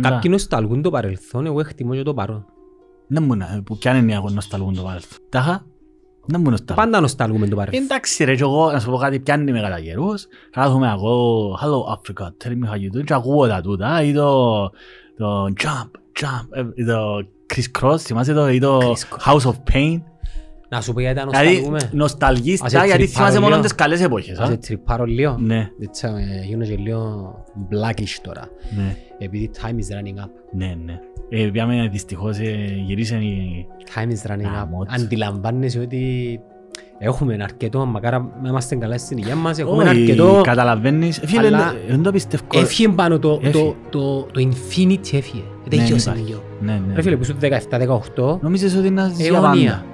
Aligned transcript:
Κάποιοι 0.00 0.30
νοσταλγούν 0.32 0.82
το 0.82 0.90
παρελθόν, 0.90 1.46
εγώ 1.46 1.60
εκτιμώ 1.60 1.94
και 1.94 2.02
το 2.02 2.14
παρόν. 2.14 2.44
Ναι 3.06 3.20
μου 3.20 3.36
να, 3.36 3.62
που 3.64 3.78
κι 3.78 3.88
αν 3.88 3.96
είναι 3.96 4.14
αγώνα 4.14 4.34
νοσταλγούν 4.34 4.74
το 4.74 4.82
παρελθόν. 4.82 5.18
Τάχα, 5.28 5.66
ναι 6.26 6.38
μου 6.38 6.50
νοσταλγούν. 6.50 6.84
Πάντα 6.84 7.00
νοσταλγούμε 7.00 7.48
το 7.48 7.56
παρελθόν. 7.56 7.82
Εντάξει 7.82 8.24
ρε, 8.24 8.34
και 8.34 8.42
εγώ 8.42 8.72
να 8.72 8.80
σου 8.80 8.90
πω 8.90 8.96
κάτι, 8.96 9.20
πιάνει 9.20 9.52
με 9.52 9.60
κατά 9.60 9.80
καιρούς. 9.80 10.26
Κάθομαι 10.50 10.88
εγώ, 10.88 11.58
hello 11.62 11.94
Africa, 11.94 12.26
tell 12.26 12.50
me 12.50 12.70
how 12.70 12.74
you 12.74 12.98
do. 12.98 13.04
Και 13.04 13.14
ακούω 13.14 13.48
τα 13.48 13.60
τούτα, 13.60 14.02
ή 14.02 14.12
το, 14.12 14.62
το 15.16 15.52
jump, 15.62 15.90
jump, 16.20 16.46
ε, 16.50 16.64
ή 16.74 16.84
το 16.84 17.26
Chris 17.54 17.80
Cross, 17.80 17.98
θυμάσαι 17.98 18.32
το, 18.32 18.48
ή 18.48 18.58
το 18.58 18.78
Chris 18.78 19.16
Cross. 19.16 19.32
House 19.32 19.50
of 19.50 19.54
Pain. 19.72 20.00
Να 20.72 20.80
σου 20.80 20.92
πω 20.92 21.00
γιατί 21.00 21.16
τα 21.20 21.26
Δηλαδή, 21.26 21.46
νοσταλγούμε. 21.46 21.78
νοσταλγείς 21.92 22.62
Ας 22.62 22.68
πια, 22.70 22.80
έτσι 22.82 22.96
γιατί 22.96 23.12
θυμάσαι 23.12 23.28
πάρω 23.30 23.40
μόνο 23.42 23.54
λίγο. 23.54 23.62
τις 23.66 23.74
καλές 23.74 24.00
εποχές. 24.00 24.38
Ας 24.38 24.48
α; 24.48 24.50
σε 24.50 24.56
τρυπάρω 24.56 25.04
λίγο. 25.04 25.36
Ναι, 25.40 25.68
Έτσι, 25.82 26.06
ε, 26.06 26.44
γίνω 26.46 26.64
και 26.64 26.76
λίγο 26.76 27.34
blackish 27.70 28.16
τώρα. 28.22 28.48
ναι, 28.76 28.96
Επειδή 29.18 29.50
time 29.62 29.66
is 29.74 29.96
running 29.96 30.24
up. 30.24 30.30
ναι, 30.52 30.74
ναι. 30.84 30.98
Ε, 31.28 31.46
πιάμε 31.52 31.88
δυστυχώς 31.92 32.38
ε, 32.38 32.82
γυρίσαν 32.86 33.20
οι... 33.20 33.66
Time 33.94 34.08
is 34.08 34.30
running 34.32 34.40
up. 34.46 34.52
Γαμώτο. 34.54 34.92
Αντιλαμβάνεσαι 34.94 35.78
ότι 35.78 36.40
έχουμε 36.98 37.36
αρκετό, 37.42 37.84
μακάρα 37.86 38.18
να 38.42 38.48
είμαστε 38.48 38.74
καλά 38.76 38.98
στην 38.98 39.18
υγεία 39.18 39.34
μας, 39.36 39.58
έχουμε 39.58 39.82
Όχι, 39.82 40.00
αρκετό... 40.00 40.40
Καταλαβαίνεις. 40.44 41.18
Ε, 41.18 41.26
Φίλε, 41.26 41.46
αλλά- 41.46 41.74
ε, 41.88 41.90
δεν 41.90 42.02
το 42.02 42.12
πιστεύω. 42.12 42.42
Έφυγε 42.54 42.88
πάνω 42.88 43.18
το, 43.18 43.28
το, 43.36 43.40
Έφυγε. 43.48 43.74
το, 43.90 44.22
το 44.22 44.40
infinity 44.40 45.12
έφυγε. 45.12 45.42
Δεν 45.66 45.78
Ναι, 45.78 45.84
γιώσε 45.86 46.10
υπάρχει. 46.10 46.28
λίγο. 46.28 46.42
Ναι, 46.60 46.82
ναι. 46.86 46.94
Ρε 46.94 47.02
φίλε 47.02 47.16
που 47.16 47.24
σου 47.24 47.36
17-18, 47.40 48.38
Νόμιζες 48.40 48.76
ότι 48.76 48.86
είναι 48.86 49.12
για 49.16 49.26
αιώνια. 49.26 49.40
πάντα. 49.40 49.84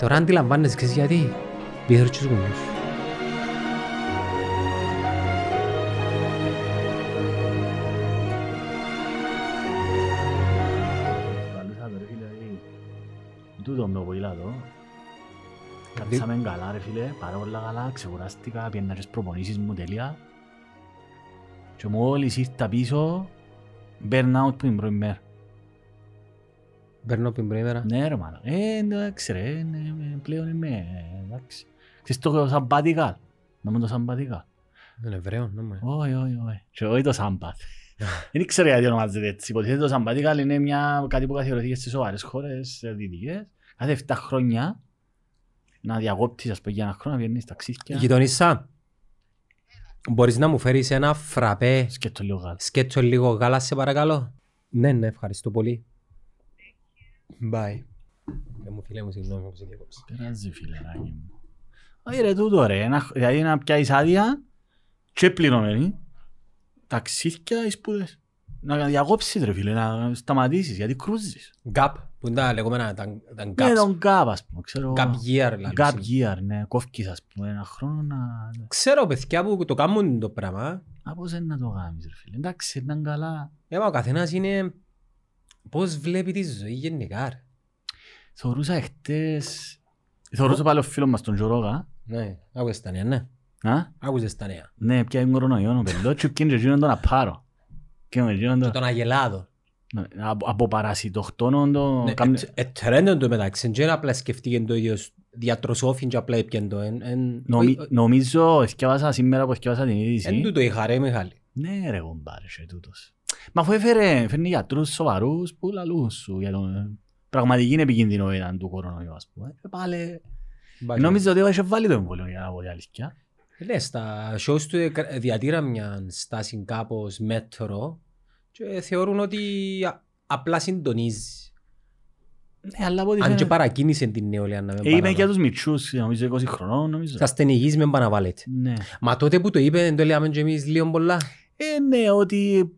Τώρα 0.00 0.16
αντιλαμβάνεσαι, 0.16 0.76
ξέρεις 0.76 0.94
γιατί; 0.94 1.32
Πήρε 1.86 2.04
τους 2.04 2.24
γονείς. 2.24 2.58
Καλούσα 11.56 11.88
το, 11.88 11.98
ρε 11.98 12.04
φίλε, 12.08 12.26
δηλαδή, 12.38 12.60
Τούτο 13.62 13.86
με 13.86 13.94
το 13.94 14.00
ποηλάτο. 14.00 14.52
Κάτσαμε 15.94 16.40
καλά 16.42 16.72
ρε 16.72 16.78
φίλε, 16.78 17.12
πάρα 17.20 17.36
πολλά 17.36 17.62
καλά, 17.66 17.90
ξεκουράστηκα, 17.94 18.68
πιένα 18.70 18.94
και 18.94 19.00
στις 19.00 19.12
προπονήσεις 19.12 19.58
μου 19.58 19.74
τέλεια. 19.74 20.16
Και 21.76 21.88
μόλις 21.88 22.36
ήρθα 22.36 22.68
πίσω, 22.68 23.28
burnout 24.10 24.50
που 24.50 24.56
την 24.56 24.76
πρώτη 24.76 24.94
μέρα. 24.94 25.18
Παίρνω 27.10 27.32
την 27.32 27.48
πρώτη 27.48 27.62
μέρα. 27.62 27.84
Ναι 27.84 28.08
ρε 28.08 28.16
μάνα, 28.16 28.40
ε, 28.42 28.76
εντάξει 28.76 29.32
ρε, 29.32 29.48
ε, 29.48 29.62
ναι, 29.62 30.16
πλέον 30.22 30.48
είμαι, 30.48 30.68
ε, 30.68 31.24
εντάξει. 31.24 31.66
Ξέρεις 32.02 32.22
το 32.22 32.48
σαμπάτικα, 32.48 33.18
να 33.60 33.70
μην 33.70 33.80
το 33.80 33.86
σαμπάτικα. 33.86 34.46
Είναι 35.04 35.14
Εβραίο, 35.16 35.50
ναι, 35.54 35.62
μωρέ. 35.62 35.78
Όχι, 35.82 36.12
όχι, 36.12 36.38
όχι. 36.46 36.62
Και 36.70 36.86
όχι 36.86 37.02
το 37.02 37.12
σάμπατ. 37.12 37.56
Δεν 38.32 38.46
ξέρω 38.46 38.68
γιατί 38.68 38.86
ονομάζεται 38.86 39.26
έτσι. 39.26 39.50
Υποτίθεται 39.50 39.80
το 39.80 39.88
σαμπάτικαλ 39.88 40.38
είναι 40.38 40.58
μια, 40.58 41.06
κάτι 41.08 41.26
που 41.26 41.34
καθιερωθήκε 41.34 41.74
στις 41.74 41.92
σοβαρές 41.92 42.22
χώρες 42.22 42.82
ε, 42.82 42.92
δυτικές. 42.92 43.46
Κάθε 43.76 43.98
7 44.06 44.14
χρόνια 44.16 44.80
να 45.80 45.98
διακόπτεις 45.98 46.50
ας 46.50 46.60
πούμε 46.60 46.74
για 46.74 46.84
ένα 46.84 46.92
χρόνο 47.00 47.16
να 47.16 47.22
βγαίνεις 47.22 47.44
ταξίδια. 47.44 47.96
Γειτονίσσα, 47.96 48.68
μπορείς 50.10 50.38
να 50.38 50.48
μου 50.48 50.58
φέρεις 50.58 50.90
ένα 50.90 51.14
φραπέ; 51.14 51.86
Σκέτο 51.88 52.22
λίγο 52.22 52.38
γάλα. 52.38 52.56
σκέτσο 52.58 53.00
λίγο 53.02 53.30
γάλα 53.30 53.60
σε 53.60 53.74
παρακαλώ. 53.74 54.34
Ναι, 54.68 54.92
ναι, 54.92 55.06
ευχαριστώ 55.06 55.50
πολύ. 55.50 55.84
Bye. 57.52 57.82
Ε, 58.66 58.70
μου 58.70 58.82
φίλε 58.82 59.02
μου, 59.02 59.10
συγγνώμη 59.12 59.42
που 59.50 59.56
σε 59.56 59.64
διακόψα. 59.64 60.00
Περάζει 60.16 60.50
φιλεράκι 60.52 60.98
μου. 60.98 61.30
Όχι 62.02 62.20
ρε 62.20 62.34
τούτο 62.34 62.66
ρε, 62.66 62.88
να- 62.88 63.10
δηλαδή 63.12 63.42
να 63.42 63.58
πιάσεις 63.58 63.90
άδεια 63.90 64.42
και 65.12 65.30
πληρωμένη, 65.30 65.98
ταξίδια 66.86 67.66
ή 67.66 67.70
σπουδές. 67.70 68.18
Να 68.62 68.86
διακόψεις 68.86 69.42
ρε 69.44 69.52
φίλε, 69.52 69.72
να 69.72 70.14
σταματήσεις 70.14 70.76
γιατί 70.76 70.94
κρούζεις. 70.96 71.52
Gap, 71.72 71.92
που 72.18 72.26
είναι 72.26 72.36
τα 72.36 72.52
λεγόμενα, 72.52 72.94
τα, 72.94 73.04
τα 73.36 73.44
Ναι, 73.44 73.52
gaps. 73.56 73.72
τον 73.74 73.98
gap 74.02 74.24
ας 74.26 74.44
πούμε, 74.44 74.60
ξέρω. 74.60 74.92
Gap 74.96 75.10
year, 75.10 75.52
δηλαδή. 75.56 75.74
Gap 75.76 75.94
year, 75.94 76.36
ναι, 76.42 76.64
κόφκεις 76.68 77.08
ας 77.08 77.22
πούμε 77.22 77.48
ένα 77.50 77.64
χρόνο 77.64 78.02
να... 78.02 78.16
Ξέρω 78.68 79.06
παιδιά 79.06 79.44
που 79.44 79.64
το 79.64 79.74
κάνουν 79.74 80.18
το 80.20 80.28
πράγμα. 80.30 80.82
Α, 81.02 81.14
πώς 81.14 81.32
είναι 81.32 81.44
να 81.46 81.58
το 81.58 81.70
κάνεις 81.70 82.04
ρε 82.04 82.14
φίλε, 82.14 82.36
εντάξει, 82.36 82.78
ήταν 82.78 83.02
καλά. 83.02 83.52
Ε, 83.68 83.78
μα 83.78 83.86
ο 83.86 83.90
καθένας 83.90 84.32
είναι 84.32 84.74
πώς 85.68 85.96
βλέπει 85.98 86.32
τη 86.32 86.42
ζωή 86.44 86.72
γενικά. 86.72 87.28
ρε; 87.28 87.42
Θωρούσα 88.34 88.74
εχθές, 88.74 89.78
θωρούσα 90.36 90.62
πάλι 90.62 90.78
ο 90.78 90.82
φίλος 90.82 91.08
μας 91.10 91.20
τον 91.22 91.34
Τζορόγα, 91.34 91.88
Ναι, 92.04 92.38
άκουσες 92.52 92.80
τα 92.80 92.90
νέα, 92.90 93.04
ναι. 93.04 93.26
α, 93.62 93.86
Άκουσες 93.98 94.36
τα 94.36 94.46
νέα. 94.46 94.72
ναι, 94.74 95.04
πια 95.04 95.20
είναι 95.20 95.30
κορονοϊό 95.32 95.78
ο 95.78 95.82
πελός 95.82 96.14
και 96.14 96.28
πιάνε 96.28 96.50
και 96.50 96.56
εκείνον 96.56 96.80
τον 96.80 96.90
απάρω. 96.90 97.44
Και 98.08 98.22
με 98.22 98.32
εκείνον 98.32 98.56
Και 98.58 98.62
τον... 98.64 98.72
τον 98.72 98.84
Αγελάδο. 98.84 99.48
Ναι, 99.94 100.02
Από, 100.18 100.46
από 100.48 100.68
παρασιτοκτόνο 100.68 101.70
το... 101.70 102.02
Ναι, 102.02 102.14
κάμνε- 102.14 102.42
ε, 102.54 102.60
ε, 102.60 102.64
τρέντον 102.64 103.18
το 103.18 103.28
μεταξύ, 103.28 103.68
δεν 103.68 103.90
απλά 103.90 104.12
σκεφτήκε 104.12 104.60
το 104.60 104.74
ίδιο 104.74 104.96
διατροσόφιν 105.30 106.08
και 106.08 106.16
απλά 106.16 106.36
έπιαν 106.36 106.68
το. 106.68 106.78
Εν- 106.78 107.02
εν- 107.02 107.42
Νομι- 107.46 107.78
όχι, 107.80 107.88
Νομίζω, 107.94 108.62
εθιάβασα 108.62 109.12
σήμερα 109.12 109.46
που 109.46 109.52
εθιάβασα 109.52 109.82
την 109.86 109.92
Εν 109.92 109.98
είδηση. 109.98 110.40
τούτο 110.40 110.60
είχα 110.60 110.86
ρε 110.86 110.98
Μιχάλη. 110.98 111.32
Ναι 111.52 111.90
ρε 111.90 112.00
κομπάρε 112.00 112.46
και 112.56 112.66
τούτος. 112.66 113.14
Μα 113.52 113.62
αφού 113.62 113.72
έφερε, 113.72 114.28
φέρνει 114.28 114.48
γιατρούς 114.48 114.88
σοβαρούς 114.92 115.54
που 115.54 115.70
λαλούν 115.72 116.10
σου 116.10 116.40
για 116.40 116.50
τον... 116.50 116.98
Πραγματική 117.30 117.74
επικίνδυνο 117.74 118.28
του 118.58 118.68
κορονοϊού 118.68 119.14
ας 119.14 119.30
πούμε. 119.34 119.54
Ε, 119.64 119.68
Πάλι... 119.68 120.20
Νόμιζα 120.98 121.30
ότι 121.30 121.40
είχε 121.50 121.62
βάλει 121.62 121.86
το 121.86 121.92
εμβόλιο 121.92 122.28
για 122.28 122.40
να 122.40 122.50
πω 122.52 122.60
την 122.60 122.68
αλήθεια. 122.70 123.16
Ναι, 123.66 123.78
στα 123.78 124.34
shows 124.46 124.60
του 124.68 124.76
εκ- 124.76 125.18
διατήρα 125.18 125.60
μια 125.60 126.04
στάση 126.08 126.62
κάπως 126.66 127.18
μέτρο 127.18 128.00
και 128.50 128.80
θεωρούν 128.80 129.18
ότι 129.20 129.38
α- 129.84 130.02
απλά 130.26 130.58
συντονίζει. 130.58 131.52
Ναι, 132.78 132.84
αλλά 132.84 133.02
από 133.02 133.10
ό,τι 133.10 133.20
Αν 133.20 133.26
και 133.26 133.32
φαίνεται- 133.32 133.48
παρακίνησε 133.50 134.06
την 134.06 134.28
νεολαία 134.28 134.62
να 134.62 134.72
με 134.72 134.78
Ε, 134.78 134.80
Είπε 134.82 134.88
για 134.90 135.00
παραβάλει. 135.00 135.26
τους 135.26 135.36
μητσούς, 135.36 135.92
νομίζω 135.92 136.28
20 136.34 136.44
χρονών, 136.46 136.90
νομίζω. 136.90 137.16
Στα 137.16 137.26
στενηγείς 137.26 137.76
με 137.76 137.86
παραβάλλεται. 137.90 138.42
Ναι. 138.46 138.74
Μα 139.00 139.16
τότε 139.16 139.40
που 139.40 139.50
το 139.50 139.58
είπε 139.58 139.78
δεν 139.82 139.96
το 139.96 140.04
λέμε 140.04 140.28
και 140.28 140.40
εμείς 140.40 140.66
λίγο 140.66 140.90
πολλά. 140.90 141.20
Ε, 141.56 141.80
ναι, 141.80 142.10
ότι 142.10 142.70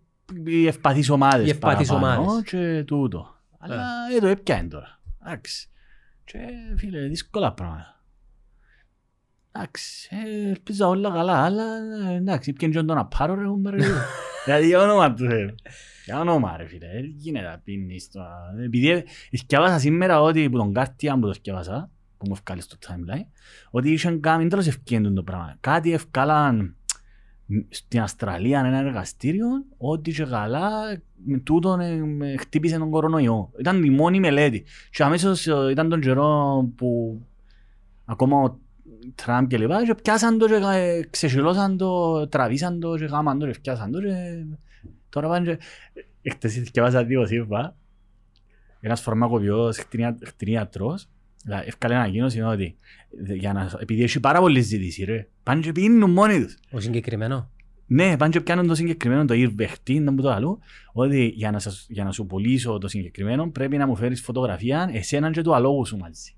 οι 0.44 0.66
ευπαθείς 0.66 1.10
ομάδες 1.10 1.46
Οι 1.46 1.50
ευπαθείς 1.50 1.88
παραπάνω 1.88 2.22
ομάδες. 2.22 2.42
και 2.50 2.84
τούτο. 2.86 3.34
Αλλά 3.58 3.84
ε, 4.16 4.20
το 4.20 4.26
έπιανε 4.26 4.68
τώρα. 4.68 5.00
Εντάξει. 5.26 5.68
Και 6.24 6.38
φίλε, 6.76 7.00
δύσκολα 7.08 7.52
πράγματα. 7.52 8.00
Εντάξει, 9.52 10.08
ε, 10.10 10.48
ελπίζω 10.48 10.88
όλα 10.88 11.10
καλά, 11.10 11.44
αλλά 11.44 11.64
ε, 12.10 12.14
εντάξει, 12.14 12.52
πιάνε 12.52 12.74
και 12.74 12.82
τον 12.82 12.98
απάρω 12.98 13.34
ρε 13.34 13.46
κουμπάρε. 13.46 13.76
Δηλαδή 14.44 14.66
για 14.66 14.80
όνομα 14.80 15.14
του 15.14 15.28
Θεού. 15.28 15.54
Για 16.04 16.20
όνομα 16.20 16.56
ρε 16.56 16.66
φίλε, 16.66 16.86
δεν 16.86 17.04
γίνεται 17.04 17.46
να 17.46 17.58
πίνεις 17.58 18.10
το... 18.10 18.20
Επειδή 18.64 19.04
θυκιάβασα 19.30 19.78
σήμερα 19.78 20.20
ότι 20.20 20.50
που 20.50 20.56
τον 20.56 20.72
Guardian 20.76 21.14
που 21.20 21.26
το 21.26 21.32
θυκιάβασα, 21.32 21.90
που 22.18 22.26
μου 22.26 22.32
ευκάλει 22.32 22.60
στο 22.60 22.76
timeline, 22.86 23.26
ότι 23.70 23.92
είχαν 23.92 24.20
κάνει, 24.20 24.48
τέλος 24.48 24.66
ευκαιρία 24.66 25.12
το 25.12 25.22
πράγμα. 25.22 25.56
Κάτι 25.60 25.92
ευκάλαν 25.92 26.76
στην 27.68 28.00
Αυστραλία 28.00 28.58
ένα 28.58 28.78
εργαστήριο 28.78 29.46
ότι 29.78 30.12
και 30.12 30.24
καλά 30.24 30.70
με 31.24 31.38
τούτον 31.38 31.80
ε, 31.80 31.96
με 31.96 32.34
χτύπησε 32.38 32.78
τον 32.78 32.90
κορονοϊό. 32.90 33.50
Ήταν 33.58 33.82
η 33.82 33.90
μόνη 33.90 34.20
μελέτη. 34.20 34.64
Και 34.90 35.02
αμέσως 35.02 35.46
ε, 35.46 35.70
ήταν 35.70 35.88
τον 35.88 36.00
καιρό 36.00 36.64
που 36.76 37.20
ακόμα 38.04 38.40
ο 38.40 38.60
Τραμπ 39.14 39.46
και 39.46 39.58
λοιπά 39.58 39.84
και 39.84 39.94
πιάσαν 39.94 40.38
το 40.38 40.46
και 40.46 40.54
ε, 40.54 41.02
ξεσυλώσαν 41.10 41.76
το, 41.76 42.28
τραβήσαν 42.28 42.80
το 42.80 42.96
και 42.96 43.04
γάμαν 43.04 43.38
το 43.38 43.46
και 43.46 43.58
πιάσαν 43.62 43.90
το 43.90 44.00
και 44.00 44.44
τώρα 45.08 45.28
πάνε 45.28 45.58
και 46.22 46.30
χτες 46.30 46.52
θυκευάσα 46.52 47.04
δύο 47.04 47.26
σύμφα 47.26 47.76
ένας 48.80 49.00
φαρμακοποιός 49.00 49.78
κτηνια- 49.78 50.18
κτηνίατρος 50.20 51.08
δηλαδή, 51.42 51.66
έφκαλε 51.66 51.94
ανακοίνωση 51.94 52.40
ότι 52.40 52.76
ε, 53.26 53.34
για 53.34 53.52
να, 53.52 53.70
επειδή 53.80 54.02
έχει 54.02 54.20
πάρα 54.20 54.38
πολλή 54.38 54.60
ζήτηση 54.60 55.04
ρε 55.04 55.28
πάνε 55.42 55.60
και 55.60 55.72
πίνουν 55.72 56.10
μόνοι 56.10 56.44
τους 56.44 56.56
Ο 56.70 56.80
συγκεκριμένο. 56.80 57.50
ναι, 57.86 58.16
πάνε 58.16 58.32
και 58.32 58.40
πιάνουν 58.40 58.66
το 58.66 58.74
συγκεκριμένο, 58.74 59.24
το 59.24 59.34
ήρβεχτή, 59.34 60.00
να 60.00 60.12
μου 60.12 60.22
το 60.22 60.30
άλλο, 60.30 60.58
ότι 60.92 61.26
για 61.26 61.50
να, 61.50 61.58
σας, 61.58 61.86
για 61.88 62.04
να 62.04 62.12
σου 62.12 62.26
πουλήσω 62.26 62.78
το 62.78 62.88
συγκεκριμένο 62.88 63.50
πρέπει 63.50 63.76
να 63.76 63.86
μου 63.86 63.96
φέρεις 63.96 64.20
φωτογραφία 64.20 64.90
εσένα 64.92 65.30
και 65.30 65.42
του 65.42 65.54
αλόγου 65.54 65.86
σου 65.86 65.96
μαζί. 65.96 66.34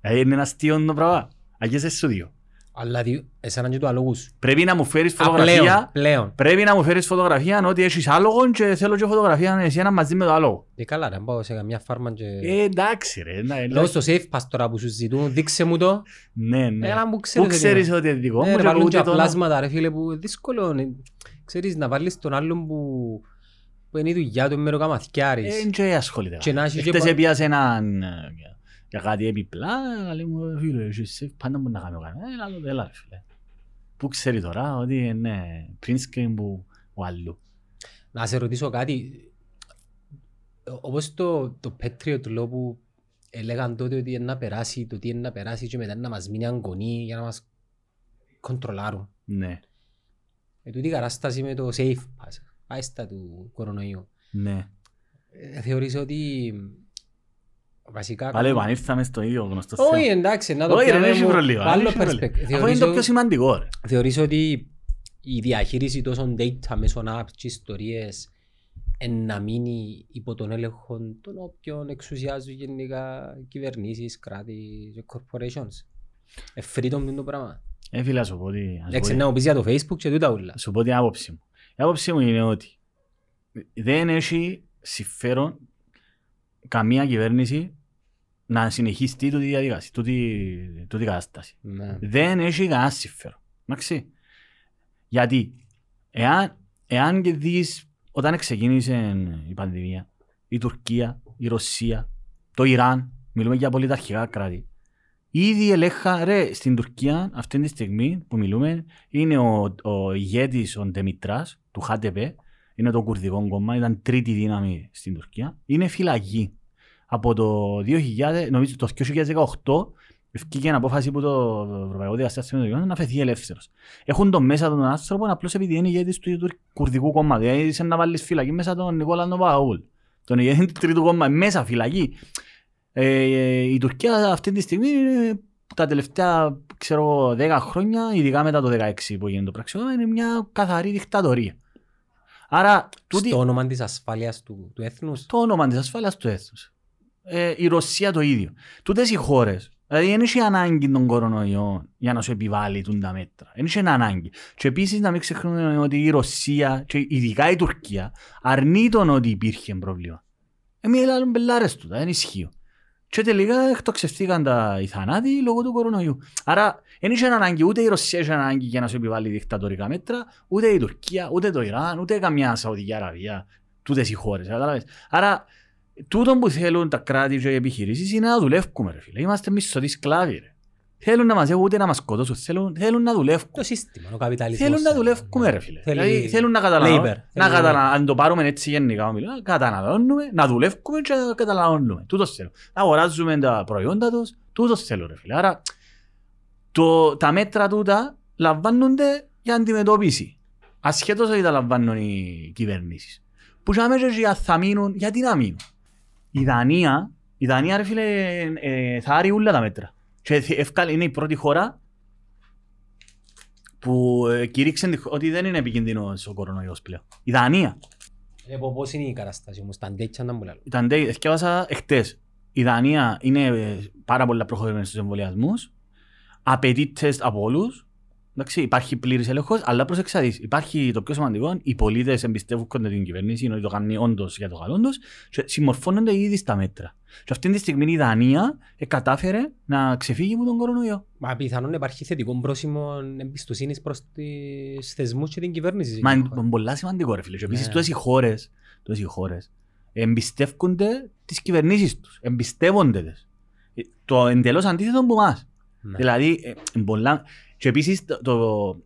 Δηλαδή 0.00 0.20
είναι 0.20 0.32
ένα 0.32 0.42
αστείο 0.42 0.84
το 0.84 0.94
πράγμα. 0.94 1.28
Αγίες 1.58 1.84
εσύ 1.84 1.96
σου 1.96 2.06
δύο. 2.06 2.32
Αλλά 2.80 3.02
δι- 3.02 3.24
εσέναν 3.40 3.70
και 3.70 3.78
του 3.78 3.86
αλόγους 3.86 4.18
σου. 4.18 4.30
Πρέπει 4.38 4.64
να 4.64 4.74
μου 4.74 4.84
φέρεις 4.84 5.12
Α, 5.12 5.16
πλέον, 5.16 5.30
φωτογραφία, 5.38 5.90
πλέον. 5.92 6.32
πρέπει 6.34 6.62
να 6.62 6.74
μου 6.74 6.82
φέρεις 6.84 7.06
φωτογραφία 7.06 7.62
ότι 7.66 7.82
έχεις 7.82 8.08
άλογο 8.08 8.50
και 8.50 8.74
θέλω 8.74 8.96
και 8.96 9.06
φωτογραφία 9.06 9.58
εσένα 9.62 9.90
μαζί 9.90 10.14
με 10.14 10.24
το 10.24 10.32
άλογο. 10.32 10.66
Ε, 10.74 10.84
καλά 10.84 11.08
ρε, 11.08 11.16
πάω 11.24 11.42
σε 11.42 11.54
καμιά 11.54 11.78
φάρμα 11.78 12.12
και... 12.12 12.24
Ε, 12.24 12.62
εντάξει 12.62 13.22
ρε. 13.22 13.42
ναι, 13.42 13.66
Λέω 13.66 13.86
στο 13.86 14.00
safe 14.04 14.24
pass 14.30 14.40
τώρα 14.50 14.70
που 14.70 14.78
σου 14.78 14.88
ζητούν, 14.88 15.32
δείξε 15.32 15.64
μου 15.64 15.76
το. 15.76 16.02
Ναι, 16.32 16.70
ναι. 16.70 16.88
Έλα 16.88 17.06
μου 17.06 17.10
Πού 17.14 17.20
ξέρεις. 17.20 17.48
ότι 17.48 17.56
ξέρεις 17.56 17.86
είναι. 17.86 17.96
ότι 17.96 18.08
είναι 18.08 18.18
δικό 18.18 18.42
Ναι, 18.44 18.50
μου 18.50 18.56
ρε, 18.56 18.62
και 18.62 18.68
βάλουν 18.68 18.82
πού 18.82 18.88
και 18.88 18.96
και 18.96 19.02
το... 19.02 19.12
πλάσματα 19.12 19.60
ρε 19.60 19.68
φίλε 19.68 19.90
που 19.90 20.18
δύσκολο 20.18 20.70
είναι. 20.70 20.86
Ξέρεις 21.44 21.76
να 21.76 21.88
βάλεις 21.88 22.18
τον 22.18 22.34
άλλον 22.34 22.66
που, 22.66 22.76
που 23.90 23.98
είναι 23.98 24.10
η 24.10 24.12
δουλειά 24.14 24.48
του 24.48 24.58
με 24.58 24.70
ροκαμαθιάρης. 24.70 25.64
Ε, 25.64 25.68
και 25.68 25.94
ασχολείται. 25.94 26.36
Και 26.36 26.52
να 26.52 26.64
έχει 26.64 26.82
και 26.82 26.88
Χτες 26.90 27.02
πα- 27.02 27.08
έπιασε 27.10 27.44
έναν 27.44 28.02
ε, 28.02 28.06
για 28.88 29.00
κάτι 29.00 29.26
επιπλά, 29.26 30.14
λέει 30.14 30.24
μου, 30.24 30.58
φίλε, 30.58 30.84
εσύ 30.84 31.04
σε 31.04 31.32
πάντα 31.36 31.58
μπορεί 31.58 31.72
να 31.72 31.80
κάνει 31.80 31.96
ο 31.96 32.00
κανένας. 32.00 32.30
Ε, 32.38 32.42
άλλο, 32.42 32.68
έλα 32.68 32.84
ρε 32.84 32.92
φίλε. 32.92 33.22
Πού 33.96 34.08
ξέρει 34.08 34.40
τώρα 34.40 34.76
ότι 34.76 35.06
είναι 35.06 35.68
πρίσκεν 35.78 36.34
που 36.34 36.66
ο 36.94 37.04
αλλού. 37.04 37.38
Να 38.10 38.26
σε 38.26 38.36
ρωτήσω 38.36 38.70
κάτι. 38.70 39.22
Όπως 40.80 41.14
το, 41.14 41.50
το 41.50 41.76
Patriot 41.82 42.38
Law 42.38 42.48
που 42.48 42.78
έλεγαν 43.30 43.76
τότε 43.76 43.96
ότι 43.96 44.12
είναι 44.12 44.24
να 44.24 44.36
περάσει, 44.36 44.86
το 44.86 44.98
τι 44.98 45.08
είναι 45.08 45.20
να 45.20 45.32
περάσει 45.32 45.66
και 45.66 45.76
μετά 45.76 45.94
να 45.94 46.08
μας 46.08 46.28
μείνει 46.28 46.46
αγωνή 46.46 47.02
για 47.04 47.16
να 47.16 47.22
μας 47.22 47.48
κοντρολάρουν. 48.40 49.08
Ναι, 49.24 49.60
Ε, 50.62 50.70
τούτη 50.70 50.86
η 50.88 50.90
κατάσταση 50.90 51.42
με 51.42 51.54
το 51.54 51.68
safe 51.72 51.94
pass, 51.96 52.36
άιστα 52.66 53.06
του 53.06 53.50
κορονοϊού. 53.54 54.08
ναι. 54.30 54.68
Ε, 55.30 55.60
θεωρείς 55.60 55.94
ότι 55.94 56.52
βασικά... 57.92 58.30
Πάλι 58.30 58.48
επανήλθαμε 58.48 59.02
στο 59.04 59.22
ίδιο 59.22 59.44
γνωστό 59.44 59.82
Όχι 59.82 60.02
θέμα. 60.04 60.12
εντάξει, 60.18 60.54
να 60.54 60.68
το 60.68 60.74
Όχι 60.74 60.84
ρε, 60.84 60.90
δεν 60.92 61.00
πιάμε 61.00 61.14
έχει 61.14 61.22
από 61.22 61.32
πρόβλημα. 61.32 61.62
δεν 61.64 61.72
άλλο 61.72 61.88
έχει 61.88 61.96
πρόβλημα. 61.96 62.20
perspective. 62.26 62.42
Αφού 62.42 62.48
είναι 62.50 62.56
Θεωρείς 62.58 62.78
το 62.78 62.88
ο- 62.88 62.92
πιο 62.92 63.02
σημαντικό 63.02 63.56
ρε. 63.58 63.68
Θεωρείς 63.88 64.18
ότι 64.18 64.70
η 65.20 65.40
διαχείριση 65.40 66.00
τόσων 66.02 66.36
data 66.38 66.76
μέσω 66.76 67.02
apps 67.06 67.30
και 67.36 67.46
ιστορίες 67.46 68.28
εν 68.98 69.24
να 69.24 69.40
μείνει 69.40 70.06
υπό 70.12 70.34
τον 70.34 70.50
έλεγχο 70.50 70.98
των 71.20 71.34
όποιων 71.38 71.88
εξουσιάζουν 71.88 72.52
γενικά 72.52 73.34
κυβερνήσεις, 73.48 74.18
κράτη 74.18 74.90
και 74.94 75.04
corporations. 75.06 75.84
Εφρίτον 76.54 77.14
το 77.14 77.22
πράγμα. 77.24 77.62
Ε, 77.90 78.02
φίλε, 78.02 78.18
να 78.18 78.24
σου 78.24 78.38
πω 78.38 78.44
ότι... 78.44 78.58
να 78.58 78.72
σου 78.74 78.80
πω 78.82 78.88
Εντάξει, 78.88 79.10
ότι- 79.10 79.20
να 79.20 79.26
μου 79.26 79.32
πεις 79.32 79.42
για 79.42 79.54
το 79.54 79.64
Facebook 79.66 79.96
και 79.96 80.10
τούτα 80.10 80.30
ούλα. 80.30 80.52
να 80.52 80.56
σου 80.58 80.70
πω 80.70 80.82
την 80.82 80.94
άποψη 80.94 81.30
μου. 81.32 81.38
Η 81.70 81.82
άποψη 81.82 82.12
μου 82.12 82.20
είναι 82.20 82.42
ότι 82.42 82.78
δεν 83.74 84.08
έχει 84.08 84.64
συμφέρον 84.80 85.58
καμία 86.68 87.06
κυβέρνηση 87.06 87.77
να 88.50 88.70
συνεχίσει 88.70 89.16
τούτη 89.16 89.36
διαδικασία, 89.36 89.90
τούτη, 89.92 90.86
τούτη 90.88 91.04
κατάσταση. 91.04 91.56
Ναι. 91.60 91.98
Δεν 92.00 92.40
έχει 92.40 92.66
κανένα 92.66 92.90
συμφέρον. 92.90 93.40
Εντάξει. 93.66 94.06
Γιατί 95.08 95.54
εάν, 96.10 96.56
εάν 96.86 97.22
και 97.22 97.32
δεις 97.32 97.88
όταν 98.12 98.36
ξεκίνησε 98.36 99.26
η 99.48 99.54
πανδημία, 99.54 100.08
η 100.48 100.58
Τουρκία, 100.58 101.20
η 101.36 101.48
Ρωσία, 101.48 102.08
το 102.54 102.64
Ιράν, 102.64 103.12
μιλούμε 103.32 103.54
για 103.54 103.70
πολιταρχικά 103.70 104.26
κράτη, 104.26 104.66
ήδη 105.30 105.70
ελέγχα, 105.70 106.24
ρε, 106.24 106.52
στην 106.52 106.76
Τουρκία 106.76 107.30
αυτή 107.34 107.60
τη 107.60 107.68
στιγμή 107.68 108.24
που 108.28 108.36
μιλούμε 108.36 108.84
είναι 109.08 109.38
ο, 109.38 109.74
ο 109.82 110.12
ηγέτης 110.12 110.76
ο 110.76 110.84
Ντεμιτράς 110.84 111.60
του 111.70 111.80
ΧΑΤΕΠΕ, 111.80 112.34
είναι 112.74 112.90
το 112.90 113.02
κουρδικό 113.02 113.48
κόμμα, 113.48 113.76
ήταν 113.76 114.02
τρίτη 114.02 114.32
δύναμη 114.32 114.88
στην 114.92 115.14
Τουρκία, 115.14 115.58
είναι 115.66 115.88
φυλακή. 115.88 116.52
Από 117.10 117.34
το 117.34 117.78
2000, 117.78 118.48
νομίζω 118.50 118.76
το 118.76 118.88
2018 119.64 119.86
Ευκήκε 120.30 120.70
απόφαση 120.70 121.10
που 121.10 121.20
το 121.20 121.66
Ευρωπαϊκό 121.86 122.14
Δικαστήριο 122.14 122.70
των 122.70 122.86
να 122.86 122.96
φεθεί 122.96 123.20
ελεύθερος. 123.20 123.70
Έχουν 124.04 124.30
τον 124.30 124.44
μέσα 124.44 124.68
τον 124.68 124.84
άνθρωπο 124.84 125.26
απλώς 125.26 125.54
επειδή 125.54 125.74
είναι 125.74 125.88
ηγέτης 125.88 126.18
του, 126.18 126.36
του 126.38 126.48
κουρδικού 126.72 127.12
κόμματος. 127.12 127.44
Δηλαδή 127.44 127.66
είσαι 127.66 127.82
να 127.82 127.96
βάλεις 127.96 128.22
φυλακή 128.22 128.52
μέσα 128.52 128.74
τον 128.74 128.96
Νικόλα 128.96 129.26
Νοπαούλ. 129.26 129.78
Τον 130.24 130.38
ηγέτη 130.38 130.66
του 130.66 130.80
τρίτου 130.80 131.02
κόμματο. 131.02 131.32
Μέσα 131.32 131.64
φυλακή. 131.64 132.16
Ε, 132.92 133.06
ε, 133.06 133.60
η 133.60 133.78
Τουρκία 133.78 134.32
αυτή 134.32 134.52
τη 134.52 134.60
στιγμή 134.60 134.88
είναι 134.88 135.40
τα 135.74 135.86
τελευταία 135.86 136.58
ξέρω, 136.78 137.36
10 137.38 137.58
χρόνια, 137.60 138.10
ειδικά 138.14 138.42
μετά 138.42 138.60
το 138.60 138.68
2016 138.68 139.16
που 139.18 139.26
έγινε 139.26 139.44
το 139.44 139.50
πραξιό, 139.50 139.90
είναι 139.90 140.06
μια 140.06 140.48
καθαρή 140.52 140.90
δικτατορία. 140.90 141.56
Άρα, 142.48 142.88
τούτη, 143.06 143.28
Στο 143.28 143.38
όνομα 143.38 143.66
της 143.66 143.80
ασφάλειας 143.80 144.42
του, 144.42 144.72
του 144.74 144.82
έθνους; 144.82 145.26
το 145.26 145.38
όνομα 145.38 145.66
της 145.66 145.78
ασφάλειας 145.78 146.16
του 146.16 146.28
έθνους. 146.28 146.72
Ε, 147.30 147.54
η 147.56 147.66
Ρωσία 147.66 148.12
το 148.12 148.20
ίδιο. 148.20 148.52
Τούτες 148.82 149.10
οι 149.10 149.14
χώρες, 149.14 149.70
δηλαδή 149.86 150.10
δεν 150.10 150.20
έχει 150.20 150.40
ανάγκη 150.40 150.90
των 150.90 151.06
κορονοϊών 151.06 151.88
για 151.96 152.12
να 152.12 152.22
σου 152.22 152.32
επιβάλλει 152.32 152.82
τούν 152.82 153.00
τα 153.00 153.12
μέτρα. 153.12 153.52
Δεν 153.54 153.64
έχει 153.64 153.78
ανάγκη. 153.78 154.32
Και 154.54 154.68
επίσης 154.68 155.00
να 155.00 155.10
μην 155.10 155.20
ξεχνούμε 155.20 155.78
ότι 155.78 156.02
η 156.02 156.10
Ρωσία 156.10 156.84
και 156.86 157.06
ειδικά 157.08 157.50
η 157.50 157.56
Τουρκία 157.56 158.12
αρνεί 158.42 158.88
τον 158.88 159.10
ότι 159.10 159.28
υπήρχε 159.28 159.74
πρόβλημα. 159.74 160.24
Εμείς 160.80 161.04
λέμε 161.04 161.24
μπελάρες 161.24 161.76
του, 161.76 161.88
δεν 161.88 162.08
ισχύει. 162.08 162.48
Και 163.10 163.22
τελικά 163.22 163.60
εκτοξευτήκαν 163.60 164.42
τα 164.42 164.78
οι 164.80 164.86
θανάτοι 164.86 165.42
λόγω 165.42 165.62
του 165.62 165.72
κορονοϊού. 165.72 166.18
Άρα 166.44 166.82
δεν 167.00 167.10
είχε 167.10 167.26
ανάγκη 167.26 167.64
ούτε 167.64 167.80
η 167.80 167.86
Ρωσία 167.86 168.18
είχε 168.18 168.32
ανάγκη 168.32 168.66
για 168.66 168.80
να 168.80 168.88
σου 168.88 168.96
επιβάλλει 168.96 169.28
δικτατορικά 169.28 169.88
μέτρα, 169.88 170.26
ούτε 170.48 170.66
η 170.66 170.78
Τουρκία, 170.78 171.28
ούτε 171.32 171.50
το 171.50 171.60
Ιράν, 171.60 171.98
ούτε 171.98 172.18
καμιά 172.18 172.54
Σαουδική 172.54 172.94
Αραβία, 172.94 173.46
τούτες 173.82 174.10
οι 174.10 174.14
χώρες. 174.14 174.48
Κατάλαβες. 174.48 174.84
Άρα 175.10 175.44
τούτο 176.08 176.38
που 176.38 176.50
θέλουν 176.50 176.88
τα 176.88 176.96
κράτη 176.96 177.38
και 177.38 177.50
οι 177.50 177.54
επιχειρήσεις 177.54 178.12
είναι 178.12 178.28
να 178.28 178.38
δουλεύουμε 178.38 178.92
ρε 178.92 179.00
φίλε. 179.00 179.20
Είμαστε 179.20 179.50
μισθωτοί 179.50 179.88
σκλάβοι 179.88 180.32
ρε. 180.32 180.52
Θέλουν 181.00 181.26
να 181.26 181.34
μας 181.34 181.50
έχουν 181.50 181.62
ούτε 181.62 181.76
να 181.76 181.86
μας 181.86 181.96
σκοτώσουν, 181.96 182.36
θέλουν, 182.36 182.76
θέλουν 182.78 183.02
να 183.02 183.12
δουλεύουν. 183.14 183.50
Το 183.52 183.62
σύστημα, 183.62 184.08
ο 184.12 184.16
καπιταλισμός. 184.16 184.68
Θέλουν 184.68 184.82
να 184.82 184.90
ε, 184.90 184.94
δουλεύουμε 184.94 185.44
ναι. 185.44 185.50
ρε 185.50 185.58
φίλε. 185.58 185.80
Θέλει 185.80 186.00
Δηλαδή, 186.00 186.28
θέλουν 186.28 186.50
να 186.50 186.60
καταλάβουν. 186.60 186.98
labor. 186.98 187.14
Να 187.32 187.44
Θέλει 187.44 187.56
καταλα... 187.56 187.90
Αν 187.90 188.06
το 188.06 188.14
πάρουμε 188.14 188.46
έτσι 188.46 188.70
γενικά, 188.70 189.12
μιλώ, 189.12 189.26
να 189.30 189.40
καταναλώνουμε, 189.40 190.22
να 190.32 190.46
δουλεύουμε 190.46 191.00
και 191.02 191.14
να 191.14 191.34
καταλαβαίνουμε. 191.34 192.04
Τούτος 192.06 192.34
θέλουν. 192.34 192.52
Να 192.72 192.82
αγοράζουμε 192.82 193.38
τα 193.38 193.62
προϊόντα 193.66 194.10
τους, 194.10 194.30
τούτος 194.52 194.82
θέλουν 194.82 195.06
ρε 195.06 195.16
φίλε. 195.16 195.36
Άρα 195.36 195.62
το, 196.72 197.16
τα 197.16 197.32
μέτρα 197.32 197.68
τούτα 197.68 198.16
λαμβάνονται 198.36 199.26
για 199.42 199.54
αντιμετώπιση. 199.54 200.38
Ασχέτως 200.80 201.30
ότι 201.30 201.42
τα 201.42 201.50
λαμβάνουν 201.50 201.96
οι 201.96 202.52
κυβερνήσεις. 202.54 203.22
Που 203.62 203.72
για 203.72 203.88
μέσα 203.88 204.34
θα 204.34 204.58
μείνουν, 204.58 204.94
γιατί 204.96 205.20
να 205.20 205.36
μείνουν; 205.36 205.56
Η 206.30 206.44
Δανία, 206.44 207.10
η 207.36 207.46
Δανία 207.46 207.76
ρε 207.76 207.82
φίλε, 207.84 208.36
ε, 208.60 209.00
θα 209.00 209.14
άρει 209.14 209.30
όλα 209.30 209.52
τα 209.52 209.60
μέτρα. 209.60 209.94
Και 210.22 210.40
θε- 210.40 210.58
ευκάλε- 210.58 210.92
είναι 210.94 211.04
η 211.04 211.08
πρώτη 211.10 211.34
χώρα 211.34 211.80
που 213.78 214.26
ε, 214.30 214.46
κηρύξε 214.46 214.88
τη- 214.88 214.98
ότι 215.04 215.30
δεν 215.30 215.44
είναι 215.44 215.58
επικίνδυνος 215.58 216.26
ο 216.26 216.34
κορονοϊός 216.34 216.82
πλέον. 216.82 217.02
Η 217.22 217.30
Δανία. 217.32 217.78
Ε, 218.46 218.56
πω 218.56 218.72
πώς 218.74 218.92
είναι 218.92 219.04
η 219.04 219.12
κατάσταση 219.12 219.60
όμως, 219.60 219.78
τα 219.78 219.90
ντέκια 219.92 220.24
να 220.24 220.32
μου 220.32 220.42
λάλλουν. 220.42 220.62
Ήταν 220.64 220.86
ντε- 220.86 221.08
εθιάβασα 221.08 221.66
εχθές. 221.68 222.20
Η 222.52 222.62
Δανία 222.62 223.18
είναι 223.20 223.44
ε, 223.46 223.76
πάρα 224.04 224.26
πολλά 224.26 224.44
προχωρημένη 224.44 224.84
στους 224.84 224.98
εμβολιασμούς. 224.98 225.72
Απαιτεί 226.42 226.86
τεστ 226.86 227.22
από 227.24 227.40
όλους. 227.40 227.86
Εντάξει, 228.40 228.60
υπάρχει 228.62 228.96
πλήρης 228.96 229.28
έλεγχος, 229.28 229.60
αλλά 229.64 229.84
προσέξτε 229.84 230.18
να 230.18 230.24
δεις. 230.24 230.38
Υπάρχει 230.38 230.90
το 230.92 231.02
πιο 231.02 231.14
σημαντικό, 231.14 231.58
οι 231.62 231.74
πολίτες 231.74 232.24
εμπιστεύουν 232.24 232.68
την 232.82 233.04
κυβέρνηση, 233.04 233.50
ότι 233.50 233.60
το 233.60 233.68
κάνει 233.68 233.96
όντως 233.96 234.36
για 234.36 234.48
το 234.48 234.56
καλό 234.56 234.80
τους 234.80 234.98
και 235.30 235.42
συμμορφώνονται 235.46 236.16
ήδη 236.16 236.36
στα 236.36 236.56
μέτρα. 236.56 236.94
Και 237.24 237.32
αυτή 237.32 237.50
τη 237.50 237.58
στιγμή 237.58 237.92
η 237.92 237.96
Δανία 237.96 238.58
ε, 238.76 238.86
κατάφερε 238.86 239.50
να 239.64 239.96
ξεφύγει 239.96 240.34
από 240.34 240.44
τον 240.44 240.58
κορονοϊό. 240.58 241.06
Μα 241.18 241.36
πιθανόν 241.36 241.72
υπάρχει 241.72 242.04
θετικό 242.04 242.40
πρόσημο 242.40 242.94
εμπιστοσύνης 243.18 243.80
προς 243.80 244.00
τις 244.14 244.92
θεσμούς 244.94 245.34
και 245.34 245.40
την 245.40 245.52
κυβέρνηση. 245.52 246.00
Μα 246.02 246.12
είναι 246.12 246.48
πολύ 246.50 246.76
σημαντικό 246.76 247.14
ρε 247.14 247.22
φίλε. 247.22 247.36
Και 247.36 247.44
επίσης 247.44 247.66
Ναι. 247.66 247.72
τόσες 247.72 247.88
οι 247.88 247.92
χώρες, 247.92 248.50
τόσες 248.82 249.02
οι 249.02 249.06
χώρες 249.06 249.50
εμπιστεύονται 249.92 251.10
τις 251.24 251.42
κυβερνήσεις 251.42 252.00
τους. 252.00 252.18
Εμπιστεύονται 252.22 253.02
τις. 253.02 253.28
Ε, 253.74 253.82
Το 254.04 254.26
εντελώς 254.26 254.64
αντίθετο 254.64 255.00
από 255.00 255.22
εμάς. 255.22 255.48
Ναι. 255.80 255.96
Δηλαδή, 255.96 256.40
ε, 256.44 256.50
ε, 256.50 256.82
πολλά... 256.84 257.22
Και 257.58 257.68
επίσης 257.68 258.04
το, 258.04 258.20
το- 258.22 258.82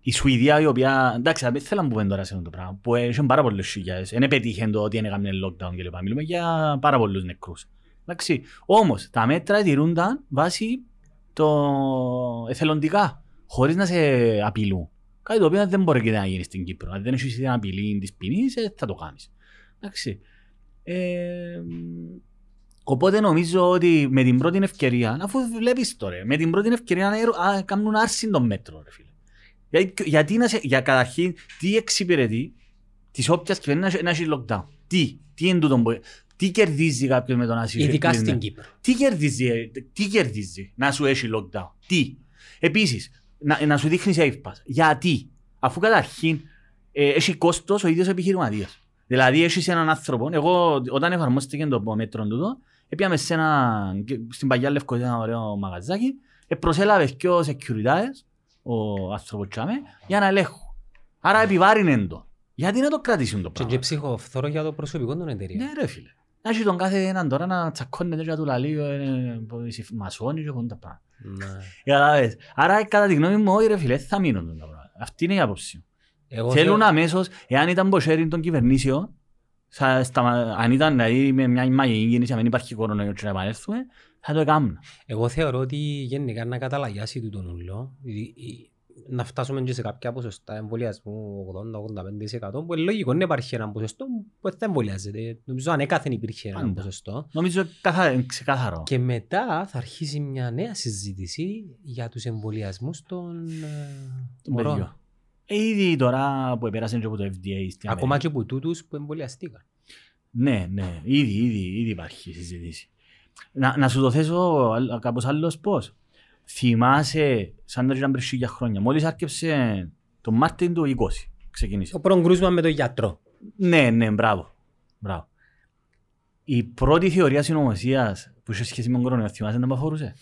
η 0.00 0.12
Σουηδία 0.12 0.60
η 0.60 0.66
οποία, 0.66 1.14
εντάξει, 1.16 1.48
δεν 1.50 1.60
θέλω 1.60 1.82
να 1.82 1.88
πούμε 1.88 2.04
τώρα 2.04 2.24
σε 2.24 2.34
αυτό 2.34 2.50
το 2.50 2.56
πράγμα, 2.56 2.78
που 2.82 2.94
έχει 2.94 3.22
πάρα 3.22 3.42
πολλές 3.42 3.66
χιλιάδες, 3.68 4.10
δεν 4.10 4.28
πετύχε 4.28 4.66
το 4.68 4.82
ότι 4.82 4.98
έκανε 4.98 5.30
lockdown 5.46 5.74
και 5.76 5.82
λοιπά, 5.82 6.02
μιλούμε 6.02 6.22
για 6.22 6.78
πάρα 6.80 6.98
πολλούς 6.98 7.24
νεκρούς. 7.24 7.64
Εντάξει, 8.02 8.42
όμως 8.66 9.10
τα 9.10 9.26
μέτρα 9.26 9.62
τηρούνταν 9.62 10.24
βάσει 10.28 10.80
το 11.32 11.66
εθελοντικά, 12.48 13.24
χωρίς 13.46 13.76
να 13.76 13.86
σε 13.86 13.96
απειλούν. 14.40 14.88
Κάτι 15.22 15.38
το 15.38 15.46
οποίο 15.46 15.68
δεν 15.68 15.82
μπορεί 15.82 16.02
και 16.02 16.10
να 16.10 16.26
γίνει 16.26 16.42
στην 16.42 16.64
Κύπρο. 16.64 16.90
Αν 16.92 17.02
δεν 17.02 17.14
έχεις 17.14 17.34
την 17.36 17.50
απειλή 17.50 17.98
της 17.98 18.14
ποινής, 18.14 18.56
ε, 18.56 18.72
θα 18.76 18.86
το 18.86 18.94
κάνεις. 18.94 19.32
Εντάξει. 19.80 20.20
Ε, 20.82 21.60
Οπότε 22.88 23.20
νομίζω 23.20 23.70
ότι 23.70 24.08
με 24.10 24.22
την 24.22 24.38
πρώτη 24.38 24.58
ευκαιρία, 24.62 25.18
αφού 25.22 25.38
βλέπεις 25.58 25.96
τώρα, 25.96 26.16
με 26.24 26.36
την 26.36 26.50
πρώτη 26.50 26.68
ευκαιρία 26.68 27.08
να 27.08 27.20
ερω- 27.20 27.36
α, 27.40 27.62
κάνουν 27.62 27.94
άρση 27.94 28.30
των 28.30 28.46
μέτρων, 28.46 28.82
ρε 28.84 28.90
φίλε. 28.90 29.06
Γιατί, 29.70 30.02
γιατί 30.10 30.36
να 30.36 30.48
σε, 30.48 30.60
για 30.62 30.80
καταρχήν, 30.80 31.34
τι 31.58 31.76
εξυπηρετεί 31.76 32.52
της 33.10 33.28
όποιας 33.28 33.58
κυβέρνησης 33.58 34.02
να, 34.02 34.10
έχει- 34.10 34.26
να 34.28 34.34
έχει 34.34 34.44
lockdown; 34.46 34.64
Τι, 34.86 35.18
τι 35.34 35.48
είναι 35.48 35.58
τούτο 35.58 35.78
που, 35.78 35.98
τι 36.36 36.50
κερδίζει 36.50 37.06
κάποιος 37.06 37.38
με 37.38 37.46
το 37.46 37.54
να 37.54 37.62
έχει 37.62 37.82
Ειδικά 37.82 38.08
κλεισμένο. 38.08 38.36
στην 38.40 38.50
Κύπρο. 38.50 38.64
Τι 38.80 38.94
κερδίζει, 38.94 39.46
ε, 39.46 39.70
τι 39.92 40.06
κερδίζει 40.08 40.72
να 40.76 40.92
σου 40.92 41.04
έχει 41.04 41.28
lockdown; 41.34 41.68
Τι; 41.86 42.16
Επίσης, 42.58 43.10
να, 43.38 43.66
να 43.66 43.76
σου 43.76 43.88
δείχνει 43.88 44.14
safe 44.16 44.40
pass. 44.42 44.54
Γιατί; 44.64 45.30
Αφού 45.58 45.80
καταρχήν 45.80 46.40
ε, 46.92 47.08
έχει 47.08 47.34
κόστος 47.34 47.84
ο 47.84 47.88
ίδιος 47.88 48.08
επιχειρηματίας. 48.08 48.78
Δηλαδή 49.06 49.42
έχεις 49.44 49.68
έναν 49.68 49.88
άνθρωπο, 49.88 50.28
εγώ 50.32 50.82
όταν 50.90 51.12
εφαρμόστηκε 51.12 51.66
το 51.66 51.94
μέτρο 51.94 52.26
τούτο, 52.26 52.58
έπιαμε 52.88 53.16
σε 53.16 53.34
ένα, 53.34 53.92
στην 54.30 54.48
Παγιά 54.48 54.70
Λευκοσία 54.70 55.06
ένα 55.06 55.18
ωραίο 55.18 55.56
μαγαζάκι, 55.56 56.14
ε, 56.46 56.54
προσέλαβε 56.54 57.06
και 57.06 57.28
ο 57.28 57.38
securities, 57.38 58.24
ο 58.62 59.12
άνθρωπος 59.12 59.48
τσάμε, 59.48 59.72
για 60.06 60.20
να 60.20 60.26
ελέγχουν. 60.26 60.60
Άρα 61.20 61.40
επιβάρυνε 61.40 62.06
το. 62.06 62.26
Γιατί 62.54 62.80
να 62.80 62.88
το 62.88 63.00
κρατήσουν 63.00 63.42
το 63.42 63.48
Και 63.48 63.52
πράγμα; 63.54 63.72
και 63.72 63.78
ψυχοφθόρο 63.78 64.46
για 64.48 64.62
το 64.62 64.72
προσωπικό 64.72 65.16
των 65.16 65.28
εταιρείων. 65.28 65.64
Ναι 65.66 65.72
ρε 65.80 65.86
φίλε. 65.86 66.08
Να 66.42 66.50
έχει 66.50 66.62
τον 66.62 66.76
κάθε 66.76 67.06
έναν 67.06 67.28
τώρα 67.28 67.46
να 67.46 67.70
τσακώνεται 67.70 68.22
και 68.22 68.30
να 68.30 68.36
του 68.36 68.44
λαλεί 68.44 68.78
ε, 68.78 68.94
ε, 68.94 69.40
μασόνι 69.94 70.42
και 70.42 70.48
έχουν 70.48 70.68
τα 70.68 70.76
πράγματα. 70.76 71.02
Ναι. 71.18 71.62
Καταλάβες. 71.84 72.36
Άρα 72.54 72.84
κατά 72.84 73.06
τη 73.06 73.14
γνώμη 73.14 73.36
μου 73.36 73.52
όχι 73.52 73.66
ρε 73.66 73.76
φίλε 73.78 73.98
θα 73.98 74.18
μείνουν 74.20 74.46
τα 74.46 74.52
πράγματα. 74.66 74.92
Αυτή 75.00 75.24
είναι 75.24 75.34
η 75.34 75.40
άποψη 75.40 75.76
μου. 75.76 75.84
Εγώ 76.28 76.50
Θέλουν 76.50 76.78
θεω- 76.78 76.88
αμέσως, 76.88 77.28
εάν 77.46 77.68
ήταν 77.68 77.88
ποσέρι 77.88 78.28
των 78.28 78.40
κυβερνήσεων, 78.40 79.00
θα 79.00 79.06
σταμα- 79.06 79.14
αν 80.58 80.72
ήταν 80.72 80.90
δηλαδή 80.96 81.32
με 81.32 81.46
μια 81.46 81.70
μαγική 81.70 82.08
κίνηση, 82.08 82.32
αν 82.32 82.38
δεν 82.38 82.46
υπάρχει 82.46 82.74
κορονοϊό 82.74 83.12
και 83.12 83.24
να 83.24 83.30
επανέλθουμε, 83.30 83.76
θα 84.20 84.32
το 84.32 84.40
έκαναν. 84.40 84.78
Εγώ 85.06 85.28
θεωρώ 85.28 85.58
ότι 85.58 85.76
γενικά 86.02 86.44
να 86.44 86.58
καταλαγιάσει 86.58 87.20
τούτο 87.20 87.42
νουλό, 87.42 87.92
η- 88.02 88.20
η- 88.20 88.70
να 89.08 89.24
φτάσουμε 89.24 89.60
και 89.62 89.72
σε 89.72 89.82
κάποια 89.82 90.12
ποσοστά 90.12 90.56
εμβολιασμού 90.56 91.44
80-85% 92.50 92.64
που 92.66 92.74
είναι 92.74 92.82
λογικό 92.82 93.14
να 93.14 93.24
υπάρχει 93.24 93.54
ένα 93.54 93.70
ποσοστό 93.70 94.06
που 94.40 94.50
θα 94.50 94.56
εμβολιάζεται. 94.66 95.38
Νομίζω 95.44 95.72
ανέκαθεν 95.72 96.12
υπήρχε 96.12 96.48
ένα 96.48 96.60
Πάντα. 96.60 96.72
ποσοστό. 96.72 97.28
Νομίζω 97.32 97.64
καθα- 97.80 98.10
είναι 98.12 98.22
ξεκάθαρο. 98.26 98.82
Και 98.86 98.98
μετά 98.98 99.66
θα 99.66 99.78
αρχίσει 99.78 100.20
μια 100.20 100.50
νέα 100.50 100.74
συζήτηση 100.74 101.64
για 101.82 102.08
τους 102.08 102.24
εμβολιασμούς 102.24 103.02
των 103.02 103.46
ε, 103.48 103.88
Των 104.42 104.52
μωρών. 104.52 104.96
Παιδιών. 105.46 105.66
Ε, 105.66 105.68
ήδη 105.68 105.96
τώρα 105.96 106.56
που 106.58 106.66
επέρασαν 106.66 107.00
και 107.00 107.06
από 107.06 107.16
το 107.16 107.24
FDA 107.24 107.66
στην 107.70 107.88
Ακόμα 107.90 108.04
Αμερική. 108.14 108.18
και 108.18 108.26
από 108.26 108.44
τούτους 108.44 108.84
που 108.84 108.96
εμβολιαστήκαν. 108.96 109.64
Ναι, 110.30 110.66
ναι, 110.70 111.00
ήδη, 111.04 111.32
ήδη, 111.32 111.58
ήδη 111.80 111.90
υπάρχει 111.90 112.32
συζήτηση. 112.32 112.88
Να, 113.52 113.76
να 113.76 113.88
σου 113.88 114.00
το 114.00 114.10
θέσω 114.10 114.70
άλλ- 114.74 114.98
κάπως 115.00 115.24
άλλος 115.24 115.58
πώς. 115.58 115.94
Θυμάσαι, 116.44 117.52
σαν 117.64 117.86
να 117.86 117.94
ήταν 117.96 118.10
πριν 118.12 118.24
χίλια 118.24 118.48
χρόνια, 118.48 118.80
μόλις 118.80 119.04
άρκεψε 119.04 119.88
το 120.20 120.30
Μάρτιν 120.32 120.74
του 120.74 120.84
20, 120.84 120.94
ξεκίνησε. 121.50 121.92
Το 121.92 122.00
πρώτο 122.00 122.22
κρούσμα 122.22 122.50
με 122.50 122.60
τον 122.62 122.70
γιατρό. 122.70 123.20
Ναι, 123.56 123.90
ναι, 123.90 124.10
μπράβο. 124.10 124.54
μπράβο. 124.98 125.28
Η 126.44 126.62
πρώτη 126.62 127.10
θεωρία 127.10 127.42
συνωμοσίας 127.42 128.32
που 128.42 128.52
είχε 128.52 128.64
σχέση 128.64 128.88
με 128.88 128.94
τον 128.94 129.02
κορονοϊό, 129.02 129.28
θυμάσαι 129.28 129.58
να 129.58 129.66
με 129.66 129.74
αφορούσε; 129.74 130.14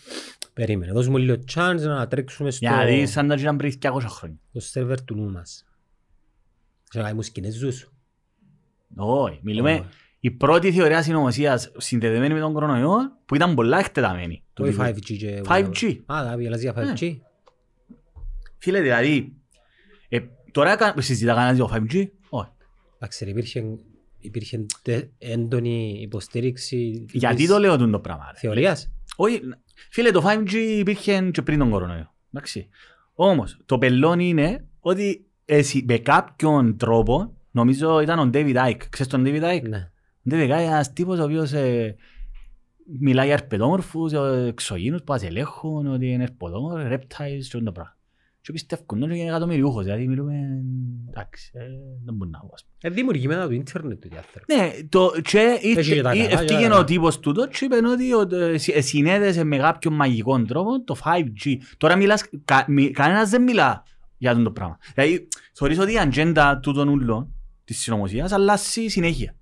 Περίμενε, 0.55 0.91
δώσ' 0.91 1.07
μου 1.07 1.17
λίγο 1.17 1.35
chance 1.53 1.79
να 1.81 2.07
τρέξουμε 2.07 2.51
στο, 2.51 2.65
Για 2.65 2.75
να 2.75 2.85
δεις 2.85 3.11
σαν 3.11 3.25
να 3.25 3.33
ήταν 3.35 3.57
πριν 3.57 3.73
200 3.81 4.01
χρόνια. 4.07 4.37
στο 4.49 4.59
σερβερ 4.59 5.03
του 5.03 5.15
νου 5.15 5.31
μας. 5.31 5.65
Σε 6.89 6.97
να 6.97 7.03
κάνουμε 7.03 7.23
Κινέζους. 7.31 7.89
Όχι, 8.95 9.39
μιλούμε. 9.43 9.71
Όχι. 9.73 9.83
Η 10.19 10.31
πρώτη 10.31 10.71
θεωρία 10.71 11.01
συνωμοσίας 11.03 11.71
συνδεδεμένη 11.77 12.33
με 12.33 12.39
τον 12.39 12.53
κορονοϊό 12.53 12.95
που 13.25 13.35
ήταν 13.35 13.55
πολλά 13.55 13.79
εκτεταμένη. 13.79 14.43
Το 14.53 14.63
Όχι 14.63 14.71
βιβλίο. 14.71 14.93
5G 14.95 15.17
και... 15.17 15.41
5G. 15.47 15.97
Α, 16.13 16.23
θα 16.29 16.35
μιλάς 16.37 16.61
για 16.61 16.73
5G. 16.77 17.17
Φίλε, 18.57 18.81
δηλαδή, 18.81 19.35
ε, 20.09 20.19
τώρα 20.51 20.75
κα- 20.75 20.95
συζητά 21.01 21.33
κανένας 21.33 21.55
για 21.55 21.65
το 21.65 21.73
5G. 21.75 22.05
Όχι. 22.29 22.49
Εντάξει, 22.95 23.23
ρε, 23.23 23.29
υπήρχε, 23.29 23.63
υπήρχε 24.19 24.65
τε- 24.81 25.09
έντονη 25.17 25.99
υποστήριξη 26.01 27.05
Γιατί 27.11 27.35
της 27.35 27.47
το 27.47 27.59
λέω 27.59 27.77
τούτο 27.77 27.99
πράγμα. 27.99 28.29
ρε. 28.33 28.39
θεωρίας; 28.39 28.91
Όχι, 29.15 29.41
φίλε, 29.89 30.11
το 30.11 30.23
5G 30.27 30.53
υπήρχε 30.53 31.29
και 31.33 31.41
πριν 31.41 31.59
τον 31.59 31.69
κορονοϊό. 31.69 32.13
Εντάξει. 32.33 32.67
Όμως, 33.13 33.57
το 33.65 33.77
πελόν 33.77 34.19
είναι 34.19 34.67
ότι 34.79 35.25
εσύ, 35.45 35.85
με 35.87 35.97
κάποιον 35.97 36.77
τρόπο, 36.77 37.37
νομίζω 37.51 37.99
ήταν 37.99 38.19
ο 38.19 38.29
David 38.33 38.55
Icke. 38.55 38.83
Ξέρεις 38.89 39.11
τον 39.11 39.23
David 39.25 39.43
Icke? 39.43 39.69
Ναι. 39.69 39.91
Ο 40.19 40.29
David 40.29 40.43
Icke 40.43 40.59
είναι 40.59 40.61
ένας 40.61 40.93
τύπος 40.93 41.19
ο 41.19 41.23
οποίος 41.23 41.51
ε, 41.51 41.95
μιλάει 42.99 43.25
για 43.25 43.35
ερπετόμορφους, 43.35 44.13
ε, 44.13 44.45
εξωγήινους 44.47 45.03
που 45.03 45.11
μας 45.11 45.23
ελέγχουν, 45.23 45.87
ότι 45.87 46.11
είναι 46.11 46.23
ερπετόμορφοι, 46.23 46.87
reptiles 46.89 47.45
και 47.49 47.57
όλα 47.57 47.65
τα 47.65 47.71
πράγματα. 47.71 47.94
Και 48.45 48.51
πιστεύουν 48.51 49.03
ότι 49.03 49.17
είναι 49.19 49.27
εκατομμυριούχος, 49.29 49.83
δηλαδή 49.83 50.07
μιλούμε, 50.07 50.33
εντάξει, 51.09 51.51
ε, 51.53 51.59
δεν 52.05 52.13
μπορεί 52.15 52.29
να 52.29 52.39
πω. 52.39 52.49
ας 52.53 52.63
πούμε. 52.65 52.75
Ε, 52.81 52.89
δημιουργεί 52.89 53.27
μετά 53.27 53.47
το 53.47 53.53
ίντερνετ 53.53 54.01
του 54.01 54.09
διάθερου. 54.09 54.45
Ναι, 54.55 54.71
το, 54.89 55.11
και 55.23 55.59
Έχει 55.61 55.93
και 55.93 56.01
τα 56.01 56.09
καλά, 56.09 56.23
έφτυγε 56.23 56.59
για- 56.59 56.77
ο 56.77 56.83
τύπος 56.83 57.19
τούτος 57.19 57.47
και 57.57 57.65
είπε 57.65 57.75
ότι 57.87 58.13
ο- 58.13 58.35
ε, 58.35 58.57
συ- 58.57 58.75
ε, 58.75 58.81
συνέδεσε 58.81 59.43
με 59.43 59.57
κάποιον 59.57 59.93
μαγικό 59.93 60.41
τρόπο 60.41 60.83
το 60.83 60.95
5G. 61.03 61.57
Τώρα 61.77 61.95
μιλάς, 61.95 62.23
κα, 62.45 62.65
μι, 62.67 62.91
κανένας 62.91 63.29
δεν 63.29 63.43
μιλά 63.43 63.83
για 64.17 64.31
αυτό 64.31 64.43
το 64.43 64.51
πράγμα. 64.51 64.77
Δηλαδή, 64.95 65.27
θεωρείς 65.53 65.79
ότι 65.79 65.93
η 65.93 65.99
ατζέντα 65.99 66.59
τούτων 66.59 66.87
ούλων 66.87 67.33
της 67.63 67.79
συνωμοσίας 67.79 68.31
αλλάζει 68.31 68.87
συνέχεια. 68.87 69.35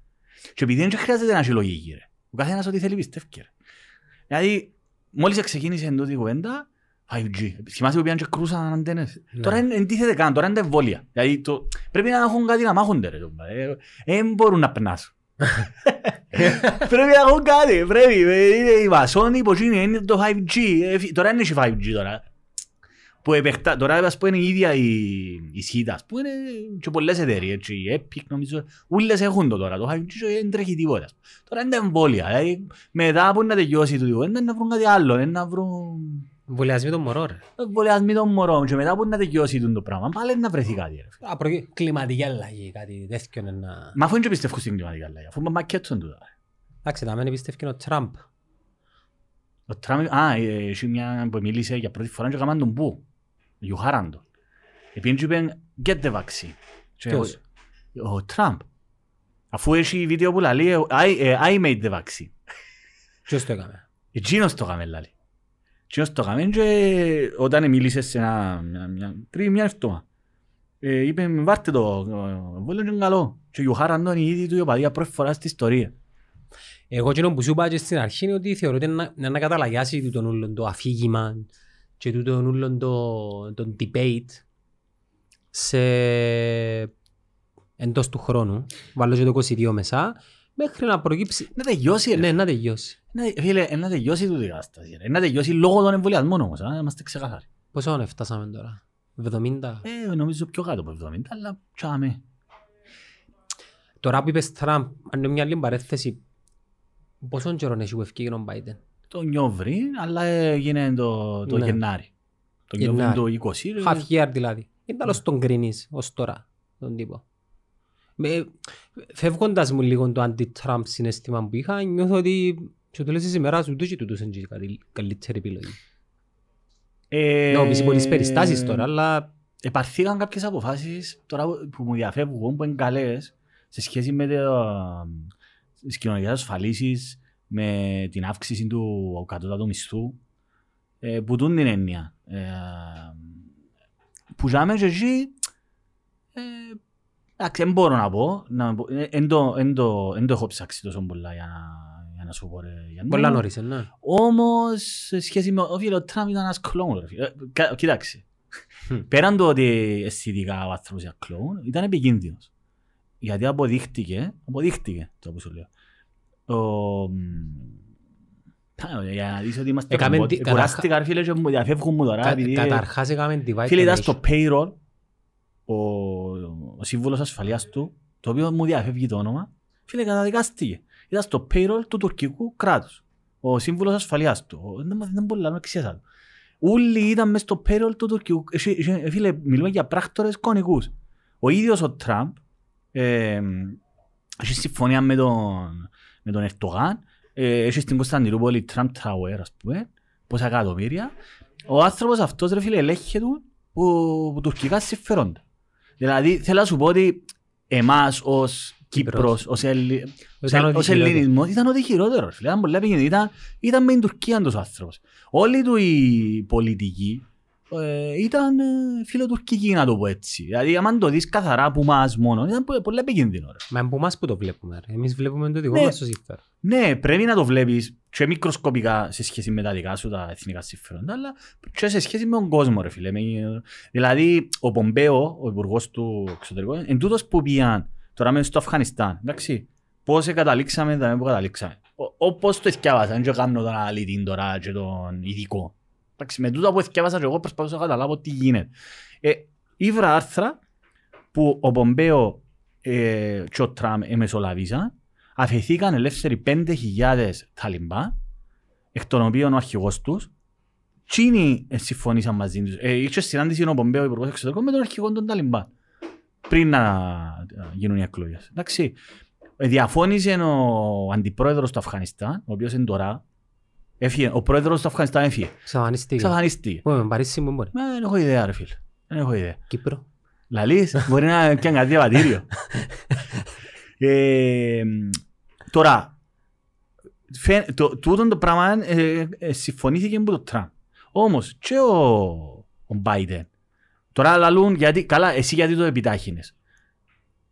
Και 0.54 0.64
επειδή 0.64 0.80
δεν 0.88 0.98
χρειάζεται 0.98 1.32
να 1.34 1.40
έχει 1.40 1.52
λογική, 1.52 1.92
ρε. 1.92 2.10
Ο 2.30 2.36
καθένας 2.38 2.68
ό,τι 2.68 2.80
θέλει 2.80 2.96
πιστεύει, 2.96 3.26
ρε. 3.38 3.52
Δηλαδή, 4.28 4.72
μόλις 5.10 5.40
ξεκίνησε 5.42 5.92
τούτη 5.92 6.12
η 6.12 6.16
κουβέντα, 6.16 6.68
5G. 7.12 7.52
Θυμάσαι 7.70 7.98
που 7.98 8.04
πήγαν 8.04 8.18
και 8.18 8.26
κρούσαν 8.30 8.74
αντένες. 8.74 9.22
Ναι. 9.32 9.42
Τώρα 9.42 9.58
είναι 9.58 9.76
εντίθεται 9.76 10.14
καν, 10.14 10.34
τώρα 10.34 10.46
είναι 10.46 10.56
τα 10.56 10.62
εμβόλια. 10.62 11.04
Δηλαδή, 11.12 11.40
το, 11.40 11.68
πρέπει 11.92 12.10
να 12.10 12.18
έχουν 12.18 12.48
κάτι 12.48 12.64
να 12.64 12.74
μάχονται, 12.74 13.10
ρε. 13.10 13.18
Δεν 14.06 14.34
μπορούν 14.34 14.60
να 14.60 14.72
περνάσουν. 14.72 15.14
πρέπει 16.90 17.10
να 17.16 17.30
έχουν 17.30 17.44
κάτι, 17.44 17.86
πρέπει. 17.88 18.22
Ε, 18.22 18.56
Είναι 18.56 18.70
η 18.70 18.88
βασόνη 18.88 19.42
που 19.42 19.54
είναι, 19.64 19.76
είναι 19.82 20.00
το 20.02 20.20
5G. 20.28 20.58
Ε, 20.84 20.98
φι- 20.98 21.14
Τώρα 21.14 21.30
είναι 21.32 21.42
η 21.42 21.54
5G 21.56 21.92
τώρα. 21.94 22.24
Που 23.22 23.34
επεκτά, 23.34 23.76
τώρα 23.78 23.96
ας 23.96 24.18
πούμε 24.18 24.38
είναι 24.38 24.46
η 24.46 24.50
ίδια 24.50 24.74
η, 24.74 24.84
η 25.52 25.62
ΣΥΤΑ, 25.62 26.00
που 26.08 26.18
είναι 26.20 26.30
και 26.80 26.90
πολλές 26.90 27.20
εταιρείες, 27.20 27.54
έτσι, 27.54 27.76
η 27.76 28.00
Epic 28.02 28.22
νομίζω, 28.28 28.64
ούλες 28.88 29.22
έχουν 29.22 29.50
το 29.50 29.58
τώρα, 29.58 29.78
το 29.78 29.90
5G 29.92 30.06
και 30.06 30.26
δεν 30.42 30.52
τρέχει 30.52 30.76
τίποτα. 30.76 31.08
Τώρα 31.50 31.62
είναι 31.62 31.70
τα 31.70 31.84
εμβόλια, 31.84 32.26
δηλαδή 32.28 32.68
μετά 32.92 33.32
που 33.34 33.44
να 33.44 33.56
τελειώσει 33.56 33.98
το 34.00 34.06
τίποτα, 34.06 34.26
είναι 34.30 34.40
να 34.40 34.54
βρουν 34.56 34.70
κάτι 34.70 34.86
άλλο, 34.86 35.14
είναι 35.14 35.26
να 35.32 35.46
βρουν 35.48 36.00
Εμβολιασμοί 36.50 36.90
των 36.90 37.02
μωρών, 37.02 37.26
ρε. 37.26 37.38
εμβολιασμοί 37.64 38.14
των 38.14 38.34
μωρών 38.34 38.66
και 38.66 38.76
μετά 38.76 38.96
που 38.96 39.08
να 39.08 39.18
τελειώσει 39.18 39.72
το 39.72 39.82
πράγμα, 39.82 40.10
πάλι 40.10 40.38
να 40.40 40.50
βρεθεί 40.50 40.74
κάτι. 40.74 40.96
Ρε. 40.96 41.08
φίλε. 41.12 41.30
Α, 41.32 41.38
προκει- 41.38 41.74
Κλιματική 41.74 42.24
αλλαγή, 42.24 42.72
κάτι 42.72 43.08
τέτοιο 43.10 43.42
είναι 43.42 43.52
να... 43.52 43.92
Μα 43.96 44.06
αφού 44.06 44.20
δεν 44.22 44.30
πιστεύω 44.30 44.58
στην 44.58 44.76
κλιματική 44.76 45.04
αλλαγή, 45.04 45.28
αφού 45.28 45.40
είμαι 45.40 45.50
μακέτσον 45.50 46.00
τούτα. 46.00 46.18
ρε. 46.20 46.38
Εντάξει, 46.80 47.06
τα 47.06 47.16
μένει 47.16 47.30
πιστεύει 47.30 47.66
ο 47.66 47.76
Τραμπ. 47.76 48.14
Ο 49.66 49.76
Τραμπ, 49.76 50.06
α, 50.14 50.32
ε, 50.36 50.70
έχει 50.70 50.88
μια 50.88 51.28
που 51.32 51.40
μίλησε 51.42 51.76
για 51.76 51.92
πρώτη 51.92 52.10
φορά 52.10 52.30
και 52.30 52.36
έκαναν 52.36 52.58
τον 52.58 52.74
που, 52.74 53.06
γιουχάραν 53.60 54.12
τον. 54.12 54.26
Επειδή 54.94 55.16
του 55.16 55.24
είπαν, 55.34 55.62
get 55.86 56.02
the 56.04 56.12
vaccine. 56.14 56.54
Και 56.96 57.10
Ποιος; 57.10 57.36
ο- 58.04 58.10
Ο 58.16 58.24
Τραμπ. 58.24 58.60
Αφού 59.50 59.74
έχει 59.74 60.06
βίντεο 60.08 60.32
που 60.32 60.40
λέει, 60.40 60.86
I, 60.90 61.16
ε, 61.20 61.38
I 61.42 61.60
made 61.66 61.84
the 61.84 61.92
vaccine. 61.92 62.32
Ποιος 63.22 63.46
το 63.46 63.54
έκαμε; 63.54 63.90
Εκείνος 64.12 64.54
το 64.54 64.66
έκαμε, 64.66 64.86
λέει. 64.86 65.14
Εκείνος 65.96 66.14
το 66.14 66.22
έκαμε 66.22 66.44
και 66.46 67.34
όταν 67.38 67.70
μίλησε 67.70 68.02
σε 68.02 68.18
ένα, 68.18 68.62
μια, 68.62 68.88
μια, 68.88 69.16
πριν 69.30 69.52
μια 69.52 69.64
εβδομάδα. 69.64 70.06
Ε, 70.80 71.00
είπε, 71.00 71.28
βάρτε 71.28 71.72
το, 71.72 72.08
ε, 72.10 72.62
βόλιο 72.62 72.82
είναι 72.82 72.98
καλό. 72.98 73.40
Και 73.52 73.62
γιουχάραν 73.62 74.04
τον 74.04 74.18
οι 74.18 74.26
ίδιοι 74.28 74.48
του 74.48 74.56
η 74.56 74.60
οπαδία 74.60 74.92
πρώτη 74.92 75.12
φορά 75.12 75.34
στην 75.34 75.50
ιστορία. 75.50 75.94
Εγώ 76.88 77.10
εκείνο 77.10 77.34
που 77.34 77.42
σου 77.42 77.52
είπα 77.52 77.70
και 77.70 77.78
στην 77.78 77.98
αρχή 77.98 78.26
είναι 78.26 78.34
ότι 78.34 78.56
θεωρώ 78.56 78.76
ότι 78.76 78.86
είναι 78.86 79.12
να, 79.16 79.30
να 79.30 79.40
καταλαγιάσει 79.40 80.10
τον 80.10 80.26
ούλον 80.26 80.56
το 80.56 80.66
αφήγημα 80.66 81.36
και 81.98 82.12
τον 82.12 82.46
ούλον 82.46 82.80
το, 82.80 83.54
το 83.54 83.76
debate 83.80 84.30
σε 85.50 85.80
εντός 87.76 88.10
του 88.10 88.18
χρόνου. 88.18 88.66
Βάλω 88.94 89.16
και 89.16 89.24
το 89.24 89.34
22 89.36 89.72
μέσα 89.72 90.16
μέχρι 90.54 90.86
να 90.86 91.02
προκύψει. 91.02 91.50
Να 91.56 91.64
τελειώσει, 91.64 92.10
ρε. 92.12 92.18
Ναι, 92.20 92.32
να 92.32 92.46
τελειώσει. 92.46 93.04
Να- 93.12 93.24
Φίλε, 93.42 93.62
ε, 93.64 93.76
να 93.76 93.90
τελειώσει 93.90 94.28
τούτη 94.28 94.44
η 94.46 94.48
κατάσταση. 94.48 94.98
ρε. 95.02 95.10
Να 95.10 95.20
τελειώσει 95.20 95.52
λόγω 95.52 95.82
των 95.84 95.94
εμβολιασμών 95.94 96.42
όμως, 96.42 96.62
α, 96.62 96.70
να 96.70 96.78
είμαστε 96.78 97.04
ξεκάθαροι. 97.04 97.46
Πόσο 97.72 97.92
ώρες 97.92 98.10
φτάσαμε 98.10 98.46
τώρα; 98.52 98.86
70. 99.24 99.82
Ε, 99.84 100.16
νομίζω 100.16 100.46
πιο 100.46 100.64
κάτω 100.64 100.82
από 100.82 100.92
70, 100.92 101.22
αλλά 101.30 101.60
τσάμε. 101.76 102.22
Τώρα 104.00 104.24
που 104.24 104.30
είπες 104.30 104.52
Τραμπ, 104.52 104.84
αν 105.12 105.20
είναι 105.24 105.28
μια 105.28 105.44
άλλη 105.44 105.58
παρέθεση, 105.58 106.22
πόσο 107.30 107.56
καιρό 107.56 107.78
έχει 107.80 107.94
που 107.96 108.02
ευκήγε 108.02 108.34
ο 108.34 108.46
Biden; 108.50 108.76
Το 109.08 109.22
νιόβρι, 109.22 109.82
αλλά 110.02 110.24
έγινε 110.24 110.94
το, 110.94 111.46
το 111.46 111.58
Ναι. 111.58 111.66
Γενάρη. 111.66 112.12
Το 112.68 112.78
νιόβρι 112.78 113.00
Γενάρη. 113.02 113.20
το 113.20 113.50
20. 113.50 113.72
ρε. 113.74 113.82
Half 113.86 114.02
year 114.10 114.30
δηλαδή. 114.32 114.70
Είναι 114.86 114.98
τέλος 114.98 115.22
τον 115.22 115.40
κρίνεις 115.40 115.88
ως 115.92 116.14
τώρα 116.14 116.48
τον 116.80 116.96
τύπο. 116.96 117.24
Με, 118.16 118.46
φεύγοντας 119.14 119.72
μου 119.72 119.82
λίγο 119.82 120.12
το 120.12 120.24
anti-Trump 120.36 120.82
συναίσθημα 120.84 121.48
που 121.48 121.56
είχα, 121.56 121.84
νιώθω 121.84 122.16
ότι 122.16 122.58
στο 122.92 123.04
τέλος 123.04 123.22
της 123.22 123.34
ημέρας 123.34 123.68
ούτε 123.68 123.86
και 123.86 123.96
τούτος 123.96 124.20
είναι 124.20 124.30
και 124.30 124.46
καλή- 124.48 124.82
καλύτερη 124.92 125.38
επιλογή. 125.38 125.74
Ε, 127.08 127.54
Να 127.58 127.68
πεις 127.68 127.84
πολλές 127.84 128.08
περιστάσεις 128.08 128.64
τώρα, 128.66 128.84
αλλά 128.84 129.34
Επαρθήκαν 129.66 130.18
κάποιες 130.18 130.44
αποφάσεις 130.44 131.22
τώρα 131.26 131.46
που- 131.46 131.70
που 131.72 131.84
μου 131.84 131.94
διαφεύγουν, 131.94 132.56
που 132.56 132.64
είναι 132.64 132.74
καλές, 132.76 133.36
σε 133.70 133.82
σχέση 133.82 134.12
με 134.12 134.28
το, 134.28 134.64
τις 135.82 135.98
κοινωνικές 135.98 136.30
ασφαλίσεις, 136.32 137.20
με 137.48 138.08
την 138.12 138.26
αύξηση 138.26 138.68
του 138.68 139.26
κατώτατου 139.28 139.66
μισθού, 139.66 140.14
ε, 141.00 141.20
που 141.20 141.36
τούν 141.36 141.56
την 141.56 141.68
έννοια. 141.68 142.16
Ε, 142.26 142.42
που 144.36 144.48
ζάμε 144.48 144.74
και 144.74 144.86
εκεί, 144.86 145.28
ε, 146.34 146.42
εντάξει, 147.44 147.64
δεν 147.64 147.72
μπορώ 147.74 147.96
να 147.96 148.10
πω, 148.10 148.46
να 148.50 148.76
πω, 148.76 148.86
ε, 148.90 149.04
εν 149.04 149.28
το- 149.28 149.56
εν 149.58 149.74
το 149.74 150.14
εν 150.18 150.26
το 150.26 150.34
έχω 150.34 150.48
ψάξει 150.48 150.82
τόσο 150.82 151.02
πολλά 151.02 151.34
για 151.34 151.46
να, 151.46 151.60
για 152.16 152.24
να 152.24 152.32
σου 152.32 152.50
πω, 152.50 152.60
ρε, 152.62 152.70
Γιάννη. 152.92 153.10
πολλά 153.10 153.30
νωρίς, 153.30 153.58
ε, 153.58 153.62
ναι. 153.62 153.88
Όμως, 154.00 154.82
σε 154.84 155.20
σχέση 155.20 155.52
με 155.52 155.62
ο 155.62 155.78
φίλο 155.80 156.04
Τραμπ 156.04 156.30
ήταν 156.30 156.44
ένας 156.44 156.60
κλόουν. 156.60 157.00
ρε 157.00 157.08
φίλε. 157.08 157.24
Ε, 157.26 157.32
κα- 157.54 157.76
Κοίταξε. 157.76 158.26
Μμ. 158.90 158.96
Πέραν 159.08 159.38
το 159.38 159.48
ότι 159.48 160.02
αισθητικά 160.06 160.68
ο 160.68 160.72
άνθρωπος 160.72 161.04
είναι 161.04 161.14
κλόουν, 161.20 161.58
ήταν 161.66 161.84
επικίνδυνος. 161.84 162.52
Γιατί 163.18 163.46
αποδείχτηκε, 163.46 164.34
αποδείχτηκε 164.48 165.12
το 165.20 165.32
που 165.32 165.40
σου 165.40 165.52
λέω. 165.54 165.68
Ο, 166.60 167.10
μ, 167.10 167.16
για 169.12 169.32
να 169.32 169.42
δεις 169.42 169.58
ότι 169.58 169.70
είμαστε 169.70 169.96
Έκαμε 169.96 170.16
ρομπότ. 170.16 170.30
τι- 170.32 170.42
Κουράστηκα 170.50 170.98
ρε 170.98 171.04
φίλε 171.04 171.22
και 171.24 171.34
μου 171.34 171.50
διαφεύγουν 171.50 171.96
μου 171.96 172.06
τώρα. 172.06 172.22
Κα- 172.22 172.30
επειδή- 172.32 172.54
Καταρχάς 172.54 173.10
έκαμε 173.10 173.44
divide 173.48 173.66
Φίλε, 173.68 173.82
ήταν 173.82 173.96
and 173.96 174.02
στο 174.02 174.20
payroll, 174.28 174.72
ο, 175.74 176.76
ο 176.78 176.84
σύμβουλος 176.84 177.20
ασφαλείας 177.20 177.70
του, 177.70 177.94
το 178.20 178.30
οποίο 178.30 178.52
μου 178.52 178.66
διαφεύγει 178.66 179.06
το 179.08 179.18
όνομα, 179.18 179.52
φίλε 179.86 180.04
καταδικάστηκε. 180.04 180.82
Ήταν 181.10 181.24
στο 181.24 181.48
payroll 181.54 181.82
του 181.88 181.98
τουρκικού 181.98 182.56
κράτους. 182.56 183.04
Ο 183.40 183.60
σύμβουλος 183.60 183.94
ασφαλείας 183.94 184.46
του. 184.46 184.62
Ο- 184.64 184.84
Δεν, 184.84 185.10
δεν 185.14 185.24
μπορεί 185.24 185.42
να 185.42 185.52
με 185.52 185.58
εξιάσα. 185.58 186.02
Όλοι 186.60 187.00
ήταν 187.00 187.30
μέσα 187.30 187.44
στο 187.44 187.62
payroll 187.68 187.96
του 187.98 188.06
τουρκικού. 188.08 188.44
Εσύ- 188.52 188.76
εσύ- 188.80 189.10
Φίλε, 189.10 189.32
μιλούμε 189.44 189.70
για 189.70 189.86
πράκτορες 189.86 190.38
κονικούς. 190.38 190.90
Ο 191.40 191.50
ίδιος 191.50 191.82
ο 191.82 191.92
Τραμπ 191.92 192.36
ε, 192.92 193.42
έχει 194.44 194.54
συμφωνία 194.54 195.02
με 195.02 195.16
τον, 195.16 195.90
με 196.24 196.32
τον 196.32 196.42
Ερτογάν. 196.44 197.00
Ε, 197.34 197.64
έχει 197.64 197.80
στην 197.80 197.96
Κωνσταντινούπολη 197.96 198.66
Trump 198.74 198.86
Tower, 199.04 199.38
ας 199.40 199.52
πούμε, 199.52 199.90
πόσα 200.28 200.46
εκατομμύρια. 200.46 201.12
Ο 201.68 201.84
άνθρωπος 201.84 202.20
αυτός, 202.20 202.52
ρε 202.52 202.62
φίλε, 202.62 202.78
ελέγχεται 202.78 203.26
που, 203.74 204.32
που 204.34 204.40
τουρκικά 204.44 204.80
συμφέροντα. 204.80 205.43
Δηλαδή, 206.04 206.38
θέλω 206.38 206.60
να 206.60 206.66
σου 206.66 206.78
πω 206.78 206.86
ότι 206.86 207.26
εμάς 207.68 208.22
ως 208.24 208.76
Κύπρος, 208.90 209.16
Κύπρος. 209.16 209.46
ως, 209.46 209.64
Ελλη... 209.64 210.14
Ήταν 210.40 210.66
ό,τι 210.66 210.78
ως 210.78 210.86
χειρότερο. 210.86 211.10
ελληνισμός, 211.10 211.50
ήταν 211.50 211.68
ό,τι 211.68 211.84
χειρότερο. 211.84 212.26
ρε 212.26 212.32
Φίλε. 212.32 212.48
Ήταν 212.48 212.62
πολύ 212.62 212.76
επικίνδυνο. 212.76 213.08
Ήταν, 213.08 213.30
ήταν 213.60 213.84
με 213.84 213.92
την 213.92 214.02
Τουρκία 214.02 214.42
τους 214.42 214.56
ο 214.56 214.60
άνθρωπος. 214.60 215.00
Όλοι 215.30 215.64
του 215.64 215.76
οι 215.76 216.46
πολιτικοί 216.48 217.22
ε, 217.22 217.33
ήταν 218.20 218.60
ε, 218.60 218.64
φιλοτουρκικοί, 219.06 219.74
να 219.74 219.86
το 219.86 219.98
πω 219.98 220.06
έτσι. 220.08 220.44
Δηλαδή, 220.44 220.78
άμα 220.78 220.98
το 220.98 221.08
δεις 221.10 221.30
καθαρά 221.30 221.66
από 221.66 221.82
εμάς 221.82 222.18
μόνος, 222.18 222.48
ήταν 222.50 222.64
πο- 222.64 222.82
πολύ 222.82 223.00
επικίνδυνο. 223.00 223.48
Ρε. 223.48 223.58
Μα 223.70 223.80
από 223.80 223.96
εμάς 223.96 224.18
που 224.18 224.26
το 224.28 224.38
βλέπουμε. 224.38 224.80
ρε. 224.88 224.94
Εμείς 224.94 225.16
βλέπουμε 225.16 225.52
το 225.52 225.60
δικό 225.62 225.74
Ναι. 225.74 225.84
μας 225.84 225.98
το 225.98 226.06
συμφέρον. 226.06 226.44
Ναι, 226.60 226.96
πρέπει 226.96 227.24
να 227.24 227.36
το 227.36 227.46
βλέπεις 227.46 227.98
και 228.10 228.28
μικροσκοπικά 228.28 229.12
σε 229.12 229.24
σχέση 229.24 229.52
με 229.52 229.62
τα 229.62 229.72
δικά 229.74 229.96
σου 229.96 230.10
τα 230.10 230.28
εθνικά 230.32 230.62
συμφέροντα, 230.62 231.14
αλλά 231.14 231.34
και 231.72 231.88
σε 231.88 232.00
σχέση 232.00 232.26
με 232.26 232.38
τον 232.38 232.50
κόσμο, 232.50 232.82
ρε 232.82 232.90
φίλε. 232.90 233.12
Με- 233.12 233.22
Δηλαδή, 233.92 234.50
ο 234.60 234.72
Πομπέο, 234.72 235.38
ο 235.42 235.50
υπουργός 235.50 235.90
του 235.92 236.28
εξωτερικών, 236.32 236.84
εν 236.88 236.98
τούτος 236.98 237.26
που 237.26 237.42
πήγαν 237.42 237.90
τώρα 238.14 238.32
μέσα 238.32 238.46
στο 238.46 238.60
Αφγανιστάν, 238.60 239.20
εντάξει, 239.24 239.68
πώς 240.04 240.26
καταλήξαμε, 240.26 240.98
δεν 240.98 241.18
που 241.18 241.24
καταλήξαμε. 241.24 241.78
Ο- 241.96 242.14
Όπως 242.28 242.60
το 242.60 242.68
εθιάβασα, 242.68 243.20
δεν 243.20 243.34
κάνω 243.34 243.62
τον 243.64 243.74
αναλυτή 243.74 244.24
τώρα 244.24 244.60
και 244.60 244.72
τον 244.72 245.20
ειδικό. 245.22 245.76
Εντάξει, 246.14 246.42
με 246.42 246.52
τούτα 246.52 246.72
που 246.74 246.80
εθιάβασα 246.80 247.20
και 247.20 247.26
εγώ 247.26 247.40
προσπαθούσα 247.40 247.76
να 247.76 247.82
καταλάβω 247.82 248.18
τι 248.18 248.30
γίνεται. 248.30 248.70
Ε, 249.20 249.32
ήβρα 249.78 250.16
άρθρα 250.16 250.60
που 251.32 251.58
ο 251.62 251.72
Πομπέο 251.72 252.42
ε, 252.82 253.44
και 253.50 253.62
ο 253.62 253.70
Τραμ 253.70 254.02
εμεσολαβήσαν 254.04 254.94
αφαιθήκαν 255.36 255.94
ελεύθεροι 255.94 256.44
5.000 256.46 257.32
Ταλιμπάν, 257.54 258.16
εκ 258.92 259.06
των 259.06 259.22
οποίων 259.22 259.54
ο 259.54 259.56
αρχηγός 259.56 260.02
τους, 260.02 260.32
Τσίνοι 261.08 261.66
ε, 261.68 261.78
συμφωνήσαν 261.78 262.36
μαζί 262.36 262.64
τους. 262.64 262.76
Ε, 262.80 262.92
είχε 262.92 263.22
συνάντηση 263.22 263.64
ο 263.68 263.74
Πομπέο, 263.74 264.02
ο 264.02 264.06
Υπουργός 264.06 264.28
Εξωτερικών, 264.28 264.64
με 264.64 264.72
τον 264.72 264.80
αρχηγό 264.80 265.12
των 265.12 265.26
Ταλιμπάν, 265.26 265.68
πριν 266.50 266.70
να 266.70 266.80
ε, 267.58 267.70
γίνουν 267.74 267.98
οι 267.98 268.02
εκλογές. 268.02 268.48
Εντάξει, 268.52 268.94
ε, 269.58 269.68
διαφώνησε 269.68 270.34
ο 270.34 271.12
αντιπρόεδρος 271.12 271.72
του 271.72 271.80
Αφγανιστάν, 271.80 272.44
ο 272.46 272.54
οποίος 272.54 272.74
είναι 272.74 272.84
τώρα, 272.84 273.24
έφυγε, 274.04 274.30
ο 274.34 274.42
πρόεδρος 274.42 274.82
του 274.82 274.88
Αφγανιστάν 274.88 275.24
έφυγε, 275.24 275.50
Ξαφανιστήκε. 275.64 276.16
εξαφανίστηκε. 276.16 276.82
Πού 276.82 276.92
με 276.92 277.08
Παρίσι 277.08 277.42
μου 277.42 277.52
μπορεί. 277.52 277.70
Μα 277.74 277.92
δεν 277.94 278.04
έχω 278.04 278.16
ιδέα 278.16 278.46
ρε 278.46 278.52
φίλε, 278.52 278.74
δεν 279.08 279.18
έχω 279.18 279.34
ιδέα. 279.34 279.56
Κύπρο. 279.68 280.06
Λαλείς, 280.48 280.96
μπορεί 281.10 281.26
να 281.26 281.56
πιάνε 281.56 281.78
κάτι 281.78 281.90
διαβατήριο. 281.90 282.46
ε, 283.98 284.84
τώρα, 285.72 286.18
φαι, 287.40 287.66
το, 287.74 287.98
τούτο 287.98 288.28
το 288.28 288.38
πράγμα 288.38 288.86
ε, 288.86 289.30
ε, 289.38 289.54
συμφωνήθηκε 289.54 290.20
με 290.20 290.26
τον 290.26 290.44
Τραμπ. 290.44 290.68
Όμως 291.12 291.56
και 291.60 291.80
ο, 291.80 291.94
ο 292.88 293.02
Biden, 293.04 293.46
τώρα 294.12 294.38
λαλούν, 294.38 294.76
γιατί, 294.76 295.06
καλά, 295.06 295.32
εσύ 295.32 295.56
γιατί 295.56 295.76
το 295.76 295.84
επιτάχυνες. 295.84 296.56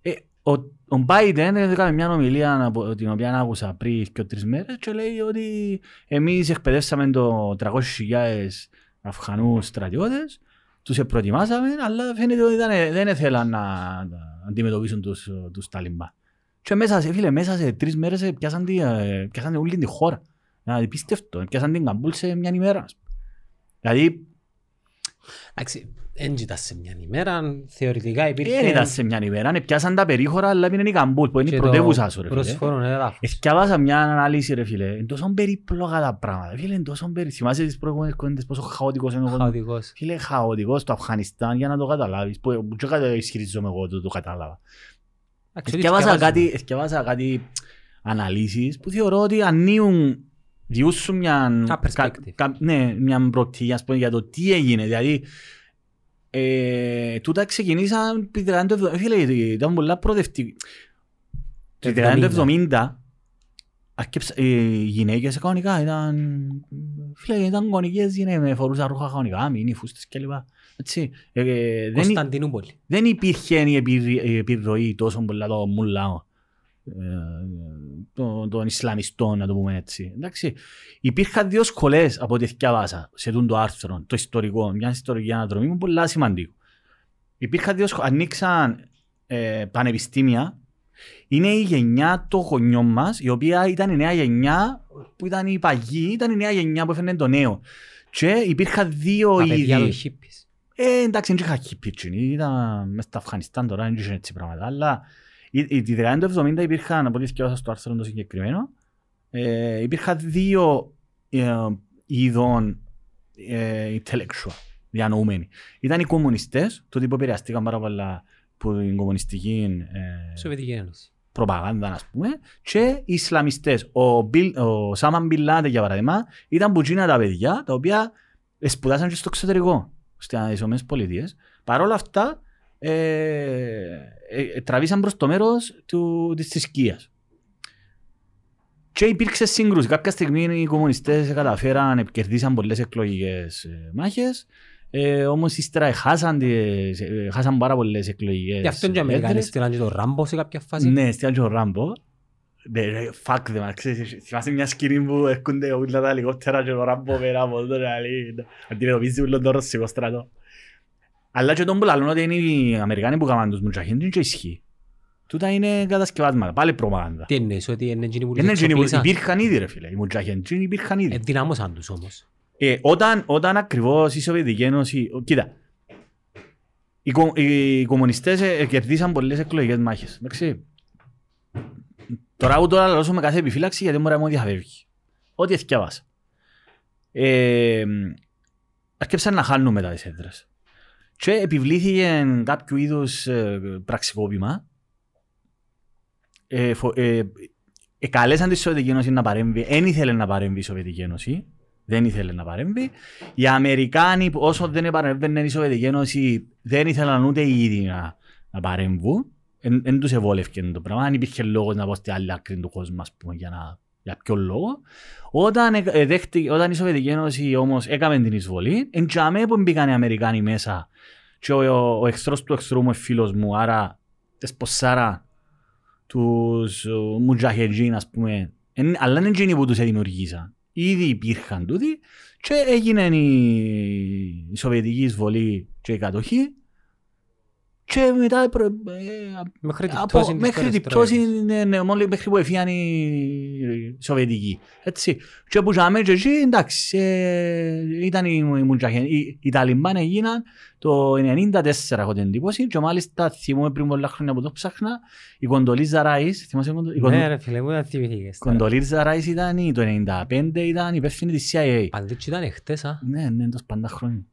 Ε, 0.02 0.12
ο, 0.44 0.52
ο 0.92 1.06
Biden 1.08 1.54
έκανε 1.56 1.92
μια 1.92 2.10
ομιλία 2.10 2.66
από 2.66 2.96
την 2.96 3.10
οποία 3.10 3.40
άκουσα 3.40 3.74
πριν 3.74 4.06
και 4.14 4.24
τρεις 4.24 4.46
μέρες 4.46 4.78
και 4.80 4.92
λέει 4.94 5.20
ότι 5.20 5.80
εμείς 6.08 6.50
εκπαιδεύσαμε 6.50 7.10
το 7.10 7.56
300.000 7.60 7.72
Αφγανούς 9.02 9.66
στρατιώτες 9.66 10.40
τους 10.82 11.00
προετοιμάσαμε, 11.08 11.68
αλλά 11.86 12.16
φαίνεται 12.16 12.44
ότι 12.44 12.56
δεν, 12.56 12.94
δεν 12.94 13.08
ήθελαν 13.08 13.50
να, 13.50 13.60
να 14.06 14.18
αντιμετωπίσουν 14.48 15.02
τους, 15.02 15.30
τους 15.54 15.70
Ταλιμπάν. 15.70 16.14
Και 16.62 16.76
μέσα 16.76 17.02
σε, 17.02 17.14
φίλε, 17.14 17.32
μέσα 17.32 17.58
σε 17.58 17.72
τρεις 17.72 17.98
μέρες 17.98 18.22
ε, 18.22 18.32
πιάσαν, 18.32 18.66
τη, 18.66 18.80
ε, 18.80 19.28
πιάσαν 19.32 19.56
όλη 19.56 19.78
τη 19.78 19.86
χώρα. 19.86 20.22
Δηλαδή 20.64 20.88
πίστεψ' 20.88 21.28
το, 21.28 21.44
πιάσαν 21.50 21.74
την 21.74 21.86
Καμπούλ 21.86 22.12
σε 22.12 22.36
μια 22.36 22.52
ημέρα. 22.54 22.84
ας 22.84 22.96
πούμε. 22.96 23.22
Δηλαδή, 23.80 24.28
Εντάξει, 25.54 25.94
δεν 26.22 26.36
ήταν 26.40 26.58
σε 26.58 26.76
μια 26.76 26.94
ημέρα. 27.00 27.42
Θεωρητικά 27.68 28.28
υπήρχε... 28.28 28.56
δεν 28.56 28.70
ήταν 28.70 28.88
σε 28.88 29.04
μια 29.04 29.20
ημέρα, 29.24 29.52
ε, 29.56 29.60
πιάσαν 29.60 29.96
τα 29.96 30.06
περίχωρα, 30.06 30.50
αλλά 30.50 30.74
είναι 30.74 30.90
η 30.90 30.92
Καμπούλ, 30.92 31.30
που 31.30 31.40
είναι 31.40 31.50
η 31.50 31.52
και 31.52 31.58
το 31.58 31.64
πρωτεύουσα 31.64 32.10
σου, 32.10 32.22
ρε 32.22 32.28
φίλε. 32.28 32.42
Πρόσφορον 32.42 32.84
έδαφος. 32.84 33.18
Εθκιάβασα 33.22 33.78
μια 33.78 34.00
ανάλυση, 34.00 34.54
ρε 34.54 34.64
φίλε. 34.64 34.86
Είναι 34.86 35.04
τόσο 35.04 35.34
περίπλοκα 35.34 36.02
τα 36.02 36.16
πράγματα. 36.16 36.54
Φίλε, 36.58 36.74
είναι 36.74 36.84
τόσο 36.84 37.06
περίπλοκα. 37.06 37.36
Θυμάσαι 37.38 37.66
τις 37.66 37.78
προηγούμενες 37.78 38.16
κουβέντες 38.16 38.46
πόσο 38.46 38.62
χαοτικός 38.62 39.14
είναι 39.14 39.22
ο 39.22 39.26
κόσμος; 39.26 39.42
Χαοτικός. 39.42 39.92
Φίλε, 39.96 40.18
χαοτικός 40.18 40.82
στο 40.82 40.94
Αφγανιστάν 40.94 41.58
για 41.58 41.68
να 41.68 41.78
το 41.78 41.86
καταλάβεις. 41.86 42.40
Που 42.40 42.68
που 42.70 42.76
και 42.76 42.88
κάτι 42.88 43.18
ισχυρίζομαι 43.18 43.68
εγώ 43.68 43.82
ότι 43.82 44.02
το 44.02 44.10
κατάλαβα. 44.10 44.60
Εντάξει, 45.54 45.76
ό,τι 45.76 45.78
Εθκιάβασα 45.78 46.04
διαβάζουμε. 46.04 46.32
κάτι, 46.32 46.52
εθκιάβασα 46.54 47.04
κάτι 47.04 47.42
αναλύσεις 48.02 48.80
που 48.80 48.90
θεωρώ 48.90 49.18
ότι 49.22 49.42
ανοίγουν 49.42 50.18
διούσουν 50.68 51.18
μια, 51.18 51.64
Κα 51.68 51.80
perspective. 51.84 52.32
κα- 52.36 52.56
ναι, 52.60 52.96
μια 53.00 53.30
προοπτική 53.32 53.74
ας 53.74 53.84
πούμε, 53.84 53.98
για 53.98 54.10
το 54.10 54.24
τι 54.24 54.54
έγινε. 54.54 54.84
Δηλαδή, 54.84 55.24
ε, 56.34 57.20
τούτα 57.20 57.46
ξεκινήσαν 57.46 58.18
επί 58.20 58.30
τη 58.32 58.42
δεκαετία 58.42 58.78
του 58.78 58.86
70. 58.94 58.98
Φίλε, 58.98 59.16
ήταν 59.34 59.74
πολλά 59.74 59.98
προοδευτική. 59.98 60.56
Τη 61.80 61.92
δεκαετία 61.92 62.30
του 62.30 62.36
70 62.70 62.96
αρκεψα- 63.96 64.34
ε, 64.38 64.44
οι 64.44 64.84
γυναίκες 64.84 65.38
κανονικά 65.38 65.82
ήταν, 65.82 66.16
φίλε, 67.16 67.38
ήταν 67.38 67.68
γονικές 67.70 68.16
γυναίκες, 68.16 68.56
φορούσαν 68.58 68.88
ρούχα 68.88 69.08
κανονικά, 69.08 69.50
μίνι, 69.50 69.74
φούστες 69.74 70.08
κλπ. 70.08 70.32
Έτσι. 70.76 71.12
Ε, 71.34 71.42
ε, 71.42 71.84
δεν, 71.84 71.94
Κωνσταντινούπολη. 71.94 72.80
δεν 72.86 73.06
υπήρχε 73.06 73.60
η 73.60 73.76
επιρροή, 73.76 74.22
η 74.24 74.38
επιρροή 74.38 74.96
τόσο 74.96 75.22
πολλά 75.22 75.48
το 75.48 75.66
μουλάο 75.68 76.14
ε, 76.14 76.31
των, 78.14 78.50
των 78.50 78.66
Ισλαμιστών, 78.66 79.38
να 79.38 79.48
το 79.48 79.54
πούμε 79.54 79.78
έτσι. 79.78 80.14
Εντάξει. 80.16 80.54
Υπήρχαν 81.02 81.50
δύο 81.50 81.64
σχολές 81.64 82.22
από 82.22 82.34
ό,τι 82.34 82.46
διάβασα 82.46 83.10
σε 83.14 83.30
αυτό 83.30 83.46
το 83.46 83.58
άρθρο, 83.58 84.04
το 84.08 84.16
ιστορικό, 84.16 84.72
μια 84.72 84.90
ιστορική 84.90 85.32
αναδρομή 85.32 85.66
που 85.66 85.72
είναι 85.72 85.80
πολύ 85.80 86.10
σημαντικό. 86.10 86.54
Υπήρχαν 87.38 87.76
δύο 87.76 87.88
σχολές, 87.88 88.12
ανοίξαν 88.12 88.90
ε, 89.28 89.66
πανεπιστήμια, 89.72 90.58
είναι 91.28 91.48
η 91.48 91.62
γενιά 91.62 92.26
των 92.30 92.40
γονιών 92.40 92.86
μας, 92.86 93.20
η 93.20 93.30
οποία 93.30 93.68
ήταν 93.68 93.90
η 93.92 93.96
νέα 93.96 94.14
γενιά 94.14 94.86
που 95.16 95.26
ήταν 95.26 95.48
η 95.48 95.60
παγή, 95.60 96.12
ήταν 96.12 96.32
η 96.32 96.36
νέα 96.36 96.52
γενιά 96.52 96.86
που 96.86 96.92
έφερε 96.92 97.14
το 97.14 97.28
νέο. 97.28 97.62
Και 98.10 98.30
υπήρχαν 98.30 98.92
δύο 98.96 99.38
Τα 99.38 99.48
παιδιά 99.48 99.76
είδη. 99.76 99.84
των 99.84 99.92
χίπης. 99.92 100.50
Ε, 100.76 101.04
εντάξει, 101.04 101.34
δεν 101.34 101.46
είχα 101.46 101.56
χιπίτσιν, 101.56 102.14
ήταν 102.14 102.90
μέσα 102.90 103.08
στα 103.08 103.18
Αφγανιστάν 103.18 103.68
τώρα, 103.68 103.84
δεν 103.84 103.94
είχε 103.94 104.14
έτσι 104.14 104.34
πράγματα, 104.34 104.66
αλλά 104.66 105.02
η- 105.52 105.66
η- 105.70 105.82
τη 105.82 105.96
δεκαετία 105.96 106.28
του 106.28 106.34
70 106.40 106.62
υπήρχαν, 106.62 107.08
από 107.08 107.18
ό,τι 107.18 107.28
θυκεύασα 107.28 107.56
στο 107.56 107.72
άρθρο 107.72 107.96
το 107.96 108.04
συγκεκριμένο, 108.04 108.70
ε, 109.30 109.82
υπήρχαν 109.82 110.18
δύο 110.22 110.94
ε, 111.30 111.56
είδων 112.06 112.80
ε, 113.50 113.98
intellectual, 114.04 114.52
διανοούμενοι. 114.90 115.48
Ήταν 115.80 116.00
οι 116.00 116.04
κομμουνιστές, 116.04 116.86
το 116.90 117.00
που 117.00 117.16
επηρεαστήκαν 117.16 117.64
πάρα 117.64 117.80
πολλά 117.80 118.24
από 118.54 118.78
την 118.80 118.96
κομμουνιστική 118.96 119.86
ε, 119.92 120.38
Σοβιετική 120.38 120.72
Ένωση. 120.72 121.12
προπαγάνδα, 121.32 121.88
ας 121.94 122.06
πούμε, 122.12 122.28
και 122.62 123.02
οι 123.06 123.14
Ισλαμιστές. 123.14 123.90
Ο, 123.92 124.22
Μπιλ, 124.22 124.58
ο 124.58 124.96
Σάμαν 124.96 125.26
Μπιλάντε, 125.26 125.68
για 125.68 125.82
παράδειγμα, 125.82 126.26
ήταν 126.48 126.72
που 126.72 126.82
τα 126.82 127.18
παιδιά, 127.18 127.64
τα 127.66 127.74
οποία 127.74 128.12
σπουδάσαν 128.60 129.10
και 129.10 129.16
στο 129.16 129.26
εξωτερικό, 129.34 129.92
στις 130.18 130.58
Ηνωμένες 130.58 130.86
Πολιτείες. 130.86 131.36
Παρ' 131.64 131.82
όλα 131.82 131.96
αυτά, 131.96 132.22
ε, 132.22 132.32
ε, 132.32 132.40
ε, 132.40 132.51
τραβήσαν 134.64 135.02
προς 135.02 135.18
το 135.18 135.28
μέρος 135.28 135.84
του, 135.86 136.34
της 136.36 136.48
θρησκείας. 136.48 137.12
Και 138.92 139.06
υπήρξε 139.06 139.46
σύγκρουση. 139.46 139.88
Κάποια 139.88 140.12
στιγμή 140.12 140.62
οι 140.62 140.66
κομμουνιστές 140.66 141.34
καταφέραν, 141.34 142.00
επικερδίσαν 142.00 142.54
πολλές 142.54 142.80
εκλογικές 142.80 143.64
ε, 143.64 143.92
μάχες, 143.94 144.48
ε, 144.90 145.26
όμως 145.26 145.58
ύστερα 145.58 145.94
χάσαν, 145.94 146.40
τις, 146.40 147.02
ε, 147.02 147.30
χάσαν 147.32 147.58
πάρα 147.58 147.76
πολλές 147.76 148.08
εκλογικές 148.08 148.62
Γι' 148.62 148.68
αυτό 148.68 148.88
και 148.88 148.98
οι 148.98 149.02
Αμερικάνοι 149.02 149.32
έδρες. 149.32 149.46
στείλαν 149.46 149.72
και 149.72 149.78
τον 149.78 149.92
Ράμπο 149.96 150.26
σε 150.26 150.36
κάποια 150.36 150.60
φάση. 150.60 150.90
Ναι, 150.90 151.12
στείλαν 151.12 151.34
και 151.34 151.42
ο 151.42 151.48
Ράμπο. 151.48 151.92
Ναι, 152.70 152.86
ρε, 152.86 153.10
fuck 153.24 153.36
them, 153.36 153.72
ξέρεις, 153.74 154.18
θυμάσαι 154.24 154.52
μια 154.52 154.66
σκηνή 154.66 155.02
που 155.02 155.28
έρχονται 155.28 155.72
όλα 155.72 156.02
τα 156.02 156.10
ελικόπτερα 156.10 156.64
και 156.64 156.72
ο 156.72 156.84
Ράμπο 156.84 157.18
πέρα 157.18 157.42
από 157.42 157.66
το 157.66 157.76
δηλαδή, 157.76 158.36
αντιμετωπίζει 158.70 159.22
όλο 159.22 159.40
το 159.40 159.52
ρωσικό 159.52 159.88
στρατό. 159.88 160.30
Αλλά 161.32 161.54
και 161.54 161.64
τον 161.64 161.80
που 161.80 161.86
λαλούν 161.86 162.08
ότι 162.08 162.22
είναι 162.22 162.36
οι 162.36 162.76
Αμερικάνοι 162.76 163.18
που 163.18 163.26
κάνουν 163.26 163.50
τους 163.50 163.62
Μουτζαχίν, 163.62 164.00
δεν 164.00 164.10
και 164.10 164.20
ισχύει. 164.20 164.62
Τούτα 165.28 165.52
είναι 165.54 165.86
κατασκευάσματα, 165.86 166.54
πάλι 166.54 166.74
προπαγάνδα. 166.74 167.26
Τι 167.26 167.36
εννοείς, 167.36 167.68
ότι 167.68 167.86
είναι 167.90 168.06
εκείνοι 168.06 168.26
που 168.26 168.34
τους 168.34 168.44
Είναι 168.44 168.52
εκείνοι 168.52 168.74
που 168.74 168.82
εξοπλίσαν. 168.82 169.10
υπήρχαν 169.10 169.40
ήδη 169.40 169.58
ρε 169.58 169.68
φίλε, 169.68 169.90
οι 169.90 169.96
Μουτζαχίν, 169.96 170.38
εκείνοι 170.38 170.64
υπήρχαν 170.64 171.00
ήδη. 171.00 171.16
Ενδυνάμωσαν 171.16 171.74
τους 171.74 171.90
όμως. 171.90 172.28
Ε, 172.58 172.78
όταν, 172.82 173.24
όταν 173.26 173.58
ακριβώς 173.58 174.16
η 174.16 174.22
Σοβιετική 174.22 174.64
Ένωση... 174.64 175.10
ο- 175.14 175.22
Κοίτα, 175.22 175.54
οι, 177.02 177.12
κο- 177.12 177.32
οι 177.36 177.86
κομμουνιστές 177.86 178.42
ε, 178.42 178.66
κερδίσαν 178.66 179.12
πολλές 179.12 179.40
εκλογικές 179.40 179.78
μάχες. 179.78 180.16
Εντάξει. 180.18 180.64
Τώρα 182.38 182.60
ούτε 182.60 182.76
τώρα 182.76 182.88
λαλώσω 182.88 183.14
με 183.14 183.22
κάθε 183.22 183.38
επιφύλαξη 183.40 183.84
γιατί 183.84 184.00
μπορεί 184.00 184.14
να 184.14 184.20
μου 184.20 184.28
διαφεύγει. 184.28 184.86
Ό,τι 185.36 185.54
εθιάβασα. 185.54 186.02
Ε, 187.12 187.84
Αρκέψαν 188.98 189.34
να 189.34 189.44
χάνουν 189.44 189.74
μετά 189.74 189.90
τις 189.92 190.06
έδρες. 190.06 190.50
Και 191.22 191.32
επιβλήθηκε 191.32 192.26
κάποιο 192.44 192.78
είδους 192.78 193.28
ε, 193.28 193.60
πραξικόπημα. 193.86 194.66
Ε, 196.48 196.74
φο- 196.74 196.94
ε, 196.96 197.22
εκαλέσαν 198.00 198.50
τη 198.50 198.56
Σοβιετική 198.56 198.90
Ένωση 198.92 199.12
να 199.12 199.22
παρέμβει. 199.22 199.64
Δεν 199.64 199.86
ήθελε 199.86 200.12
να 200.12 200.28
παρέμβει 200.28 200.60
η 200.60 200.62
Σοβιετική 200.62 201.02
Ένωση. 201.02 201.46
Δεν 201.86 202.06
ήθελε 202.06 202.32
να 202.32 202.44
παρέμβει. 202.44 202.92
Οι 203.34 203.48
Αμερικάνοι, 203.48 204.30
που 204.30 204.40
όσο 204.40 204.68
δεν 204.68 204.90
παρέμβαινε 204.90 205.42
η 205.42 205.50
Σοβιετική 205.50 205.86
Ένωση, 205.86 206.48
δεν 206.62 206.88
ήθελαν 206.88 207.24
ούτε 207.24 207.42
οι 207.42 207.64
ίδιοι 207.64 207.82
να, 207.82 208.18
να 208.52 208.60
παρέμβουν. 208.60 209.26
Δεν 209.60 210.00
τους 210.00 210.12
ευόλευκε 210.12 210.64
το 210.64 210.82
πράγμα. 210.82 211.04
Αν 211.04 211.14
υπήρχε 211.14 211.44
λόγος 211.44 211.76
να 211.76 211.86
πω 211.86 211.96
στη 211.96 212.12
άλλη 212.12 212.34
άκρη 212.34 212.60
του 212.60 212.70
κόσμου, 212.70 213.02
ας 213.02 213.12
πούμε, 213.14 213.36
για, 213.36 213.50
να, 213.50 213.80
για 214.04 214.18
ποιο 214.24 214.36
λόγο; 214.36 214.82
Όταν, 215.32 215.74
ε, 215.74 215.84
ε, 215.86 216.06
δέχτηκε, 216.06 216.52
όταν 216.52 216.72
η 216.72 216.76
Σοβιετική 216.76 217.10
Ένωση 217.10 217.56
όμως 217.56 217.88
έκαμε 217.88 218.20
την 218.20 218.34
εισβολή, 218.34 218.90
εν 218.92 219.08
τζαμέ 219.08 219.48
που 219.48 219.58
μπήκαν 219.58 219.90
οι 219.90 219.94
Αμερικάνοι 219.94 220.42
μέσα 220.42 220.90
και 221.40 221.54
ο, 221.54 221.58
ο, 221.58 222.00
ο 222.00 222.08
εχθρός 222.08 222.44
του 222.44 222.54
εχθρού 222.54 222.78
μου 222.78 222.86
είναι 222.86 222.94
φίλος 222.94 223.32
μου, 223.32 223.58
άρα 223.58 224.00
τεσποσάρα 224.38 225.26
τους 226.08 226.86
ε, 226.86 226.92
Μουτζαχετζίν, 227.20 227.96
ας 227.96 228.10
πούμε, 228.10 228.54
εν, 228.74 228.96
αλλά 229.00 229.14
δεν 229.14 229.24
είναι 229.24 229.32
εκείνοι 229.32 229.56
που 229.56 229.66
τους 229.66 229.78
δημιουργήσαν. 229.78 230.56
Ήδη 230.74 231.04
υπήρχαν 231.04 231.66
τούτοι 231.66 232.00
και 232.40 232.54
έγινε 232.68 233.06
η, 233.06 234.48
η 234.52 234.58
Σοβιετική 234.58 235.04
εισβολή 235.04 235.68
και 235.82 235.94
η 235.94 235.98
κατοχή 235.98 236.54
και 237.94 238.14
μετά 238.18 238.50
προ- 238.50 238.74
ε, 238.88 239.42
Μέχρι 239.60 239.88
την 239.88 239.98
από, 239.98 240.06
πτώση 240.06 240.32
της 240.32 240.42
μέχρι 240.42 240.70
την 240.70 240.82
περιστρόικας. 240.82 241.12
πτώση, 241.28 241.44
ναι, 241.46 241.64
ναι, 241.64 241.82
μόλι 241.84 242.08
μέχρι 242.08 242.30
που 242.30 242.38
έφυγαν 242.38 242.68
οι 242.68 243.96
Σοβιετικοί. 244.00 244.60
Έτσι. 244.84 245.18
Και 245.48 245.62
που 245.62 245.74
ζάμε 245.74 246.02
και 246.02 246.12
εκεί, 246.12 246.28
εντάξει, 246.30 246.98
ε, 246.98 248.06
ήταν 248.06 248.26
οι, 248.26 248.40
οι, 248.60 248.64
Μουτζαχεν- 248.64 249.10
οι, 249.10 249.38
οι 249.42 249.50
Ταλιμπάν 249.50 249.96
έγιναν 249.96 250.44
το 250.80 251.14
1994 251.14 251.98
έχω 251.98 252.14
την 252.14 252.22
εντύπωση 252.24 252.68
και 252.68 252.80
μάλιστα 252.80 253.30
θυμούμαι 253.30 253.72
πριν 253.72 253.88
πολλά 253.88 254.08
χρόνια 254.08 254.34
που 254.34 254.42
το 254.42 254.52
ψάχνα 254.52 255.00
η 255.40 255.46
Κοντολίζα 255.46 256.02
Ράις, 256.02 256.46
θυμάσαι 256.50 256.72
Κοντο- 256.72 256.96
η 256.96 257.00
Κοντο- 257.00 257.16
Ναι 257.16 257.28
ρε 257.28 257.38
φίλε, 257.40 257.62
μου 257.62 257.70
να 257.70 257.84
θυμηθήκες. 257.84 258.38
τώρα. 258.38 258.56
Κοντολίζα 258.58 259.04
Ράις 259.04 259.26
ήταν 259.28 259.58
η- 259.58 259.72
το 259.72 259.82
1995 259.82 260.62
ήταν 260.62 260.96
υπεύθυνη 260.96 261.32
της 261.32 261.52
CIA. 261.56 261.88
Παντούτσι 261.90 262.30
ήταν 262.30 262.52
χτες, 262.52 262.86
α. 262.86 263.00
Ναι, 263.10 263.30
ναι, 263.30 263.50
τόσο 263.50 263.64
πάντα 263.68 263.88
χρόνια. 263.88 264.26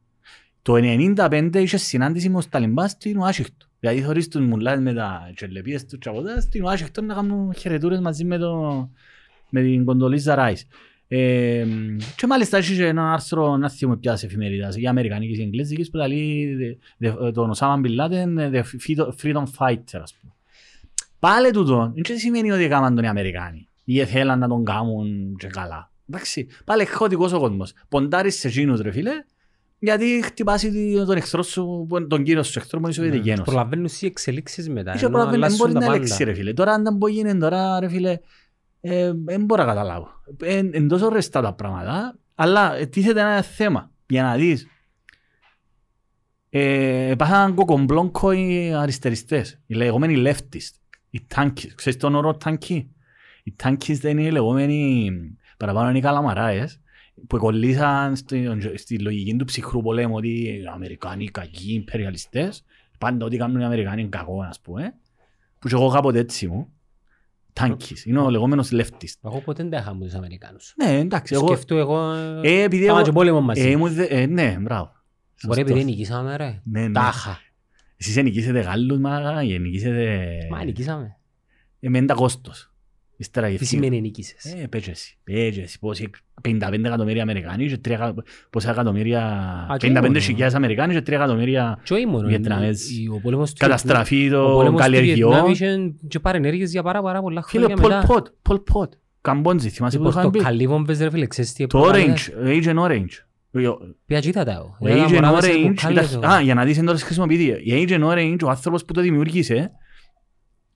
Το 0.61 0.73
1995 1.15 1.49
είχε 1.55 1.77
συνάντηση 1.77 2.29
με 2.29 2.35
τους 2.35 2.49
Ταλιμπάν 2.49 2.87
στην 2.87 3.17
Ουάσιγκτο. 3.19 3.65
Δηλαδή 3.79 4.01
θωρείς 4.01 4.27
τους 4.27 4.41
μουλάδες 4.45 4.83
με 4.83 4.93
τα 4.93 5.31
τσελεπίες 5.35 5.85
τους 5.85 5.99
τσαπωτά 5.99 6.41
στην 6.41 6.63
Ουάσιγκτο 6.63 7.01
να 7.01 7.13
κάνουν 7.13 7.53
χαιρετούρες 7.53 7.99
μαζί 7.99 8.23
με, 8.25 8.37
το, 8.37 8.89
με 9.49 9.61
την 9.61 9.85
Κοντολίζα 9.85 10.35
Ράις. 10.35 10.67
Ε, 11.07 11.65
και 12.15 12.27
μάλιστα 12.27 12.57
έχει 12.57 12.81
ένα 12.81 13.13
άρθρο, 13.13 13.57
να 13.57 13.69
θυμούμε 13.69 13.97
πια 13.97 14.15
σε 14.15 14.25
εφημερίδας, 14.25 14.75
η 14.77 14.87
Αμερικανικής 14.87 15.35
και 15.35 15.41
η 15.41 15.45
Εγγλέζικης 15.45 15.89
που 15.89 15.97
λέει 15.97 16.55
δε- 16.97 17.11
δε- 17.11 17.31
τον 17.31 17.49
Οσάμα 17.49 17.77
Μπιν 17.77 17.93
Λάτεν 17.93 18.37
the 18.39 18.61
freedom 19.21 19.43
fighter, 19.57 19.99
ας 20.01 20.13
πούμε. 20.21 20.33
Πάλι 21.19 21.51
τούτο, 21.51 21.93
δεν 22.07 22.17
σημαίνει 22.17 22.51
ότι 22.51 22.63
έκαναν 22.63 22.95
τον 22.95 23.03
οι 23.03 23.07
Αμερικάνοι 23.07 23.67
ή 23.83 24.05
θέλαν 24.05 24.39
να 24.39 24.47
τον 24.47 24.65
κάνουν 24.65 25.35
και 25.37 25.47
καλά. 25.47 25.91
Εντάξει, 26.09 26.47
πάλι 26.65 26.85
χωτικός 26.85 27.31
ο 27.33 27.39
κόσμος. 27.39 27.73
Ποντάρεις 27.89 28.39
σε 28.39 28.47
εκείνους 28.47 28.81
ρε 28.81 28.91
φίλε, 28.91 29.11
γιατί 29.79 30.21
χτυπάς 30.23 30.61
τη- 30.61 31.05
τον 31.05 31.17
εχθρό 31.17 31.43
σου, 31.43 31.85
που 31.89 31.97
είναι 31.97 32.07
τον 32.07 32.23
κύριο 32.23 32.43
σου 32.43 32.59
εχθρό 32.59 32.79
που 32.79 32.83
είναι 32.85 32.93
η 32.93 32.95
Σοβιετική 32.95 33.27
Ναι. 33.27 33.33
Ένωση. 33.33 33.49
Προλαβαίνουν 33.51 33.85
οι 33.99 34.05
εξελίξεις 34.05 34.69
μετά. 34.69 34.93
Είχε 34.95 35.05
ενώ 35.05 35.13
προλαβαίνει, 35.15 35.41
δεν 35.41 35.49
μπορεί 35.57 35.61
αλλάσουν 35.61 35.73
τα 35.73 35.79
να 35.79 35.85
πάντα. 35.85 35.97
λέξει 35.99 36.23
ρε 36.23 36.33
φίλε. 36.33 36.53
Τώρα 36.53 36.71
αν 36.73 36.83
δεν 36.83 36.95
μπορεί 36.95 37.11
γίνει 37.13 37.37
τώρα 37.37 37.79
ρε 37.79 37.89
φίλε, 37.89 38.17
ε, 38.81 39.11
δεν 39.25 39.43
μπορώ 39.45 39.63
να 39.63 39.69
καταλάβω. 39.69 40.07
Είναι 40.45 40.87
τόσο 40.87 41.09
ρεστά 41.09 41.41
τα 41.41 41.53
πράγματα, 41.53 42.17
αλλά 42.35 42.75
ε, 42.75 42.85
τίθεται 42.85 43.19
ένα 43.19 43.41
θέμα 43.41 43.91
για 44.07 44.23
να 44.23 44.35
δεις. 44.35 44.67
Ε, 46.49 47.13
πάθαν 47.17 47.53
κοκομπλόγκο 47.55 48.31
οι 48.31 48.73
αριστεριστές, 48.73 49.59
οι 49.65 49.73
λεγόμενοι 49.73 50.23
leftist, 50.25 50.73
οι 51.09 51.25
τάνκις. 51.27 51.75
Ξέρεις 51.75 51.99
τον 51.99 52.15
όρο 52.15 52.35
τάνκι. 52.37 52.91
Οι 53.43 53.53
τάνκις 53.55 53.99
δεν 53.99 54.17
είναι 54.17 54.27
οι 54.27 54.31
λεγόμενοι, 54.31 55.11
παραπάνω 55.57 55.89
είναι 55.89 55.97
οι 55.97 56.01
καλαμαράες, 56.01 56.79
που 57.27 57.37
κολλήσαν 57.37 58.15
στη, 58.15 58.47
στη 58.75 58.99
λογική 58.99 59.35
του 59.35 59.45
ψυχρού 59.45 59.81
πολέμου 59.81 60.15
ότι 60.15 60.29
οι 60.29 60.63
Αμερικάνοι 60.73 61.25
κακοί 61.27 61.73
υπεριαλιστές, 61.73 62.63
πάντα 62.97 63.25
ό,τι 63.25 63.37
κάνουν 63.37 63.59
οι 63.59 63.63
Αμερικάνοι 63.65 64.01
είναι 64.01 64.09
κακό, 64.09 64.41
ας 64.41 64.59
πούμε. 64.59 64.93
Που 65.59 65.67
και 65.67 65.75
εγώ 65.75 65.89
κάποτε 65.89 66.19
έτσι 66.19 66.47
μου. 66.47 66.73
Τάνκις. 67.53 68.05
Είναι 68.05 68.19
ο 68.19 68.29
λεγόμενος 68.29 68.69
leftist. 68.73 69.13
Εγώ 69.23 69.41
ποτέ 69.41 69.61
δεν 69.61 69.71
τα 69.71 69.77
είχα 69.77 69.93
με 69.95 70.05
τους 70.05 70.13
Αμερικάνους. 70.13 70.73
Ναι, 70.83 70.97
εντάξει. 70.97 71.33
Εγώ, 71.33 71.47
Σκεφτώ 71.47 71.77
εγώ... 71.77 72.11
ε, 72.43 72.61
επειδή 72.63 72.85
Πάμε 72.87 73.01
και 73.01 73.09
εγώ... 73.09 73.17
πόλεμο 73.17 73.41
μαζί. 73.41 73.69
Ε, 73.69 73.77
μου 73.77 73.87
δε- 73.89 74.03
ε, 74.05 74.25
ναι, 74.25 74.57
μπράβο. 74.61 74.91
Μπορεί 75.45 75.57
Σωστός. 75.57 75.57
επειδή 75.57 75.83
νικήσαμε 75.83 76.35
ρε. 76.37 76.61
Ναι, 76.63 76.81
ναι. 76.87 76.91
Τάχα. 76.91 77.39
Εσείς 77.97 78.15
νικήσετε 78.15 78.59
Γάλλους, 78.59 78.99
μα 78.99 79.43
νικήσετε... 79.43 80.27
Μα 80.51 80.63
νικήσαμε. 80.63 81.17
Ε, 81.79 81.89
με 81.89 82.05
τα 82.05 82.13
κόστος. 82.13 82.68
Ύστερα 83.21 83.45
Τι 83.45 83.51
γευτεί. 83.51 83.65
σημαίνει 83.67 84.01
νικήσεις. 84.01 84.45
Ε, 84.45 84.67
πέτσε 84.67 84.91
εσύ. 84.91 85.17
Πέτσε 85.23 85.61
εσύ. 85.61 85.79
Πόσοι 85.79 86.09
55 86.41 86.85
εκατομμύρια 86.85 87.21
Αμερικάνοι 87.21 87.67
και 87.67 87.77
3 87.87 87.91
εκα- 87.91 88.13
πόσα 88.49 88.69
εκατομμύρια... 88.71 89.21
Α, 89.71 89.77
και 89.77 89.87
55 89.87 90.01
μόνο. 90.01 90.19
χιλιάδες 90.19 90.53
Αμερικάνοι 90.55 90.93
και 90.93 90.99
3 90.99 91.11
εκατομμύρια 91.11 91.79
Και 91.83 91.93
όχι 91.93 92.05
μόνο. 92.05 92.27
Βιετναμέζοι. 92.27 93.01
η- 93.03 93.07
Ο 93.07 93.19
πόλεμος 93.23 93.49
του 93.51 93.57
καταστραφή 93.59 94.15
Βιετνάμ- 94.15 94.43
ο 94.43 94.47
των 94.47 94.55
πόλεμος 94.55 94.81
του 94.85 94.91
Βιετνάμ 94.91 95.13
καλλιεργειών. 95.21 95.51
είχε 95.51 95.93
και 96.07 96.19
παρενέργειες 96.19 96.71
για 96.71 96.83
πάρα 96.83 97.01
πάρα 97.01 97.21
πολλά 97.21 97.43
Φίλε, 97.43 97.65
χρόνια 97.65 97.81
Πολ 97.83 97.91
μετά. 97.93 98.05
Πότ, 98.07 98.27
Πολ 98.41 98.59
Πότ. 98.59 98.93
Καμπόντζη, 99.21 99.69
θυμάσαι 99.69 99.97
Οι 99.97 99.99
που 99.99 100.07
είχαν 100.07 100.23
πει. 100.23 100.29
πορτοκαλί 100.29 100.67
βόμβες 100.67 100.99
ρε 100.99 101.09
φίλε, 101.09 101.25
ξέρεις 101.27 101.53
τι 101.53 101.67
Το 101.67 101.77
έπρεπε 101.87 102.07
να 102.07 102.15
Orange, 102.15 102.63
Agent 102.63 102.85
Orange. 102.87 103.13
Ποια 104.05 104.19
κοίτα 104.19 104.43
τα 104.43 104.51
εγώ. 104.51 104.77
Ο 104.79 104.87
Ένα 104.87 105.05
Agent 105.07 105.11
μωρά 105.13 105.31
μέσα 105.31 105.41
σε 105.41 105.51
Orange, 105.53 105.67
μπουκάλες, 105.67 106.09
ήταν- 106.11 106.23
εγώ. 106.23 106.33
α, 106.33 106.41
για 106.41 106.53
να 106.53 106.63
δεις 106.65 106.77
εντός 106.77 107.01
χρησιμοποιείται. 107.03 107.59
Η 107.63 107.85
Agent 107.89 108.03
Orange, 108.11 108.37
ο 108.45 108.49
άνθρωπος 108.49 108.85
που 108.85 108.93
το 108.93 109.01
δημιούργησε, 109.01 109.71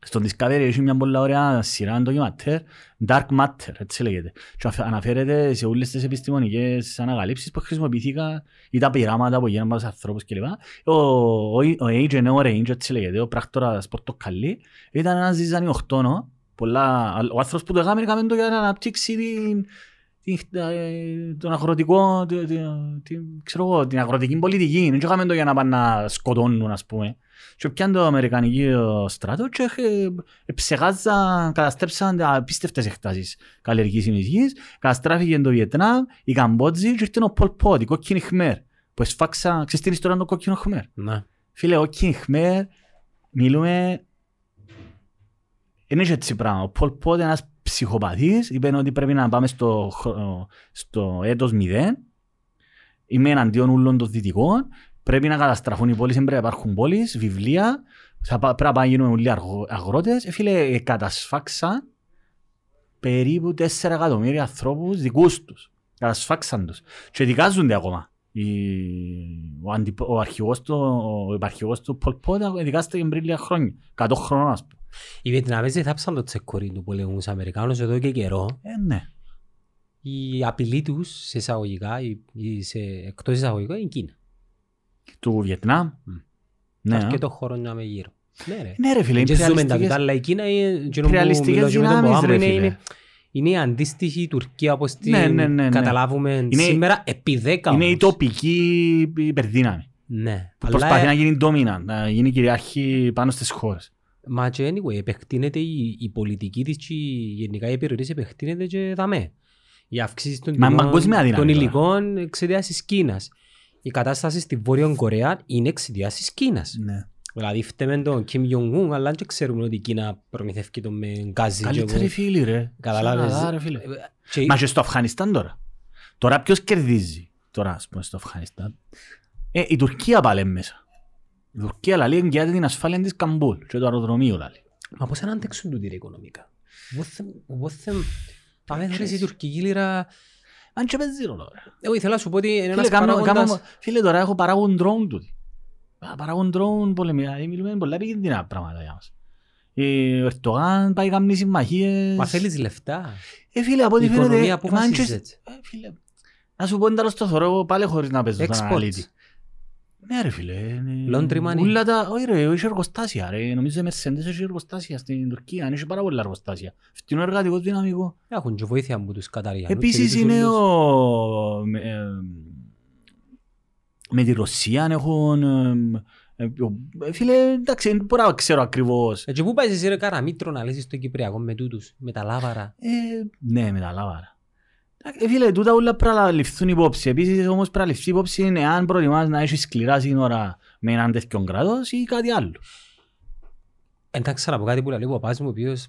στον 0.04 0.24
Discovery 0.24 0.50
έχει 0.50 0.82
μια 0.82 0.98
πολλά 0.98 1.20
ωραία 1.20 1.62
σειρά 1.62 2.02
ντοκιματέρ, 2.02 2.62
Dark 3.08 3.26
Matter, 3.40 3.74
έτσι 3.78 4.04
λέγεται. 4.04 4.32
Και 4.58 4.68
αφ- 4.68 4.80
αναφέρεται 4.80 5.54
σε 5.54 5.66
όλες 5.66 5.90
τις 5.90 6.04
επιστημονικές 6.04 7.00
ανακαλύψεις 7.00 7.52
που 7.52 7.60
χρησιμοποιήθηκαν 7.60 8.44
ή 8.70 8.80
τα 8.80 8.90
πειράματα 8.90 9.40
που 9.40 9.48
γίνανε 9.48 9.68
με 9.70 9.76
τους 9.76 9.84
ανθρώπους 9.84 10.26
κλπ. 10.26 10.44
Ο, 10.84 10.94
ο, 10.94 11.58
ο 11.58 11.86
Agent 11.88 12.28
Orange, 12.36 12.70
έτσι 12.70 12.92
λέγεται, 12.92 13.20
ο 13.20 13.28
πράκτορας 13.28 13.88
πορτοκαλί, 13.88 14.60
ήταν 14.92 15.18
ένας 15.18 15.36
ζυζανιοκτόνο, 15.36 16.30
πολλά, 16.56 17.14
ο 17.32 17.38
άνθρωπος 17.40 17.64
που 17.64 17.74
το 17.74 17.80
έκαμε, 17.80 18.02
έκαμε 18.02 18.24
το 18.24 18.36
για 18.36 18.50
να 18.50 18.58
αναπτύξει 18.58 19.16
την, 19.16 19.26
την, 19.46 19.60
ε, 19.60 19.66
τον 21.38 21.52
αγροτικό, 21.52 22.26
την, 22.26 22.48
την, 22.48 22.66
την, 23.04 23.44
ξέρω 23.44 23.64
εγώ, 23.64 23.88
την 23.88 24.00
αγροτική 24.00 24.38
πολιτική. 24.38 24.90
Δεν 24.90 25.00
έκαμε 25.00 25.26
το 25.26 25.34
για 25.34 25.44
να 25.44 25.54
πάνε 25.54 25.70
να 25.70 26.08
σκοτώνουν, 26.08 26.72
ας 26.72 26.86
πούμε. 26.86 27.18
Και 27.56 27.70
πιάνε 27.70 27.94
το 27.94 28.06
Αμερικανικό 28.06 29.08
στράτο 29.08 29.50
και 29.50 29.70
ε, 30.46 30.54
ψεγάζαν, 30.54 31.52
καταστρέψαν 31.52 32.22
απίστευτες 32.22 32.86
εκτάσεις 32.86 33.38
καλλιεργήσιμης 33.62 34.28
γης, 34.28 34.56
καταστράφηκε 34.80 35.40
το 35.40 35.50
Βιετνάμ, 35.50 36.04
η 36.24 36.34
Καμπότζη 36.34 36.96
και 36.96 37.04
ήρθε 37.04 37.24
ο 37.24 37.30
Πολ 37.30 37.50
Πότ, 37.50 37.82
η 37.82 37.86
κόκκινη 37.86 38.20
Χμέρ, 38.20 38.56
που 38.94 39.02
εσφάξα, 39.02 39.64
ξέρεις 39.66 39.82
την 39.82 39.92
ιστορία 39.92 40.18
του 40.18 40.26
κόκκινου 40.26 40.56
Χμέρ; 40.56 40.84
Ναι. 40.94 41.24
Φίλε, 41.52 41.78
ο 41.78 41.86
Κιν 41.86 42.14
Χμέρ, 42.14 42.64
μιλούμε... 43.30 44.04
Είναι 45.88 46.06
έτσι 46.10 46.36
πράγμα. 46.36 46.62
Ο 46.62 46.70
Πολ 46.70 46.92
Πότ 46.92 47.16
είναι 47.16 47.24
ένας 47.24 47.53
ψυχοπαθής, 47.64 48.50
είπε 48.50 48.76
ότι 48.76 48.92
πρέπει 48.92 49.14
να 49.14 49.30
πάμε 49.30 49.48
στο, 49.48 49.90
χρο- 49.94 50.48
στο 50.72 51.22
έτος 51.24 51.52
μηδέν, 51.52 51.98
είμαι 53.06 53.30
εναντίον 53.30 53.70
όλων 53.70 53.98
των 53.98 54.10
δυτικών, 54.10 54.68
πρέπει 55.04 55.28
να 55.28 55.38
καταστραφούν 55.38 55.90
οι 55.90 55.96
πόλεις, 55.96 56.16
δεν 56.16 56.24
πρέπει 56.26 56.42
να 56.42 56.48
υπάρχουν 56.48 56.74
πόλεις, 56.74 57.18
βιβλία, 57.18 57.84
θα 58.26 58.40
πά- 58.40 58.56
πρέπει 58.56 58.78
να 58.78 58.86
γίνουμε 58.86 59.10
όλοι 59.10 59.30
αργο- 59.30 59.66
αγρότες. 59.70 60.26
Ε, 60.26 60.32
φίλε, 60.32 60.60
ε, 60.60 60.80
κατασφάξαν 60.80 61.88
περίπου 63.00 63.54
4 63.54 63.94
εκατομμύρια 63.94 64.42
ανθρώπους 64.42 65.02
δικούς 65.02 65.44
τους. 65.44 65.72
Κατασφάξαν 66.00 66.66
τους. 66.66 66.82
Και 67.12 67.26
δικάζονται 67.26 67.76
ακόμα. 67.76 68.12
Η... 68.32 68.44
Ο, 69.62 69.72
αντιπ... 69.72 70.02
ο, 70.02 70.20
αρχηγός 70.20 70.62
του, 70.62 70.76
ο 71.30 71.34
υπαρχηγός 71.34 71.82
του 71.82 71.98
Πολ 71.98 72.14
Πότα 72.14 72.52
δικάστηκε 72.52 73.06
πριν 73.06 73.24
λίγα 73.24 73.38
χρόνια. 73.38 73.74
100 73.96 74.12
χρόνων 74.16 74.52
ας 74.52 74.66
πούμε. 74.68 74.82
Οι 75.22 75.30
Βιετναμέζοι 75.30 75.82
θάψαν 75.84 76.16
το 76.16 76.24
τσεκορί 76.24 76.72
του 76.72 76.84
πολέμου 76.84 77.12
στους 77.12 77.28
Αμερικάνους 77.28 77.80
εδώ 77.80 78.00
και 78.00 78.12
καιρό. 78.12 78.60
Ε, 78.62 78.86
ναι. 78.88 79.02
Η 80.02 80.46
απειλή 80.46 80.82
τους 80.82 81.10
σε 81.28 81.38
εισαγωγικά 81.38 82.02
ή- 82.02 82.18
ή 82.34 82.62
σε 82.62 82.80
εκτός 82.80 83.36
εισαγωγικών 83.38 83.76
είναι 83.76 83.86
η 83.86 83.88
Κίνα. 83.90 84.18
Του 85.20 85.40
Βιετνάμ. 85.44 85.90
Μμ. 86.04 86.14
Ναι, 86.82 86.98
Και 86.98 87.16
α. 87.16 87.18
το 87.18 87.30
χώρο 87.30 87.56
να 87.56 87.74
με 87.74 87.84
γύρω. 87.84 88.10
Ναι 88.46 88.56
ρε. 88.62 88.76
ναι 88.78 88.94
ρε 88.94 89.04
φίλε, 89.04 89.20
είναι 89.20 89.28
Και 89.28 89.36
ζούμε 89.36 89.46
τα 89.48 89.54
ρεαλιστικές- 89.54 89.82
τούτα, 89.82 89.96
αλλά 89.96 90.14
η 90.14 90.20
Κίνα 90.20 90.50
είναι 90.50 90.68
εκείνο 90.86 91.08
που 91.08 91.14
ρεαλιστικές 91.14 91.56
μιλώ 91.56 91.70
και 91.70 91.78
με 91.80 91.84
τον 91.86 91.96
δυνάμεις, 91.96 92.12
Ποάμ, 92.20 92.26
ρε 92.26 92.36
είναι- 92.36 92.46
φίλε. 92.46 92.56
είναι- 92.56 92.78
Είναι 93.32 93.50
η 93.50 93.58
αντίστοιχη 93.58 94.28
Τουρκία 94.28 94.74
όπως 94.74 94.96
την 94.96 95.12
Ναι, 95.12 95.28
ναι, 95.28 95.48
ναι, 95.48 95.64
ναι. 95.64 95.70
καταλάβουμε 95.70 96.34
Είναι- 96.52 96.64
σήμερα 96.64 97.04
επί 97.06 97.38
δέκα 97.38 97.72
Είναι 97.72 97.84
η 97.84 97.88
όμως. 97.88 98.00
τοπική 98.00 99.14
υπερδύναμη. 99.18 99.84
Ναι. 100.06 100.52
Που 100.58 100.68
Αλλά, 100.68 100.78
προσπαθεί 100.78 101.04
ε, 101.04 101.06
να 101.06 101.14
γίνει 101.14 101.38
dominant, 101.42 101.82
να 101.86 102.10
γίνει 102.10 102.32
κυριάρχη 102.32 103.12
πάνω 103.14 103.32
στις 103.32 103.50
χώρες. 103.52 103.93
Μα 104.28 104.50
και 104.50 104.68
anyway, 104.74 104.96
επεκτείνεται 104.98 105.60
η, 105.60 105.98
η 106.00 106.10
πολιτική 106.10 106.64
της 106.64 106.78
και 106.78 106.94
η- 106.94 107.34
γενικά 107.38 107.70
η 107.70 107.78
περιοχή 107.78 108.12
επεκτείνεται 108.12 108.66
και 108.66 108.94
δαμέ. 108.96 109.32
Η 109.88 110.00
αύξηση 110.02 110.42
των 110.42 110.56
Μα 110.58 110.68
τιμών 110.68 110.86
παγκόσμια 110.86 111.24
δύναμη 111.24 111.32
των 111.46 111.48
τώρα. 111.48 111.60
υλικών 111.60 112.18
εξαιτίας 112.18 112.68
της 112.68 112.84
Κίνας. 112.86 113.30
Η 113.82 113.90
κατάσταση 113.90 114.40
στη 114.40 114.56
Βόρεια 114.56 114.94
Κορέα 114.96 115.40
είναι 115.46 115.70
εξαιτίας 115.70 116.16
της 116.16 116.34
Κίνας. 116.34 116.76
Ναι. 116.80 117.08
Δηλαδή 117.34 117.64
φταίμε 117.64 118.02
τον 118.02 118.26
Kim 118.32 118.40
Jong-un, 118.42 118.90
αλλά 118.92 119.12
δεν 119.12 119.28
ξέρουμε 119.28 119.64
ότι 119.64 119.76
η 119.76 119.80
Κίνα 119.80 120.20
προμηθεύει 120.30 120.82
τον 120.82 120.98
με 120.98 121.08
γκάζι. 121.08 121.58
και 121.62 121.64
Καλύτεροι 121.70 122.00
εγώ- 122.00 122.10
φίλοι 122.10 122.44
ρε. 122.44 122.72
Καταλάβες; 122.80 123.32
Σαναδά, 123.32 123.52
ρε, 123.52 123.60
φίλε. 123.60 123.80
Και- 124.32 124.46
Μα 124.48 124.58
και 124.58 124.66
στο 124.66 124.80
Αφγανιστάν 124.80 125.32
τώρα. 125.32 125.60
Τώρα 126.18 126.42
ποιος 126.42 126.62
κερδίζει 126.62 127.30
τώρα 127.52 127.72
ας 127.74 127.88
πούμε 127.88 128.04
στο 128.04 128.18
Αφγανιστάν. 128.18 128.78
Ε, 129.52 129.64
η 129.68 129.76
Τουρκία 129.76 130.22
πάλι 130.22 130.46
μέσα. 130.46 130.83
Η 131.56 131.60
Τουρκία 131.60 132.08
λέει 132.08 132.20
εγγυάται 132.20 132.52
την 132.52 132.64
ασφάλεια 132.64 133.00
της 133.02 133.16
Καμπούλ 133.16 133.58
και 133.68 133.78
το 133.78 133.86
αεροδρομίο 133.86 134.38
λέει. 134.38 134.64
Μα 134.98 135.06
πώς 135.08 135.22
να 135.22 135.32
αντέξουν 135.32 135.72
τούτοι 135.72 135.88
ρε 135.88 135.96
οικονομικά; 135.96 136.50
Πότε 137.48 137.92
τα 138.66 138.76
μέθρες 138.76 139.12
η 139.12 139.20
τουρκική 139.20 139.62
λίρα... 139.62 140.08
Αν 140.74 140.86
και 140.86 140.98
παίζει 140.98 141.24
ρόλο 141.26 141.52
ρε. 141.54 141.60
Εγώ 141.82 141.94
ήθελα 141.94 142.14
να 142.14 142.20
σου 142.20 142.30
πω 142.30 142.38
ότι 142.38 142.48
είναι 142.48 142.62
Φίλε, 142.62 142.74
ένας 142.74 142.90
κάνω- 142.90 143.06
παράγοντας... 143.06 143.50
κάνω- 143.50 143.62
Φίλε 143.80 144.00
τώρα 144.02 144.20
έχω 144.20 144.36
παράγουν 144.36 144.80
drone 144.82 145.08
τούτοι. 145.10 145.34
Α, 146.00 146.16
Παράγουν 146.16 146.54
drone 146.58 146.96
πολεμικά. 146.96 147.36
Ε, 147.36 147.46
Μιλούμε 147.48 147.76
πολλά 147.78 147.96
επικίνδυνα 147.96 148.46
πράγματα 148.46 148.82
για 148.82 148.94
μας. 148.94 149.14
Ε, 149.74 150.22
Ο 150.22 150.26
Ερτογάν 150.28 150.94
πάει 150.94 151.10
κάνει 151.10 151.36
συμμαχίες. 151.36 152.16
Μα 152.18 152.26
θέλεις 152.26 152.58
λεφτά; 152.60 153.10
Ε, 153.54 153.64
φίλε, 153.64 153.84
από 153.84 153.96
ό,τι 153.96 154.06
Η 154.06 154.08
φαίνεται... 154.08 154.26
οικονομία 154.26 154.58
που 154.58 154.68
ε, 154.68 154.70
Manchester- 154.74 154.80
βασίζεται. 154.98 155.30
Ε, 155.44 155.52
φίλε, 155.64 155.92
να 156.56 156.68
σου 156.68 156.78
πω 156.78 156.88
εντάλλως 156.88 157.12
στο 157.12 157.28
θωρώ 157.28 157.66
πάλι 157.66 157.86
χωρίς 157.86 158.10
να 158.10 158.24
παίζω 158.24 158.38
τον 158.38 158.48
Exports. 158.56 158.60
αναλύτη. 158.62 159.06
Ναι 160.08 160.22
ρε 160.22 160.30
φίλε. 160.30 160.54
είναι- 160.54 161.18
Laundry 161.18 161.42
money. 161.48 161.58
Ούλα 161.60 161.84
τα... 161.84 162.08
Όχι 162.12 162.26
ρε, 162.26 162.42
έχει 162.42 162.66
εργοστάσια 162.66 163.30
ρε. 163.30 163.54
Νομίζω 163.54 163.80
η 163.80 163.84
Mercedes 163.86 164.18
έχει 164.28 164.44
εργοστάσια 164.44 164.98
στην 164.98 165.30
Τουρκία. 165.30 165.70
Έχει 165.72 165.86
πάρα 165.86 166.02
πολλά 166.02 166.20
εργοστάσια. 166.20 166.74
Φτηνό 166.94 167.22
εργατικό 167.22 167.60
δυναμικό. 167.60 168.18
Έχουν 168.28 168.56
και 168.56 168.66
βοήθεια 168.66 168.96
από 168.96 169.14
τους 169.14 169.30
Καταριανούς. 169.30 169.70
Επίσης 169.70 169.98
και 170.14 170.22
τους 170.22 170.22
είναι 170.22 170.46
ούλους. 170.46 170.56
ο... 170.56 171.62
με- 171.66 171.80
ε, 171.80 172.04
Με 174.12 174.24
τη 174.24 174.32
Ρωσία 174.32 174.88
έχουν... 174.92 175.44
ε, 175.44 176.04
ε, 176.36 176.44
ο- 176.46 177.12
Φίλε, 177.12 177.34
εντάξει, 177.54 177.90
δεν 177.90 178.06
μπορώ 178.06 178.26
να 178.26 178.34
ξέρω 178.34 178.62
ακριβώς. 178.62 179.24
Ε, 179.26 179.32
Και 179.32 179.44
πού 179.44 179.54
πάει 179.54 179.68
εσύ 179.70 179.88
ρε 179.88 179.98
Καραμήτρο 179.98 180.52
να 180.52 180.64
λύσεις 180.64 180.88
το 180.88 180.98
Κυπριακό 180.98 181.40
με 181.40 181.56
τούτους, 181.56 181.94
με 181.98 182.12
τα 182.12 182.24
λάβαρα; 182.24 182.76
Ε, 182.80 182.90
ναι, 183.40 183.72
με 183.72 183.80
τα 183.80 183.92
λάβαρα. 183.92 184.33
Ε, 185.06 185.28
φίλε, 185.28 185.52
τούτα 185.52 185.74
όλα 185.74 185.96
πρέπει 185.96 186.16
να 186.16 186.32
ληφθούν 186.32 186.68
υπόψη. 186.68 187.10
Επίσης 187.10 187.48
όμως 187.48 187.72
πρέπει 187.72 187.88
να 187.88 187.94
ληφθεί 187.94 188.10
υπόψη 188.10 188.42
είναι 188.42 188.66
αν 188.68 188.86
προτιμάς 188.86 189.28
να 189.30 189.40
έχεις 189.40 189.62
σκληρά 189.62 190.00
σύνορα 190.00 190.58
με 190.80 190.92
έναν 190.92 191.12
τέτοιον 191.12 191.46
κράτος 191.46 191.92
ή 191.92 192.04
κάτι 192.04 192.32
άλλο. 192.32 192.52
Εντάξει 194.12 194.50
να 194.50 194.60
πω 194.60 194.66
κάτι 194.66 194.84
που 194.84 194.90
λέει 194.90 195.04
ο 195.04 195.10
παπάς 195.10 195.40
μου, 195.40 195.48
ο 195.48 195.50
οποίος 195.50 195.88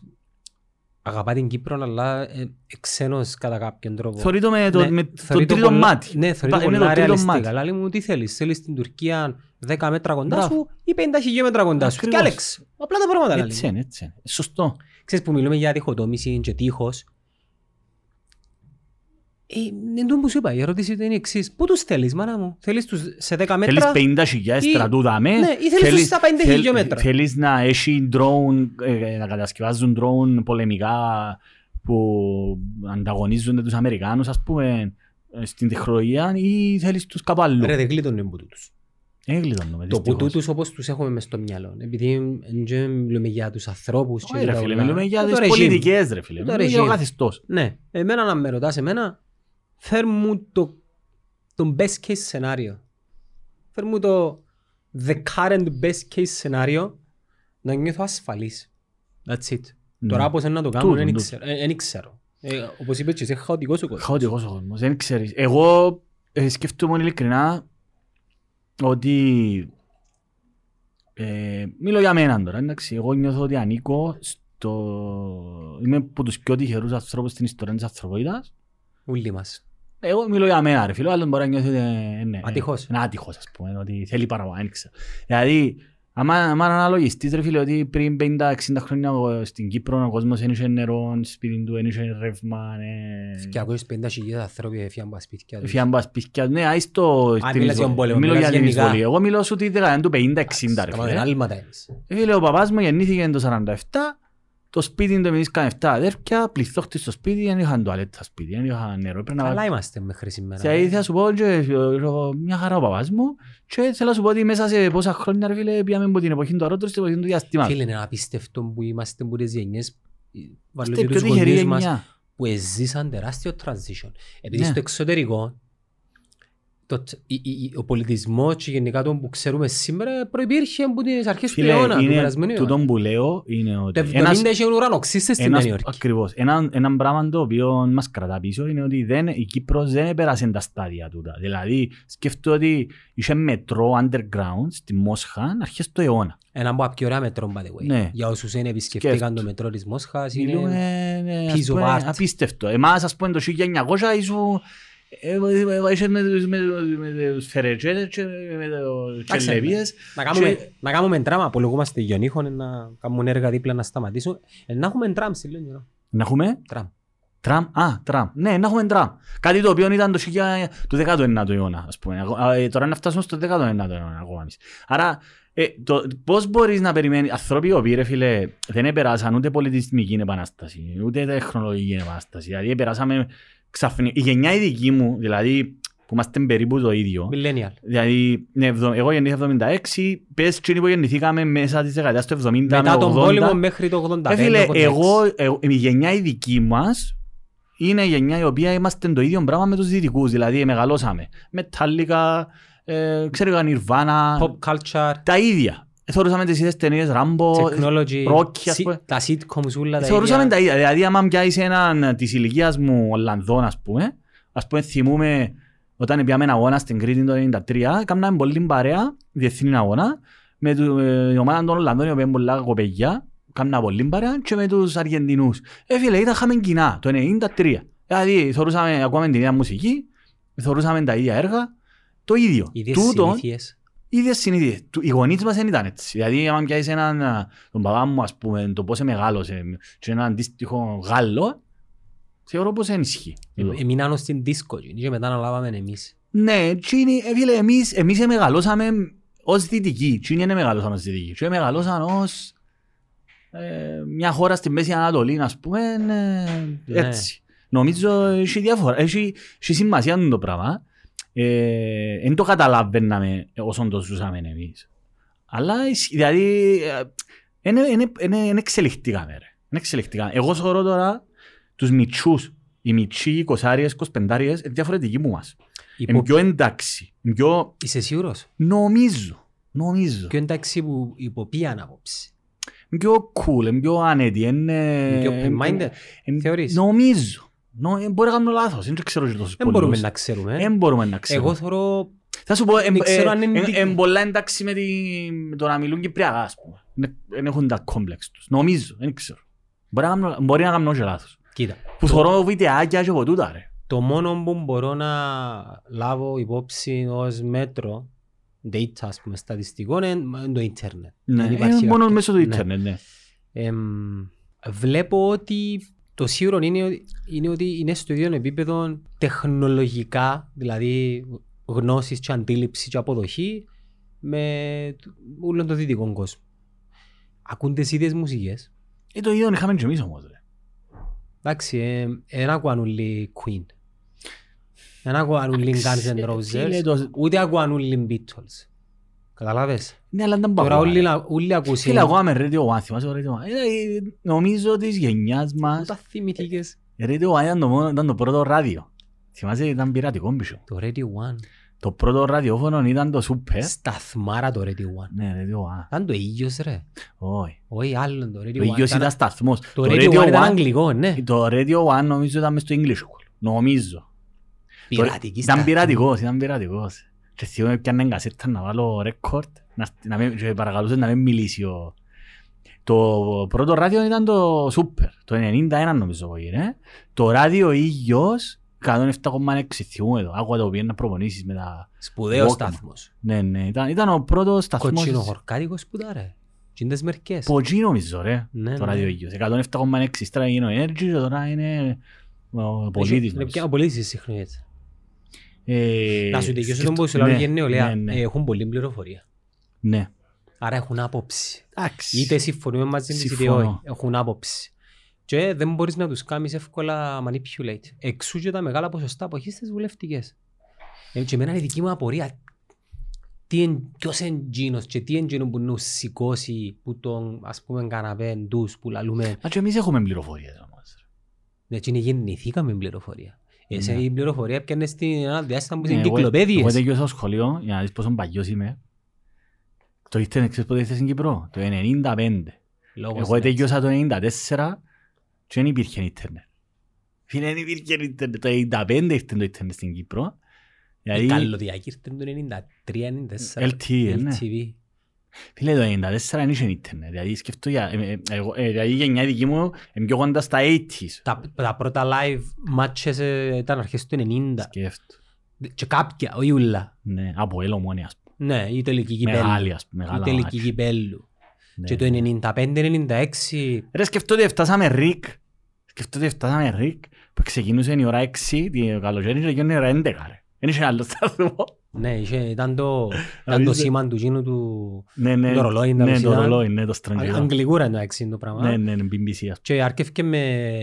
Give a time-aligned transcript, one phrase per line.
[1.03, 2.51] αγαπά την Κύπρο, αλλά ε,
[2.81, 4.19] ξένος κατά κάποιον τρόπο.
[4.19, 6.19] Θεωρεί το με το, Ναι, με το θεωρεί τρίτο πολλά- μάτι.
[6.19, 7.53] Ναι, θεωρεί το Πα- είναι πολλά το τρίτο ρεαλιστικά.
[7.53, 7.65] μάτι.
[7.71, 10.55] Λέει μου τι θέλεις, θέλεις στην Τουρκία 10 μέτρα κοντά Μπράβο.
[10.55, 12.27] σου ή 50 χιλιόμετρα κοντά σου; Και Ακριβώς.
[12.27, 13.45] Άλεξ, απλά τα πράγματα λέει.
[13.45, 14.15] Έτσι είναι, έτσι είναι.
[14.25, 14.77] Σωστό.
[15.05, 17.05] Ξέρεις που μιλούμε για διχοτόμηση και τείχος.
[19.47, 21.53] Ε, εν τω που σου είπα, η ερώτηση του είναι η εξής.
[21.53, 25.03] Πού τους θέλεις, μάνα μου; Θέλεις τους σε 10 Θέλεις μέτρα 50 χιλιάδες ή- στρατού
[25.03, 25.31] δαμέ.
[25.31, 29.99] Ναι, ή θέλεις τους στα 5 θέλ- χιλιόμετρα; Θέλεις να έχει drone, ε, να κατασκευάζουν
[30.01, 30.93] drone πολεμικά
[31.85, 32.59] που
[32.93, 34.93] ανταγωνίζονται τους Αμερικάνους, ας πούμε,
[35.33, 37.67] ε, στην τεχνολογία ή θέλεις τους κάπου αλλού.
[37.67, 38.69] Ρε, δεν γλίτωνε που τούτους.
[39.27, 40.33] Ε, γλιτώνουμε, Το που δυστυχώς.
[40.33, 41.75] τούτους όπως τους έχουμε μες στο μυαλό.
[41.79, 44.25] Επειδή δεν μιλούμε για τους ανθρώπους.
[44.25, 44.83] και Όχι ρε τα φίλε, όλα.
[44.83, 45.49] μιλούμε για Το τις regime.
[45.49, 46.39] πολιτικές ρε φίλε.
[46.39, 46.89] Το Μιλούμε για το regime.
[46.89, 47.43] καθεστώς.
[47.47, 49.23] Ναι, εμένα να με ρωτάς εμένα,
[49.87, 50.75] φέρ μου το,
[51.55, 52.77] το best case scenario.
[53.71, 54.43] Φέρ μου το
[55.07, 56.93] the current best case scenario
[57.61, 58.73] να νιώθω ασφαλής.
[59.29, 59.61] That's it.
[59.99, 60.09] Ναι.
[60.09, 61.19] Τώρα πώς είναι να το κάνω, Τούτο, δεν τούτο.
[61.21, 61.45] ξέρω.
[61.49, 62.19] Ε, Δεν ξέρω.
[62.41, 64.07] Ε, Όπως είπες και εσύ, χαοτικός ο κόσμος.
[64.07, 65.33] Χαοτικός ο κόσμος, δεν ξέρεις.
[65.35, 67.67] Εγώ ε, σκέφτομαι ειλικρινά
[68.83, 69.69] ότι
[71.15, 72.95] ε, μιλώ για μένα τώρα, εντάξει.
[72.95, 75.79] Εγώ νιώθω ότι ανήκω στο...
[75.85, 78.55] Είμαι από τους πιο τυχερούς ανθρώπους στην ιστορία της ανθρωπότητας.
[79.05, 79.67] Ούλοι μας.
[80.01, 82.87] Εγώ μιλώ για μένα ρε φίλο, άλλος μπορεί να νιώθει ότι ε, ναι, Άτυχος.
[82.87, 84.95] Είναι άτυχος ας πούμε, ότι θέλει παραπάνω, δεν ξέρω.
[85.27, 85.77] Δηλαδή,
[86.13, 90.51] άμα, άμα αναλογιστείς ρε φίλε ότι πριν 50-60 χρόνια ο- στην Κύπρο ο κόσμος δεν
[90.51, 93.63] είχε νερό, σπίτι του δεν είχε ρεύμα, ναι.
[93.65, 95.71] 250.000 άνθρωποι έφυγαν από τα σπίτια τους.
[95.71, 97.31] Φιάν πας σπίτια, ναι, άις το...
[97.33, 97.87] Α, στην μιλάς για εισβολή.
[97.87, 98.83] τον πόλεμο, Μιλώ μιλάς για την γενικά.
[98.85, 99.03] εισβολή.
[99.03, 101.21] Εγώ μιλώ σου τη δεκαετία του 50-60 ρε Σκαμάτε φίλε.
[101.21, 101.89] άλματα εμείς.
[102.07, 103.75] Ε, Φίλε, ο παπάς μου γεννήθηκε το 47,
[104.75, 108.55] το σπίτι του εμείς είχαν 7 αδέρφια, πληθόχτης στο σπίτι, δεν είχαν τουαλέτα στο σπίτι,
[108.55, 109.19] δεν είχαν νερό.
[109.19, 110.63] Έπρεπε να Καλά είμαστε μέχρι σήμερα.
[110.63, 111.65] Και ήθελα να σου πω και ε,
[112.37, 113.25] μια χαρά ο παπάς μου
[113.67, 116.31] και θέλω να σου πω ότι μέσα σε πόσα χρόνια ρε φίλε πήγαμε από την
[116.31, 117.73] εποχή του αρρώντρου στην εποχή του διαστήματος.
[117.73, 119.97] Φίλε, είναι απίστευτο που είμαστε που τις γενιές
[120.73, 122.05] βάλω Είστε και πιο τους τυχεροί γονείς μας γενιά.
[122.37, 124.11] που εζήσαν τεράστιο transition.
[124.41, 124.69] Επειδή Ναι.
[124.69, 125.55] στο εξωτερικό
[126.87, 131.03] το, τ- η- η- η- ο πολιτισμός και γενικά το που ξέρουμε σήμερα προϋπήρχε από
[131.03, 132.67] τις αρχές του Φίλε, αιώνα, του είναι περασμένου αιώνα.
[132.67, 135.85] τούτο που λέω είναι Το ότι 70 ένας- είχε ουρανοξύστες στην Ένας, Νέα Υόρκη.
[135.95, 136.33] ακριβώς.
[136.33, 140.47] Ένα, ένα πράγμα το οποίο μας κρατά πίσω είναι ότι δεν, η Κύπρος δεν επέρασε
[140.47, 141.37] τα στάδια τούτα.
[141.41, 146.39] Δηλαδή, σκέφτομαι ότι είχε μετρό underground στη Μόσχα αρχές του αιώνα.
[146.57, 147.87] Ένα από τα πιο ωραία μετρό, by the way.
[147.87, 148.11] Ναι.
[148.13, 149.35] Για όσους δεν επισκεφτήκαν Σκέφτο.
[149.35, 150.53] το μετρό της Μόσχας, είναι...
[150.53, 150.69] Μιλούμε
[151.25, 152.03] ναι, piece ας of πούμε, art.
[152.07, 152.67] απίστευτο.
[152.69, 154.61] Εμάς, ας πούμε, το 1900 ήσου...
[155.21, 155.35] ε, ε,
[155.89, 158.25] ε, Είχες με τους- με τους- με τους φερετζέτες και
[158.59, 159.95] με τους Εντάξει, τσελεβίες.
[160.15, 162.67] Να κάνουμε, Και- να κάνουμε τράμα, απολογούμαστε γιονίχων, να
[163.01, 164.39] κάνουμε έργα δίπλα να σταματήσουν.
[164.67, 165.87] Ε, να έχουμε τραμ σε λίγο καιρό.
[166.09, 166.87] Να έχουμε Τραμ.
[167.41, 167.65] τραμ.
[167.73, 168.29] Α, τραμ.
[168.35, 169.09] Ναι, να έχουμε τραμ.
[169.41, 172.21] Κάτι το οποίο ήταν το 1000 του 19ου αιώνα, ας πούμε.
[172.21, 174.57] Αγω- α, ε, Τώρα να φτάσουμε στο 19ο αιώνα ακόμα εμείς.
[174.87, 175.19] Άρα,
[175.55, 180.15] ε, το, πώς μπορείς να περιμένεις, άνθρωποι οι οποίοι ρε φίλε δεν επεράσαν ούτε πολιτισμική
[180.15, 182.49] επανάσταση, ούτε τεχνολογική επανάσταση.
[182.49, 183.27] Δηλαδή, περάσαμε
[183.75, 184.13] ξαφνικά.
[184.15, 185.65] Η γενιά η δική μου, δηλαδή,
[186.07, 187.73] που είμαστε περίπου το ίδιο, Millennial.
[187.83, 192.51] Δηλαδή, ναι, ευδο- εγώ γεννήθηκα 76, πες τσίνοι που γεννηθήκαμε μέσα της δεκαετίας του 70
[192.81, 193.15] Μετά με τον 80.
[193.25, 194.31] πόλεμο μέχρι το 85.
[194.33, 194.75] Ε, φίλε, 86.
[194.83, 197.17] εγώ, εγώ, η γενιά η δική μας
[197.79, 200.31] είναι η γενιά η οποία είμαστε το ίδιο πράγμα με τους δυτικούς.
[200.31, 201.29] Δηλαδή, μεγαλώσαμε.
[201.51, 202.47] Μετάλλικα,
[202.85, 205.84] ε, ξέρω εγώ, Nirvana, Pop culture, τα ίδια.
[206.13, 209.01] Θεωρούσαμε τις ίδιες ταινίες, Rambo, technology, Rocky, ας si- πούμε.
[209.07, 210.55] τα sitcoms ούλα τα Θεωρούσαμε ίδια.
[210.57, 210.75] τα ίδια.
[210.75, 214.17] Δηλαδή, άμα πιάσεις έναν της ηλικίας μου Ολλανδόν, ας πούμε,
[214.53, 215.53] ας πούμε, θυμούμε
[215.97, 220.19] όταν πιάμε ένα αγώνα στην Κρήτη το 1993, κάναμε πολύ παρέα, διεθνή αγώνα,
[220.59, 224.39] με του- ε, την ομάδα των Ολλανδών, οι οποίοι είναι πολλά κοπεγιά, κάναμε πολύ παρέα
[224.45, 225.61] και με τους Αργεντινούς.
[225.87, 227.81] Ε, φίλε, ήταν είχαμε κοινά, το 1993.
[228.07, 230.05] Δηλαδή, θεωρούσαμε, ακούαμε την ίδια μουσική,
[230.63, 231.75] θεωρούσαμε τα ίδια έργα,
[232.25, 232.69] το ίδιο.
[232.73, 233.79] Ίδιες Τούτο, συνήθειες.
[234.17, 234.83] Ίδιες συνήθειες.
[234.91, 236.19] Του- Οι γονείς μας δεν ήταν έτσι.
[236.19, 239.63] Δηλαδή, άμα πιάσεις έναν, α, τον παπά μου, ας πούμε, το πώς μεγάλωσε
[239.99, 241.63] και έναν αντίστοιχο Γάλλο,
[242.45, 243.37] θεωρώ πως δεν ισχύει.
[243.55, 246.17] Ε, Έμειναν ως στην δίσκο και μετά αναλάβαμε εμείς.
[246.31, 248.89] Ναι, τσίνοι, ε, φίλε, εμείς, εμείς μεγαλώσαμε
[249.43, 250.19] ως δυτικοί.
[250.23, 251.33] Τσίνοι είναι μεγαλώσαν ως δυτικοί.
[251.35, 252.53] Και μεγαλώσαν ως
[253.51, 257.01] ε, μια χώρα στη Μέση Ανατολή, ας πούμε, ε, Ναι.
[257.07, 257.43] έτσι.
[257.69, 260.83] Νομίζω έχει διαφορά, έχει, έχει σημασία το πράγμα.
[261.37, 264.91] Ε, δεν το καταλάβαιναμε όσον το ζούσαμε εμείς.
[265.45, 266.81] Αλλά, ισχύει, δηλαδή,
[267.63, 269.35] ε, είναι, είναι, είναι, είναι εξελιχτήκαμε, ρε.
[269.71, 270.31] Είναι εξελιχτήκαμε.
[270.35, 271.25] Εγώ θεωρώ τώρα
[271.77, 275.57] τους μητσούς, οι μητσοί, οι κοσάριες, οι κοσπεντάριες, είναι διαφορετικοί μου μας.
[275.97, 277.13] Υπο- Είναι πιο εντάξει.
[277.23, 277.77] Είναι πιο...
[277.85, 279.47] Είσαι σίγουρος; Νομίζω.
[279.71, 280.27] Νομίζω.
[280.27, 282.29] Ποιο εντάξει που υπό ποιαν άποψη.
[282.91, 284.41] Είναι πιο cool, είναι πιο άνετη.
[284.41, 285.19] Είναι...
[285.21, 285.89] Πιο ε, open-minded.
[286.25, 287.53] ε, Θεωρείς; Νομίζω.
[287.79, 288.87] Νο- ε, Μπορεί να κάνω λάθος.
[288.87, 290.03] Δεν ξέρω και τόσους Δεν μπορούμε πολλούς.
[290.03, 290.57] να ξέρουμε.
[290.57, 291.47] Δεν μπορούμε να ξέρουμε.
[291.47, 292.09] Εγώ θεωρώ
[292.47, 295.67] Θα σου πω, δεν ξέρω αν είναι δι- είναι πολλά εντάξει με, τη- με το
[295.67, 296.77] να μιλούν Κυπριακά, ας πούμε.
[296.95, 298.47] Είναι- Δεν έχουν τα κόμπλεξ τους.
[298.49, 299.39] Νομίζω, δεν ξέρω.
[299.89, 301.39] Μπορεί να κάνω- Μπορεί να κάνω και λάθος.
[301.55, 303.71] Κοίτα, Που θωρώ βιντεάκια και από τούτα, ρε.
[303.87, 305.09] το μόνο που μπορώ να
[305.91, 308.09] λάβω υπόψη ως μέτρο
[308.73, 311.13] data, ας πούμε, στατιστικό είναι το ίντερνετ.
[311.25, 312.15] Ναι, Δεν υπάρχει ε, μόνο κάποιο.
[312.15, 312.45] μέσω του Ναι.
[312.45, 312.97] ίντερνετ, ναι.
[313.53, 313.77] Εμ,
[314.71, 315.81] βλέπω ότι
[316.15, 321.25] το σίγουρο είναι, ότι- είναι ότι είναι στο ίδιο επίπεδο τεχνολογικά, δηλαδή
[321.65, 323.65] γνώσεις και αντίληψη και αποδοχή
[324.21, 326.43] με το- όλον το δυτικό κόσμο.
[327.43, 328.73] Ακούν τις ίδιες μουσικές.
[329.15, 330.43] Ε, το ίδιο είχαμε και εμείς όμως, ρε.
[331.43, 331.79] Εντάξει,
[332.31, 333.65] δεν ακούαν όλοι Queen.
[335.03, 338.67] Δεν ακούαν όλοι Guns N' Ε, φίλε, Roses, το- ούτε ακούαν όλοι Beatles.
[339.35, 341.03] Καταλάβες; Ναι, αλλά ήταν Τώρα παγώνα, όλοι, ρε.
[341.09, 341.77] να- όλοι ακούσουν.
[341.77, 343.47] Φίλε, ακούγαμε Radio One, θυμάσαι το Radio One.
[343.47, 348.15] Ε, ε, Νομίζω της γενιάς μας, Τα θυμηθήκες; Radio One ήταν το, μόνο, ήταν το
[348.15, 348.91] πρώτο ράδιο.
[349.33, 350.57] Θυμάσαι, ήταν πειρατικό πίσω.
[350.67, 351.37] Το Radio One.
[351.79, 353.59] Το πρώτο ραδιόφωνο ήταν το Super.
[353.63, 354.67] Σταθμάρα το Radio
[355.03, 355.11] One.
[355.15, 355.87] Ναι, Radio One.
[355.87, 356.85] Ήταν το ίδιος ρε.
[357.19, 357.61] Όχι.
[357.69, 358.67] Όχι άλλον το Radio Το One.
[358.67, 359.61] ίδιος ήταν σταθμός.
[359.75, 361.15] Το Radio One ήταν αγγλικό, ναι.
[361.25, 363.27] Το Radio One νομίζω ήταν μες στο English School.
[363.39, 364.09] Νομίζω.
[364.89, 365.65] Πειρατική Ήταν σταθμή.
[365.65, 367.11] πειρατικός, ήταν πειρατικός.
[367.35, 371.65] Και θυμάμαι πιάνε κασέτα να βάλω ρεκόρτ να, να μην, και παρακαλούσε να μην μιλήσει
[371.65, 371.95] ο...
[372.85, 376.77] Το πρώτο ράδιο ήταν το Super, το 91 νομίζω που έγινε.
[377.15, 380.33] Το ράδιο Ήγιος, 107,6 θυμούμαι εδώ.
[380.35, 381.91] Άκουγα το πήγαινε να προπονήσεις με τα...
[381.99, 382.55] Σπουδαίος Walkman.
[382.55, 383.13] σταθμός.
[383.21, 384.93] Ναι, ναι, ήταν, ήταν ο πρώτος σταθμός...
[384.93, 386.35] Κοτσινοχορκάτικο σπουδά ρε.
[386.75, 387.45] Τι είναι τις μερικές.
[387.45, 388.91] Ποτσί νομίζω ρε, Ναι, το ναι.
[388.91, 389.33] ράδιο Ήγιος.
[389.71, 391.99] 107,6 ύστερα έγινε ο Energy και τώρα είναι
[392.51, 393.17] ο πολίτης.
[393.17, 393.47] Είναι νομίζω.
[393.47, 394.67] πια πολίτης συχνότητα.
[395.65, 397.89] Ε, Να σου τελειώσω τον σκεφτώ- που σου λέω ναι, για νεολαία.
[397.89, 398.15] ναι, ναι.
[398.19, 399.27] Ε, Έχουν πολλή πληροφορία.
[399.87, 400.09] Ναι.
[400.59, 401.65] Άρα έχουν άποψη.
[401.77, 402.21] Εντάξει.
[402.21, 403.69] Είτε συμφωνούμε μαζί τους είτε Συμφωνώ.
[403.69, 403.79] όχι.
[403.83, 404.73] Έχουν άποψη.
[405.25, 407.81] Και δεν μπορείς να τους κάνεις εύκολα manipulate.
[407.99, 410.37] Εξού και τα μεγάλα ποσοστά αποχή στις βουλευτικές.
[411.13, 412.39] Ε, και εμένα είναι η δική μου απορία.
[413.47, 417.63] Τι εν, ποιος είναι εκείνος και τι είναι εκείνο που να σηκώσει που τον ας
[417.65, 419.37] πούμε καναπέ τους που λαλούμε.
[419.43, 421.07] Μα και εμείς έχουμε πληροφορίες όμως.
[421.67, 423.39] Ναι, και είναι γεννηθήκαμε με πληροφορία.
[423.69, 424.01] Εσύ Ναι.
[424.03, 426.73] η πληροφορία πιάνε στην ένα διάστημα που Ναι, είναι εγώ- Εγώ κυκλοπαίδειες.
[426.73, 428.79] τελειώσα στο σχολείο, για να δεις πόσο παγιός είμαι.
[430.15, 432.43] Το ίντερνετ ξέρεις πότε ήρθε στην Κύπρο, το 95.
[432.95, 433.41] Λόγος Εγώ ναι.
[433.41, 434.73] τελειώσα το 94
[435.47, 436.43] και δεν υπήρχε ίντερνετ.
[437.25, 438.41] Φίλε, δεν υπήρχε ίντερνετ.
[438.41, 440.39] Το 95 ήρθε το ίντερνετ στην Κύπρο.
[440.39, 442.25] Η Δηλαδή, καλωδιακή ήρθε το
[443.55, 443.69] 93-94.
[443.69, 444.37] LTE, ναι.
[444.41, 444.73] LTV.
[445.55, 447.11] φίλε, το 94 δεν είχε ίντερνετ.
[447.11, 447.91] Δηλαδή, σκεφτώ για...
[447.93, 451.21] ε, ε, εγώ- ε, Δηλαδή, η γενιά δική μου είναι πιο κοντά στα 80s.
[451.23, 452.43] Τα, τα πρώτα live
[452.81, 454.55] matches ε, ήταν αρχές του 90.
[454.63, 455.15] Σκέφτω.
[455.75, 456.99] Και κάποια, όχι ούλα.
[457.03, 458.24] Ναι, από έλο μόνοι, ας πούμε.
[458.45, 459.37] Ναι, η τελική κυπέλου.
[459.39, 460.61] Μεγάλη, ας πούμε, Η μεγάλα τελική μάτια.
[460.63, 461.29] κυπέλου.
[461.77, 461.87] Ναι.
[461.87, 465.25] Και το 95-96 Ρε σκεφτώ ότι φτάσαμε ρίκ.
[465.87, 467.05] Σκεφτώ ότι φτάσαμε ρίκ
[467.35, 468.29] που ξεκινούσε η ώρα 6
[468.73, 470.43] την καλοκαίρι και έγινε η ώρα 11 ρε.
[470.59, 471.55] Δεν είχε άλλο σταθμό.
[471.91, 473.09] Ναι, είχε, ήταν το,
[473.47, 473.75] ήταν δεις, το ε.
[473.75, 475.53] σήμα του γίνου του Ναι, ναι.
[475.53, 476.43] Το ρολόι ήταν Ναι, όπως το ήταν.
[476.43, 477.37] ρολόι, ναι, το στρογγυλό.
[477.37, 478.63] Αγγλικούρα είναι το το πράγμα.
[478.69, 479.53] Ναι, ναι, ναι, BBC ας πούμε.
[479.63, 480.39] Και αρκεύκε με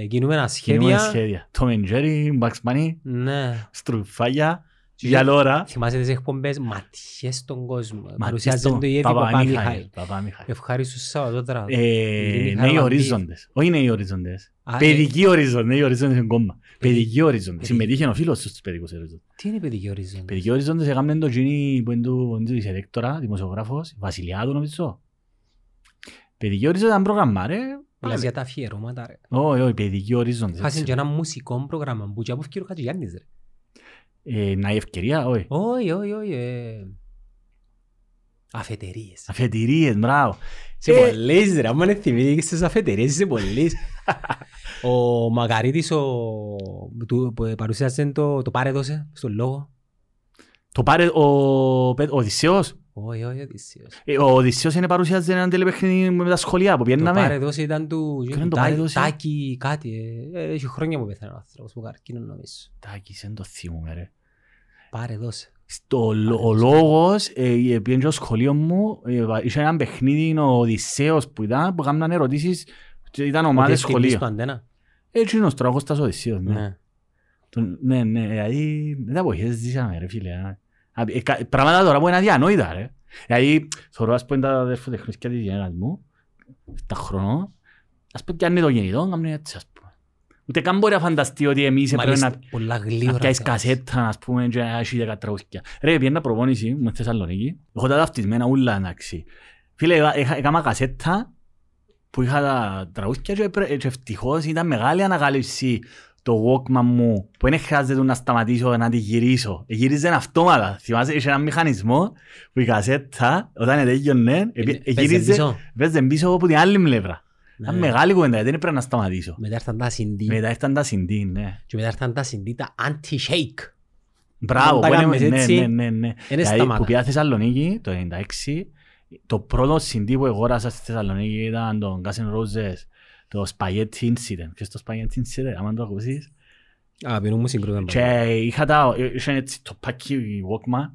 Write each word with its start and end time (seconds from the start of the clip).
κινούμενα 0.09 0.49
Κινούμενα 0.63 0.97
σχέδια. 0.97 0.99
σχέδια. 0.99 1.49
Tom 1.59 1.65
and 1.67 1.91
Jerry, 1.91 2.39
Bugs 2.39 2.71
Bunny, 2.71 2.95
Ναι. 3.01 3.67
Στρουφάγια. 3.71 4.63
Για 5.01 5.23
τώρα. 5.23 5.65
Θυμάσαι 5.67 5.97
τις 5.97 6.09
εκπομπές 6.09 6.59
ματιές 6.59 7.35
στον 7.35 7.65
κόσμο. 7.65 8.01
Μα 8.01 8.15
Παρουσιάζεται 8.25 8.63
τι 8.63 8.69
στο- 8.69 8.79
το 8.79 8.87
η 8.87 8.93
Εύη 8.93 9.01
Παπαμιχαήλ, 9.01 9.53
Παπαμιχαήλ. 9.53 9.89
Παπαμιχαήλ. 9.93 10.45
Ευχαριστούς 10.49 11.01
Σαββατότρα. 11.09 11.65
Ε, 11.67 11.81
Ειρήνη 11.81 12.43
Νέοι 12.43 12.55
Χαραλαμπίδη. 12.55 12.79
ορίζοντες. 12.83 13.49
Όχι 13.53 13.69
νέοι 13.69 13.89
ορίζοντες. 13.89 14.51
Α, 14.63 14.77
Παιδικοί 14.77 15.27
ορίζοντες. 15.27 15.65
Νέοι 15.65 15.83
ορίζοντες 15.83 16.17
είναι 16.17 16.25
κόμμα. 16.27 16.57
Παιδικοί 16.79 17.21
ορίζοντες. 17.21 17.45
παιδικοί. 17.45 17.65
Συμμετείχε 17.65 18.05
ο 18.07 18.13
φίλος 18.13 18.39
στους 18.39 18.61
παιδικούς 18.61 18.91
ορίζοντες. 18.91 19.21
Τι 19.35 19.49
είναι 19.49 19.59
παιδική 19.59 19.89
ορίζοντα. 19.89 20.23
Παιδικοί 20.25 20.51
ορίζοντες 20.51 20.87
έκαναν 20.87 21.19
το 21.19 21.27
γίνει 21.27 21.81
που 21.85 21.91
είναι 21.91 22.01
του 22.01 22.25
που 22.29 22.35
είναι 22.35 22.45
του 22.45 22.53
δισελέκτορα, 22.53 23.19
δημοσιογράφος, 23.19 23.95
Βασιλιάδου 23.99 24.53
νομίζω. 24.53 25.01
Παιδικοί 26.37 26.67
ορίζοντες 26.67 26.91
ήταν 26.91 27.03
πρόγραμμα 27.03 27.47
ρε. 27.47 27.57
Μιλάς 28.03 28.21
για 28.21 28.31
τα 28.31 28.41
αφιερώματα 28.41 29.05
ρε. 29.07 29.19
Όχι, 29.29 29.61
όχι, 29.61 29.73
παιδικοί 29.73 30.13
ορίζοντες. 30.13 30.55
Χάσουν 30.59 30.73
έτσι. 30.81 30.83
και 30.83 30.91
ένα 30.91 31.03
μουσικό 31.03 31.65
πρόγραμμα 31.67 32.11
που 32.15 32.21
και 32.21 32.31
από 32.31 32.41
ευκαιρό 32.43 32.65
Χατζηγιάννης 32.65 33.13
ρε. 33.13 33.25
Ε, 34.23 34.55
Να 34.55 34.71
η 34.71 34.75
ευκαιρία, 34.75 35.27
όχι. 35.27 35.45
Όχι, 35.47 35.91
όχι, 35.91 36.11
όχι. 36.11 36.31
ε. 36.33 36.85
Αφετερίες. 38.53 39.29
Αφετηρίες, 39.29 39.97
μπράβο. 39.97 40.37
Σε 40.77 40.91
Ε, 40.91 40.95
πολλές 41.09 41.53
ρε, 41.59 41.67
άμα 41.67 41.83
είναι 41.83 41.95
θυμήθηκες 41.95 42.45
στις 42.45 42.61
αφετερίες 42.61 43.11
είσαι 43.11 43.25
πολλές. 43.25 43.73
Ο 44.83 45.29
Μακαρίτης 45.29 45.91
ο... 45.91 46.01
του- 47.07 47.31
που 47.35 47.53
παρουσίασε 47.57 48.05
το, 48.11 48.41
το 48.41 48.51
πάρε 48.51 48.71
δώσε 48.71 49.09
στον 49.13 49.33
λόγο. 49.33 49.69
Το 50.71 50.83
πάρε 50.83 51.09
ο 51.13 51.93
Πε- 51.93 52.11
ο 52.11 52.17
Οδυσσέος. 52.17 52.75
Όχι, 52.93 53.23
όχι, 53.23 53.41
Οδυσσίος. 53.41 54.01
Ε, 54.05 54.17
Ο 54.17 54.23
Οδυσσέος 54.35 54.75
είναι 54.75 54.87
παρουσιάζει 54.87 55.31
έναν 55.31 55.49
τηλεπαιχνίδι 55.49 56.09
με 56.09 56.29
τα 56.29 56.35
σχολεία 56.35 56.77
που 56.77 56.83
Το 56.83 56.89
πάρε 56.89 57.11
πιέναμε. 57.11 57.37
δώσε 57.37 57.61
ήταν 57.61 57.87
του 57.87 58.23
Ποιο 58.27 58.35
είναι 58.39 58.49
το 58.49 58.55
πάρε 58.55 58.69
Τά- 58.69 58.77
δώσε; 58.79 58.99
Τάκη 58.99 59.57
κάτι. 59.59 59.89
ε, 60.33 60.39
ε, 60.41 60.51
Έχει 60.53 60.67
χρόνια 60.67 60.99
που 60.99 61.05
πέθανε 61.05 61.31
ο 61.31 61.35
άνθρωπος 61.35 61.73
που 61.73 61.81
καρκίνο 61.81 62.19
νομίζω. 62.19 62.53
Τάκης, 62.79 63.21
δεν 63.21 63.33
το 63.35 63.43
θυμούμαι 63.43 63.93
ρε. 63.93 64.11
Πάρε 64.89 65.17
δώσε. 65.17 65.51
Στο, 65.65 66.11
λο- 66.13 66.39
ο 66.47 66.53
λόγος, 66.53 67.27
ε, 67.27 67.79
πήγαινε 67.83 68.01
στο 68.01 68.11
σχολείο 68.11 68.53
μου, 68.53 69.01
ε, 69.05 69.25
βα- 69.25 69.43
είχε 69.43 69.59
έναν 69.59 69.77
παιχνίδι 69.77 70.37
ο 70.37 70.43
Οδυσσέος 70.43 71.29
που 71.29 71.43
ήταν, 71.43 71.75
που 71.75 71.81
έκαναν 71.83 72.11
ερωτήσεις, 72.11 72.65
και 73.11 73.23
ήταν 73.23 73.45
Ο 73.45 73.47
ομάδες 73.47 73.81
διευθυντής 73.81 74.11
σχολείο. 74.11 74.19
του 74.19 74.33
Αντένα. 74.33 74.63
Έτσι 75.11 75.37
είναι 75.37 75.45
ο 75.45 75.49
Στραγώστας 75.49 75.99
Οδυσσέος, 75.99 76.41
ναι. 76.41 76.53
Ναι. 76.53 76.77
Τον- 77.49 77.77
Ναι, 77.81 78.03
ναι, 78.03 78.27
δηλαδή, 78.27 78.97
δεν 79.05 79.13
τα 79.13 79.19
εποχές 79.19 79.55
ζήσαμε 79.55 79.97
ρε 79.97 80.07
φίλε. 80.07 80.29
Α. 80.93 81.01
Α, 81.01 81.05
ε, 81.07 81.21
κα- 81.21 81.45
Πράγματα 81.49 81.83
τώρα 81.83 81.99
που 81.99 82.07
είναι 82.07 82.17
αδιανόητα 82.17 82.73
ρε. 82.73 82.91
Δηλαδή, 83.27 83.67
θωρώ 83.91 84.13
ας 84.13 84.25
πούμε 84.25 84.39
τα 84.39 84.59
αδερφοτεχνούσκια 84.59 85.29
της 85.29 85.39
γυναίκας 85.39 85.71
μου, 85.79 86.05
τα 86.85 86.95
χρόνο, 86.95 87.53
ας 88.13 88.23
πούμε 88.23 88.37
πιάνει 88.37 88.61
το 88.61 88.69
γεννητό, 88.69 89.07
κάνει 89.11 89.31
έτσι 89.31 89.57
ας 89.57 89.65
πούμε. 89.73 89.93
Ούτε 90.45 90.61
καν 90.61 90.77
μπορεί 90.77 90.93
να 90.93 90.99
φανταστεί 90.99 91.45
ότι 91.47 91.65
εμείς 91.65 91.93
έπρεπε 91.93 92.07
Μάλιστα, 92.09 92.29
να 92.29 92.39
πολλά 92.49 92.77
να 92.77 92.85
γλύωρα. 92.85 93.17
πιάσεις 93.17 93.37
θεάς. 93.37 93.49
κασέτα, 93.49 94.07
ας 94.07 94.17
πούμε, 94.17 94.47
και 94.47 94.59
να 94.59 94.79
έχει 94.79 94.97
δέκα 94.97 95.17
τραγούδια. 95.17 95.61
Ρε, 95.81 95.97
πιένα 95.97 96.21
προπόνηση 96.21 96.73
μου 96.73 96.87
στη 96.87 96.97
Θεσσαλονίκη, 96.97 97.59
έχω 97.75 97.87
τα 97.87 97.97
ταυτισμένα 97.97 98.45
ούλα, 98.45 98.75
εντάξει. 98.75 99.25
Φίλε, 99.75 99.95
είχα- 99.95 100.17
είχα- 100.17 100.35
έκανα 100.37 100.61
κασέτα 100.61 101.31
που 102.09 102.21
είχα 102.21 102.41
τα 102.41 102.89
τραγούδια 102.93 103.33
και, 103.35 103.43
έπρε- 103.43 103.77
και 103.77 103.87
ευτυχώς 103.87 104.45
ήταν 104.45 104.67
μεγάλη 104.67 105.03
ανακάλυψη 105.03 105.79
το 106.23 106.33
Walkman 106.45 106.81
μου 106.83 107.29
που 107.39 107.49
δεν 107.49 107.59
χρειάζεται 107.59 108.03
να 108.03 108.13
σταματήσω 108.13 108.77
να 108.77 108.89
τη 108.89 108.97
γυρίσω. 108.97 109.63
Ε, 109.67 109.73
Γύριζε 109.75 110.09
αυτόματα. 110.09 110.77
Θυμάσαι, 110.81 111.13
είχε 111.13 111.29
έναν 111.29 111.41
μηχανισμό 111.41 112.11
που 112.53 112.59
η 112.59 112.65
κασέτα, 112.65 113.51
όταν 113.53 113.85
τέλειωνε, 113.85 114.37
Ε, 114.37 114.61
επί- 114.61 114.83
παίζε 114.83 115.01
γύριζε, 115.01 115.31
πίσω. 115.31 115.57
παίζε 115.77 116.01
πίσω 116.01 116.29
από 116.29 116.47
την 116.47 116.57
άλλη 116.57 116.79
πλευρά. 116.79 117.23
Ήταν 117.59 117.73
Ναι. 117.73 117.79
μεγάλη 117.79 118.13
κουβέντα, 118.13 118.29
γιατί 118.35 118.45
δεν 118.45 118.53
έπρεπε 118.55 118.75
να 118.75 118.81
σταματήσω. 118.81 119.35
Μετά 119.37 119.53
ήρθαν 119.53 119.77
τα 119.77 119.89
CD. 119.89 120.25
Μετά 120.27 120.49
ήρθαν 120.49 120.73
τα 120.73 120.83
συντή, 120.83 121.25
ναι. 121.25 121.57
Και 121.65 121.75
μετά 121.75 121.87
ήρθαν 121.87 122.13
τα 122.13 122.23
CD 122.23 122.53
τα 122.55 122.75
anti-shake. 122.87 123.71
Μπράβο, 124.37 124.79
τα 124.79 124.87
που 124.87 124.93
είναι- 124.93 125.03
κάνεις 125.03 125.21
ναι, 125.29 125.35
έτσι, 125.37 125.53
ναι, 125.59 125.67
ναι, 125.67 125.89
ναι. 125.89 126.13
Δηλαδή, 126.27 126.45
σταμάτα. 126.55 126.79
που 126.79 126.85
πήγα 126.85 127.03
Θεσσαλονίκη 127.03 127.79
το 127.83 127.91
96, 127.91 128.67
το 129.25 129.39
πρώτο 129.39 129.79
συντή 129.79 130.17
που 130.17 130.25
αγόρασα 130.25 130.69
στη 130.69 130.81
Θεσσαλονίκη 130.85 131.43
ήταν 131.45 131.79
το 131.79 132.01
Guns 132.03 132.09
N' 132.09 132.33
Roses, 132.35 132.75
το 133.31 133.45
Spaghetti 133.57 134.01
Incident. 134.01 134.51
Ποιος 134.53 134.69
το 134.69 134.79
Spaghetti 134.85 135.17
Incident, 135.17 135.53
άμα 135.57 135.73
το 135.73 135.83
ακούσεις. 135.83 136.31
Α, 137.01 137.21
πίνω 137.21 137.37
μου 137.37 137.47
συγκρούταν. 137.47 137.85
Και 137.85 138.25
είχα 138.45 138.65
τα, 138.65 138.95
είχαν 139.13 139.35
έτσι 139.35 139.63
το 139.63 139.73
πακί 139.79 140.17
Walkman 140.49 140.91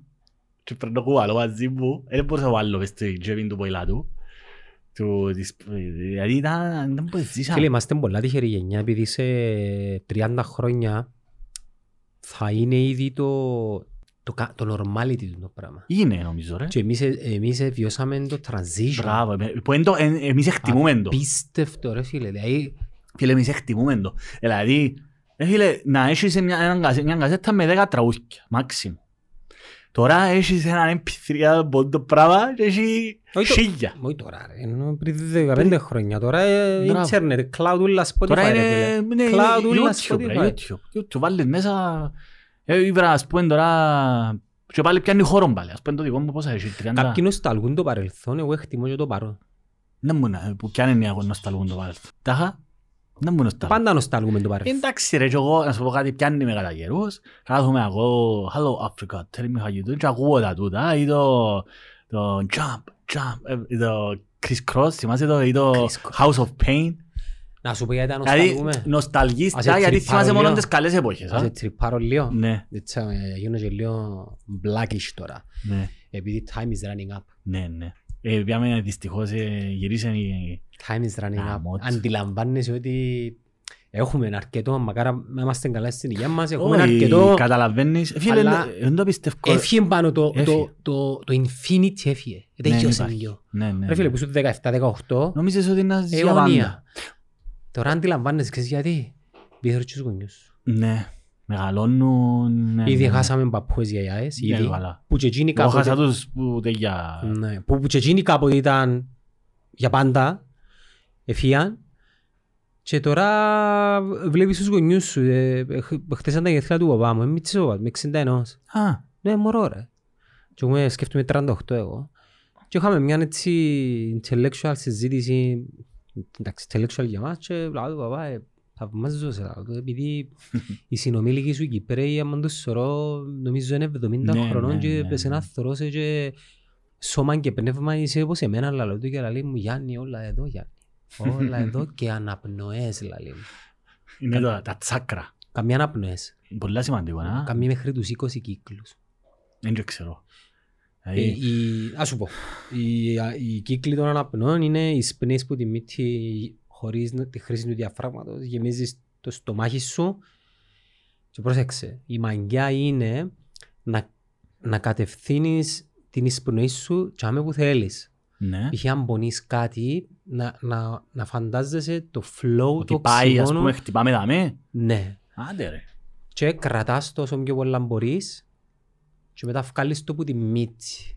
και 0.65 0.75
πρέπει 0.75 0.95
να 0.95 1.01
κουβάλω 1.01 1.35
μαζί 1.35 1.69
μου. 1.69 2.05
Δεν 2.09 2.25
μπορούσα 2.25 2.47
να 2.47 2.53
βάλω 2.53 2.79
μες 2.79 2.89
στη 2.89 3.19
τσέπη 3.19 3.47
του 3.47 3.57
ποηλάτου. 3.57 4.09
Του, 4.95 5.31
της- 5.35 5.57
δηλαδή 5.99 6.33
ήταν, 6.35 6.95
δεν 6.95 7.05
μπορείς 7.05 7.31
Φίλε, 7.31 7.43
ζήσαμε. 7.45 7.65
είμαστε 7.65 7.95
πολλά 7.95 8.21
τυχερή 8.21 8.47
γενιά 8.47 8.79
επειδή 8.79 9.05
σε 9.05 9.23
30 10.15 10.39
χρόνια 10.43 11.13
θα 12.21 12.51
είναι 12.51 12.77
ήδη 12.83 13.13
το, 13.13 13.27
το, 14.27 14.33
κα- 14.33 14.53
το 14.55 14.75
normality 14.75 15.17
του 15.33 15.39
το 15.41 15.51
πράγμα. 15.55 15.85
Είναι 15.87 16.15
νομίζω 16.17 16.57
ρε. 16.57 16.65
Και 16.67 16.79
εμείς, 16.81 17.01
ε- 17.01 17.19
εμείς 17.23 17.61
ε, 17.61 17.69
βιώσαμε 17.69 18.27
το 18.29 18.39
transition. 18.51 19.01
Μπράβο, 19.03 19.33
ε, 19.33 19.47
που 19.65 19.73
είναι 19.73 19.85
το, 19.85 19.95
ε, 19.99 20.05
εμείς 20.05 20.47
εκτιμούμε 20.47 20.95
το. 20.95 21.11
Απίστευτο 21.13 21.93
ρε 21.93 22.03
φίλε. 22.03 22.31
Δηλαδή, 22.31 22.75
Φίλε, 23.19 23.33
εμείς 23.33 23.49
εκτιμούμε 23.49 23.97
το. 23.97 24.15
Δηλαδή, 24.41 24.95
ε, 25.37 25.45
φίλε, 25.47 25.81
να 25.85 26.09
έχεις 26.09 26.41
μια, 26.41 26.59
έναν 26.59 26.83
κασέ- 26.83 27.05
μια 27.05 27.17
κασέτα 27.17 27.53
με 27.53 27.67
10 27.67 27.85
τραγούδια, 27.91 28.21
μάξιμο. 28.49 28.99
Τώρα 29.93 30.23
έχεις 30.23 30.65
έναν 30.67 31.03
MP3 31.03 31.41
από 31.43 31.89
το 31.89 32.01
πράγμα 32.01 32.55
και 32.55 32.63
έχει 32.63 33.21
Όχι 33.35 33.55
το- 33.55 33.61
χίλια. 33.61 33.95
όχι 34.01 34.15
τώρα 34.15 34.47
ρε, 34.49 34.63
ενώ 34.63 34.97
πριν 34.99 35.17
15 35.33 35.77
χρόνια. 35.79 36.19
Τώρα 36.21 36.41
ε, 36.41 36.85
Μπράβο. 36.85 37.07
ίντερνετ, 37.07 37.55
cloud, 37.59 37.79
ούλα 37.81 38.05
Spotify 38.07 38.27
Τώρα 38.27 38.53
ρε 38.53 38.59
είναι 38.59 39.15
φίλε. 39.15 39.15
ναι, 39.15 39.31
Cloud, 39.37 39.65
ούλα 39.69 39.95
YouTube, 39.95 40.19
ρε, 40.27 40.35
Spotify. 40.39 40.49
YouTube. 40.49 40.99
YouTube, 41.01 41.19
βάλεις 41.21 41.45
μέσα, 41.47 41.71
ε, 42.15 42.19
ήβρα, 42.67 43.11
ας 43.11 43.27
πούμε 43.27 43.47
τώρα, 43.47 44.41
και 44.67 44.83
πάλι 44.83 45.01
πιάνει 45.01 45.23
χώρο 45.23 45.53
πάλι. 45.53 45.71
Ας 45.71 45.83
πούμε 45.83 45.97
το 45.97 46.03
δικό 46.03 46.21
μου 46.21 46.33
πόσα 46.33 46.51
έχει, 46.51 46.69
30. 46.83 46.93
Κάποιοι 46.95 47.25
νοσταλγούν 47.27 47.75
το 47.75 47.83
παρελθόν, 47.83 48.39
εγώ 48.39 48.53
εκτιμώ 48.53 48.89
και 48.89 48.97
το 48.97 49.07
παρόν. 49.07 49.39
Δεν 50.01 50.17
μου 50.17 50.29
να, 50.29 50.55
που 50.59 50.71
πιάνει 50.71 50.95
μια 50.95 51.17
νοσταλγούν 51.27 51.69
το 51.69 51.75
παρελθόν. 51.75 52.11
Τάχα, 52.23 52.59
δεν 53.19 53.35
μου 53.37 53.43
νοσταλγούν. 53.43 53.79
Πάντα 53.79 53.93
νοσταλγούμε 53.93 54.41
το 54.41 54.49
παρελθόν. 54.49 54.77
Εντάξει 54.77 55.17
ρε, 55.17 55.29
και 55.29 55.35
εγώ 55.35 55.65
να 55.65 55.73
σου 55.73 55.83
πω 55.83 55.91
κάτι 55.91 56.13
πιάνει 56.13 56.45
με 56.45 56.55
κατά 56.55 56.73
καιρούς. 56.73 57.21
Κάθομαι 57.43 57.83
εγώ, 57.83 58.51
hello 58.55 58.87
Africa, 58.89 59.21
tell 59.37 59.45
me 59.45 59.63
how 59.63 59.67
you 59.67 59.91
doing. 59.91 59.97
Και 59.97 60.07
ακούω 60.07 60.41
τα 60.41 60.55
τούτα, 60.55 60.97
ή 60.97 61.07
το, 61.07 61.55
το 62.09 62.47
jump, 62.57 62.83
jump, 63.13 63.41
ε, 63.43 63.57
ή 63.67 63.79
το 63.79 64.21
Chris 64.47 64.75
Cross, 64.75 64.91
θυμάσαι 64.93 65.27
το, 65.27 65.43
ή 65.43 65.53
το 65.53 65.73
Chris 65.73 66.11
Cross. 66.11 66.27
House 66.27 66.45
of 66.45 66.49
Pain. 66.67 66.95
Να 67.69 67.75
σου 67.75 67.87
πω 67.87 67.93
γιατί 67.93 68.13
τα 68.13 68.19
Δηλαδή, 68.19 68.39
νοσταλγούμε. 68.41 68.83
νοσταλγείς 68.87 69.55
Ας 69.55 69.63
πια, 69.65 69.73
έτσι 69.77 69.89
γιατί 69.89 70.05
θυμάσαι 70.05 70.23
πάρω 70.25 70.35
μόνο 70.35 70.49
λίγο. 70.49 70.55
τις 70.61 70.69
καλές 70.69 70.95
εποχές. 70.95 71.31
Ας 71.31 71.41
α; 71.41 71.45
σε 71.45 71.51
τρυπάρω 71.51 71.97
λίγο. 71.99 72.31
Ναι, 72.31 72.67
Έτσι, 72.73 73.01
ε, 73.01 73.39
γίνω 73.39 73.59
και 73.59 73.69
λίγο 73.69 74.27
blackish 74.65 75.11
τώρα. 75.15 75.45
ναι, 75.63 75.89
Επειδή 76.11 76.45
time 76.55 76.59
is 76.67 76.89
running 76.91 77.17
up. 77.19 77.23
ναι, 77.43 77.67
ναι. 77.77 77.93
Ε, 78.21 78.39
πιάμε 78.45 78.81
δυστυχώς 78.81 79.31
ε, 79.31 79.59
γυρίσαν 79.77 80.15
οι... 80.15 80.63
Time 80.87 81.01
is 81.01 81.25
running 81.25 81.33
up. 81.33 81.47
Γαμώτ. 81.47 81.81
Αντιλαμβάνεσαι 81.85 82.73
ότι 82.73 83.37
έχουμε 83.91 84.31
αρκετό, 84.35 84.79
μακάρα 84.79 85.13
να 85.35 85.43
είμαστε 85.43 85.69
καλά 85.69 85.91
στην 85.91 86.11
υγεία 86.11 86.29
μας, 86.29 86.51
έχουμε 86.51 86.77
Όχι, 86.77 86.93
αρκετό... 86.95 87.35
καταλαβαίνεις. 87.37 88.11
Ε, 88.11 88.21
Φίλε, 88.21 88.39
αλλά- 88.41 88.67
δεν 88.81 88.95
το 88.95 89.05
πιστεύω. 89.05 89.37
Έφυγε 89.47 89.81
πάνω 89.83 90.13
το, 90.13 90.33
Έφυγε. 90.35 90.57
το, 90.57 90.71
το, 90.83 91.19
το 91.25 91.43
infinity 91.45 92.01
έφυγε. 92.05 92.37
Ναι, 92.37 92.71
Τελειώσε 92.71 93.03
υπάρχει. 93.03 93.17
λίγο. 93.21 93.43
Ναι, 93.51 93.73
ναι. 93.73 93.87
Ρε 93.87 93.95
φίλε 93.95 94.09
ναι. 94.09 94.13
που 94.13 94.17
σου 94.19 94.31
17-18, 95.09 95.35
Νόμιζες 95.35 95.69
ότι 95.69 95.83
να 95.83 96.01
ζεις 96.01 96.21
για 96.21 96.27
πάντα. 96.27 96.41
αιώνια. 96.41 96.83
Τώρα 97.77 97.91
αντιλαμβάνεσαι, 97.91 98.51
ξέρεις 98.51 98.69
γιατί; 98.69 99.15
Επειδή 99.63 99.85
τους 99.85 99.99
γονιούς 99.99 100.33
σου. 100.33 100.59
Ναι, 100.63 101.07
μεγαλώνουν. 101.45 102.75
ναι, 102.75 102.91
Ήδη 102.91 103.05
ναι. 103.05 103.11
χάσαμε 103.11 103.51
παππούες 103.51 103.91
γιαγιάες, 103.91 104.39
Ναι, 104.41 104.57
ήδη. 104.59 104.69
καλά. 104.69 105.05
Που 105.07 105.17
και 105.17 105.27
εκείνοι 105.27 105.53
Εγώ 105.59 105.69
χάσα 105.69 105.91
κάποτε... 105.91 106.07
τους 106.07 106.29
που 106.29 106.61
για... 106.65 107.23
Ναι, 107.39 107.61
που, 107.61 107.79
που 107.81 107.87
και 107.87 107.97
εκείνοι 107.97 108.23
κάποτε 108.23 108.57
ήταν 108.57 109.07
για 109.71 109.91
πάντα, 109.91 110.45
εφίαν. 111.25 111.79
Και 112.83 113.01
τώρα 113.01 114.03
βλέπεις 114.29 114.59
τους 114.59 114.67
γονιούς 114.67 115.05
σου. 115.05 115.21
Ε, 115.21 115.59
ε, 115.59 115.81
χ- 115.81 116.15
χτες 116.15 116.33
ήταν 116.33 116.45
τα 116.45 116.51
γενέθλια 116.51 116.79
του 116.79 116.87
παπά 116.87 117.15
μου, 117.15 117.23
είμαι 117.23 117.33
μητσό, 117.33 117.79
με 117.81 117.91
61. 118.03 118.27
Α, 118.73 118.81
Ναι, 119.21 119.37
μωρό 119.37 119.67
ρε. 119.67 119.89
Και 120.55 120.65
εγώ 120.67 120.89
σκέφτομαι 120.89 121.25
38 121.33 121.55
εγώ. 121.71 122.11
Και 122.69 122.79
είχαμε 122.79 122.99
μια 123.01 123.17
έτσι 123.21 124.21
intellectual 124.23 124.73
συζήτηση, 124.75 125.67
εντάξει, 126.39 126.67
intellectual 126.69 127.07
για 127.07 127.21
μας 127.21 127.39
και 127.39 127.55
λέω 127.55 127.91
του 127.91 127.97
παπά, 127.97 128.25
ε, 128.25 128.43
θαυμάζω 128.73 129.31
σε 129.31 129.43
λέω 129.43 129.63
του, 129.65 129.73
επειδή 129.73 130.29
οι 130.89 130.97
συνομήλικοι 130.97 131.53
σου 131.53 131.67
Κυπρέοι, 131.67 132.21
άμα 132.21 132.41
τους 132.41 132.53
σωρώ, 132.61 133.19
νομίζω 133.43 133.75
είναι 133.75 133.85
70 133.85 134.19
Ναι, 134.19 134.49
χρονών 134.49 134.71
ναι, 134.75 134.79
και 134.79 134.89
ναι, 134.89 135.09
πες 135.09 135.25
ένα 135.25 135.37
ναι. 135.37 135.43
θωρώσαι 135.53 135.89
και 135.89 136.35
σώμα 136.99 137.37
και 137.37 137.53
πνεύμα 137.53 137.97
είσαι 137.97 138.23
όπως 138.23 138.41
εμένα, 138.41 138.71
λαλό 138.71 138.99
του 138.99 139.09
και 139.09 139.21
λέει 139.21 139.43
μου 139.43 139.57
Γιάννη, 139.57 139.97
όλα 139.99 140.21
εδώ 140.23 140.47
Γιάννη. 140.47 140.71
Όλα 141.19 141.59
εδώ 141.59 141.87
και 141.95 142.11
αναπνοές, 142.11 143.03
λαλή 143.03 143.29
μου. 143.31 143.43
είναι 144.19 144.41
το- 144.41 144.61
τα 144.63 144.77
τσάκρα. 144.77 145.35
Καμία 145.53 145.75
αναπνοές. 145.77 146.37
Πολλά 146.59 146.83
σημαντικό, 146.83 147.23
να. 147.23 147.43
Καμία 147.47 147.69
μέχρι 147.69 147.93
τους 147.93 148.09
20 148.09 148.41
κύκλους. 148.41 148.95
Δεν 149.61 149.75
το 149.75 149.85
ξέρω. 149.85 150.25
Ε, 151.09 151.13
Δηλαδή, 151.13 151.47
η, 151.47 151.93
ας 151.97 152.09
σου 152.09 152.17
πω, 152.17 152.29
οι, 152.77 153.13
οι 153.39 153.61
κύκλοι 153.61 153.97
των 153.97 154.07
αναπνών 154.07 154.63
είναι 154.63 154.91
οι 154.91 155.03
σπνείς 155.03 155.47
που 155.47 155.57
τη 155.57 155.67
μύτη 155.67 156.59
χωρίς 156.67 157.13
να- 157.13 157.27
τη 157.27 157.39
χρήση 157.39 157.67
του 157.67 157.75
διαφράγματος 157.75 158.43
γεμίζεις 158.43 159.01
το 159.21 159.31
στομάχι 159.31 159.79
σου 159.79 160.19
και 161.31 161.43
πρόσεξε, 161.43 162.01
η 162.07 162.19
μαγιά 162.19 162.71
είναι 162.71 163.31
να, 163.83 164.11
να 164.61 164.79
κατευθύνεις 164.79 165.89
την 166.11 166.25
εισπνοή 166.27 166.69
σου 166.69 167.13
και 167.15 167.27
που 167.27 167.53
θέλεις. 167.53 168.11
Ναι. 168.39 168.69
Π.χ. 168.73 168.87
αν 168.87 169.05
πονείς 169.07 169.47
κάτι, 169.47 170.09
να, 170.23 170.57
να, 170.61 171.05
να 171.13 171.25
φαντάζεσαι 171.25 172.07
το 172.11 172.23
flow 172.41 172.77
Ότι 172.79 172.93
του 172.95 173.01
πάει, 173.01 173.29
ας 173.33 173.39
οξυγόνου. 173.39 173.59
πούμε, 173.59 173.73
χτυπάμε 173.73 174.11
δαμέ. 174.11 174.57
Ναι. 174.71 175.19
Άντε 175.35 175.69
ρε. 175.69 175.83
Και 176.29 176.53
κρατάς 176.53 177.13
το 177.13 177.23
όσο 177.23 177.39
πιο 177.39 177.55
πολλά 177.55 177.79
μπορείς 177.79 178.46
και 179.37 179.47
μετά 179.47 179.63
βγάλεις 179.63 180.05
το 180.05 180.15
που 180.15 180.25
τη 180.25 180.35
μύτη. 180.35 181.17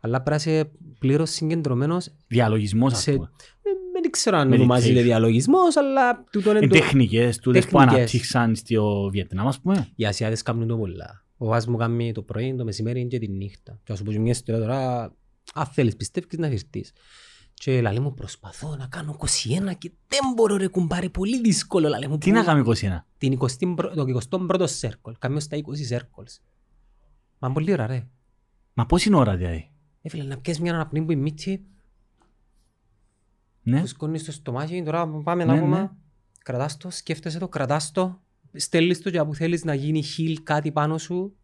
Αλλά 0.00 0.22
πρέπει 0.22 0.42
να 0.46 0.52
είσαι 0.52 0.70
πλήρως 0.98 1.30
συγκεντρωμένος. 1.30 2.08
Διαλογισμός, 2.26 2.92
ας 2.92 3.00
Σε- 3.02 3.12
πούμε. 3.12 3.30
Ε, 3.62 3.70
Δεν 4.00 4.10
ξέρω 4.10 4.36
αν 4.36 4.48
Meditation. 4.48 4.54
ονομάζεται 4.54 5.02
διαλογισμός, 5.02 5.76
αλλά 5.76 6.24
τούτο 6.30 6.50
είναι 6.50 6.58
Εν 6.58 6.68
το... 6.68 6.74
τέχνικες, 6.78 7.38
τούτες 7.38 7.64
που 7.64 7.70
Τέχνικες. 7.70 7.94
αναπτύξαν 7.96 8.54
στο 8.56 9.08
Βιετνάμ, 9.12 9.46
ας 9.48 9.60
πούμε. 9.60 9.88
Οι 9.94 10.06
Ασιάτες 10.06 10.42
κάνουν 10.42 10.68
το 10.68 10.76
πολλά. 10.76 11.24
Ο 11.36 11.46
βάς 11.46 11.66
μου 11.66 11.76
κάνει 11.76 12.12
το 12.12 12.22
πρωί, 12.22 12.54
το 12.54 12.64
μεσημέρι 12.64 13.06
και 13.06 13.18
τη 13.18 13.28
νύχτα. 13.28 13.72
Και 13.84 13.92
να 13.92 13.96
σου 13.96 14.02
πω 14.02 14.10
και 14.12 14.18
μια 14.18 14.30
ιστορία 14.30 14.60
τώρα, 14.60 15.12
αν 15.54 15.66
θέλεις 15.66 15.96
πιστεύεις 15.96 16.38
να 16.38 16.48
φυρτείς. 16.48 16.92
Και 17.54 17.80
λαλή 17.80 18.00
μου 18.00 18.14
προσπαθώ 18.14 18.76
να 18.76 18.86
κάνω 18.86 19.16
21 19.18 19.74
και 19.78 19.90
δεν 20.08 20.20
μπορώ 20.36 20.56
ρε 20.56 20.66
κουμπάρε, 20.68 21.08
πολύ 21.08 21.40
δύσκολο 21.40 21.88
λαλή 21.88 22.08
μου. 22.08 22.18
Τι 22.18 22.28
που- 22.30 22.36
να 22.36 22.44
κάνουμε 22.44 22.64
21. 22.64 23.06
Την 23.18 23.32
20, 23.32 23.74
πρω- 23.76 23.94
το 23.94 24.04
21ο 24.06 24.66
σέρκολ, 24.68 25.14
κάμιο 25.18 25.40
στα 25.40 25.56
20 25.56 25.84
σέρκολς. 25.84 26.40
Μα 27.38 27.52
πολύ 27.52 27.72
ώρα 27.72 27.86
ρε. 27.86 28.06
Μα 28.74 28.86
πώς 28.86 29.04
είναι 29.04 29.16
ώρα 29.16 29.36
δηλαδή; 29.36 29.70
Έφυλε 30.02 30.22
να 30.24 30.38
πιέσεις 30.38 30.62
μια 30.62 30.74
αναπνοή 30.74 31.02
που 31.02 31.12
η 31.12 31.16
μύτη, 31.16 31.64
Ναι. 33.62 33.80
που 33.80 33.86
σκόνεις 33.86 34.24
το 34.24 34.32
στομάχι, 34.32 34.82
τώρα 34.82 35.08
πάμε 35.08 35.44
να 35.44 35.52
Ναι, 35.52 35.58
ναι. 35.58 35.64
πούμε. 35.64 35.90
Κρατάς 36.42 36.76
το, 36.76 36.90
σκέφτεσαι 36.90 37.38
το, 37.38 37.48
κρατάς 37.48 37.90
το, 37.92 38.20
στέλνεις 38.54 39.02
το 39.02 39.10
και 39.10 39.22
που 39.24 39.34
θέλεις 39.34 39.64
να 39.64 39.74
γίνει 39.74 40.02
χιλ 40.02 40.42
κάτι 40.42 40.72
πάνω 40.72 40.98
σου 40.98 41.36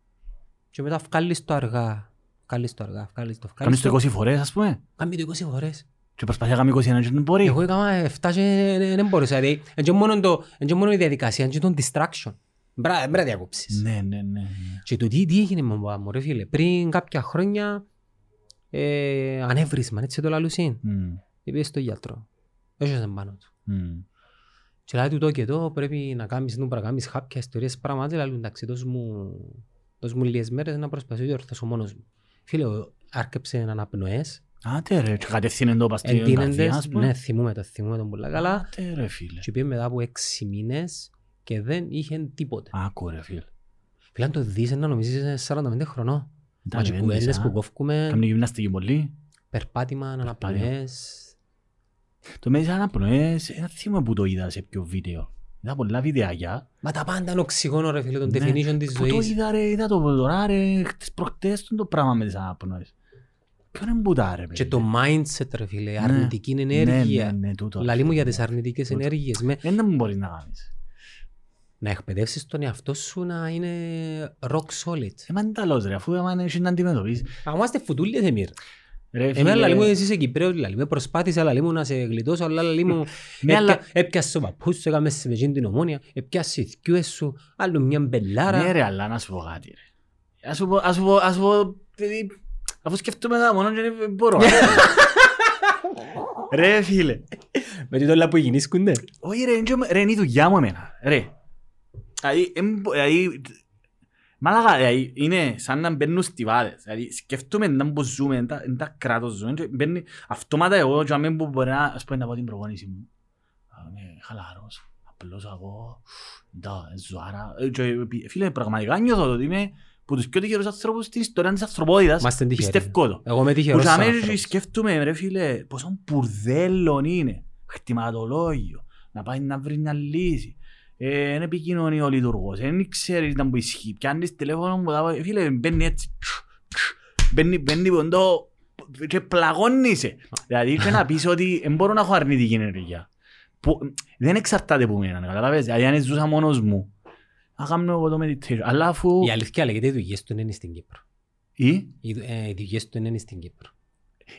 και 0.71 0.83
μετά 0.83 1.01
βγάλεις 1.11 1.45
το 1.45 1.55
αργά. 1.55 2.13
Βγάλεις 2.47 2.75
το 2.75 2.85
αργά, 2.85 3.09
βγάλεις 3.15 3.39
το, 3.39 3.49
Κάνεις 3.55 3.81
βγάλεις 3.81 3.81
το 3.81 4.09
το. 4.09 4.09
20 4.09 4.11
φορές, 4.11 4.41
ας 4.41 4.53
πούμε. 4.53 4.81
Κάμει 4.97 5.17
το 5.17 5.23
20 5.23 5.45
φορές. 5.51 5.87
Και 6.15 6.25
προσπαθεί 6.25 6.51
να 6.51 6.57
κάνει 6.57 6.71
21 6.71 7.01
και 7.03 7.11
δεν 7.11 7.23
μπορεί. 7.23 7.47
Εγώ 7.47 7.61
έκανα 7.61 7.91
7 8.21 8.33
και 8.33 8.77
δεν 8.97 9.09
μπορούσα. 9.09 9.41
Δηλαδή, 9.41 9.53
είναι 9.55 9.83
και 9.87 9.93
μόνο 9.93 10.21
το- 10.21 10.45
είναι 10.59 10.69
και 10.71 10.75
μόνο 10.75 10.93
η 10.93 10.97
διαδικασία, 10.97 11.45
είναι 11.45 11.53
και 11.55 11.59
το 11.61 11.75
distraction. 11.77 12.33
Μπρα- 12.75 12.99
Πρέπει 12.99 13.17
να 13.17 13.23
διακόψεις. 13.25 13.83
Ναι, 13.83 13.91
ναι, 13.91 14.01
ναι. 14.01 14.23
ναι. 14.23 14.49
Και 14.83 14.97
το 14.97 15.09
τι, 15.09 15.25
τι 15.25 15.41
έγινε 15.41 15.63
με 15.63 15.75
μου 15.99 16.11
ρε 16.11 16.21
φίλε. 16.21 16.47
Πριν 16.47 16.91
κάποια 16.91 17.23
χρόνια 17.23 17.85
ε, 18.71 19.43
ανέβρισμα, 19.43 20.03
έτσι 20.03 20.21
το 20.23 20.29
λαλουσίν. 20.29 20.77
Μμ, 20.81 21.13
Είπε 21.43 21.63
στο 21.63 21.81
γιατρό. 21.81 22.29
Έχασε 22.77 23.09
πάνω 23.15 23.37
του. 23.41 23.53
μμ. 23.65 24.01
Και 24.85 24.99
λέει 24.99 25.09
του 25.09 25.19
το 25.19 25.31
και 25.31 25.45
το 25.45 25.71
πρέπει 25.75 26.15
να 26.17 26.27
κάνεις, 26.27 26.57
νου, 26.57 26.69
πρέπει 26.69 26.83
να 26.83 26.89
κάνεις 26.89 27.09
κάποια 27.09 27.41
ιστορίες 27.41 27.79
πράγματα. 27.79 28.27
Λέει 28.27 28.35
εντάξει, 28.35 28.67
δώσ' 28.67 28.85
μου, 28.85 29.31
δώσ' 29.99 30.15
μου 30.15 30.25
λίγες 30.25 30.51
μέρες 30.51 30.77
να 30.77 30.89
προσπαθήσω 30.89 31.23
να 31.23 31.29
διορθώσω 31.35 31.67
μόνος 31.67 31.95
μου. 31.95 32.05
Φίλε, 32.45 32.65
ο- 32.67 32.93
άρκεψε 33.11 33.59
αναπνοές, 33.59 34.43
Άντε 34.67 35.01
ρε, 35.01 35.17
και 35.17 35.27
κατευθύνεν 35.27 35.79
το 35.79 35.87
πας 35.87 36.01
στην 36.01 36.17
καρδιά, 36.17 36.41
εντείνεντες, 36.43 36.77
ας 36.77 36.89
πούμε. 36.89 37.07
ναι, 37.07 37.13
θυμούμε 37.15 37.53
το, 37.55 37.63
θυμούμε 37.63 37.97
τον 37.97 38.11
πολλά 38.11 38.31
καλά. 38.31 38.55
Άντε 38.55 38.95
ρε 38.95 39.07
φίλε. 39.09 39.41
Και 39.41 39.53
πήγε 39.53 39.65
μετά 39.67 39.85
από 39.85 40.01
έξι 40.01 40.45
μήνες 40.45 41.11
και 41.45 41.63
δεν 41.63 41.87
είχε 41.89 42.29
τίποτε. 42.35 42.71
Άκου 42.75 43.09
ρε 43.09 43.23
φίλε. 43.23 43.43
Φίλε, 44.13 44.27
αν 44.27 44.33
το 44.33 44.41
δεις 44.43 44.71
να 44.77 44.87
νομίζεις 44.87 45.15
είσαι 45.37 45.55
45 45.55 45.81
χρονών. 45.85 46.29
Τα 46.69 46.77
Μα 46.77 46.83
και 46.83 46.91
λεβέντες, 46.91 47.01
κουβέντες 47.15 47.39
α. 47.39 47.43
που 47.43 47.53
κόφκουμε, 47.53 48.07
Κάμνει 48.11 48.27
γυμναστική 48.27 48.71
πολύ. 48.71 49.11
περπάτημα, 49.51 50.11
αναπνοές. 50.11 51.21
Το 52.39 52.51
μέσα 52.51 52.75
αναπνοές, 52.75 53.51
ένα 53.51 53.69
θύμα 53.69 54.03
που 54.03 54.13
το 54.13 54.25
είδα 54.25 54.51
σε 54.51 54.63
πιο 54.63 54.85
βίντεο. 54.85 55.33
Είδα 55.61 55.75
πολλά 55.75 56.01
βιντεάκια. 56.01 56.69
Μα 56.81 56.91
τα 56.91 57.05
πάντα 57.05 57.33
είναι 57.33 57.41
οξυγόνο 57.41 57.91
ρε 57.91 58.03
φίλε, 58.03 58.19
τον 58.19 58.29
Ναι. 58.29 58.39
definition 58.39 58.77
της 58.79 58.93
Πού 58.93 59.03
το 59.07 59.09
ζωής. 59.15 59.31
είδα 59.31 59.51
ρε, 59.51 59.69
είδα 59.69 59.87
το 59.87 60.01
τώρα 60.17 60.47
ρε, 60.47 60.83
τις 60.99 61.13
προχτές 61.13 61.65
το 61.77 61.85
πράγμα 61.85 62.15
με 62.15 62.25
τις 62.25 62.35
αναπνοές. 62.35 62.95
Ποιον 63.71 63.89
είναι 63.89 64.01
μπουτά 64.01 64.37
ρε 64.37 64.43
Και 64.43 64.47
παιδί; 64.49 64.69
το 64.69 64.83
mindset 64.97 65.55
ρε 65.55 65.67
φίλε, 65.67 65.91
Ναι. 65.91 65.99
αρνητική 65.99 66.55
Ναι, 66.55 66.63
ενέργεια. 66.63 67.33
ναι, 67.33 67.49
ναι, 67.49 67.55
τούτο. 67.55 67.81
Λαλή 67.83 68.05
μου 68.05 68.13
για 68.13 68.25
τις 68.25 68.39
αρνητικές 68.39 68.89
Τούτο. 68.89 69.01
ενέργειες. 69.01 69.43
Με, 69.43 69.57
Δεν 69.61 69.81
μου 69.89 69.95
μπορείς 69.95 70.17
να 70.17 70.27
κάνεις. 70.29 70.74
Να 71.85 71.91
εκπαιδεύσεις 71.91 72.47
τον 72.47 72.63
εαυτό 72.63 72.95
σου 72.95 73.25
να 73.25 73.49
είναι 73.49 73.69
rock 74.51 74.69
solid. 74.85 75.15
Ε, 75.27 75.33
μα 75.33 75.41
είναι 75.41 75.53
ταλός 75.53 75.85
ρε, 75.85 75.95
αφού 75.95 76.17
άμα 76.17 76.37
έχεις 76.43 76.61
να 76.61 76.69
αντιμετωπίσεις. 76.69 77.23
Μα 77.45 77.53
είμαστε 77.55 77.79
φουτούλες 77.85 78.23
εμείς. 78.23 78.49
Ρε 79.13 79.25
Εμένα 79.25 79.39
φίλε, 79.39 79.55
λαλή 79.55 79.75
μου 79.75 79.83
εσύ 79.83 80.03
είσαι 80.03 80.17
Κυπρέος, 80.17 80.55
λαλή 80.55 80.77
μου 80.77 80.87
προσπάθησα 80.87 81.43
λαλή 81.43 81.61
μου 81.63 81.73
να 81.73 81.85
σε 81.85 81.95
γλιτώσω, 81.95 82.45
αλλά 82.45 82.63
λαλή 82.63 82.85
μου 82.85 83.05
Ναι, 83.41 83.57
αλλά- 83.57 83.73
έπια- 83.73 83.87
έπιασες 83.93 84.35
ο 84.35 84.41
παππούς 84.41 84.77
σου, 84.81 84.89
έκαμες 84.89 85.15
σε 85.15 85.29
εκείνη 85.29 85.53
την 85.53 85.65
ομόνια, 85.65 86.01
έπιασε 86.13 86.61
οι 86.61 86.65
θκιούες 86.65 87.09
σου, 87.09 87.37
άλλο 87.57 87.81
μια 87.81 87.99
Ναι 87.99 88.07
μπελάρα. 88.07 88.73
ρε, 88.73 88.83
αλλά 88.83 89.09
να 89.09 89.19
σου 89.19 89.33
πω 89.33 89.39
κάτι 89.53 89.69
ρε. 89.69 90.51
Ας 90.51 90.57
σου 90.57 90.67
πω, 90.69 90.77
ας 90.83 90.95
σου 90.97 91.03
πω, 91.03 91.15
ας 91.17 91.35
σου 91.35 91.41
πω, 91.41 91.75
παιδί, 91.97 92.27
αφού 92.83 92.97
σκέφτομαι 92.97 93.39
τα 93.39 93.55
μόνο 93.55 93.75
και 93.75 93.81
δεν 93.99 94.11
μπορώ. 94.13 94.39
Ρε 96.55 96.83
φίλε. 96.83 97.21
Με 97.89 97.99
τι 97.99 98.05
όλα 98.05 98.29
που 98.29 98.37
γινήσκονται. 98.37 98.93
Όχι 99.21 99.45
ρε, 99.45 99.51
είναι 99.53 99.63
και- 99.63 99.93
ρε, 99.93 100.01
είναι 100.01 100.13
η 100.13 100.17
δουλειά 100.17 100.49
μου 100.49 100.57
εμένα. 100.57 100.91
Ρε. 101.03 101.29
Δηλαδή, 102.31 102.53
εμ- 102.57 102.91
δηλαδή, 102.91 103.41
Μάλακα, 104.39 104.77
δηλαδή, 104.77 105.13
είναι 105.17 105.55
σαν 105.59 105.81
να 105.81 105.91
μπαίνουν 105.95 106.23
στιβάδες. 106.23 106.83
Δηλαδή, 106.83 107.13
σκέφτομαι 107.13 107.67
να 107.67 107.93
που 107.93 108.03
ζούμε, 108.03 108.37
εν 108.37 108.47
τα- 108.47 108.63
εν 108.63 108.77
τα 108.77 108.95
κράτος 108.99 109.33
ζούμε. 109.33 109.53
και 109.55 109.69
Μπαίνει 109.69 110.03
αυτόματα 110.29 110.77
εγώ, 110.77 111.05
και 111.05 111.13
αμέ 111.13 111.31
που 111.37 111.47
μπορεί 111.49 111.71
να, 111.71 111.83
ας 111.85 112.05
πω, 112.05 112.17
να 112.17 112.27
πω 112.27 112.35
την 112.35 112.45
προπόνηση 112.45 112.87
μου. 112.87 113.09
Α, 113.69 113.77
Είμαι 113.89 114.01
χαλαρός, 114.23 114.91
απλώς 115.05 115.45
εγώ, 115.45 116.03
τα, 116.61 116.85
ζωάρα. 117.09 117.55
Ε, 117.59 117.69
και, 117.69 117.95
Φίλε, 118.29 118.51
πραγματικά 118.51 118.99
νιώθω 118.99 119.31
ότι 119.31 119.45
είμαι 119.45 119.71
που 120.05 120.17
τους 120.17 120.29
πιο 120.29 120.41
τυχερούς 120.41 120.67
ανθρώπους 120.67 121.07
στην 121.07 121.21
ιστορία 121.21 121.53
της 121.53 121.63
ανθρωπότητας. 121.63 122.21
Είμαστε 122.21 122.47
τυχεροί. 122.47 122.71
Πιστεύω 122.73 123.09
το. 123.09 123.21
Εγώ 123.25 123.41
είμαι 123.41 123.51
Που 123.51 123.57
τυχερός 123.57 123.83
για 123.83 123.91
σαν 123.91 124.01
μένα 124.01 124.13
άνθρωπος. 124.13 124.41
σκέφτομαι 124.41 125.03
ρε 125.05 125.13
φίλε 125.13 125.55
πόσο 125.65 125.99
μπουρδέλον 126.05 127.05
είναι. 127.05 127.45
Χτιματολόγιο. 127.67 128.85
Να 129.13 129.23
πάει 129.23 129.41
να 129.41 129.59
βρει 129.59 129.79
μια 129.79 129.93
λύση. 129.93 130.57
Ε, 130.97 131.35
είναι 131.35 131.45
επικοινωνία 131.45 132.05
ο 132.05 132.09
λειτουργός. 132.09 132.61
Δεν 132.61 132.89
ξέρεις 132.89 133.35
τι 133.35 133.43
να 133.43 133.49
που 133.51 133.57
ισχύει. 133.57 133.93
Πιάνεις 133.99 134.35
τηλέφωνο 134.35 134.79
μου. 134.79 134.91
τα- 134.91 135.17
Φίλε 135.23 135.51
μπαίνει 135.51 135.85
έτσι. 135.85 136.11
Μπαίνει, 137.33 137.59
μπαίνει 137.59 137.89
ποντό 137.89 138.49
και 139.07 139.21
πλαγώνεσαι. 139.21 140.17
Δηλαδή 140.47 140.77
και 140.77 140.91
να 140.91 141.05
πεις 141.05 141.27
ότι 141.27 141.61
δεν 141.63 141.75
μπορώ 141.75 141.93
να 141.93 142.01
έχω 142.01 142.15
αρνητική 142.15 142.55
ενέργεια. 142.55 143.09
Που, 143.61 143.79
δεν 144.19 144.37
εξαρτάται 144.37 144.85
από 144.85 144.99
μένα, 144.99 145.21
καταλάβες. 145.27 145.65
Δηλαδή 145.65 145.85
αν 145.85 146.03
ζούσα 146.03 146.27
μόνος 146.27 146.61
μου, 146.61 146.93
να 147.57 147.65
κάνω 147.67 147.93
εγώ 147.93 148.09
το 148.09 148.19
meditation. 148.23 148.59
Αλλά 148.63 148.89
αφού... 148.89 149.25
Η 149.27 149.31
αλήθεια 149.31 149.65
λέγεται 149.65 149.87
οι 149.87 149.91
δουλειές 149.91 150.23
του 150.23 150.35
δεν 150.35 150.43
είναι 150.43 150.53
στην 150.53 150.73
Κύπρο. 150.73 151.01
Ή, 151.53 151.67
Οι, 152.01 152.13
δου- 152.13 152.25
ε, 152.29 152.49
οι 152.49 152.55
δουλειές 152.57 152.85
του 152.85 152.91
δεν 152.93 153.05
είναι 153.05 153.19
στην 153.19 153.39
Κύπρο. 153.39 153.71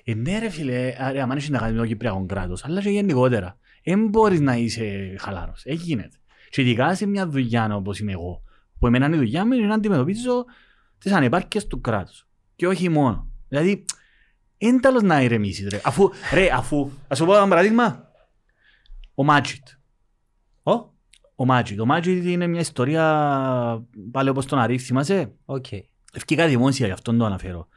Ε, 0.03 0.13
ναι 0.13 0.39
ρε 0.39 0.49
φίλε, 0.49 0.73
ρε, 1.11 1.21
άμα 1.21 1.33
έχεις 1.35 1.49
να 1.49 1.57
κάνεις 1.57 1.75
με 1.75 1.81
το 1.81 1.87
Κυπριακό 1.87 2.25
κράτος, 2.25 2.65
αλλά 2.65 2.81
και 2.81 2.89
γενικότερα. 2.89 3.57
Δεν 3.83 4.07
μπορείς 4.09 4.39
να 4.39 4.55
είσαι 4.55 5.15
χαλαρός. 5.19 5.61
Δεν 5.65 5.75
γίνεται. 5.75 6.17
Και 6.55 6.61
ειδικά 6.61 6.95
σε 6.95 7.05
μια 7.05 7.27
δουλειά 7.27 7.75
όπως 7.75 7.99
είμαι 7.99 8.11
εγώ, 8.11 8.41
που 8.79 8.87
εμένα 8.87 9.09
η 9.09 9.17
δουλειά 9.17 9.45
μου 9.45 9.53
είναι 9.53 9.67
να 9.67 9.73
αντιμετωπίζω 9.73 10.45
τις 10.97 11.11
ανεπάρκειες 11.11 11.67
του 11.67 11.81
κράτους. 11.81 12.27
Και 12.55 12.67
όχι 12.67 12.89
μόνο. 12.89 13.27
Δηλαδή, 13.47 13.85
είναι 14.57 14.79
τέλος 14.79 15.01
να 15.01 15.21
ηρεμήσεις 15.21 15.67
ρε. 15.69 15.81
Αφού, 15.83 16.09
ρε, 16.33 16.49
αφού, 16.53 16.91
ας 17.07 17.17
σου 17.17 17.25
πω 17.25 17.35
ένα 17.35 17.47
παράδειγμα. 17.47 18.11
Ο 19.15 19.23
Μάτζιτ. 19.23 19.67
Ω, 20.63 20.71
Ο 21.35 21.45
Μάτζιτ. 21.45 21.79
Ο 21.79 21.85
Μάτζιτ 21.85 22.25
είναι 22.25 22.47
μια 22.47 22.59
ιστορία 22.59 23.03
πάλι 24.11 24.29
όπως 24.29 24.45
τον 24.45 24.59
Αρίφ, 24.59 24.83
θυμάσαι; 24.83 25.31
οκ. 25.45 25.65
Ευκήκα 26.13 26.47
δημόσια, 26.47 26.85
γι' 26.85 26.91
αυτόν 26.91 27.17
το 27.17 27.25
αναφέρω. 27.25 27.67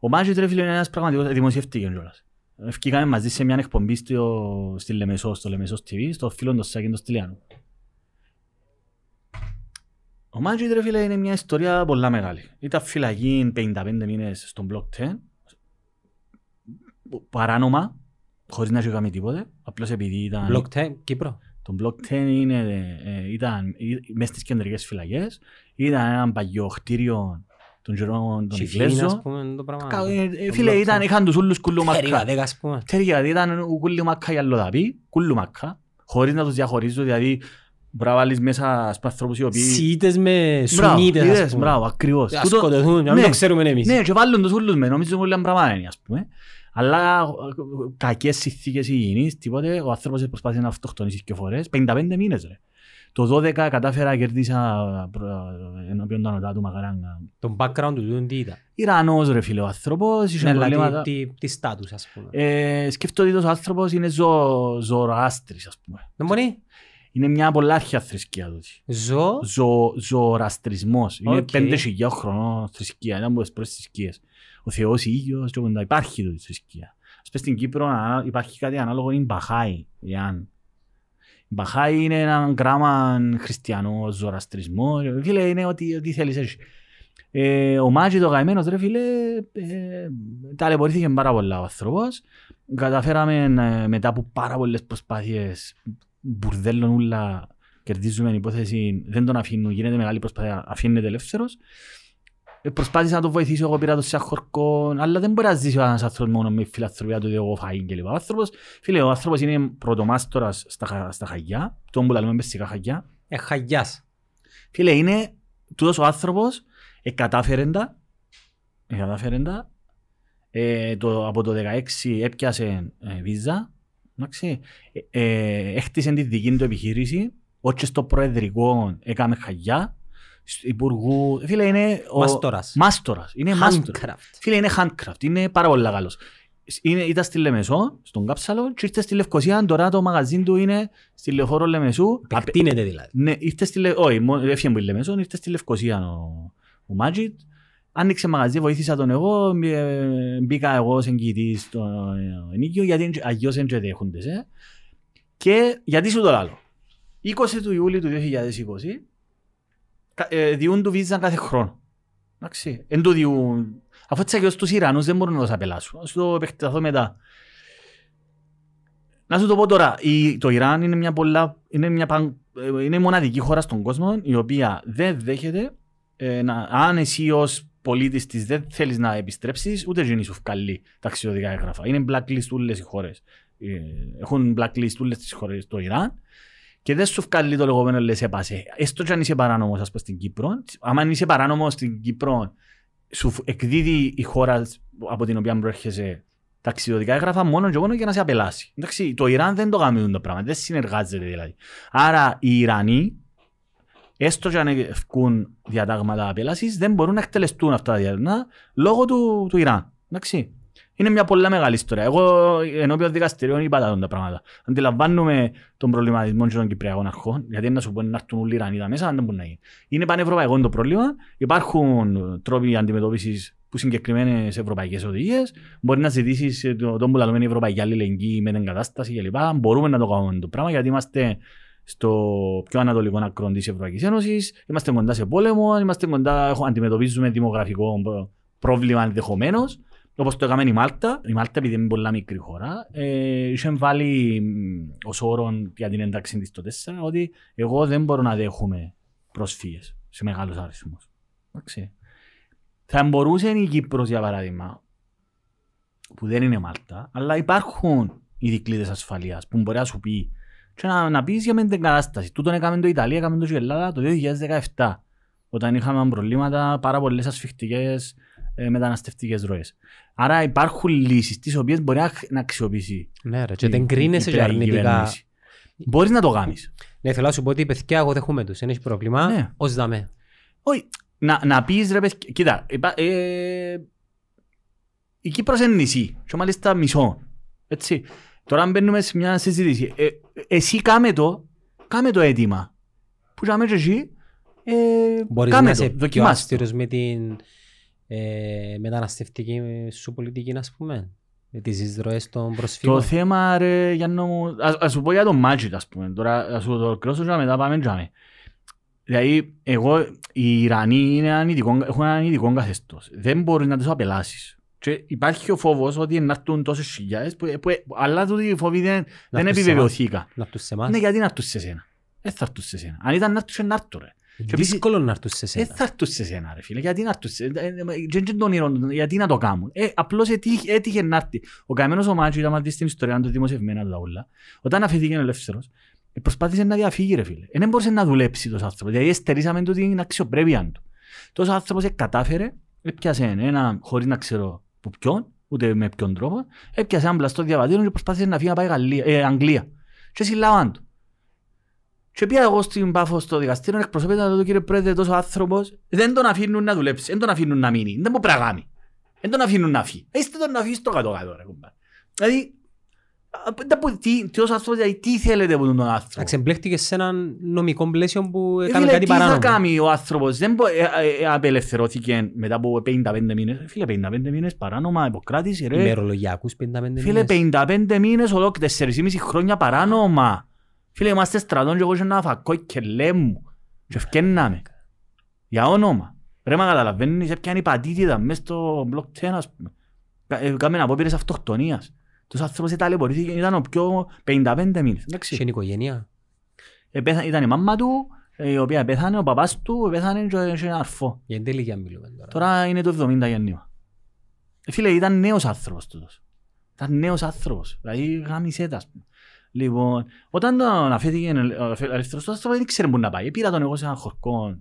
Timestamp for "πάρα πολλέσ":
94.32-94.84, 266.82-267.26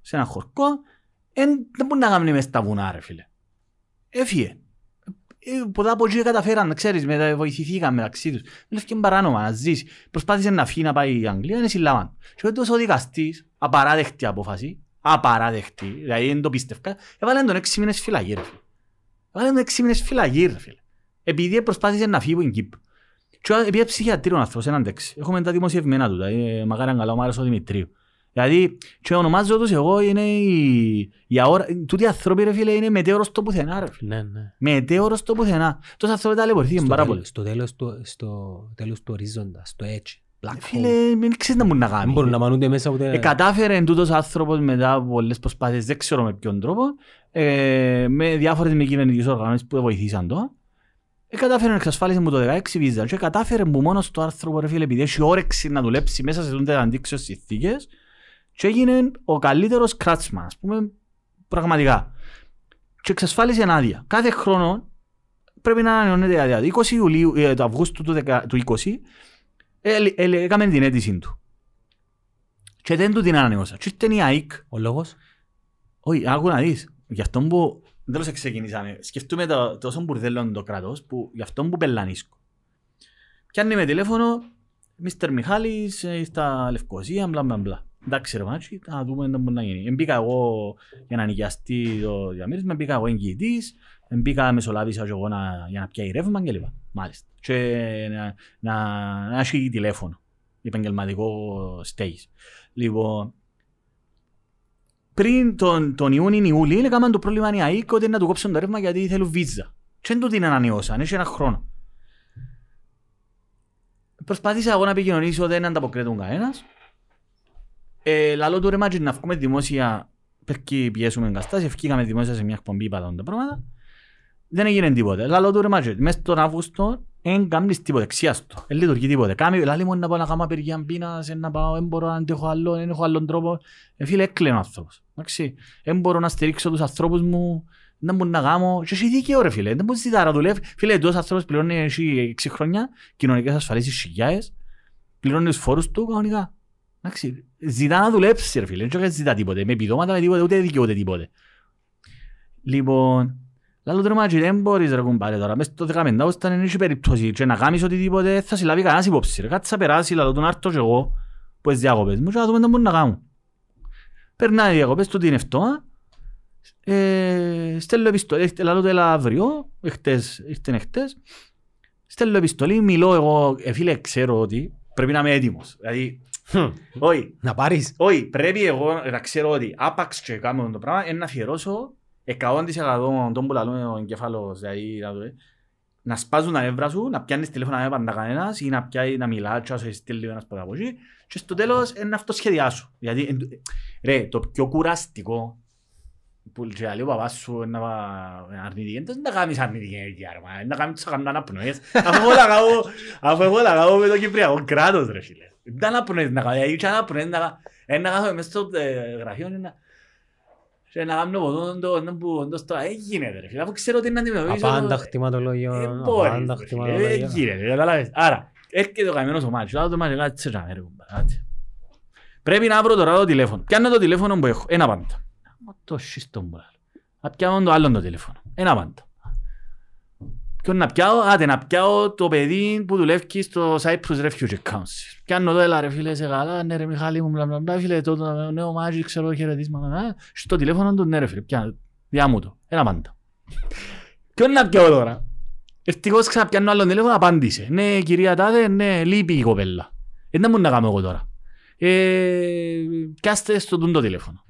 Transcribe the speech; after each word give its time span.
σε 0.00 0.16
ένα 0.16 0.24
χορκό, 0.24 0.64
εν, 1.32 1.48
δεν 1.76 1.86
μπορεί 1.86 2.00
να 2.00 2.08
κάνει 2.08 2.32
μες 2.32 2.44
στα 2.44 2.62
βουνά, 2.62 2.92
ρε 2.92 3.00
φίλε. 3.00 3.26
Έφυγε. 4.10 4.56
Ε, 5.44 5.50
Ποτά 5.72 5.92
από 5.92 6.06
εκεί 6.06 6.22
καταφέραν, 6.22 6.74
ξέρεις, 6.74 7.06
μετα, 7.06 7.36
βοηθηθήκαν 7.36 7.94
μεταξύ 7.94 8.30
τους. 8.32 8.40
Δεν 8.40 8.78
έφυγε 8.78 9.00
παράνομα 9.00 9.42
να 9.42 9.52
ζήσει. 9.52 9.86
Προσπάθησε 10.10 10.50
να 10.50 10.66
φύγει 10.66 10.82
να 10.82 10.92
πάει 10.92 11.20
η 11.20 11.26
Αγγλία, 11.28 11.58
είναι 11.58 11.68
συλλάβαν. 11.68 12.16
Και 12.34 12.46
έτος 12.46 12.68
ο 12.70 12.76
δικαστής, 12.76 13.46
απαράδεκτη 13.58 14.26
απόφαση, 14.26 14.78
απαράδεκτη, 15.00 15.86
δηλαδή 15.86 16.26
δεν 16.26 16.40
το 16.40 16.50
πίστευκα, 16.50 16.96
έβαλε 17.18 17.42
τον 17.42 17.56
έξι 17.56 17.80
μήνες 17.80 18.00
φυλακή, 18.00 18.34
ρε 18.34 18.42
φίλε. 18.42 18.58
Έβαλε 19.32 19.48
τον 19.50 19.58
έξι 19.58 19.82
μήνες 19.82 20.02
φυλακή, 20.02 20.46
ρε 20.46 20.58
φίλε. 20.58 20.74
Επειδή 21.24 21.62
προσπάθησε 21.62 22.06
να 22.06 22.20
φύγει 22.20 22.32
από 22.32 22.42
την 22.42 22.50
Κύπρο. 22.52 22.80
Και 23.42 23.52
ο- 23.52 23.58
επειδή 23.60 23.84
ψυχιατρίο 23.84 24.36
ο 24.36 24.38
άνθρωπος, 24.38 24.66
έναν 24.66 24.82
τέξι. 24.82 25.14
Έχουμε 25.18 25.42
τα 25.42 25.52
δημοσιευμένα 25.52 26.08
του, 26.08 26.12
δηλαδή, 26.14 26.64
μακάρι 26.66 26.90
αν 26.90 26.98
καλά 26.98 27.12
ο 27.12 27.16
Μάρος 27.16 27.38
ο 27.38 27.42
Δημητρίου. 27.42 27.88
Δηλαδή, 28.32 28.78
και 29.00 29.14
ονομάζω 29.14 29.58
τους 29.58 29.70
εγώ, 29.72 30.00
είναι 30.00 30.20
η, 30.22 31.10
η 31.26 31.40
αόρα, 31.40 31.64
τούτοι 31.86 32.02
οι 32.02 32.06
άνθρωποι, 32.06 32.44
ρε 32.44 32.52
φίλε, 32.52 32.70
είναι 32.72 32.90
μετέωρος 32.90 33.26
στο 33.26 33.42
πουθενά, 33.42 33.80
ρε 33.80 33.86
φίλε. 33.92 34.14
Ναι, 34.16 34.22
ναι. 34.22 34.52
Μετέωρος 34.58 35.18
στο 35.18 35.32
πουθενά. 35.34 35.78
Τόσο 35.96 36.12
άνθρωποι 36.12 36.36
ταλαιπωρηθήκαν 36.36 36.84
Στο 36.84 36.88
πάρα 36.94 37.02
τέλος- 37.02 37.16
πολύ. 37.16 37.26
Στο 37.26 37.42
τέλος 37.42 37.74
του, 37.76 38.00
στο 38.04 38.60
τέλος 38.74 39.02
του 39.02 39.12
ορίζοντα, 39.12 39.62
στο 39.64 39.84
έτσι. 39.84 40.22
Black 40.46 40.48
hole. 40.54 40.56
Φίλε, 40.60 41.14
μην 41.18 41.36
ξέρεις 41.36 41.60
να 41.62 41.66
μπορεί 41.68 41.78
να 41.78 41.88
Δεν 41.88 41.98
κάνει. 41.98 42.12
μπορούν 42.12 42.30
να 42.30 42.38
μανούνται 42.38 42.68
μέσα 42.68 42.90
ούτε... 42.90 43.10
Ε, 43.10 43.18
κατάφερε 43.18 43.80
τούτος 43.82 44.10
άνθρωπος 44.10 44.60
μετά 44.60 44.92
από 44.92 45.08
πολλές 45.12 45.38
προσπάθειες, 45.38 45.84
δεν 45.86 45.98
ξέρω 45.98 46.22
με 46.22 46.32
ποιον 46.34 46.60
τρόπο, 46.60 46.82
ε, 47.30 48.06
με 48.08 48.36
διάφορες 48.36 48.72
μη 48.74 48.86
κυβερνητικές 48.86 49.26
οργανώσεις 49.26 49.66
που 49.66 49.80
βοηθήσαν 49.80 50.28
το, 50.28 50.50
ε, 51.28 51.36
κατάφερε 51.36 51.68
να 51.70 51.76
εξασφάλισε 51.76 52.20
μου 52.20 52.30
το 52.30 52.38
16 52.38 52.78
βίζα 52.78 53.06
και 53.06 53.16
κατάφερε 53.16 53.64
που 53.64 53.80
μόνος 53.82 54.10
το 54.10 54.22
άνθρωπο, 54.22 54.60
ρε 54.60 54.68
φίλε, 54.68 54.84
επειδή 54.84 55.02
έχει 55.02 55.22
όρεξη 55.22 55.68
να 55.68 55.82
δουλέψει 55.82 56.22
μέσα 56.22 56.42
σε 56.42 56.50
τούντες 56.50 56.76
αντίξεως 56.76 57.22
συνθήκες 57.22 57.88
και 58.60 58.66
έγινε 58.66 59.10
ο 59.24 59.38
καλύτερος 59.38 59.96
κράτσμαν, 59.96 60.44
ας 60.44 60.58
πούμε, 60.58 60.90
πραγματικά. 61.48 62.12
Και 63.00 63.12
εξασφάλισε 63.12 63.64
άδεια. 63.68 64.04
Κάθε 64.06 64.30
χρόνο 64.30 64.90
πρέπει 65.62 65.82
να 65.82 65.98
ανανεώνεται 65.98 66.32
η 66.32 66.38
άδεια. 66.38 66.72
20 66.74 66.90
Ιουλίου, 66.90 67.32
ε, 67.36 67.54
του 67.54 67.62
Αυγούστου 67.62 68.02
του, 68.02 68.12
10 68.12 68.42
του 68.48 68.56
20, 68.56 69.00
ε, 69.80 69.96
ε, 69.96 70.12
ε, 70.16 70.42
έκαμε 70.42 70.66
την 70.66 70.82
αίτηση 70.82 71.18
του. 71.18 71.40
Και 72.82 72.96
δεν 72.96 73.14
του 73.14 73.22
την 73.22 73.36
ανανεώσα. 73.36 73.76
Και 73.76 73.90
ήρθε 73.92 74.14
η 74.14 74.22
ΑΗΚ. 74.22 74.52
Ο 74.68 74.78
λόγος. 74.78 75.14
Όχι, 76.00 76.28
άκου 76.28 76.48
να 76.48 76.58
δεις. 76.58 76.88
Γι' 77.08 77.20
αυτό 77.20 77.40
που 77.40 77.82
δεν 78.04 78.24
το 78.24 78.32
ξεκινήσαμε. 78.32 78.98
Σκεφτούμε 79.00 79.46
το, 79.46 79.78
τόσο 79.78 80.00
μπουρδέλο 80.00 80.40
είναι 80.40 80.52
το 80.52 80.62
κράτος 80.62 81.04
που 81.04 81.30
γι' 81.34 81.42
αυτό 81.42 81.64
που 81.64 81.76
πελανίσκω. 81.76 82.36
Πιάνει 83.46 83.74
με 83.74 83.84
τηλέφωνο, 83.84 84.42
Μίστερ 84.96 85.32
Μιχάλης, 85.32 86.04
ε, 86.04 86.24
στα 86.24 86.70
Λευκοσία, 86.70 87.26
μπλα 87.26 87.42
μπλα 87.42 87.56
μπλα. 87.56 87.88
Εντάξει 88.06 88.36
ρε 88.36 88.44
Μάτζι, 88.44 88.80
να 88.86 89.04
δούμε 89.04 89.30
τι 89.30 89.36
μπορεί 89.36 89.54
να 89.54 89.62
γίνει. 89.62 89.86
Εμπήκα 89.86 90.14
εγώ 90.14 90.74
για 91.08 91.16
να 91.16 91.26
νοικιαστεί 91.26 92.00
το 92.02 92.28
διαμέρισμα, 92.28 92.72
εμπήκα 92.72 92.94
εγώ 92.94 93.06
εγγυητής, 93.06 93.74
εμπήκα 94.08 94.52
μεσολάβησα 94.52 95.04
και 95.04 95.10
εγώ 95.10 95.28
να, 95.28 95.66
για 95.68 95.80
να 95.80 95.88
πιάει 95.88 96.10
ρεύμα 96.10 96.42
κλπ. 96.42 96.64
Μάλιστα. 96.92 97.26
Και 97.40 98.08
να, 98.10 98.34
να, 98.60 98.74
να 99.28 99.40
έχει 99.40 99.68
τηλέφωνο, 99.68 100.20
επαγγελματικό 100.62 101.80
stage. 101.96 102.24
Λοιπόν, 102.72 103.34
πριν 105.14 105.56
τον, 105.56 105.94
τον 105.94 106.12
Ιούνιο-Ιούλη, 106.12 106.78
έκαναν 106.78 107.12
το 107.12 107.18
πρόβλημα 107.18 107.52
η 107.52 107.62
ΑΕΚ 107.62 107.92
ότι 107.92 108.08
να 108.08 108.18
του 108.18 108.26
κόψουν 108.26 108.52
το 108.52 108.58
ρεύμα 108.58 108.78
γιατί 108.78 109.08
θέλουν 109.08 109.30
βίζα. 109.30 109.74
Και 110.00 110.08
δεν 110.08 110.20
του 110.20 110.28
την 110.28 110.44
ανανεώσαν, 110.44 111.00
έχει 111.00 111.14
ένα 111.14 111.24
χρόνο. 111.24 111.64
Προσπάθησα 114.24 114.72
εγώ 114.72 114.84
να 114.84 114.90
επικοινωνήσω, 114.90 115.46
δεν 115.46 115.64
ανταποκρίνουν 115.64 116.18
κανένας. 116.18 116.64
Ε, 118.02 118.34
λαλό 118.34 118.60
του 118.60 118.70
ρε 118.70 118.76
μάτσι 118.76 118.98
να 118.98 119.12
βγούμε 119.12 119.34
δημόσια, 119.34 120.08
πρέπει 120.44 120.90
πιέσουμε 120.90 121.26
εγκαστάσεις, 121.26 121.66
ευκήκαμε 121.66 122.02
δημόσια 122.02 122.34
σε 122.34 122.44
μια 122.44 122.54
εκπομπή 122.58 122.84
είπα 122.84 123.12
τα 123.16 123.22
πράγματα. 123.22 123.62
Δεν 124.48 124.66
έγινε 124.66 124.90
τίποτε. 124.90 125.26
Λαλώ 125.26 125.52
του 125.52 125.60
ρε 125.60 125.68
Μάτζι, 125.68 125.94
μέσα 125.98 126.18
στον 126.18 126.38
Αύγουστο 126.38 127.04
δεν 127.22 127.48
κάνεις 127.48 127.82
τίποτε, 127.82 128.06
ξήαστο. 128.06 128.64
Δεν 128.68 128.78
λειτουργεί 128.78 129.08
τίποτε. 129.08 129.34
Κάμνει, 129.34 129.64
λαλεί 129.64 129.84
μου 129.84 129.96
να 129.96 130.08
πάω 130.08 130.18
να 130.18 130.26
κάνω 130.26 130.44
απεργία 130.44 130.84
πείνας, 130.84 131.28
να 131.28 131.50
πάω, 131.50 131.74
δεν 131.74 131.84
μπορώ 131.84 132.06
να 132.06 132.14
αντέχω 132.14 132.46
άλλο, 132.46 132.74
δεν 132.74 132.90
έχω 132.90 133.04
άλλον 133.04 133.26
τρόπο. 133.26 133.58
Ε, 133.96 134.04
φίλε, 134.04 134.22
έκλαιεν 134.22 134.54
ο 134.54 134.58
άνθρωπος. 134.58 135.02
Εντάξει, 135.10 135.54
δεν 135.84 136.00
μπορώ 136.00 136.18
να 136.18 136.28
στηρίξω 136.28 136.70
τους 136.70 136.80
ανθρώπους 136.80 137.22
μου, 137.22 137.64
δεν 137.98 138.14
μπορώ 138.14 138.30
να 138.30 138.40
κάνω. 138.40 138.82
Και 138.86 138.94
έχει 138.94 139.08
δίκαιο 139.08 139.40
ρε 139.40 139.50
φίλε, 139.50 139.74
δεν 139.74 139.84
μπορείς 139.84 140.02
ζητά 140.02 140.24
να 140.24 140.32
δουλεύει. 140.32 140.60
Φίλε, 140.76 140.98
τόσο 140.98 141.18
άνθρωπος 141.18 141.44
πληρώνει 141.44 141.76
εσύ 141.76 142.34
6 142.42 142.48
χρόνια, 142.50 142.88
κοινωνικές 143.16 143.54
ασφαλίσεις 143.54 144.00
χιλιάες, 144.00 144.52
πληρώνει 145.20 145.44
τους 145.44 145.56
φόρους 145.56 145.90
του 145.90 146.06
κανονικά. 146.06 146.52
Εντάξει, 147.00 147.44
ζητά 147.58 148.00
να 148.00 148.10
δουλέψει 148.10 148.60
ρε 148.60 148.66
φίλε, 148.66 148.86
δεν 148.86 149.12
ζητά 149.12 149.34
τίποτε, 149.34 149.64
με 149.64 149.72
επιδόματα, 149.72 150.12
με 150.12 150.20
τίποτε, 150.20 150.42
ούτε 150.42 150.58
δικαιούται 150.58 150.94
τίποτε. 150.94 151.30
Λοιπόν, 152.62 153.40
Λαλώ 153.84 154.02
του 154.02 154.13
ρε 154.13 154.20
Μάτζι 154.20 154.38
δεν 154.38 154.60
μπορείς 154.60 154.92
ρε 154.92 155.00
κουμπάρε 155.00 155.38
τώρα, 155.38 155.56
μες 155.56 155.66
στο 155.66 155.86
15 155.86 156.16
Αύγουστο 156.18 156.48
δεν 156.48 156.60
έχει 156.60 156.76
περίπτωση 156.76 157.30
και 157.30 157.44
να 157.44 157.56
κάνεις 157.56 157.82
οτιδήποτε 157.82 158.40
θα 158.40 158.56
συλλάβει 158.56 158.82
κανένας 158.82 159.06
υπόψη 159.06 159.42
ρε. 159.42 159.48
Κάτσε 159.48 159.74
να 159.74 159.80
περάσει, 159.80 160.14
λαλώ 160.14 160.32
του 160.32 160.40
να 160.40 160.48
έρθω 160.48 160.70
και 160.70 160.76
εγώ 160.76 161.12
που 161.60 161.70
τις 161.70 161.80
διακοπές 161.80 162.20
μου 162.20 162.30
και 162.30 162.38
να 162.38 162.46
δούμε 162.46 162.60
τι 162.60 162.66
μπορούν 162.66 162.82
να 162.82 162.90
κάνουν. 162.90 163.22
Περνάει 164.36 164.72
οι 164.72 164.76
διακοπές 164.76 165.08
του 165.08 165.18
την 165.18 165.32
εφτομά, 165.32 165.84
ε, 166.84 167.76
στέλνω 167.80 168.08
επιστολή, 168.08 168.42
έχετε- 168.42 168.62
λαλώ 168.62 168.80
του 168.80 168.86
έλα 168.86 169.12
αύριο, 169.12 169.70
εχτές, 169.80 170.38
ήρθεν 170.38 170.74
εχτές, 170.74 171.16
στέλνω 172.06 172.36
επιστολή, 172.36 172.80
μιλώ 172.80 173.14
εγώ, 173.14 173.56
ε, 173.58 173.72
φίλε 173.72 173.96
ξέρω 174.00 174.40
ότι 174.40 174.74
πρέπει 174.94 175.12
να 175.12 175.18
είμαι 175.18 175.32
έτοιμος. 175.32 175.76
Δηλαδή, 175.80 176.22
όχι, 176.98 177.36
Να 177.40 177.54
πάρεις. 177.54 177.94
όχι, 177.96 178.24
πρέπει 178.24 178.64
εγώ 178.64 178.92
να 179.10 179.18
ξέρω 179.18 179.50
ότι 179.50 179.74
άπαξ 179.78 180.20
και 180.22 180.36
κάνω 180.36 180.70
το 180.70 180.78
πράγμα 180.78 181.06
είναι 181.08 181.18
να 181.18 181.24
αφιερώσω 181.24 181.92
100% 182.24 183.30
τον 183.34 183.46
που 183.46 183.52
λαλούμε 183.52 183.86
ο 183.86 183.96
εγκέφαλος, 183.98 184.60
δηλαδή 184.60 184.98
να, 184.98 185.12
το- 185.12 185.34
να 186.02 186.16
σπάζουν 186.16 186.52
τα 186.52 186.60
νεύρα 186.62 186.88
σου, 186.88 187.08
να 187.08 187.20
πιάνεις 187.22 187.50
τηλέφωνα 187.50 187.76
να 187.76 187.82
μην 187.82 187.90
πάντα 187.90 188.12
κανένας 188.12 188.60
ή 188.60 188.68
να, 188.68 188.82
πιάνει, 188.82 189.16
να 189.16 189.26
μιλάς 189.26 189.60
και 189.66 189.72
να 189.72 189.78
σε 189.78 189.92
στείλει 189.92 190.26
ένας 190.26 190.42
από 190.42 190.60
από 190.60 190.74
εκεί 190.74 190.96
και 191.26 191.38
στο 191.38 191.54
τέλος 191.54 191.92
είναι 191.92 192.14
αυτό 192.14 192.32
σχεδιάσου. 192.32 192.90
Γιατί, 192.98 193.22
εν- 193.28 193.48
ρε, 194.04 194.24
το 194.26 194.40
πιο 194.40 194.68
κουραστικό 194.68 195.58
που 196.52 196.66
και 196.66 196.86
λέει 196.86 197.00
ο 197.00 197.06
παπάς 197.06 197.32
σου 197.32 197.54
είναι 197.62 197.66
να 197.66 197.80
πά- 197.80 198.48
αρνητική, 198.64 199.00
δεν 199.02 199.20
να 199.20 199.30
κάνεις 199.30 199.58
αρνητική 199.58 199.94
ενέργεια, 199.94 200.30
ρε, 200.32 200.40
μα, 200.44 200.54
είναι 200.54 200.64
να 200.64 200.76
κάνεις 200.76 201.04
να 201.04 201.10
κάνουν 201.10 201.28
αναπνοές. 201.28 201.80
Αφού 202.08 202.22
εγώ 202.22 202.34
τα 202.34 202.46
κάνω- 202.46 202.84
Αφού 203.20 203.42
εγώ 203.42 203.56
τα 203.62 203.74
κάνω 203.74 203.96
με 203.96 204.06
το 204.06 204.18
Κυπριακό 204.18 204.64
κράτος, 204.64 205.08
ρε 205.08 205.20
φίλε. 205.20 205.49
Δεν 205.62 205.88
αναπνοές 205.88 206.30
να 206.30 206.42
κάνω, 206.42 206.54
γιατί 206.56 206.76
και 206.76 206.86
αναπνοές 206.86 207.26
να 207.26 207.38
κάνω. 207.38 207.56
Ε, 207.86 207.98
να 207.98 208.10
κάθομαι 208.10 208.32
μες 208.32 208.44
στο 208.44 208.68
ε, 208.72 209.16
γραφείο 209.16 209.46
είναι 209.46 209.58
να... 209.58 209.74
Και 210.92 211.04
να 211.04 211.14
κάνω 211.14 211.40
ποτόν 211.40 211.80
το 211.80 212.02
το 212.02 212.14
που 212.14 212.28
όντως 212.30 212.64
το 212.64 212.74
έγινε 212.76 213.30
ρε 213.30 213.48
φίλε, 213.48 213.62
αφού 213.62 213.72
ξέρω 213.72 214.00
τι 214.00 214.10
να 214.10 214.20
αντιμετωπίσω. 214.20 214.66
Απάντα 214.66 214.94
Ε, 214.94 214.98
χτιματολόγιο. 214.98 216.00
μπορείς, 216.04 216.32
Απάντα 216.32 216.54
ρε 216.60 216.66
φίλε, 216.66 216.82
χτιματολόγιο. 216.82 217.08
ε, 217.08 217.14
γίνεται, 217.30 217.66
καταλάβες. 217.68 218.10
Άρα, 218.12 218.52
έρχεται 218.70 219.08
ο 219.08 219.12
καημένος 219.12 219.44
ο 219.44 219.50
μάτσος, 219.50 219.80
άλλο 219.80 219.88
το 219.88 219.96
μάτσο 219.96 220.16
κάτσε 220.16 220.50
να 220.50 220.66
ρε 220.74 220.80
κουμπά, 220.80 221.04
κάτσε. 221.04 221.44
Πρέπει 222.42 222.66
να 222.66 222.82
βρω 222.82 222.94
τώρα 222.94 223.16
το 223.16 223.24
τηλέφωνο. 223.24 223.62
Πιάνω 223.66 223.88
το 223.90 223.98
τηλέφωνο 223.98 224.38
που 224.38 224.46
έχω, 224.46 224.64
ένα 224.68 224.86
πάντα. 224.86 225.24
Μα 225.66 225.74
το 225.84 225.98
σύστο 225.98 226.42
μου 226.42 226.50
λάλλω. 226.50 226.64
Να 227.20 227.30
πιάνω 227.30 227.62
το 227.64 227.70
άλλο 227.70 227.90
το 227.90 228.00
τηλέφωνο, 228.00 228.40
ένα 228.54 228.74
πάντα. 228.74 229.06
Ποιον 230.62 230.76
να 230.76 230.86
πιάω, 230.86 231.20
άτε 231.20 231.46
να 231.46 231.58
πιάω 231.58 232.14
το 232.14 232.28
παιδί 232.28 232.84
που 232.86 232.96
δουλεύει 232.96 233.42
στο 233.42 233.74
Cyprus 233.74 233.98
Refugee 234.08 234.58
Council. 234.70 235.20
Πιάνω 235.24 235.52
το 235.52 235.58
έλα 235.58 235.80
ρε 235.80 235.90
φίλε 235.90 236.14
σε 236.14 236.26
καλά, 236.26 236.62
ναι 236.62 236.76
ρε 236.76 236.86
Μιχάλη 236.86 237.22
μου, 237.22 237.28
μπλα 237.28 237.46
μπλα 237.46 237.60
μπλα, 237.60 237.78
φίλε 237.78 238.00
το 238.00 238.16
το 238.16 238.50
νέο 238.50 238.72
μάζι, 238.72 239.02
ξέρω 239.02 239.34
χαιρετίσματα, 239.34 239.88
να, 239.88 240.14
στο 240.32 240.56
τηλέφωνο 240.56 240.94
του, 240.94 241.04
ναι 241.04 241.18
ρε 241.18 241.26
φίλε, 241.26 241.40
πιάνω, 241.40 241.74
διά 242.08 242.28
μου 242.28 242.40
το, 242.40 242.56
ένα 242.68 242.84
πάντα. 242.84 243.16
Ποιον 244.34 244.52
να 244.52 244.68
πιάω 244.68 244.88
τώρα; 244.88 245.24
Ευτυχώς 245.84 246.28
ξαναπιάνω 246.28 246.70
άλλο 246.70 246.86
τηλέφωνο, 246.86 247.14
απάντησε. 247.14 247.66
Ναι 247.70 248.00
κυρία 248.00 248.36
Τάδε, 248.36 248.68
ναι, 248.68 249.04
λείπει 249.04 249.34
η 249.34 249.42
κοπέλα. 249.42 249.92
Ε, 250.30 250.38
δεν 250.38 250.50
μου 250.50 250.60
να 250.60 250.70
κάνω 250.70 250.86
εγώ 250.86 251.00
τώρα. 251.00 251.28
Ε, 251.76 252.84
πιάστε 253.20 253.58
στο 253.58 253.78
τούντο 253.78 254.00
τηλέφωνο. 254.00 254.44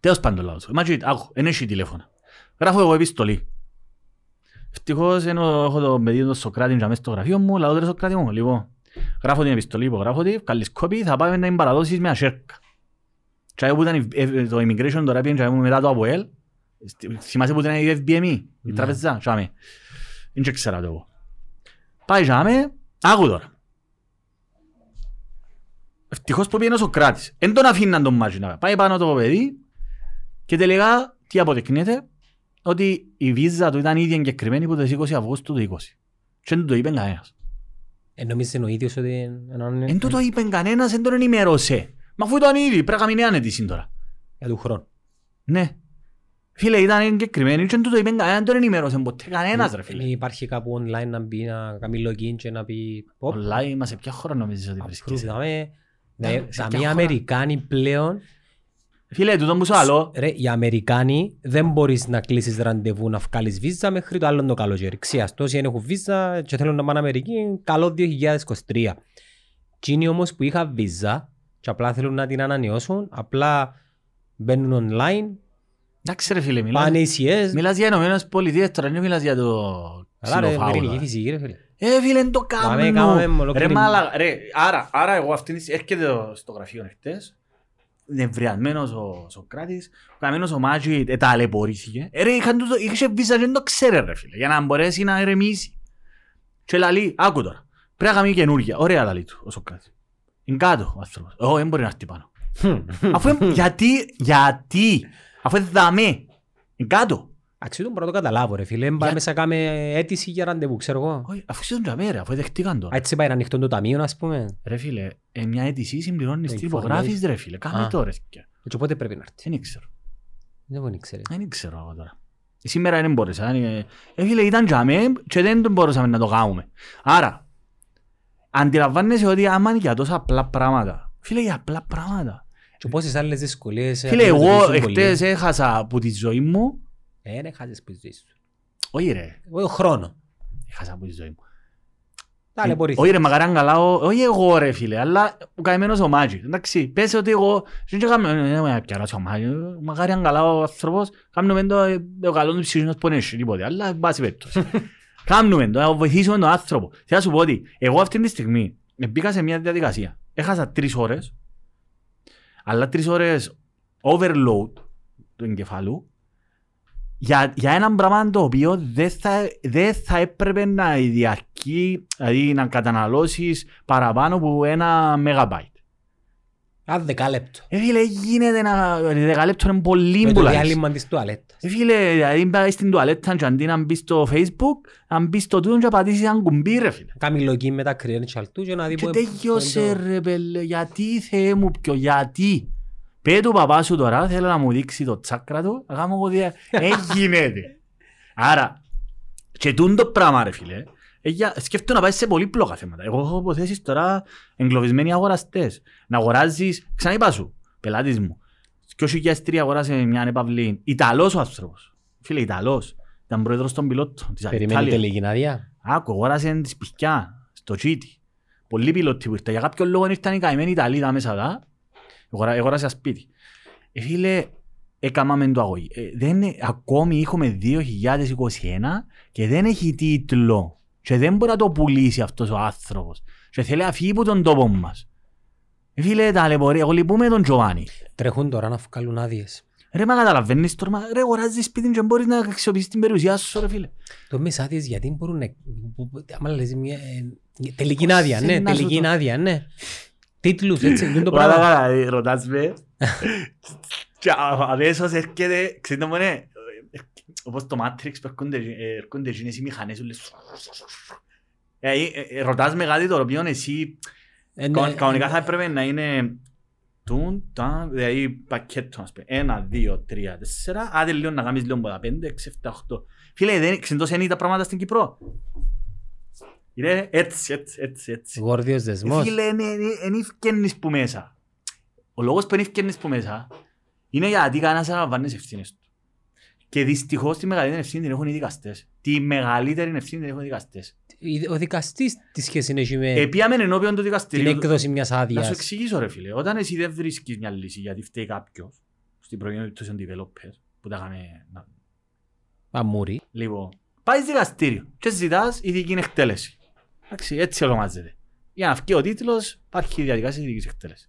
Τέλος 0.00 0.20
πάντων 0.20 0.44
λάθος. 0.44 0.68
Μάτσι, 0.72 0.98
άκου, 1.02 1.30
δεν 1.34 1.46
έχει 1.46 1.66
τηλέφωνο. 1.66 2.04
Γράφω 2.60 2.80
εγώ 2.80 2.94
επιστολή. 2.94 3.46
Ευτυχώς 4.72 5.24
ενώ 5.24 5.64
έχω 5.64 5.80
το 5.80 6.00
παιδί 6.04 6.22
του 6.22 6.34
Σοκράτης 6.34 6.76
μέσα 6.76 6.94
στο 6.94 7.10
γραφείο 7.10 7.38
μου, 7.38 7.56
λαό 7.56 7.78
του 7.78 7.86
Σοκράτη 7.86 8.16
μου, 8.16 8.30
λοιπόν. 8.30 8.66
Γράφω 9.22 9.42
την 9.42 9.52
επιστολή, 9.52 9.84
υπογράφω 9.84 10.22
τη, 10.22 10.38
καλής 10.44 10.72
κόπη, 10.72 11.02
θα 11.02 11.16
πάμε 11.16 11.36
να 11.36 11.46
την 11.46 11.56
παραδώσεις 11.56 12.00
με 12.00 12.08
ασέρκα. 12.10 12.58
Και 13.54 13.66
που 13.66 13.82
ήταν 13.82 14.08
ε, 14.14 14.46
το 14.46 14.56
immigration 14.56 15.02
τώρα 15.06 15.20
πήγαινε 15.20 15.50
μετά 15.50 15.80
το 15.80 15.88
ΑΠΟΕΛ, 15.88 16.26
θυμάσαι 17.20 17.52
που 17.52 17.60
ήταν 17.60 17.74
η 17.74 18.02
FBME, 18.06 18.22
η 18.24 18.48
Ναι. 18.60 18.72
τραπεζά, 18.72 19.16
τζιαμέ. 19.18 19.50
Δεν 20.32 20.52
ξέρα 20.52 20.80
το 20.80 20.86
εγώ. 20.86 21.06
Πάει 22.06 22.22
τζιαμέ, 22.22 22.72
άκου 23.00 23.26
τώρα. 23.28 23.50
Ευτυχώς 26.08 26.48
που 26.48 26.56
πήγαινε 26.56 26.74
ο 26.74 26.78
Σοκράτης. 26.78 27.34
Εν 27.38 27.54
τον 27.54 27.66
αφήναν 27.66 28.02
τον 28.02 28.14
Μάτζι 28.14 28.38
να 28.38 28.46
πάει. 28.46 28.56
Πάει 28.56 28.76
πάνω 28.76 28.98
το 28.98 29.14
παιδί 29.14 29.56
και 30.44 30.56
τελικά 30.56 31.16
τι 31.26 31.38
αποδεικνύεται 31.38 32.06
ότι 32.62 33.12
η 33.16 33.32
βίζα 33.32 33.70
του 33.70 33.78
ήταν 33.78 33.96
ήδη 33.96 34.14
εγκεκριμένη 34.14 34.64
από 34.64 34.74
το 34.76 34.82
20 34.82 35.12
Αυγούστου 35.12 35.54
του 35.54 35.68
20. 35.70 35.76
Και 36.40 36.54
δεν 36.54 36.58
του 36.58 36.64
το 36.64 36.74
είπε 36.74 36.90
κανένας. 36.90 37.34
Ε, 38.14 38.24
νομίζεις 38.24 38.60
ο 38.62 38.66
ίδιος 38.66 38.96
ότι... 38.96 39.12
έναν- 39.52 39.82
Εν 39.82 39.98
του 39.98 40.08
το 40.08 40.18
είπε 40.18 40.42
κανένας, 40.42 40.90
δεν 40.90 41.02
τον 41.02 41.12
ενημέρωσε. 41.12 41.94
Μα 42.16 42.26
αφού 42.26 42.36
ήταν 42.36 42.56
ήδη, 42.56 42.84
πρέπει 42.84 43.00
να 43.00 43.06
κάνει 43.06 43.22
ανέτηση 43.24 43.64
τώρα. 43.64 43.90
Για 44.38 44.48
του 44.48 44.56
χρόνου. 44.56 44.86
Ναι. 45.44 45.70
Φίλε, 46.52 46.76
ήταν 46.78 47.00
εγκεκριμένη 47.00 47.62
και 47.62 47.68
δεν 47.68 47.82
του 47.82 47.90
το 47.90 47.96
είπε 47.96 48.10
κανένας, 48.10 48.34
δεν 48.34 48.44
τον 48.44 48.56
ενημέρωσε 48.56 48.98
ποτέ 48.98 49.24
κανένας 49.30 49.72
ρε 49.72 49.82
φίλε. 49.82 50.02
Μην 50.02 50.12
υπάρχει 50.12 50.46
κάπου 50.46 50.80
online 50.80 51.06
να 51.06 51.20
μπει, 51.20 51.44
να 51.44 51.78
κάνει 51.80 52.02
login 52.08 52.34
και 52.36 52.50
να 52.50 52.64
πει... 52.64 53.04
«Οπ, 53.18 53.34
Online, 53.34 53.74
μα 53.76 53.86
σε 53.86 53.96
ποια 53.96 54.12
χώρα 54.12 54.34
νομίζεις 54.34 54.68
ότι 54.70 54.80
βρίσκεσαι; 54.86 55.26
Δαμε, 55.26 55.68
Ναι, 56.16 56.28
δε- 56.28 56.34
σε 56.52 56.62
δαμε 56.62 56.68
ποια 56.68 56.78
οι 56.78 56.80
χώρα; 56.80 56.90
Αμερικάνοι 56.90 57.56
πλέον, 57.56 58.20
Φίλε, 59.14 59.36
τούτο 59.36 59.56
που 59.56 59.64
σου 59.64 59.74
άλλο, 59.76 60.12
ρε, 60.16 60.28
οι 60.28 60.48
Αμερικάνοι 60.48 61.38
δεν 61.42 61.68
μπορείς 61.70 62.08
να 62.08 62.20
κλείσεις 62.20 62.56
ραντεβού 62.58 63.10
να 63.10 63.18
βγάλεις 63.18 63.60
βίζα 63.60 63.90
μέχρι 63.90 64.18
το 64.18 64.26
άλλο 64.26 64.44
το 64.44 64.54
καλοκαίρι. 64.54 64.98
Ξίας, 64.98 65.34
τόσοι 65.34 65.56
δεν 65.56 65.64
έχουν 65.64 65.80
βίζα 65.80 66.40
και 66.42 66.56
θέλουν 66.56 66.74
να 66.74 66.84
πάνε 66.84 66.98
Αμερική, 66.98 67.32
καλό 67.64 67.94
2023. 67.98 68.92
Εκείνοι 69.76 70.08
όμως 70.08 70.34
που 70.34 70.42
είχαν 70.42 70.74
βίζα 70.74 71.28
και 71.60 71.70
απλά 71.70 71.92
θέλουν 71.92 72.14
να 72.14 72.26
την 72.26 72.42
ανανεώσουν, 72.42 73.06
απλά 73.10 73.74
μπαίνουν 74.36 74.88
online, 74.92 75.24
εντάξει 76.04 76.32
ρε 76.32 76.40
φίλε, 76.40 76.62
μιλάς, 76.62 76.82
πάνε 76.84 76.98
ECS, 77.02 77.50
μιλάς 77.54 77.76
για 77.76 77.86
Ηνωμένες 77.86 78.28
Πολιτείες, 78.28 78.70
τώρα 78.70 78.90
δεν 78.90 79.00
μιλάς 79.02 79.22
για 79.22 79.36
το 79.36 79.66
αλλά 80.20 80.40
ρε, 80.40 80.46
ξυλοφάουλα. 80.46 80.80
μερική 80.82 80.98
φυσική 81.04 81.30
ρε 81.30 81.38
φίλε. 81.38 81.54
Ε, 81.78 82.00
φίλε, 82.00 82.12
δεν 82.22 82.30
το 82.32 82.46
Δαμε, 82.62 82.82
κάνω. 82.82 82.92
κάμαμε 82.94 83.20
Ρε, 83.24 83.40
ολόκληρη- 83.42 83.72
μάλα, 83.72 84.12
ρε, 84.16 84.36
άρα, 84.52 84.88
άρα 84.92 85.14
εγώ 85.14 85.32
αυτήν 85.32 85.58
τη 85.58 85.72
έρχεται 85.72 86.06
το- 86.06 86.32
στο 86.34 86.52
γραφείο 86.52 86.86
χτες, 86.90 87.36
νευριασμένος 88.06 88.90
ο 88.92 89.26
Σοκράτης, 89.30 89.90
ο 90.14 90.16
καμένος 90.18 90.52
ο 90.52 90.58
Μάτζι 90.58 91.04
ε, 91.08 91.16
ταλαιπωρήθηκε. 91.16 92.08
Ε, 92.12 92.22
ρε, 92.22 92.30
είχαν 92.30 92.58
τούτο, 92.58 92.76
είχε 92.76 93.08
βίζα 93.08 93.34
και 93.34 93.40
δεν 93.40 93.52
το 93.52 93.62
ξέρε 93.62 94.00
ρε 94.00 94.14
φίλε, 94.14 94.36
για 94.36 94.48
να 94.48 94.60
μπορέσει 94.60 95.04
να 95.04 95.18
ερεμήσει. 95.18 95.76
Και 96.64 96.78
λαλεί, 96.78 97.14
άκου 97.16 97.42
τώρα, 97.42 97.66
πρέπει 97.96 98.14
να 98.14 98.20
κάνει 98.20 98.34
καινούργια. 98.34 98.76
Ωραία 98.78 99.04
λαλεί 99.04 99.24
του 99.24 99.40
ο 99.44 99.50
Σοκράτης. 99.50 99.94
Είναι 100.44 100.56
κάτω 100.56 100.92
ο 100.96 100.98
άνθρωπος. 100.98 101.34
Όχι, 101.36 101.56
δεν 101.56 101.68
μπορεί 101.68 101.82
να 101.82 101.88
έρθει 101.88 102.06
πάνω. 102.06 102.30
Αφού, 103.14 103.28
εμ- 103.28 103.42
γιατί, 103.42 104.14
γιατί, 104.16 105.06
αφού 105.42 105.56
είναι 105.56 105.68
δαμέ, 105.72 106.06
είναι 106.76 106.88
κάτω. 106.88 107.30
Αξιού 107.64 107.84
τον 107.84 107.94
πρώτο 107.94 108.10
καταλάβω 108.10 108.54
ρε 108.54 108.64
φίλε, 108.64 108.90
πάμε 108.90 109.12
μέσα 109.12 109.32
κάμε 109.32 109.56
αίτηση 109.94 110.30
για 110.30 110.44
ραντεβού, 110.44 110.76
ξέρω 110.76 110.98
εγώ. 110.98 111.24
Όχι, 111.26 111.42
αφού 111.46 111.60
είσαι 111.62 111.74
τον 111.74 111.82
τζαμέ 111.82 112.10
ρε, 112.10 112.18
αφού 112.18 112.34
δεχτήκαν 112.34 112.80
τώρα. 112.80 112.96
Έτσι 112.96 113.16
πάει 113.16 113.26
να 113.28 113.32
ανοιχτό 113.32 113.58
το 113.58 113.66
ταμείο, 113.68 114.02
ας 114.02 114.16
πούμε. 114.16 114.58
Ρε 114.64 114.76
φίλε, 114.76 115.08
ε, 115.32 115.46
μια 115.46 115.62
αίτηση 115.62 116.00
συμπληρώνεις 116.00 116.52
Ε, 116.52 116.56
τι 116.56 116.64
υπογράφεις 116.64 117.18
information. 117.18 117.26
ρε 117.26 117.36
φίλε, 117.36 117.58
κάμε 117.58 117.82
Α. 117.84 117.88
το 117.88 118.02
ρε. 118.02 118.10
Και 118.28 118.46
οπότε 118.74 118.94
πρέπει 118.96 119.14
να 119.16 119.22
έρθεις. 119.22 119.44
Δεν 119.50 119.60
ξέρω, 119.60 119.84
Δεν 120.66 120.80
μπορεί 120.80 120.92
να 120.92 120.98
ξέρει. 120.98 121.22
δεν 121.28 121.48
ξέρω 121.48 121.78
εγώ 121.78 121.94
τώρα. 121.94 122.18
Σήμερα 122.64 123.00
δεν 123.00 123.12
μπόρεσα, 123.12 123.48
ε, 123.50 123.86
ε, 124.14 124.24
φίλε 124.24 124.42
ήταν 124.42 124.64
τζαμέ 124.66 125.00
και 125.26 125.42
δεν 125.42 125.62
τον 125.62 125.72
μπορούσαμε 125.72 126.06
να 126.06 126.18
το 126.18 126.26
κάνουμε. 126.26 126.68
Άρα, 127.02 127.46
αντιλαμβάνεσαι 128.50 129.26
ότι 129.26 129.46
άμα 129.46 129.70
είναι 129.70 129.78
για 129.78 129.94
τόσα 129.94 130.14
απλά 130.14 130.46
πράγματα, 130.48 131.12
φίλε 131.20 131.40
για 131.40 131.54
απλά 131.54 131.84
πράγματα. 131.88 132.46
Και 132.78 132.88
πόσες 132.88 133.14
άλλες 133.14 133.40
δυσκολίες 133.40 134.04
Φίλε, 134.08 134.22
εγώ 134.24 134.36
αντιμετωπίζουν 134.36 134.82
πολλοί. 134.82 135.00
εχθές 135.00 135.20
έχασα 135.20 135.76
από 135.76 135.98
τη 135.98 136.10
ζωή 136.12 136.40
μου, 136.40 136.78
Ε, 137.22 137.42
δεν 137.42 137.54
χάσεις 137.54 137.82
που 137.82 137.92
ζεις 137.92 138.24
σου. 138.28 138.36
όχι 138.90 139.12
ρε, 139.12 139.40
Εγώ 139.46 139.60
το 139.60 139.68
χρόνο. 139.68 140.16
έχασα 140.70 140.92
από 140.92 141.04
τη 141.04 141.12
ζωή 141.12 141.28
μου. 141.28 141.36
Ταλαιπωρήθηκες. 142.54 143.04
Όχι 143.04 143.12
ρε, 143.12 143.18
μακαράν 143.22 143.54
καλά, 143.54 143.78
ο- 143.78 144.06
όχι 144.06 144.20
εγώ 144.22 144.58
ρε 144.58 144.72
φίλε, 144.72 144.98
αλλά 144.98 145.36
ο 145.54 145.62
καημένος 145.62 146.00
ο 146.00 146.08
Μάτζι. 146.08 146.40
Εντάξει, 146.44 146.88
πες 146.88 147.14
ότι 147.14 147.30
εγώ, 147.30 147.64
δεν 147.90 148.00
και 148.00 148.06
κάνω, 148.06 148.28
δεν 148.28 148.64
μου 148.74 148.80
πιαράσει 148.80 149.14
ο 149.14 149.18
Μάτζι, 149.18 149.46
μακαράν 149.80 150.22
καλά 150.22 150.44
ο 150.54 150.60
άνθρωπος, 150.62 151.10
κάνουμε 151.30 151.62
το, 151.64 151.78
ε, 151.78 152.04
ο 152.24 152.30
καλός 152.32 152.54
του 152.54 152.60
ψυχισμός 152.60 152.94
που 152.96 153.06
είναι 153.06 153.16
εσύ, 153.16 153.36
τίποτε, 153.36 153.64
αλλά 153.64 153.86
εν 153.86 153.98
πάση 153.98 154.20
περιπτώσει. 154.20 154.64
Κάνουμε 155.24 155.68
το, 155.70 155.78
να 155.78 155.92
βοηθήσουμε 155.94 156.38
τον 156.38 156.48
άνθρωπος. 156.48 156.90
Θέλω 157.06 157.06
να 157.08 157.20
σου 157.20 157.30
πω 157.30 157.36
ότι 157.38 157.62
εγώ 157.78 158.00
αυτή 158.00 158.20
τη 158.20 158.28
στιγμή 158.28 158.76
ε, 158.96 159.06
μπήκα 159.06 159.32
σε 159.32 159.42
μια 159.42 159.60
διαδικασία. 159.60 160.18
Έχασα 160.34 160.68
τρεις 160.70 160.94
ώρες, 160.96 161.34
αλλά 162.64 162.88
τρεις 162.88 163.06
ώρες 163.06 163.56
overload 164.02 164.70
του 165.36 165.44
εγκεφάλου, 165.44 166.10
για, 167.24 167.52
για 167.56 167.72
έναν 167.72 167.94
πράγμα 167.96 168.30
το 168.30 168.42
οποίο 168.42 168.80
δεν 168.94 169.10
θα, 169.10 169.30
δεν 169.62 169.94
θα 169.94 170.18
έπρεπε 170.18 170.64
να 170.64 170.94
διαρκεί, 170.94 172.06
δηλαδή 172.16 172.52
να 172.54 172.66
καταναλώσεις 172.66 173.64
παραπάνω 173.84 174.34
από 174.34 174.64
ένα 174.64 175.14
megabyte. 175.26 175.66
Α, 176.84 176.98
δεκάλεπτο. 177.00 177.60
Ε, 177.68 177.78
φίλε, 177.78 178.02
γίνεται 178.02 178.62
να... 178.62 179.00
Δεκαλέπτο 179.00 179.68
είναι 179.68 179.80
πολύ 179.80 180.20
Με 180.22 180.28
το 180.28 180.34
πολλά. 180.34 180.50
διάλειμμα 180.50 180.90
της 180.90 181.08
τουαλέτας. 181.08 181.56
Ε, 181.60 181.68
φίλε, 181.68 182.12
δηλαδή 182.12 182.46
πάει 182.46 182.70
στην 182.70 182.90
τουαλέτα 182.90 183.36
και 183.36 183.44
αντί 183.44 183.64
να 183.66 183.76
μπεις 183.84 183.98
στο 183.98 184.28
facebook, 184.32 184.90
να 185.08 185.20
μπεις 185.26 185.42
στο 185.42 185.60
τούτο 185.60 185.78
και 185.78 185.88
πατήσεις 185.88 186.22
ένα 186.22 186.40
κουμπί 186.42 186.78
ρε 186.78 186.90
φίλε. 186.90 187.12
Κάνει 187.18 187.46
login 187.50 187.70
με 187.70 187.82
τα 187.82 187.96
credential 188.02 188.42
του 188.52 188.62
και 188.62 188.74
να 188.74 188.86
δει 188.86 188.94
Και 188.94 189.04
που- 189.06 189.10
τέλειωσε 189.12 189.80
που 189.80 189.86
είναι 189.86 189.94
το- 189.94 190.04
ρε 190.06 190.20
πέλε, 190.20 190.62
γιατί 190.62 191.20
Θεέ 191.20 191.54
μου 191.54 191.70
πιο, 191.80 191.94
γιατί; 191.94 192.71
Πέ 193.22 193.40
του 193.40 193.52
παπά 193.52 193.82
σου 193.82 193.96
τώρα, 193.96 194.28
θέλω 194.28 194.48
να 194.48 194.58
μου 194.58 194.72
δείξει 194.72 195.04
το 195.04 195.20
τσάκρα 195.20 195.62
του, 195.62 195.84
να 195.88 195.94
κάνω 195.94 196.14
εγώ 196.14 196.28
δια... 196.28 196.54
Ε, 196.70 196.88
γίνεται. 197.14 197.78
Άρα, 198.34 198.82
και 199.52 199.72
τούν 199.74 199.96
το 199.96 200.06
πράγμα 200.06 200.44
ρε 200.44 200.50
φίλε, 200.50 200.82
ε, 201.20 201.30
για- 201.30 201.54
σκέφτομαι 201.56 201.98
να 201.98 202.04
πάει 202.04 202.14
σε 202.14 202.26
πολύπλοκα 202.26 202.76
θέματα. 202.76 203.02
Εγώ 203.04 203.20
έχω 203.20 203.38
υποθέσεις 203.38 203.82
τώρα 203.82 204.22
εγκλωβισμένοι 204.56 205.12
αγοραστές. 205.12 205.82
Να 206.06 206.18
αγοράζεις, 206.18 206.88
ξαναείπα 206.94 207.30
σου, 207.30 207.54
πελάτης 207.80 208.20
μου. 208.20 208.36
Και 208.96 209.04
όσοι 209.04 209.18
για 209.18 209.42
τρία 209.42 209.60
αγοράσει 209.62 209.92
μια 209.92 210.20
ανεπαυλή. 210.20 210.80
Ιταλός 210.84 211.34
ο 211.34 211.38
άνθρωπος. 211.38 211.94
Φίλε, 212.20 212.40
Ιταλός. 212.40 212.94
Ήταν 213.26 213.42
πρόεδρος 213.42 213.72
των 213.72 213.88
πιλότων 213.88 214.34
της 214.34 214.48
Περιμένει 214.48 214.74
Αλιτάλια. 214.78 215.08
τελική 215.08 215.26
άδεια. 215.26 215.70
Άκου, 215.82 216.12
αγόρασε 216.12 216.60
τη 216.60 216.68
σπιχιά, 216.68 217.34
στο 217.52 217.74
τσίτι. 217.74 218.08
Πολλοί 218.68 218.90
πιλότοι 218.92 219.28
που 219.28 219.34
ήρθαν. 219.34 219.52
Για 219.52 219.62
κάποιο 219.62 219.84
λόγο 219.84 220.06
ήρθαν 220.06 220.34
οι 220.34 220.38
καημένοι 220.38 220.70
Ιταλοί 220.70 221.00
τα 221.00 221.12
μέσα 221.12 221.60
δά. 222.32 222.44
Αγορα- 222.44 222.52
Αγόρασε 222.52 222.84
ένα 222.84 222.92
σπίτι. 222.94 223.26
Ε, 223.92 224.00
φίλε, 224.00 224.44
έκαναμε 224.98 225.48
το 225.52 225.60
αγωγή. 225.60 225.88
Ε, 225.94 226.02
δεν, 226.14 226.42
ακόμη 226.62 227.20
έχουμε 227.20 227.58
2021 227.62 229.06
και 229.32 229.46
δεν 229.46 229.64
έχει 229.64 229.94
τίτλο. 229.94 230.76
Και 231.02 231.16
δεν 231.16 231.36
μπορεί 231.36 231.50
να 231.50 231.56
το 231.56 231.70
πουλήσει 231.70 232.20
αυτός 232.20 232.50
ο 232.50 232.56
άνθρωπος. 232.56 233.22
Και 233.50 233.62
θέλει 233.62 233.82
να 233.82 233.92
φύγει 233.92 234.10
από 234.10 234.24
τον 234.24 234.42
τόπο 234.42 234.68
μας. 234.68 235.08
Ε, 235.94 236.02
φίλε, 236.02 236.32
ταλαιπωρία. 236.32 236.80
Εγώ 236.80 236.90
λυπούμε 236.92 237.28
τον 237.28 237.42
Τζοβάνι. 237.42 237.86
Τρέχουν 238.14 238.50
τώρα 238.50 238.68
να 238.68 238.76
βγάλουν 238.90 239.18
άδειες. 239.18 239.62
Ρε, 239.92 240.06
μα 240.06 240.14
καταλαβαίνεις 240.16 240.74
τώρα, 240.74 240.90
μα, 240.90 241.00
ρε, 241.14 241.20
αγοράζεις 241.20 241.64
σπίτι 241.64 241.90
και 241.90 242.02
μπορείς 242.02 242.26
να 242.26 242.38
αξιοποιήσεις 242.38 242.88
την 242.88 243.00
περιουσία 243.00 243.36
σου, 243.36 243.60
ρε 243.60 243.68
φίλε. 243.68 243.88
Το 244.28 244.38
μες 244.38 244.58
άδειες 244.58 244.86
γιατί 244.86 245.10
μπορούν 245.10 245.38
να... 245.38 245.46
που- 245.96 246.08
που- 246.08 246.24
άμα 246.38 246.50
λες 246.50 246.74
μια... 246.74 246.94
ε, 246.98 247.72
Τελική 247.76 248.12
άδεια, 248.12 248.38
Πώς 248.38 248.46
ναι, 248.46 248.58
να 248.58 248.74
σου 248.74 248.76
τελική 248.76 249.00
το- 249.02 249.08
άδεια, 249.08 249.38
ναι. 249.38 249.66
Τίτλους, 250.42 250.82
έτσι, 250.82 251.04
είναι 251.06 251.22
το 251.22 251.30
Καλά, 251.30 251.54
πράγμα. 251.54 251.64
καλά, 251.74 251.86
ε, 251.86 252.04
ρωτάς 252.08 252.46
με. 252.46 252.74
Και 254.18 254.30
α- 254.30 254.66
αμέσως 254.70 255.12
έρχεται, 255.12 255.78
ξέρετε 255.80 256.06
μόνο, 256.06 256.22
ε, 256.24 256.48
όπως 257.44 257.66
το 257.66 257.76
Matrix 257.80 258.12
που 258.20 258.26
έρχονται, 258.28 258.56
ε, 258.56 258.96
έρχονται 258.96 259.30
εκείνες 259.30 259.56
οι 259.58 259.62
μηχανές 259.62 259.96
σου, 259.96 260.04
λες, 260.04 260.32
Ε, 261.80 261.90
ε, 261.92 262.20
ε, 262.30 262.42
ρωτάς 262.42 262.74
με 262.74 262.84
κάτι 262.84 263.08
το 263.08 263.20
οποίο 263.20 263.42
εσύ 263.46 263.98
Ε, 264.54 264.68
ναι, 264.68 264.80
κα- 264.80 264.92
κανονικά 264.92 265.28
θα 265.28 265.36
έπρεπε 265.36 265.68
να 265.68 265.82
είναι 265.82 266.36
Τούν, 267.04 267.44
τα, 267.52 267.88
δηλαδή 267.90 268.28
πακέτο, 268.30 269.02
ας 269.02 269.12
πούμε. 269.12 269.24
Ένα, 269.28 269.66
δύο, 269.68 269.98
τρία, 269.98 270.38
τέσσερα. 270.38 270.90
Άντε 270.92 271.12
λίγο 271.12 271.30
να 271.30 271.42
κάνεις 271.42 271.62
λίγο 271.62 271.74
από 271.74 271.88
τα 271.88 271.98
πέντε, 272.00 272.26
έξι, 272.26 272.48
εφτά, 272.48 272.70
οχτώ. 272.70 273.04
Φίλε, 273.34 273.58
δεν 273.58 273.80
ξεντός 273.80 274.10
είναι 274.10 274.26
τα 274.26 274.36
πράγματα 274.36 274.64
στην 274.64 274.78
Κυπρό. 274.78 275.18
Είναι 276.74 277.08
έτσι, 277.12 277.52
έτσι, 277.52 277.78
έτσι, 277.82 278.12
έτσι. 278.12 278.40
Γόρδιος 278.40 278.80
Ε, 278.82 278.84
δεσμός. 278.84 279.24
Φίλε, 279.28 279.42
είναι 280.06 280.18
ευκαινείς 280.20 280.76
που 280.76 280.90
μέσα. 280.90 281.36
Ο 282.14 282.22
λόγος 282.22 282.46
που 282.46 282.54
είναι 282.54 282.62
ευκαινείς 282.62 282.96
που 282.98 283.08
μέσα 283.08 283.46
είναι 284.10 284.28
γιατί 284.28 284.58
κανένας 284.58 284.84
δεν 284.86 284.94
αναλαμβάνει 284.94 285.24
τις 285.24 285.34
ευθύνες 285.34 285.70
του. 285.70 285.76
Και 286.68 286.84
δυστυχώς 286.84 287.38
τη 287.38 287.46
μεγαλύτερη 287.46 287.80
ευθύνη 287.80 288.02
την 288.02 288.12
έχουν 288.12 288.26
οι 288.26 288.32
δικαστές. 288.32 288.88
Τη 289.00 289.20
μεγαλύτερη 289.20 289.96
ευθύνη 289.96 290.20
την 290.20 290.30
έχουν 290.30 290.40
οι 290.40 290.44
δικαστές. 290.44 290.96
Ο 291.50 291.56
δικαστής 291.56 292.16
τι 292.32 292.40
σχέση 292.40 292.74
έχει 292.76 292.96
με 292.96 293.12
Επίαμε 293.12 293.54
ενώπιον 293.54 293.90
του 293.90 293.94
την 293.94 294.04
δικαστηρίου. 294.04 294.50
έκδοση 294.50 294.88
μιας 294.88 295.10
Να 295.10 295.16
σου 295.16 295.22
άδειας. 295.22 295.50
εξηγήσω 295.50 295.98
ρε 295.98 296.08
φίλε, 296.08 296.34
όταν 296.34 296.56
εσύ 296.56 296.76
δεν 296.76 296.92
βρίσκεις 296.94 297.38
μια 297.38 297.50
λύση 297.50 297.80
γιατί 297.80 298.02
φταίει 298.02 298.26
κάποιος, 298.26 298.82
στην 299.20 299.38
προηγούμενη 299.38 299.72
περίπτωση 299.72 299.90
ο 299.90 300.24
developer, 300.24 300.50
που 300.80 300.88
τα 300.88 300.96
είχαμε... 300.96 301.46
να- 301.52 301.66
Αμούρι. 302.70 303.20
Λοιπόν, 303.30 303.68
πάει 304.02 304.22
δικαστήριο 304.22 304.86
και 304.98 305.10
ζητάς 305.10 305.60
ειδική 305.62 305.92
εκτέλεση. 305.92 306.56
Εντάξει, 307.12 307.36
έτσι 307.36 307.64
ονομάζεται. 307.64 308.14
Για 308.52 308.68
να 308.68 308.74
βγει 308.74 308.94
ο 308.94 309.00
τίτλος, 309.00 309.60
υπάρχει 309.66 310.00
η 310.00 310.04
διαδικασία 310.04 310.42
ειδικής 310.42 310.66
εκτέλεσης. 310.66 311.08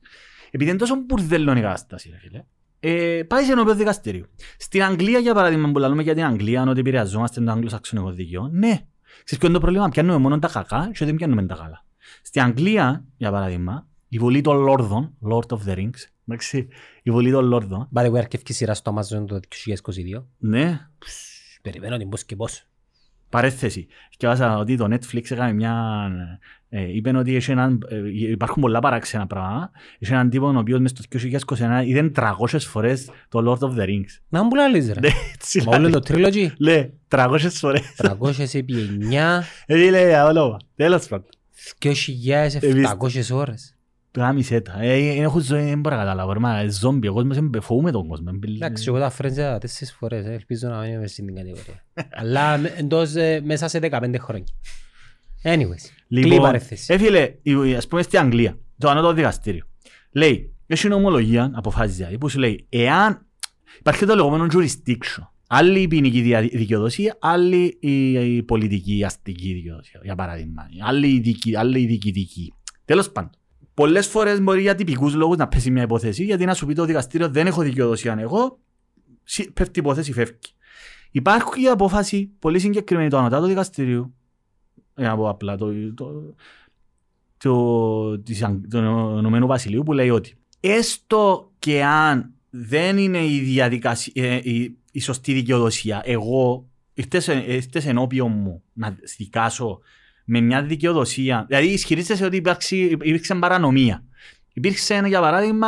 Επειδή 0.51 0.69
είναι 0.69 0.79
τόσο 0.79 0.95
μπουρδέλων 0.95 1.57
η 1.57 1.61
κατάσταση, 1.61 2.09
ρε 2.09 2.17
φίλε, 2.17 2.43
ε, 2.79 3.23
πάει 3.23 3.43
σε 3.43 3.51
ενώπιον 3.51 3.77
δικαστήριο. 3.77 4.25
Στην 4.57 4.83
Αγγλία, 4.83 5.19
για 5.19 5.33
παράδειγμα, 5.33 5.71
που 5.71 5.79
λέμε 5.79 6.03
για 6.03 6.13
την 6.13 6.23
Αγγλία, 6.23 6.63
ότι 6.63 6.79
επηρεαζόμαστε 6.79 7.41
το 7.41 7.51
αγγλοσαξονικό 7.51 8.11
δίκαιο, 8.11 8.47
ναι. 8.47 8.87
Ξέρεις 9.23 9.37
ποιο 9.37 9.47
είναι 9.47 9.53
το 9.53 9.59
πρόβλημα, 9.59 9.89
πιάνουμε 9.89 10.17
μόνο 10.17 10.39
τα 10.39 10.47
κακά 10.47 10.91
και 10.93 11.05
δεν 11.05 11.15
πιάνουμε 11.15 11.45
τα 11.45 11.55
καλά. 11.55 11.85
Στην 12.21 12.41
Αγγλία, 12.41 13.05
για 13.17 13.31
παράδειγμα, 13.31 13.87
η 14.07 14.17
βολή 14.17 14.41
των 14.41 14.57
Λόρδων, 14.57 15.17
Lord 15.31 15.47
of 15.47 15.59
the 15.67 15.75
Rings, 15.77 16.01
εντάξει, 16.27 16.67
η 17.03 17.11
βολή 17.11 17.31
των 17.31 17.45
Λόρδων, 17.45 17.89
By 17.93 18.01
the 18.01 18.11
way, 18.11 18.17
αρκεύκει 18.17 18.53
σειρά 18.53 18.73
στο 18.73 18.95
Amazon 18.95 19.25
το 19.27 19.39
2022. 19.39 20.25
ναι, 20.37 20.87
Περιμένω 21.61 21.97
την 21.97 22.09
πώς 22.09 22.23
και 22.23 22.35
πώς. 22.35 22.67
Παρέθεση. 23.33 23.87
Και 24.17 24.27
βάζα 24.27 24.57
ότι 24.57 24.77
το 24.77 24.87
Netflix 24.91 25.31
έκανε 25.31 25.53
μια... 25.53 25.73
Ε, 26.69 26.95
είπε 26.95 27.17
ότι 27.17 27.35
είχε 27.35 27.51
έναν, 27.51 27.79
ε, 27.89 28.29
υπάρχουν 28.31 28.61
πολλά 28.61 28.79
παράξενα 28.79 29.27
πράγματα. 29.27 29.71
Είχε 29.99 30.13
έναν 30.13 30.29
τύπο 30.29 30.47
ο 30.47 30.57
οποίος 30.57 30.79
μες 30.79 30.89
στο 30.89 31.03
2021 31.57 31.85
είδε 31.85 32.11
300 32.15 32.59
φορές 32.59 33.09
το 33.29 33.39
Lord 33.45 33.67
of 33.67 33.79
the 33.79 33.85
Rings. 33.85 34.19
Να 34.29 34.43
μου 34.43 34.55
λάλεις 34.55 34.87
ρε. 34.93 34.99
Ναι, 34.99 35.09
έτσι 35.33 35.63
Μα 35.65 35.75
όλο 35.75 35.81
λέει. 35.81 35.91
το 35.91 36.01
trilogy. 36.07 36.51
Λέει, 36.57 36.93
300 37.07 37.37
φορές. 37.49 37.81
300 37.97 38.53
επί 38.53 38.73
9, 39.11 39.43
Έτσι 39.65 39.89
λέει, 39.89 40.13
όλο. 40.13 40.59
Τέλος 40.75 41.07
πάντων. 41.07 41.27
2.700 41.79 43.31
ώρες. 43.31 43.75
Γάμισε 44.17 44.61
τα. 44.61 44.81
Ε, 44.81 44.93
ε, 44.93 45.21
έχω 45.21 45.39
ζωή, 45.39 45.63
δεν 45.63 45.79
μπορώ 45.79 45.95
να 45.95 46.01
καταλάβω. 46.01 46.39
Μα, 46.39 46.67
ζόμπι, 46.69 47.07
ο 47.07 47.13
κόσμος 47.13 47.37
είναι- 47.37 47.59
φοβούμαι 47.61 47.91
τον 47.91 48.07
κόσμο. 48.07 48.31
Εντάξει, 48.55 48.85
εγώ 48.87 48.99
τα 48.99 49.11
Friends 49.17 49.25
είδα 49.31 49.57
τέσσερις 49.57 49.93
φορές. 49.93 50.25
ε, 50.25 50.31
Ελπίζω 50.33 50.67
να 50.67 50.79
μην 50.79 50.91
είμαι 50.93 51.07
στην 51.07 51.35
κατηγορία. 51.35 51.85
Αλλά 52.11 52.57
με- 52.57 52.73
εντός, 52.77 53.15
ε, 53.15 53.41
μέσα 53.43 53.67
σε 53.67 53.79
15 53.79 54.17
χρόνια. 54.19 54.45
Anyways, 55.43 55.85
κλείνει 56.07 56.35
η 56.35 56.39
παρέθεση. 56.39 56.93
ε, 56.93 56.97
φίλε, 56.97 57.33
η- 57.41 57.75
ας 57.75 57.87
πούμε 57.87 58.01
στη 58.01 58.17
Αγγλία, 58.17 58.57
το 58.77 58.89
ανώτατο 58.89 59.13
δικαστήριο, 59.13 59.65
λέει, 60.11 60.53
έχει 60.67 60.87
νομολογία, 60.87 61.51
αποφάσεις 61.53 61.95
δηλαδή, 61.95 62.17
που 62.17 62.29
σου 62.29 62.39
λέει, 62.39 62.65
εάν 62.69 63.25
υπάρχει 63.79 64.05
το 64.05 64.15
λεγόμενο 64.15 64.47
jurisdiction, 64.53 65.23
άλλη 65.47 65.79
η 65.81 65.87
ποινική 65.87 66.21
δια- 66.21 66.41
δικαιοδοσία, 66.41 67.17
άλλη 67.19 67.77
η, 67.79 68.11
η 68.35 68.43
πολιτική 68.43 68.97
η 68.97 69.03
αστική 69.03 69.53
δικαιοδοσία, 69.53 69.99
για 70.03 70.15
παράδειγμα, 70.15 70.67
άλλη 70.83 71.07
η, 71.07 71.19
δική, 71.19 71.55
άλλη 71.55 71.81
η 71.81 71.85
διοικητική. 71.85 72.53
Τέλος 72.85 73.11
πάντων. 73.11 73.29
Πολλές 73.73 74.07
φορές 74.07 74.41
μπορεί 74.41 74.61
για 74.61 74.75
τυπικούς 74.75 75.13
λόγους 75.13 75.37
να 75.37 75.47
πέσει 75.47 75.71
μια 75.71 75.83
υπόθεση, 75.83 76.23
γιατί 76.23 76.45
να 76.45 76.53
σου 76.53 76.65
πει 76.65 76.73
το 76.73 76.85
δικαστήριο 76.85 77.29
δεν 77.29 77.47
έχω 77.47 77.61
δικαιοδοσία 77.61 78.15
εγώ, 78.19 78.59
σι- 79.23 79.51
πέφτει 79.51 79.79
η 79.79 79.81
υπόθεση, 79.85 80.13
φεύγει. 80.13 80.37
Υπάρχει 81.11 81.61
η 81.63 81.67
απόφαση 81.67 82.31
πολύ 82.39 82.59
συγκεκριμένη 82.59 83.09
του 83.09 83.17
ανωτάτου 83.17 83.45
δικαστηρίου, 83.45 84.13
για 84.95 85.07
να 85.07 85.15
πω 85.15 85.29
απλά, 85.29 85.57
το, 85.57 85.93
το, 85.93 86.35
το, 87.37 88.19
της, 88.19 88.43
Αγγ- 88.43 88.67
του 88.69 88.77
Ηνωμένου 89.17 89.47
Βασιλείου 89.47 89.83
που 89.83 89.93
λέει 89.93 90.09
ότι 90.09 90.35
έστω 90.59 91.51
και 91.59 91.83
αν 91.83 92.33
δεν 92.49 92.97
είναι 92.97 93.25
η, 93.25 93.39
διαδικασία, 93.39 94.13
ε, 94.15 94.35
η, 94.43 94.77
η 94.91 94.99
σωστή 94.99 95.33
δικαιοδοσία, 95.33 96.01
εγώ 96.05 96.69
ήρθες, 96.93 97.27
ε, 97.27 97.43
ήρθες 97.47 97.85
ενώπιον 97.85 98.31
μου 98.31 98.63
να 98.73 98.97
δικάσω 99.17 99.79
με 100.23 100.41
μια 100.41 100.63
δικαιοδοσία, 100.63 101.45
δηλαδή 101.47 101.67
ισχυρίζεσαι 101.67 102.25
ότι 102.25 102.35
υπάρξει, 102.35 102.77
υπήρξε 102.77 103.35
παρανομία. 103.35 104.03
Υπήρξε 104.53 105.01
για 105.07 105.19
παράδειγμα 105.19 105.67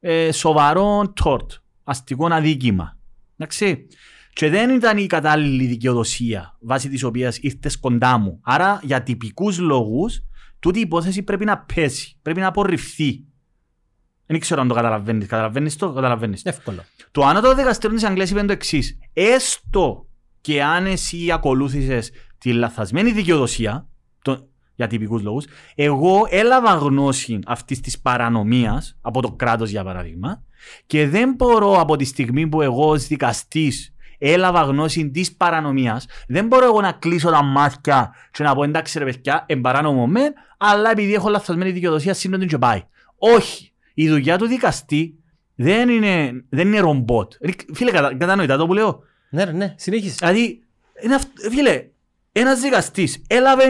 ε, 0.00 0.32
σοβαρό 0.32 1.12
τόρτ, 1.22 1.52
αστικό 1.84 2.26
αδίκημα. 2.30 2.96
Εντάξει. 3.36 3.86
Και 4.32 4.48
δεν 4.48 4.70
ήταν 4.70 4.98
η 4.98 5.06
κατάλληλη 5.06 5.66
δικαιοδοσία 5.66 6.56
βάσει 6.60 6.88
της 6.88 7.02
οποίας 7.02 7.38
ήρθες 7.38 7.78
κοντά 7.78 8.18
μου. 8.18 8.40
Άρα 8.42 8.80
για 8.82 9.02
τυπικούς 9.02 9.58
λόγους, 9.58 10.20
τούτη 10.58 10.78
η 10.78 10.82
υπόθεση 10.82 11.22
πρέπει 11.22 11.44
να 11.44 11.58
πέσει, 11.58 12.16
πρέπει 12.22 12.40
να 12.40 12.46
απορριφθεί. 12.46 13.24
Δεν 14.26 14.40
ξέρω 14.40 14.60
αν 14.60 14.68
το 14.68 14.74
καταλαβαίνεις. 14.74 15.26
Καταλαβαίνεις 15.26 15.76
το, 15.76 15.92
καταλαβαίνεις. 15.92 16.42
Εύκολο. 16.44 16.84
Το 17.10 17.24
άνωτο 17.24 17.54
δικαστήριο 17.54 17.96
της 17.96 18.04
Αγγλίας 18.04 18.30
είπε 18.30 18.42
το 18.42 18.52
εξής. 18.52 18.98
Έστω 19.12 20.06
και 20.40 20.62
αν 20.62 20.86
εσύ 20.86 21.30
ακολούθησες 21.32 22.10
τη 22.42 22.52
λαθασμένη 22.52 23.12
δικαιοδοσία 23.12 23.88
το, 24.22 24.48
για 24.74 24.86
τυπικούς 24.86 25.22
λόγους, 25.22 25.44
εγώ 25.74 26.26
έλαβα 26.30 26.74
γνώση 26.74 27.38
αυτής 27.46 27.80
της 27.80 28.00
παρανομίας 28.00 28.98
από 29.00 29.22
το 29.22 29.32
κράτος, 29.32 29.70
για 29.70 29.84
παράδειγμα, 29.84 30.42
και 30.86 31.08
δεν 31.08 31.34
μπορώ 31.34 31.80
από 31.80 31.96
τη 31.96 32.04
στιγμή 32.04 32.48
που 32.48 32.62
εγώ 32.62 32.88
ως 32.88 33.06
δικαστής 33.06 33.94
έλαβα 34.18 34.62
γνώση 34.62 35.10
της 35.10 35.36
παρανομίας, 35.36 36.06
δεν 36.28 36.46
μπορώ 36.46 36.64
εγώ 36.64 36.80
να 36.80 36.92
κλείσω 36.92 37.30
τα 37.30 37.42
μάτια 37.42 38.14
και 38.30 38.42
να 38.42 38.54
πω 38.54 38.64
εντάξει 38.64 38.98
ρε 38.98 39.04
παιδιά, 39.04 39.44
εμπαράνομο 39.48 40.06
μεν, 40.06 40.32
αλλά 40.58 40.90
επειδή 40.90 41.14
έχω 41.14 41.28
λαθασμένη 41.28 41.70
δικαιοδοσία, 41.70 42.14
σύντομα 42.14 42.46
και 42.46 42.58
πάει. 42.58 42.82
Όχι. 43.16 43.72
Η 43.94 44.08
δουλειά 44.08 44.38
του 44.38 44.46
δικαστή 44.46 45.18
δεν 45.54 45.88
είναι, 45.88 46.44
δεν 46.48 46.66
είναι 46.66 46.78
ρομπότ. 46.78 47.32
Φίλε, 47.74 47.90
κατα, 47.90 48.16
κατανοητά 48.16 48.56
το 48.56 48.66
που 48.66 48.74
λέω; 48.74 49.02
Ναι, 49.30 49.44
ρε, 49.44 49.52
ναι, 49.52 49.74
συνέχισε. 49.76 50.14
Δηλαδή, 50.18 50.62
είναι 51.02 51.14
αυ... 51.14 51.24
φίλε, 51.50 51.84
ένας 52.32 52.60
δικαστής 52.60 53.22
έλαβε 53.26 53.64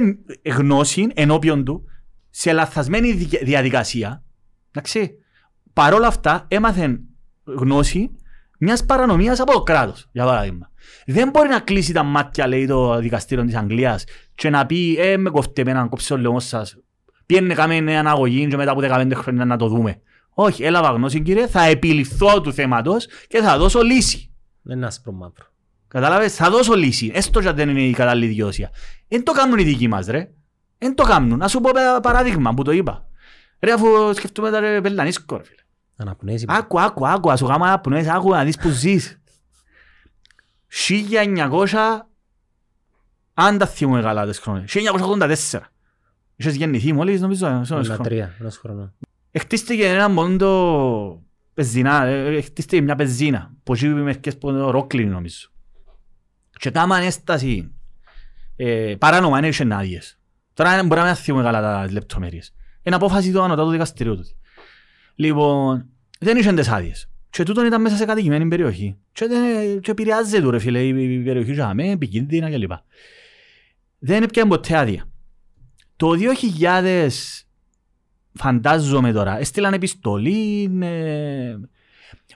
γνώση 0.44 1.06
ενώπιον 1.14 1.64
του 1.64 1.84
σε 2.30 2.52
λαθασμένη 2.52 3.12
δι- 3.12 3.44
διαδικασία. 3.44 4.22
Εντάξει. 4.70 5.10
Παρόλα 5.72 6.06
αυτά, 6.06 6.44
έμαθε 6.48 7.00
γνώση 7.44 8.10
μιας 8.58 8.84
παρανομίας 8.84 9.40
από 9.40 9.52
το 9.52 9.62
κράτος, 9.62 10.08
για 10.12 10.24
παράδειγμα. 10.24 10.70
Δεν 11.06 11.28
μπορεί 11.30 11.48
να 11.48 11.60
κλείσει 11.60 11.92
τα 11.92 12.02
μάτια, 12.02 12.46
λέει 12.46 12.66
το 12.66 12.98
δικαστήριο 12.98 13.44
της 13.44 13.54
Αγγλίας, 13.54 14.04
και 14.34 14.50
να 14.50 14.66
πει: 14.66 14.96
Ε, 14.98 15.16
με 15.16 15.30
κοφτέ 15.30 15.64
με 15.64 15.72
να 15.72 15.86
κόψει 15.86 16.12
ο 16.12 16.16
λαιμό 16.16 16.40
σας. 16.40 16.76
Πιένε 17.26 17.54
κάμε 17.54 17.80
μια 17.80 17.98
αναγωγή, 17.98 18.46
και 18.46 18.56
μετά 18.56 18.70
από 18.70 18.80
15 18.80 19.14
χρόνια 19.14 19.44
να 19.44 19.56
το 19.56 19.68
δούμε. 19.68 20.00
Όχι, 20.34 20.62
έλαβα 20.64 20.90
γνώση, 20.90 21.20
κύριε, 21.20 21.46
θα 21.46 21.64
επιληφθώ 21.64 22.40
του 22.40 22.52
θέματος 22.52 23.06
και 23.28 23.40
θα 23.40 23.58
δώσω 23.58 23.82
λύση. 23.82 24.30
Δεν 24.62 24.76
είναι 24.76 24.86
άσπρο 24.86 25.12
μαύρο. 25.12 25.51
Κατάλαβες, 25.92 26.34
θα 26.34 26.50
δώσω 26.50 26.74
λύση. 26.74 27.10
Έστω 27.14 27.40
και 27.40 27.48
αν 27.48 27.56
δεν 27.56 27.68
είναι 27.68 27.82
η 27.82 27.92
κατάλληλη 27.92 28.26
δικαιοδοσία. 28.26 28.70
Δεν 29.08 29.22
το 29.24 29.32
κάνουν 29.32 29.58
οι 29.58 29.62
δικοί 29.62 29.88
μας, 29.88 30.06
ρε. 30.06 30.30
Δεν 30.78 30.94
το 30.94 31.02
κάνουν. 31.02 31.38
Να 31.38 31.48
σου 31.48 31.60
πω 31.60 31.70
πα- 31.74 32.00
παράδειγμα 32.00 32.54
που 32.54 32.62
το 32.62 32.70
είπα. 32.70 33.06
Ρε, 33.60 33.72
αφού 33.72 33.86
σκεφτούμε 34.14 34.50
τα 34.50 34.60
ρε 34.60 34.80
πελανίσκο, 34.80 35.36
ρε 35.36 35.42
φίλε. 35.44 35.56
Αναπνέζει. 35.96 36.44
Άκου, 36.48 36.80
άκου, 36.80 37.08
άκου, 37.08 37.30
ας 37.32 37.38
σου 37.38 37.46
γάμα 37.46 37.66
να 37.70 37.80
πνοές, 37.80 38.06
άκου 38.06 38.30
να 38.30 38.44
δεις 38.44 38.56
που 38.58 38.68
ζεις. 38.68 39.20
1900, 40.88 42.06
αν 43.34 43.58
τα 43.58 43.66
θυμούμε 43.66 44.02
καλά 44.02 44.26
τις 44.26 44.38
χρόνες, 44.38 44.70
1984. 44.72 45.60
Είχες 46.36 46.54
γεννηθεί 46.54 46.92
μόλις, 46.92 47.20
νομίζω, 47.20 47.46
σε 47.46 47.52
ένας 47.52 47.70
Ένα 47.70 47.82
χρόνος. 47.84 48.06
τρία, 48.06 48.34
ένας 48.40 48.56
χρόνος. 48.56 48.88
Εκτίστηκε 49.30 49.86
ένα 49.88 50.08
μόντο 50.08 51.22
πεζινά, 51.54 52.04
ε, 52.04 52.36
εκτίστηκε 52.36 52.82
μια 52.82 52.94
πεζίνα, 52.96 53.52
που 53.62 53.72
εκεί 53.72 53.86
μερικές 53.86 54.38
που 54.38 54.48
είναι 54.48 54.70
ρόκλινη 54.70 55.10
νομίζω. 55.10 55.48
Και 56.62 56.70
κάμαν 56.70 57.02
έσταση 57.02 57.70
ε, 58.56 58.94
παράνομα, 58.98 59.40
δεν 59.40 59.50
είχαν 59.50 59.72
άδειες. 59.72 60.18
Τώρα 60.54 60.74
δεν 60.74 60.86
μπορούμε 60.86 61.06
να 61.06 61.14
θυμούμε 61.14 61.42
καλά 61.42 61.60
τα 61.60 61.92
λεπτομέρειες. 61.92 62.54
Είναι 62.82 62.96
απόφαση 62.96 63.32
του 63.32 63.42
ανωτάτου 63.42 63.70
δικαστηρίου 63.70 64.16
του. 64.16 64.24
Λοιπόν, 65.14 65.88
δεν 66.20 66.36
είχαν 66.36 66.54
τις 66.54 66.68
άδειες. 66.68 67.10
Και 67.30 67.42
τούτον 67.42 67.66
ήταν 67.66 67.80
μέσα 67.80 67.96
σε 67.96 68.04
κατοικημένη 68.04 68.48
περιοχή. 68.48 68.96
Και, 69.12 69.26
δεν, 69.26 69.80
και 69.80 69.90
επηρεάζεται 69.90 70.50
ρε 70.50 70.58
φίλε 70.58 70.82
η, 70.82 70.88
η 70.88 71.22
περιοχή 71.22 71.52
για 71.52 71.74
με, 71.74 71.90
επικίνδυνα 71.90 72.50
κλπ. 72.50 72.72
Δεν 73.98 74.22
έπιανε 74.22 74.48
ποτέ 74.48 74.76
άδεια. 74.76 75.04
Το 75.96 76.10
2000 76.60 77.08
φαντάζομαι 78.32 79.12
τώρα, 79.12 79.38
έστειλαν 79.38 79.72
επιστολή. 79.72 80.70
ε, 80.82 81.56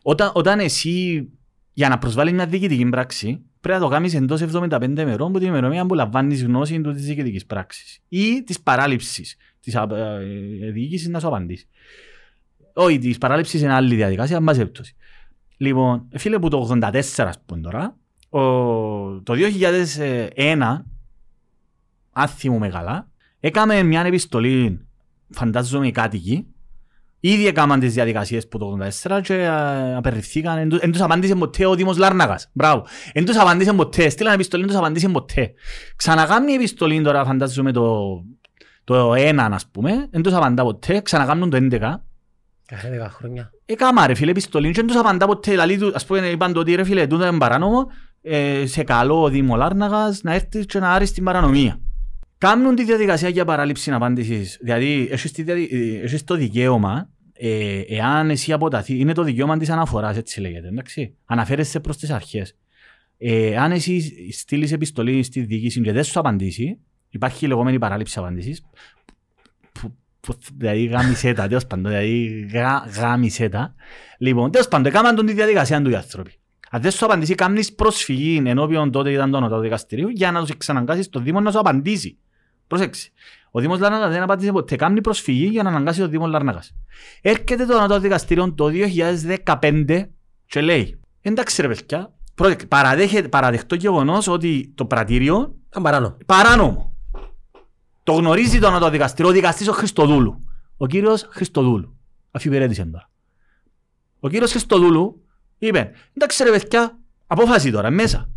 όταν, 0.03 0.31
όταν 0.35 0.61
εσύ 0.61 1.29
για 1.73 1.89
να 1.89 1.99
προσβάλλεις 1.99 2.33
μια 2.33 2.47
διοικητική 2.47 2.89
πράξη, 2.89 3.47
πρέπει 3.67 3.81
να 3.81 3.87
το 3.87 3.93
κάνεις 3.95 4.15
εντός 4.15 4.41
75 4.43 4.83
ημερών 4.99 5.29
από 5.29 5.39
την 5.39 5.49
ημερομηνία 5.49 5.87
που 5.87 5.95
λαμβάνεις 5.95 6.45
γνώση 6.45 6.81
του 6.81 6.93
της 6.93 7.05
διοικητικής 7.05 7.47
πράξης 7.47 8.01
ή 8.09 8.43
της 8.43 8.61
παράληψης 8.61 9.37
της 9.61 9.77
α- 9.77 9.97
ε, 9.97 10.71
διοίκησης 10.71 11.09
να 11.09 11.21
σου 11.21 11.27
απαντήσει. 11.27 11.69
Όχι, 12.73 12.99
της 12.99 13.19
παράληψης 13.19 13.61
είναι 13.61 13.73
άλλη 13.73 13.95
διαδικασία, 13.95 14.41
μας 14.41 14.59
έπτωση. 14.59 14.97
Λοιπόν, 15.57 16.09
φίλε 16.17 16.39
που 16.39 16.49
το 16.49 16.59
84 16.59 17.27
ας 17.27 17.41
πούμε 17.47 17.61
τώρα, 17.61 17.97
ο, 18.29 18.41
το 19.21 19.35
2001, 19.35 20.85
αν 22.13 22.29
θυμούμε 22.29 22.69
καλά, 22.69 23.09
έκαμε 23.41 23.83
μια 23.83 24.01
επιστολή, 24.01 24.87
φαντάζομαι 25.31 25.87
οι 25.87 25.91
κάτοικοι, 25.91 26.47
Ήδη 27.21 27.47
έκαναν 27.47 27.81
τις 27.81 27.95
διαδικασίες 27.95 28.49
που 28.49 28.59
το 28.59 28.79
84 29.03 29.21
και 29.23 29.35
ε, 29.35 29.95
απερριφθήκαν. 29.95 30.79
Εν 30.81 30.93
τους 30.93 31.01
απάντησε 31.01 31.35
ποτέ 31.35 31.67
ο 31.67 31.75
Δήμος 31.75 31.99
Λάρνακας. 31.99 32.51
Μπράβο. 32.53 32.87
Εν 33.13 33.25
τους 33.25 33.37
απάντησε 33.37 33.73
ποτέ. 33.73 34.09
Στείλαν 34.09 34.35
επιστολή, 34.35 34.63
εν 34.63 34.69
τους 34.69 34.77
απάντησε 34.77 35.09
ποτέ. 35.09 35.53
Ξανακάμουν 35.97 36.49
η 36.49 36.53
επιστολή 36.53 37.03
τώρα, 37.03 37.25
φαντάζομαι 37.25 37.73
το, 37.73 37.99
το 38.85 39.13
1, 39.13 39.49
ας 39.51 39.67
πούμε. 39.67 40.09
Εν 40.11 40.23
τους 40.23 40.33
απαντά 40.33 40.63
ποτέ. 40.63 41.01
Ξανακάμουν 41.01 41.51
το 41.51 41.57
11. 41.57 41.79
Κάθε 42.67 42.91
δέκα 42.91 43.11
χρόνια. 43.11 43.51
Έκαμα 43.67 44.07
ρε 44.07 44.15
φίλε 44.15 44.31
επιστολή 44.31 44.73
και 44.73 44.81
εν 44.81 44.87
τους 44.87 44.97
απαντά 44.97 45.27
ποτέ. 45.27 45.51
Δηλαδή, 45.51 45.91
ας 45.95 46.07
πούμε, 46.07 46.27
είπαν 46.27 46.53
το 46.53 46.61
ότι 46.61 46.75
ρε 46.75 46.85
φίλε, 46.85 47.07
τούτο 47.07 47.27
είναι 47.27 47.39
παράνομο. 47.39 47.87
Ε, 48.23 48.67
σε 48.67 48.83
καλό 48.83 49.23
ο 49.23 49.29
Δήμο 49.29 49.57
Λάρνακας 49.57 50.23
να 50.23 50.35
έρθει 50.35 50.67
και 50.67 50.79
να 50.79 50.91
άρει 50.91 51.11
την 51.11 51.25
παρανομία. 51.25 51.81
Κάνουν 52.39 52.75
τη 52.75 52.85
διαδικασία 52.85 53.29
για 53.29 53.45
παράληψη 53.45 53.91
απάντησης. 53.91 54.59
Δηλαδή, 54.61 55.09
έχεις, 55.11 55.33
τη 55.33 55.43
διαδι... 55.43 55.69
ε, 55.73 56.05
έχεις 56.05 56.25
το 56.25 56.35
δικαίωμα 56.35 57.11
ε, 57.33 57.81
εάν 57.89 58.31
εσύ 58.31 58.53
αποταθεί, 58.53 58.99
είναι 58.99 59.13
το 59.13 59.23
δικαίωμα 59.23 59.59
της 59.59 59.71
αναφοράς, 59.71 60.17
έτσι 60.17 60.41
λέγεται, 60.41 60.69
εντάξει. 60.69 61.15
Αναφέρεσαι 61.25 61.81
προς 61.81 61.97
τις 61.97 62.11
αρχές. 62.11 62.57
Ε, 63.19 63.57
αν 63.57 63.73
εσύ 63.73 64.13
στείλεις 64.33 64.73
επιστολή 64.73 65.23
στη 65.23 65.41
διοίκηση 65.41 65.81
και 65.81 65.93
δεν 65.93 66.05
σου 66.05 66.19
απαντήσει, 66.19 66.79
υπάρχει 67.09 67.45
η 67.45 67.49
λεγόμενη 67.49 67.79
παράληψη 67.79 68.19
απάντησης, 68.19 68.65
που, 69.73 69.97
που, 70.21 70.35
δηλαδή 70.57 70.85
γάμισε 70.85 71.33
τα, 71.33 71.49
τέλος 71.49 71.67
πάντων, 71.67 71.91
δηλαδή 71.91 72.49
γά, 72.53 72.89
γάμισε 72.99 73.49
τα. 73.49 73.75
Λοιπόν, 74.19 74.51
τέλος 74.51 74.69
πάντων, 74.69 74.87
έκαναν 74.87 75.15
τον 75.15 75.27
τη 75.27 75.33
διαδικασία 75.33 75.83
του 75.83 75.91
οι 75.91 75.95
άνθρωποι. 75.95 76.33
Αν 76.71 76.81
δεν 76.81 76.91
σου 76.91 77.05
απαντήσει, 77.05 77.35
κάνεις 77.35 77.75
προσφυγή 77.75 78.43
ενώπιον 78.47 78.91
τότε 78.91 79.11
ήταν 79.11 79.31
το 79.31 79.41
νοτό 79.41 79.61
δικαστηρίου 79.61 80.09
για 80.09 80.33
να 80.33 80.41
τους 80.41 80.51
εξαναγκάσεις 80.51 81.09
το 81.09 81.21
Δήμο 81.21 81.41
να 81.41 81.51
σου 81.51 81.59
απαντήσει. 81.59 82.19
Προσέξτε. 82.67 83.11
Ο 83.51 83.61
Δήμος 83.61 83.79
Λάρνακας 83.79 84.11
δεν 84.11 84.23
απάντησε 84.23 84.53
ποτέ. 84.53 84.77
Κάνει 84.77 85.01
προσφυγή 85.01 85.47
για 85.47 85.63
να 85.63 85.69
αναγκάσει 85.69 86.01
το 86.01 86.09
Δήμο 86.09 86.27
Λάρνακας. 86.27 86.75
Έρχεται 87.21 87.67
το 87.67 87.81
νοτό 87.81 88.01
δικαστήριο 88.01 88.53
το 88.53 88.71
2015 89.45 90.03
και 90.47 90.61
λέει 90.61 91.01
εντάξει 91.21 91.63
ρε 91.63 91.69
παιδιά, 91.69 92.13
παραδεχτώ 93.29 93.75
γεγονός 93.75 94.27
ότι 94.27 94.73
το 94.75 94.85
πρατήριο 94.85 95.55
Ήταν 95.69 95.83
παράνομο. 95.83 96.17
παράνομο. 96.27 96.97
Το 98.03 98.13
γνωρίζει 98.13 98.59
το 98.59 98.71
νοτό 98.71 98.91
δικαστήριο, 98.91 99.31
ο 99.31 99.35
δικαστής 99.35 99.69
ο 99.69 99.73
Χριστοδούλου. 99.73 100.45
Ο 100.77 100.87
κύριος 100.87 101.27
Χριστοδούλου. 101.31 101.97
Αφιπηρέτησε 102.31 102.85
τώρα. 102.85 103.11
Ο 104.21 104.29
κύριος 104.29 104.51
Χριστοδούλου 104.51 105.25
είπε 105.59 105.93
εντάξει 106.17 106.45
ρε 106.45 106.51
παιδιά, 106.51 106.99
απόφαση 107.27 107.71
τώρα 107.71 107.91
μέσα. 107.91 108.29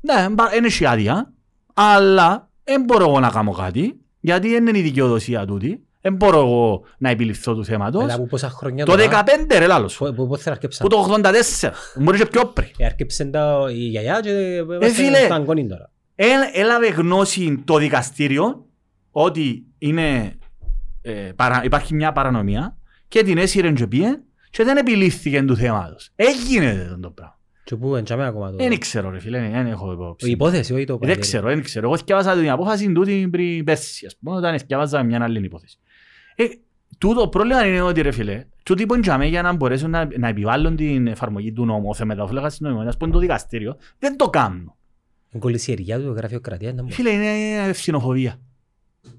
Ναι, 0.00 0.26
είναι 0.56 0.66
έχει 0.66 0.86
άδεια, 0.86 1.32
αλλά 1.74 2.49
δεν 2.70 2.82
μπορώ 2.84 3.04
εγώ 3.08 3.20
να 3.20 3.30
κάνω 3.30 3.50
κάτι, 3.52 4.00
γιατί 4.20 4.48
δεν 4.48 4.66
είναι 4.66 4.78
η 4.78 4.82
δικαιοδοσία 4.82 5.44
τούτη. 5.46 5.84
Δεν 6.02 6.14
μπορώ 6.14 6.38
εγώ 6.38 6.82
να 6.98 7.10
επιληφθώ 7.10 7.54
του 7.54 7.64
θέματος. 7.64 8.02
Μετά 8.02 8.14
από 8.14 8.26
πόσα 8.26 8.50
χρόνια 8.50 8.84
Το 8.84 8.92
15 8.92 9.58
ρε 9.58 9.66
λάλος. 9.66 9.96
Πού- 9.96 10.14
πού- 10.14 10.28
Πότε 10.28 10.42
θα 10.42 10.50
αρκέψαν; 10.50 10.86
Που 10.88 10.94
το 10.94 10.98
84. 10.98 11.70
Μπορεί 11.96 12.18
και 12.18 12.26
πιο 12.26 12.44
πριν. 12.46 12.68
Ε, 12.76 12.84
Αρκέψαν 12.84 13.30
τα 13.30 13.66
η 13.70 13.74
γιαγιά 13.74 14.20
και 14.20 14.30
φίλε. 14.30 15.06
είμαστε 15.06 15.24
στα 15.24 15.34
αγκόνι 15.34 15.66
τώρα. 15.66 15.90
Έλα- 16.14 16.50
Έλαβε 16.52 16.88
γνώση 16.88 17.62
το 17.64 17.76
δικαστήριο 17.76 18.66
ότι 19.10 19.64
είναι, 19.78 20.36
ε, 21.02 21.12
παρα, 21.12 21.60
υπάρχει 21.64 21.94
μια 21.94 22.12
παρανομία 22.12 22.76
και 23.08 23.22
την 23.22 23.38
έσυρε 23.38 23.72
και 23.72 23.86
πήγε 23.86 24.18
και 24.50 24.64
δεν 24.64 24.76
επιλήφθηκε 24.76 25.42
του 25.42 25.56
θέματος. 25.56 26.10
Έγινε 26.16 26.98
το 27.02 27.10
πράγμα. 27.10 27.38
Και 27.70 27.76
πού 27.76 27.96
εντιαμε 27.96 28.26
ακόμα 28.26 28.50
το... 28.50 28.56
Δεν 28.56 28.78
ξέρω 28.78 29.10
ρε 29.10 29.18
φίλε, 29.18 29.38
δεν 29.52 29.66
έχω 29.66 29.90
Η 29.90 29.92
υπόψη. 29.92 30.30
υπόθεση, 30.30 30.72
όχι 30.74 30.84
το 30.84 30.92
Δεν 30.92 30.98
πρατήριο. 30.98 31.20
ξέρω, 31.20 31.48
δεν 31.48 31.62
ξέρω. 31.62 31.86
Εγώ 31.86 31.96
θυκεύασα 31.96 32.34
την 32.34 32.50
απόφαση 32.50 32.92
τούτη 32.92 33.28
πριν 33.30 33.64
πέρσι, 33.64 34.06
ας 34.06 34.16
πούμε, 34.16 34.36
όταν 34.36 34.58
θυκεύαζα 34.58 35.02
μια 35.02 35.22
άλλη 35.22 35.44
υπόθεση. 35.44 35.78
Ε, 36.34 36.44
τούτο 36.98 37.28
πρόβλημα 37.28 37.66
είναι 37.66 37.80
ότι 37.80 38.00
ρε 38.00 38.10
φίλε, 38.10 38.44
τούτοι 38.62 38.86
που 38.86 38.94
εντιαμε 38.94 39.26
για 39.26 39.42
να 39.42 39.52
μπορέσουν 39.52 39.90
να, 39.90 40.08
να 40.18 40.28
επιβάλλουν 40.28 40.76
την 40.76 41.06
εφαρμογή 41.06 41.52
του 41.52 41.64
νόμου, 41.64 41.88
ο 41.88 41.94
θεμεταφύλακας 41.94 42.50
της 42.50 42.60
νομιμότητας, 42.60 42.96
που 42.96 43.04
είναι 43.04 43.14
το 43.14 43.20
δικαστήριο, 43.20 43.76
δεν 43.98 44.16
το 44.16 44.30
κάνουν. 44.30 44.74
Η 45.32 45.38
κολυσιεργιά 45.38 46.00
του 46.00 46.12
γραφειοκρατία 46.16 46.68
ήταν 46.70 46.90
Φίλε, 46.90 47.10
είναι 47.10 47.68
ευθυνοφοβία. 47.68 48.40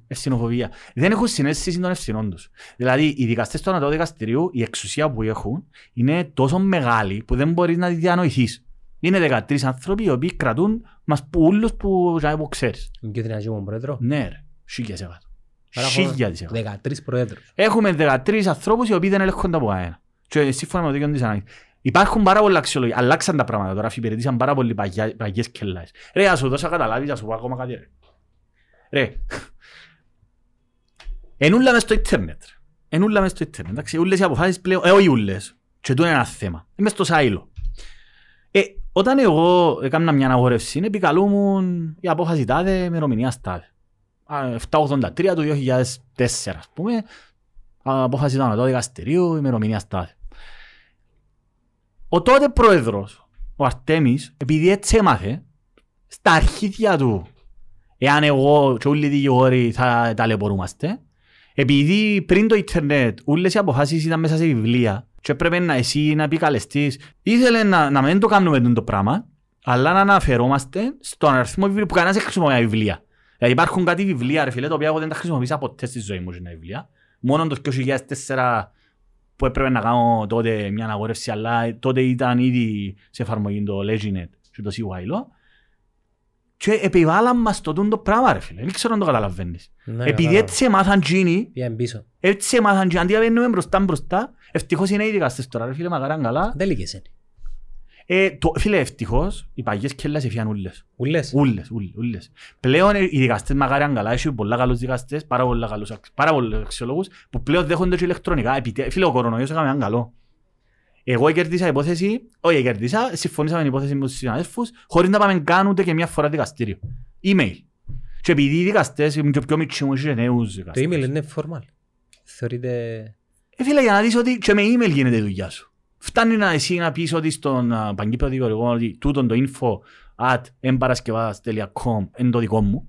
Ευθυνοφοβία. 0.08 0.72
Δεν 0.96 1.12
έχουν 1.12 1.28
συνέστηση 1.28 1.80
των 1.80 1.92
ευθυνών 1.92 2.30
τους. 2.30 2.50
Δηλαδή, 2.78 3.16
οι 3.18 3.26
δικαστές 3.26 3.62
του 3.62 3.70
ανατό 3.70 3.90
δικαστηρίου, 3.90 4.50
η 4.54 4.62
εξουσία 4.62 5.12
που 5.12 5.22
έχουν, 5.22 5.64
είναι 5.94 6.24
τόσο 6.24 6.60
μεγάλη 6.60 7.24
που 7.24 7.36
δεν 7.36 7.52
μπορείς 7.52 7.78
να 7.78 7.88
τη 7.88 7.94
διανοηθείς. 7.94 8.66
Είναι 9.00 9.20
13 9.48 9.64
άνθρωποι 9.64 10.04
οι 10.04 10.10
οποίοι 10.10 10.36
κρατούν 10.36 10.86
μας 11.04 11.28
που 11.30 11.42
ούλους 11.42 11.74
που, 11.74 12.20
που 12.38 12.48
ξέρεις. 12.48 12.92
Είναι 13.02 13.12
πιο 13.12 13.22
δυνατή 13.24 13.50
μου 13.50 13.64
πρόεδρο. 13.64 13.98
Ναι 14.02 14.28
ρε, 14.28 14.44
σίγια 14.66 14.98
σε 14.98 15.04
κάτω. 15.04 15.28
Άρα 15.76 15.88
έχουμε 15.88 16.08
Σίγια 16.08 16.30
της 16.32 16.42
εκατό. 16.42 16.80
13 16.84 17.04
προέδρους. 17.06 17.52
Έχουμε 17.56 17.92
13 17.92 18.46
ανθρώπους 18.48 18.90
οι 18.90 18.94
οποίοι 18.94 19.10
δεν 19.10 19.22
ελέγχονται 19.22 19.58
από 19.58 19.70
αένα. 19.70 20.02
Και 20.28 20.52
σύμφωνα 20.52 20.84
με 20.84 20.90
το 20.90 20.94
δίκαιο 20.98 21.12
της 21.14 21.22
ανάγκης. 21.22 21.44
Υπάρχουν 21.82 22.24
πάρα 22.24 22.40
πολλά 22.40 22.58
αξιολογία. 22.58 22.96
Αλλάξαν 22.98 23.38
τα 23.38 23.44
πράγματα 23.44 23.74
τώρα. 23.74 23.88
Αφιπηρετήσαν 23.88 24.38
πάρα 24.38 24.54
πολλοί 24.54 24.74
παγιά- 24.74 25.16
παγιές 25.18 25.50
κελάες. 25.50 25.92
Ρε, 26.14 26.30
ας 26.30 26.40
σου 26.40 26.50
δώσω 26.50 26.70
καταλάβεις, 26.70 27.10
ας 27.10 27.20
σου 27.20 27.26
πω 27.26 27.34
ακόμα 27.34 27.56
κάτι 27.56 27.74
ρε. 27.74 27.90
Ρε. 28.92 29.16
Ενούλα 31.44 31.72
μες 31.72 31.82
στο 31.82 31.94
ίντερνετ. 31.94 32.42
ρε. 32.42 32.56
Ενούλα 32.90 33.22
μες 33.22 33.32
στο 33.32 33.44
ίντερνετ. 33.44 33.74
Εντάξει, 33.74 33.98
ούλες 33.98 34.20
οι 34.20 34.24
αποφάσεις 34.24 34.62
πλέον, 34.62 34.82
ε, 34.86 34.92
όχι 34.92 35.08
ούλες. 35.08 35.56
Και 35.82 35.94
τούτο 35.94 36.04
είναι 36.04 36.16
ένα 36.16 36.26
θέμα. 36.26 36.68
Είμαι 36.76 36.90
στο 36.90 37.04
σάιλο. 37.04 37.50
Ε, 38.52 38.62
όταν 38.92 39.20
εγώ 39.20 39.80
έκανα 39.84 40.12
μια 40.12 40.26
αναγόρευση, 40.26 40.82
επικαλούμουν 40.84 41.96
η 42.00 42.08
απόφαση 42.08 42.46
τάδε, 42.46 42.84
ημερομηνία 42.84 43.34
τάδε. 43.42 43.72
Α, 44.24 44.56
783 44.70 45.36
του 45.36 45.42
2004, 45.42 46.58
ας 46.58 46.70
πούμε, 46.74 47.04
απόφαση 47.84 48.38
του 48.38 48.44
ανατό 48.44 48.64
δικαστηρίου, 48.64 49.36
ημερομηνία 49.36 49.82
τάδε. 49.88 50.18
Ο 52.10 52.22
τότε 52.22 52.50
πρόεδρος, 52.50 53.30
ο 53.56 53.66
Αρτέμις, 53.66 54.34
επειδή 54.38 54.70
έτσι 54.70 54.98
έμαθε, 54.98 55.44
στα 56.08 56.32
αρχίδια 56.32 56.98
του, 56.98 57.28
εάν 57.98 58.24
εγώ 58.24 58.78
και 58.80 58.88
όλοι 58.88 59.06
οι 59.06 59.10
δικηγόροι 59.10 59.72
θα 59.72 60.14
ταλαιπωρούμαστε, 60.16 61.00
επειδή 61.54 62.22
πριν 62.22 62.48
το 62.48 62.56
ίντερνετ 62.56 63.20
όλες 63.24 63.54
οι 63.54 63.58
αποφάσεις 63.58 64.06
ήταν 64.06 64.20
μέσα 64.20 64.38
σε 64.38 64.46
βιβλία 64.46 65.08
και 65.22 65.32
έπρεπε 65.32 65.60
να 65.60 65.74
εσύ 65.74 66.14
να 66.16 66.24
επικαλεστείς, 66.24 67.00
ήθελε 67.22 67.64
να, 67.64 67.90
να 67.90 68.02
μην 68.02 68.20
το 68.20 68.28
κάνουμε 68.28 68.60
τούτο 68.60 68.74
το 68.74 68.82
πράγμα, 68.82 69.26
αλλά 69.64 69.94
να 69.94 70.00
αναφερόμαστε 70.00 70.96
στον 71.00 71.34
αριθμό 71.34 71.66
βιβλίων 71.66 71.88
που 71.88 71.94
κανένας 71.94 72.16
δεν 72.16 72.24
χρησιμοποιεί 72.24 72.60
βιβλία. 72.60 73.04
Δηλαδή 73.38 73.54
υπάρχουν 73.54 73.86
κάτι 73.86 74.06
βιβλία, 74.06 74.44
ρε 74.44 74.52
φίλε, 74.52 74.68
τα 74.68 74.74
οποία 74.74 74.88
εγώ 74.88 75.00
δεν 75.00 75.10
τα 75.10 75.16
χρησιμοποίησα 75.16 75.58
ποτέ 75.58 75.86
στη 75.86 76.00
ζωή 76.00 76.20
μου, 76.20 76.32
είναι 76.32 76.50
βιβλία. 76.50 76.90
Μόνο 77.20 77.48
το 77.48 77.56
2004 78.28 78.64
που 79.36 79.46
έπρεπε 79.46 79.70
να 79.70 79.80
κάνω 79.80 80.26
τότε 80.30 80.70
μια 80.70 80.86
αναγόρευση, 80.86 81.32
αλλά 81.32 81.80
τότε 81.80 82.02
ήταν 82.02 82.40
ήδη 82.40 82.96
σε 83.10 83.22
εφαρμογή 83.22 83.64
το 83.64 83.80
Leginet 83.80 84.30
και 84.52 84.62
το 84.62 84.72
CYLO. 84.76 85.26
Και 86.64 86.80
επιβάλλαν 86.82 87.38
μας 87.42 87.62
το 87.62 87.74
τούτο 87.74 87.98
πράγμα, 87.98 88.34
ρε 88.34 88.40
φίλε. 88.40 88.62
Δεν 88.62 88.72
ξέρω 88.72 88.94
αν 88.94 89.00
το 89.00 89.06
καταλαβαίνεις. 89.06 89.72
Ναι, 89.86 89.94
Επειδή 90.04 90.14
κατάλαβα. 90.16 90.38
έτσι 90.38 90.66
έμαθαν 90.66 91.02
τζίνοι, 91.02 91.50
Πήγαν 91.54 91.76
πίσω. 91.76 92.06
έτσι 92.20 92.56
έμαθαν 92.56 92.88
τζίνοι, 92.88 93.04
αντί 93.04 93.14
να 93.14 93.20
μπαίνουμε 93.20 93.48
μπροστά 93.50 93.80
μπροστά, 93.80 94.32
ευτυχώς 94.52 94.90
είναι 94.90 95.06
οι 95.06 95.12
δικαστές 95.12 95.48
τώρα, 95.48 95.66
ρε 95.66 95.74
φίλε, 95.74 95.90
μακαράν 95.90 96.22
καλά. 96.24 96.54
Δεν 96.56 96.68
λύκεσαι. 96.68 97.02
Ε, 98.06 98.30
το, 98.32 98.52
φίλε, 98.60 98.78
ευτυχώς, 98.80 99.50
οι 99.54 99.64
παγιές 99.64 99.96
κέλλας 99.96 100.26
έφυγαν 100.26 100.48
ούλες. 100.48 100.86
Ούλες. 100.96 101.32
Ούλες, 101.36 101.70
ούλες, 101.72 101.92
ούλες. 101.98 102.32
Πλέον 102.60 102.96
ε, 102.96 103.04
οι 103.04 103.20
δικαστές 103.20 103.56
μακάραν 103.56 103.94
καλά, 103.94 104.12
έχει 104.12 104.32
πολλά 104.32 104.58
καλούς 104.58 104.80
δικαστές, 104.80 105.26
πάρα 105.26 105.44
πολλά 105.44 105.68
καλούς, 105.68 105.92
αξ- 105.92 106.14
πάρα 106.14 106.32
πολλούς 106.32 106.54
αξιολόγους, 106.62 107.08
που 107.30 107.44
πλέον 107.44 107.66
δέχονται 107.66 107.96
και 107.96 108.04
ηλεκτρονικά. 108.04 108.56
Επιτε... 108.56 108.90
Φίλε, 108.90 109.06
ο 109.06 109.12
κορονοϊός 109.12 109.50
έκαμε 109.50 109.66
έναν 109.68 109.80
καλό. 109.80 110.14
Εγώ 111.04 111.32
κερδίσα 111.32 111.68
υπόθεση, 111.68 112.22
όχι 112.40 112.62
κερδίσα, 112.62 113.10
συμφωνήσα 113.14 113.56
με 113.56 113.62
την 113.62 113.70
υπόθεση 113.72 113.96
με 113.96 114.06
τους 114.06 114.16
συναδέλφους, 114.16 114.70
χωρίς 114.88 115.10
να 115.10 115.20
πάμε 115.20 115.40
καν 115.40 115.68
ούτε 115.68 115.84
και 115.84 115.94
μια 115.94 116.08
φορά 116.08 116.30
δικαστήριο. 116.30 116.80
Email. 117.24 117.54
Και 118.22 118.32
επειδή 118.32 118.60
οι 118.60 118.64
δικαστές, 118.64 119.16
ήμουν 119.16 119.32
και 119.32 119.40
πιο 119.40 119.58
μικροί 119.58 119.86
μου, 119.86 119.94
είχε 119.94 120.14
νέους 120.14 120.48
Το 120.56 120.62
δικαστές. 120.64 120.86
email 120.88 121.04
είναι 121.08 121.24
formal. 121.36 121.60
Θεωρείται... 122.24 122.70
Ε, 123.58 123.64
φίλε, 123.64 123.82
για 123.82 123.92
να 123.92 124.02
δεις 124.02 124.16
ότι 124.16 124.38
και 124.38 124.54
με 124.54 124.62
email 124.62 124.90
γίνεται 124.92 125.18
η 125.18 125.22
δουλειά 125.22 125.50
σου. 125.50 125.72
Φτάνει 125.98 126.38
να 126.38 126.52
εσύ 126.52 126.76
να 126.76 126.92
πεις 126.92 127.14
ότι 127.14 127.30
στον 127.30 127.72
uh, 127.74 127.94
παγκύπριο 127.96 128.30
δικηγόρο 128.30 128.70
ότι 128.70 128.98
τούτον 129.00 129.28
το 129.28 129.36
info 129.38 129.70
at 130.32 130.42
εμπαρασκευάς.com 130.60 132.08
είναι 132.18 132.30
το 132.30 132.40
δικό 132.40 132.62
μου. 132.62 132.88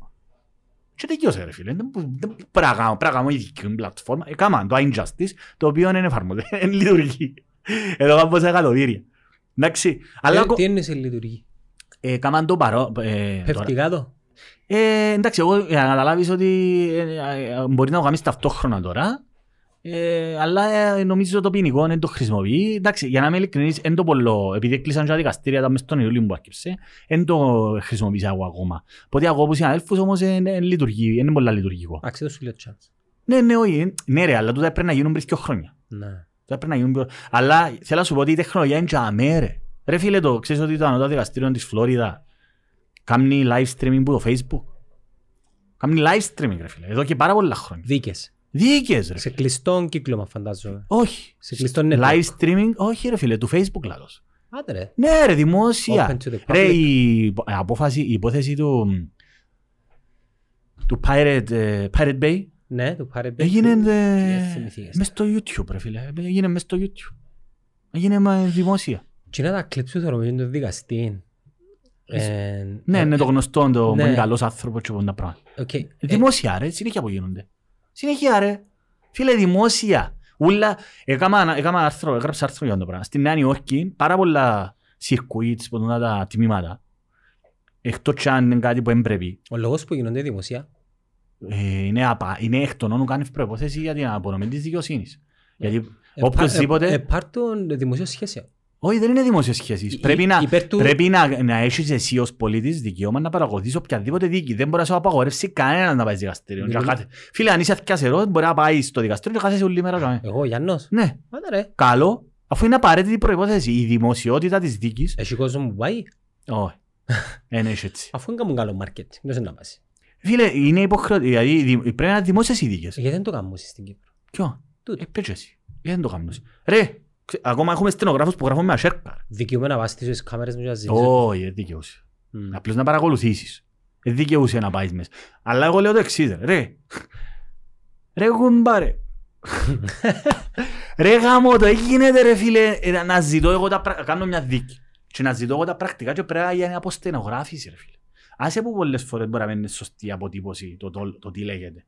Και 0.95 1.07
τελειώσε 1.07 1.45
ρε 1.45 1.53
φίλε. 1.53 1.75
Δεν 1.75 1.87
μπο- 1.93 2.11
δεν 2.19 2.37
πράγμα, 2.51 2.97
πράγμα 2.97 3.33
η 3.33 3.37
δική 3.37 3.69
μου 3.69 3.75
πλατφόρμα. 3.75 4.25
Έκαναν 4.29 4.69
το 4.69 4.77
injustice, 4.79 5.31
το 5.57 5.67
οποίο 5.67 5.89
είναι 5.89 5.99
εφαρμοζέ, 6.07 6.43
δεν 6.61 6.73
λειτουργεί. 6.73 7.35
Εδώ 7.97 8.17
κάνω 8.17 8.29
πόσα 8.29 8.49
εκατομμύρια. 8.49 9.03
Εντάξει, 9.59 9.99
αλλά 10.21 10.37
Ε, 10.37 10.41
ακο- 10.41 10.55
Τι 10.55 10.63
είναι 10.63 10.83
σε 10.83 10.95
λειτουργεί. 10.95 11.45
ε, 12.01 12.13
έκαναν 12.13 12.47
το 12.47 12.57
παρό... 12.57 12.93
ε, 13.01 13.37
τώρα. 13.37 13.43
Πέφτει 13.45 13.73
κάτω. 13.75 14.13
Ε, 14.67 15.13
εντάξει, 15.13 15.41
εγώ 15.41 15.59
για 15.59 15.83
να 15.83 15.89
καταλάβεις 15.89 16.31
ότι 16.31 16.47
ε, 16.93 17.01
ε, 17.01 17.53
ε, 17.53 17.67
μπορεί 17.69 17.91
να 17.91 17.99
το 17.99 18.05
κάνεις 18.05 18.23
ταυτόχρονα 18.23 18.81
τώρα. 18.81 19.25
Ε, 19.85 20.39
αλλά 20.41 20.65
ε, 20.73 21.05
νομίζω 21.05 21.41
το 21.41 21.51
ποινικό 21.51 21.87
δεν 21.87 21.99
το 21.99 22.07
χρησιμοποιεί. 22.07 22.75
Εντάξει, 22.77 23.09
για 23.09 23.21
να 23.21 23.27
είμαι 23.27 23.37
ειλικρινής, 23.37 23.77
δεν 23.77 23.95
το 23.95 24.05
πολλό, 24.05 24.53
επειδή 24.57 24.75
έκλεισαν 24.75 25.05
και 25.05 25.11
τα 25.11 25.17
δικαστήρια 25.17 25.61
τα 25.61 25.69
μες 25.69 25.85
τον 25.85 26.01
Ιούλιο 26.01 26.23
που 26.27 26.35
άρχισε, 26.35 26.75
δεν 27.09 27.25
το 27.25 27.39
χρησιμοποιήσα 27.83 28.29
εγώ 28.29 28.45
ακόμα. 28.47 28.85
Οπότε 29.07 29.27
εγώ 29.27 29.47
που 29.47 29.55
συναδέλφους 29.55 29.99
όμως 29.99 30.21
είναι 30.21 30.61
λειτουργεί, 30.61 31.17
είναι 31.19 31.33
πολλά 31.33 31.51
λειτουργικό. 31.51 32.01
Άξι, 32.03 32.25
το 32.25 32.31
σου 32.31 32.39
λέω 32.43 32.53
chance. 32.65 32.89
Ναι, 33.25 33.41
ναι, 33.41 33.57
όχι, 33.57 33.79
ε, 33.81 33.95
ναι 34.07 34.25
ρε, 34.25 34.37
αλλά 34.37 34.53
τούτα 34.53 34.73
πρέπει 34.73 34.87
να 34.87 34.93
γίνουν 34.93 35.13
πριν 35.13 35.25
δύο 35.29 35.37
χρόνια. 35.37 35.77
Ναι. 35.89 36.27
Τούτα 36.53 36.67
πρέπει 36.67 36.67
να 36.69 36.77
γίνουν 36.77 36.93
πιο... 36.93 37.17
Αλλά 37.31 37.67
θέλω 37.85 38.01
να 38.01 38.07
σου 38.07 38.15
πω 38.15 38.21
ότι 38.21 38.31
η 38.31 38.35
τεχνολογία 38.35 38.77
είναι 38.77 38.87
τζαμέ 38.87 39.39
ρε. 39.39 39.61
Ρε 39.85 39.99
φίλε 39.99 40.21
το, 40.21 40.39
ξέρεις 40.39 40.63
ότι 40.63 40.77
το 40.79 40.87
ανώτατο 40.87 41.09
δικαστήριο 41.09 41.51
της 41.51 41.65
Φλόριδα 41.65 42.25
κάνει 43.05 43.45
live 43.47 43.67
streaming 43.79 44.03
που 44.05 44.13
το 44.13 44.21
Facebook. 44.25 44.63
Κάνει 45.77 46.03
live 46.07 46.21
streaming 46.35 46.57
ρε 46.61 46.69
φίλε, 46.69 46.87
εδώ 46.87 47.05
και 47.05 47.17
πάρα 47.17 47.33
πολλά 47.35 47.55
χρόνια. 47.55 47.85
Δίκες. 47.87 48.35
Δίκες 48.51 49.09
ρε. 49.09 49.19
Σε 49.19 49.31
κλειστό 49.31 49.87
κύκλωμα 49.91 50.27
φαντάζομαι. 50.27 50.85
Όχι. 50.87 51.35
Σε 51.39 51.57
κλειστό 51.57 51.83
network. 51.85 52.01
Live 52.01 52.23
streaming, 52.39 52.71
όχι 52.77 53.09
ρε 53.09 53.17
φίλε, 53.17 53.39
του 53.39 53.49
Facebook 53.53 53.85
λάθος. 53.85 54.25
Άντε 54.49 54.73
ρε. 54.73 54.93
Ναι 54.95 55.27
ρε, 55.27 55.35
δημόσια. 55.35 56.07
Open 56.09 56.25
to 56.25 56.33
the 56.35 56.39
Ρε, 56.49 56.65
public. 56.67 56.73
η 56.75 57.25
υπο- 57.25 57.45
η 57.49 57.53
απόφαση, 57.53 58.01
η 58.01 58.13
υπόθεση 58.13 58.55
του, 58.55 58.87
του 60.87 61.01
Pirate, 61.07 61.51
ε, 61.51 61.87
Pirate 61.99 62.19
Bay 62.23 62.45
Ναι, 62.73 62.95
του 62.95 63.07
πάρε 63.07 63.33
έγινε 63.37 63.71
ε, 63.71 63.75
Δεν 63.75 64.45
θυμηθήκες. 64.53 64.97
μες 64.97 65.07
στο 65.07 65.25
YouTube 65.25 65.71
ρε 65.71 65.79
φίλε. 65.79 66.11
Έγινε 66.17 66.49
μες 66.49 66.63
στο 66.63 66.77
YouTube. 66.81 67.15
Έγινε 67.91 68.19
με 68.19 68.45
δημόσια. 68.55 69.05
Και 69.31 69.43
είναι 69.43 69.51
τα 69.51 69.63
κλειπ 69.63 69.91
που 69.91 69.99
θεωρούμε 70.01 70.27
είναι 70.27 70.43
το 70.43 70.49
δικαστή. 70.49 71.23
Ε, 72.05 72.65
Ναι, 72.85 72.99
ε, 72.99 73.03
είναι 73.03 73.17
το 73.17 73.25
γνωστό, 73.25 73.71
το 73.71 73.95
ναι. 73.95 74.03
είναι 74.03 74.15
καλός 74.15 74.43
άνθρωπος 74.43 74.83
και 74.83 74.93
πολλά 74.93 75.15
πράγματα. 75.15 75.41
οκ. 75.59 75.75
Ε, 75.75 75.87
Δημόσια 76.01 76.59
ρε, 76.59 76.71
συνέχεια 76.71 77.01
που 77.01 77.09
γίνονται. 77.09 77.47
Συνέχεια 77.93 78.39
ρε. 78.39 78.63
Φίλε, 79.11 79.35
δημόσια. 79.35 80.17
Ούλα, 80.39 80.79
έκαμα, 81.05 81.57
έκαμα 81.57 81.85
άρθρο, 81.85 82.15
έγραψα 82.15 82.45
άρθρο 82.45 82.67
για 82.67 82.77
το 82.77 82.85
πράγμα. 82.87 83.05
Στη 83.05 83.19
Νέα 83.19 83.35
Νιόρκη, 83.35 83.93
πάρα 83.97 84.17
πολλά 84.17 84.77
circuits 85.05 85.63
που 85.71 85.79
δουν 85.79 85.89
τα 85.89 86.27
τιμήματα. 86.29 86.83
Εκτός 87.81 88.15
κι 88.15 88.29
αν 88.29 88.45
είναι 88.51 88.61
κάτι 88.61 88.83
που 88.83 88.91
δεν 88.91 89.03
πρέπει. 89.03 89.41
Ο 89.51 89.57
λόγος 89.57 89.85
που 89.85 89.95
γίνονται 89.95 90.23
δημοσία 90.23 90.59
Ε, 90.59 90.82
είναι, 91.51 92.07
απα, 92.07 92.37
είναι 92.41 92.63
εκ 92.63 92.75
των 92.75 92.93
όνων 92.93 93.07
κάνεις 93.07 93.31
προπόθεση 93.31 93.81
για 93.81 93.95
την 93.95 94.07
απονομή 94.07 94.49
της 94.49 94.63
δικαιοσύνης. 94.63 95.21
Γιατί 95.57 95.77
ε, 96.15 96.25
οποιοςδήποτε... 96.25 96.87
ε, 96.87 96.93
ε, 96.93 96.99
πάρτον 96.99 97.69
δημοσίων 97.79 98.07
σχέσεων. 98.07 98.47
όχι, 98.79 98.99
δεν 98.99 99.11
είναι 99.11 99.23
δημόσιες 99.23 99.57
σχέσεις. 99.57 99.93
Υ- 99.95 100.01
Πρέπει, 100.01 100.23
υ- 100.23 100.29
να, 100.29 100.41
υπέρ 100.43 100.67
του- 100.67 100.79
πρέπει 100.79 101.09
να, 101.09 101.43
να 101.43 101.57
έχεις 101.57 101.91
εσύ 101.91 102.19
ως 102.19 102.35
πολίτης 102.35 102.81
δικαίωμα 102.81 103.21
να 103.21 103.31
παρακολουθείς 103.31 103.75
οποιαδήποτε 103.75 104.27
δίκη. 104.27 104.55
Δεν 104.55 104.69
μπορείς 104.69 104.89
να 104.89 104.95
σου 104.95 105.01
απαγορεύσει 105.01 105.49
κανέναν 105.49 105.97
να 105.97 106.05
πάει 106.05 106.15
στο 106.15 106.21
δικαστήριο. 106.25 106.65
Μιλούμε- 106.65 106.85
Και 106.85 106.91
κάθε- 106.91 107.07
Φίλε, 107.33 107.51
αν 107.51 107.61
είσαι 107.61 107.73
αθιασερός, 107.73 108.27
μπορεί 108.27 108.45
να 108.47 108.55
πάει 108.55 108.83
στο 108.83 109.01
δικαστήριο 109.01 109.39
και 109.41 109.47
χάσεις 109.47 109.63
όλη 109.63 109.83
μέρα. 109.83 109.97
τζαμέ. 109.97 110.21
Εγώ, 110.25 110.45
Γιάννος. 110.45 110.87
Ναι, 110.91 111.03
Άντε 111.31 111.49
ρε. 111.57 111.69
καλό, 111.75 112.27
αφού 112.47 112.65
είναι 112.65 112.75
απαραίτητη 112.75 113.19
προϋπόθεση. 113.19 113.73
Η 113.73 113.85
δημοσιότητα 113.85 114.59
της 114.59 114.77
δίκης... 114.77 115.15
Έχει 115.19 115.35
κόσμο 115.35 115.69
που 115.69 115.75
πάει. 115.75 116.03
Όχι, 116.49 116.75
δεν 117.49 117.67
έχει 117.67 117.87
έτσι. 117.87 118.11
Αφού 118.13 118.31
είναι 118.33 118.41
κάνουν 118.43 118.57
καλό 118.57 118.77
marketing. 118.85 119.19
Δεν 119.23 119.37
είναι 119.37 119.45
να 119.45 119.55
πάσει. 119.55 119.81
Φίλε, 120.23 120.51
είναι 120.55 120.81
υποχρεωτικό. 120.81 121.29
Δηλαδή, 121.31 121.63
δη- 121.63 121.79
πρέπει 121.79 122.03
να 122.03 122.09
είναι 122.11 122.21
δημόσιες 122.21 122.61
οι 122.61 122.67
δίκες. 122.67 122.97
Γιατί 122.97 123.11
δεν 123.15 123.23
το 123.23 123.31
κάνουμε 123.31 123.55
εσείς 123.55 123.69
στην 123.69 123.85
Κύπρο; 123.85 124.13
Ποιο; 124.33 124.63
Τούτο. 124.83 125.03
Ε, 125.03 125.07
πες 125.13 125.25
και 125.25 125.33
εσύ. 125.33 125.59
Γιατί 125.83 126.01
δεν 126.01 126.11
το 126.11 126.17
κάνεις. 126.17 126.43
Ρε, 126.65 127.01
ξε- 127.25 127.47
ακόμα 127.47 127.73
έχουμε 127.73 127.91
στενογράφους 127.91 128.35
που 128.35 128.47
γράφουν 128.47 128.65
με 128.65 128.73
ασέρκα. 128.73 129.25
Δικαιούμαι 129.29 129.69
να 129.69 129.77
βάσεις 129.77 129.97
τις 129.97 130.23
κάμερες 130.23 130.55
μου 130.57 130.63
και 130.63 130.69
να 130.69 130.75
ζητήσω. 130.75 131.27
Όχι, 131.27 131.43
δεν 131.45 131.55
δικαιούσε. 131.55 132.05
Μμ. 132.31 132.55
Απλώς 132.55 132.77
να 132.77 132.85
παρακολουθήσεις. 132.85 133.65
Δεν 134.03 134.17
δικαιούσε 134.17 134.59
να 134.59 134.71
πάεις 134.71 134.93
μέσα. 134.93 135.11
Αλλά 135.43 135.67
εγώ 135.67 135.81
λέω 135.81 135.93
το 135.93 135.99
εξής, 135.99 136.29
ρε. 136.29 136.39
ρε. 136.45 136.77
Ρε 138.15 138.29
κουμπάρε. 138.29 138.95
ρε 140.99 141.17
γάμο 141.19 141.57
το, 141.57 141.67
γίνεται 141.69 142.23
ρε 142.23 142.35
φίλε, 142.37 142.79
ε, 142.81 143.03
να 143.03 143.21
ζητώ 143.21 143.51
εγώ 143.51 143.69
τα 143.69 143.81
πρακτικά, 143.81 144.07
κάνω 144.07 144.27
μια 144.27 144.41
δίκη. 144.41 144.77
Και 145.07 145.23
να 145.23 145.33
ζητώ 145.33 145.55
εγώ 145.55 145.65
τα 145.65 145.77
πρακτικά 145.77 146.13
και 146.13 146.23
πρέπει 146.23 146.45
να 146.47 146.53
γίνει 146.53 146.75
από 146.75 146.91
στενογράφηση 146.91 147.69
ρε 147.71 147.77
φίλε. 147.77 147.97
Άσε 148.37 148.63
που 148.63 148.73
πολλές 148.75 149.03
φορές 149.05 149.29
μπορεί 149.29 149.43
να 149.43 149.49
μην 149.49 149.59
είναι 149.59 149.69
σωστή 149.69 150.07
η 150.07 150.11
αποτύπωση 150.11 150.77
το, 150.79 150.91
το, 150.91 151.19
το 151.19 151.31
τι 151.31 151.45
λέγεται. 151.45 151.85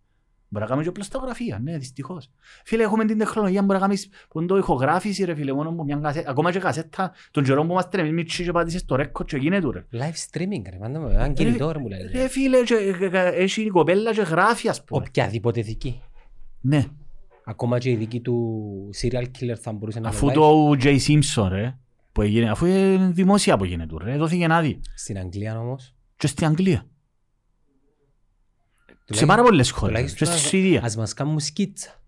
Μπορεί 0.48 0.64
να 0.66 0.70
κάνουμε 0.70 0.86
και 0.86 0.92
πλαστογραφία, 0.94 1.58
ναι, 1.62 1.78
δυστυχώς. 1.78 2.30
Φίλε, 2.64 2.82
έχουμε 2.82 3.04
την 3.04 3.18
τεχνολογία, 3.18 3.60
μπορεί 3.62 3.72
να 3.74 3.78
κάνεις 3.78 4.08
που 4.28 4.38
είναι 4.38 4.48
το 4.48 4.56
ηχογράφηση, 4.56 5.24
ρε 5.24 5.34
φίλε, 5.34 5.52
μόνο 5.52 5.72
που 5.72 5.84
μια 5.84 5.96
κασέτα. 5.96 6.30
Ακόμα 6.30 6.52
και 6.52 6.58
κασέτα, 6.58 7.12
τον 7.30 7.44
καιρό 7.44 7.64
που 7.64 7.70
είμαστε 7.72 8.00
εμείς 8.00 8.12
μητσί 8.12 8.44
και 8.44 8.52
πάτησες 8.52 8.84
το 8.84 8.96
ρέκο 8.96 9.24
και 9.24 9.36
γίνεται, 9.36 9.68
ρε. 9.72 9.84
Live 9.92 10.38
streaming 10.38 10.62
ρε. 10.70 10.76
Πάντα 10.80 10.98
με 10.98 11.10
έναν 11.14 11.34
κινητό 11.34 11.72
ρε 11.72 11.78
μου 11.78 11.88
λέει. 11.88 12.00
Ρε 12.12 12.28
φίλε, 12.28 12.62
και- 12.62 12.94
και- 12.98 13.08
και- 13.08 13.16
έχει 13.34 13.62
η 13.62 13.68
κοπέλα 13.68 14.12
και 14.12 14.22
γράφει, 14.22 14.68
ας 14.68 14.84
πούμε. 14.84 15.04
Οποιαδήποτε 15.08 15.60
δική. 15.60 16.00
Ναι. 16.60 16.84
Ακόμα 17.44 17.78
και 17.78 17.90
η 17.90 17.96
δική 17.96 18.20
του 18.20 18.90
serial 19.02 19.24
killer 19.24 19.54
θα 19.60 19.72
μπορούσε 19.72 20.00
να 20.00 20.08
Αφού 20.08 20.24
είναι 20.26 20.34
live. 20.34 20.78
το 20.80 20.88
J. 20.88 20.98
Simpson, 21.06 21.48
ρε, 21.50 21.76
που 22.12 22.22
έγινε, 22.22 22.50
αφού 22.50 22.66
είναι 22.66 23.10
δημόσια 23.12 23.56
που 23.56 23.64
γίνεται, 23.64 23.94
ρε, 24.02 24.16
δόθηκε 24.16 24.46
να 24.46 24.60
δει. 24.60 24.80
Στην 24.94 25.18
Αγγλία 25.18 25.58
όμως. 25.58 25.93
Και 26.16 26.26
στην 26.26 26.46
Αγγλία. 26.46 26.78
Σε 28.86 28.94
τουλάχιστον- 29.04 29.28
πάρα 29.28 29.42
πολλές 29.42 29.70
χώρες. 29.70 29.94
Και 29.94 30.02
τουλάχιστον 30.02 30.26
στη 30.26 30.36
ας- 30.36 30.48
Σουηδία. 30.48 30.82
Ας 30.84 30.96
μας 30.96 31.14
κάνουν 31.14 31.40
σκίτσα. 31.40 32.02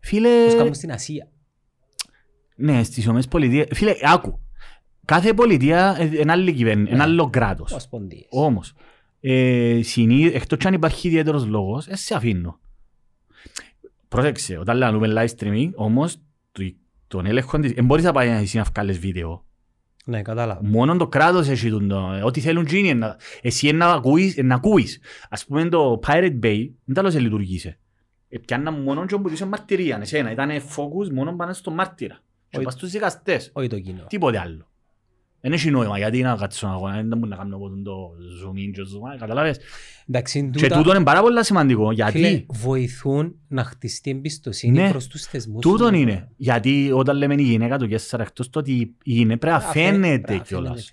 Φίλε, 0.00 0.46
Ας 0.46 0.54
κάνουν 0.54 0.74
στην 0.74 0.92
Ασία. 0.92 1.28
ναι, 2.56 2.82
στις 2.82 3.02
Ηνωμένες 3.04 3.28
Πολιτείες. 3.28 3.66
Φίλε, 3.72 3.94
άκου. 4.02 4.40
Κάθε 5.04 5.34
πολιτεία 5.34 5.96
ε, 5.98 6.04
είναι 6.20 6.32
άλλη 6.32 6.52
κυβέρνηση, 6.52 6.88
είναι 6.88 6.96
Ναι. 7.04 7.10
άλλο 7.10 7.30
κράτος. 7.30 7.70
Ομοσπονδίες. 7.70 8.26
Όμως, 8.30 8.74
ε, 9.20 9.80
συνή, 9.82 10.24
εκτός 10.24 10.58
κι 10.58 10.66
αν 10.66 10.74
υπάρχει 10.74 11.08
ιδιαίτερος 11.08 11.46
λόγος, 11.46 11.86
ε, 11.86 11.96
σε 11.96 12.14
αφήνω. 12.14 12.58
Πρόσεξε, 14.08 14.56
όταν 14.58 14.76
λέμε 14.76 15.08
live 15.16 15.34
streaming, 15.38 15.70
όμως, 15.74 16.16
το- 16.52 16.74
τον 17.06 17.26
έλεγχο 17.26 17.58
της, 17.58 17.72
δεν 17.72 17.84
μπορείς 17.84 18.04
να 18.04 18.12
πάει 18.12 18.28
εσύ 18.28 18.56
να 18.56 18.62
βγάλεις 18.62 18.98
βίντεο. 18.98 19.44
Ναι, 20.04 20.22
κατάλαβα. 20.22 20.60
Μόνο 20.64 20.96
το 20.96 21.08
κράτος 21.08 21.48
έχει 21.48 21.70
τον, 21.70 21.88
το- 21.88 22.20
ό,τι 22.24 22.40
θέλουν 22.40 22.64
τζίνοι, 22.64 22.88
είναι 22.88 22.98
να- 22.98 23.16
εσύ 23.42 23.68
είναι 23.68 23.76
να 23.78 23.86
ακούεις, 23.92 24.36
είναι 24.36 24.46
να 24.46 24.54
ακούεις. 24.54 25.00
Ας 25.30 25.44
πούμε 25.44 25.68
το 25.68 26.00
Pirate 26.06 26.38
Bay, 26.42 26.70
δεν 26.84 26.94
τέλος 26.94 27.18
λειτουργήσε. 27.18 27.78
Ε, 28.28 28.38
πιάνναν 28.38 28.82
μόνο 28.82 29.06
και 29.06 29.14
όπου 29.14 29.30
μαρτυρία, 29.48 29.98
εσένα, 30.00 30.30
ήταν 30.30 30.50
focus 30.50 31.10
μόνο 31.12 31.36
πάνω 31.36 31.52
στο 31.52 31.70
μάρτυρα. 31.70 32.18
Και 32.48 32.56
Όχι. 32.56 32.64
πας 32.64 32.74
στους 32.74 32.90
δικαστές. 32.90 33.50
Όχι 33.52 33.68
το 33.68 33.80
κοινό. 33.80 34.04
Τίποτε 34.08 34.38
άλλο. 34.38 34.69
Δεν 35.40 35.52
έχει 35.52 35.70
νόημα, 35.70 35.98
γιατί 35.98 36.22
να 36.22 36.36
κάτσω 36.36 36.66
να 36.66 36.72
αγώνα, 36.72 36.94
δεν 36.94 37.18
μπορεί 37.18 37.30
να 37.30 37.36
κάνω 37.36 37.58
ποτέ 37.58 37.74
το 37.82 38.10
zoom 38.44 38.54
in 38.56 38.70
και 38.72 38.82
zoom 38.82 39.14
out, 39.14 39.18
καταλάβες. 39.18 39.58
Εντάξει, 40.08 40.50
Και 40.52 40.58
τούτα, 40.60 40.76
τούτο 40.76 40.94
είναι 40.94 41.04
πάρα 41.04 41.20
πολύ 41.20 41.44
σημαντικό, 41.44 41.82
φίλε, 41.90 41.94
γιατί 41.94 42.46
βοηθούν 42.48 43.34
να 43.48 43.64
χτιστεί 43.64 44.10
εμπιστοσύνη 44.10 44.80
Ναι. 44.80 44.90
προς 44.90 45.06
τους 45.06 45.22
θεσμούς. 45.22 45.60
τούτον 45.60 45.94
είναι. 45.94 46.28
Γιατί 46.36 46.90
όταν 46.94 47.16
λέμε 47.16 47.34
η 47.34 47.42
γυναίκα 47.42 47.78
του 47.78 47.88
Κέσσαρα, 47.88 48.22
εκτός 48.22 48.50
το 48.50 48.58
ότι 48.58 48.72
η 49.02 49.12
γυναίκα 49.12 49.38
πρέπει 49.38 49.54
να 49.64 49.70
φαίνεται 49.70 50.38
κιόλας. 50.38 50.90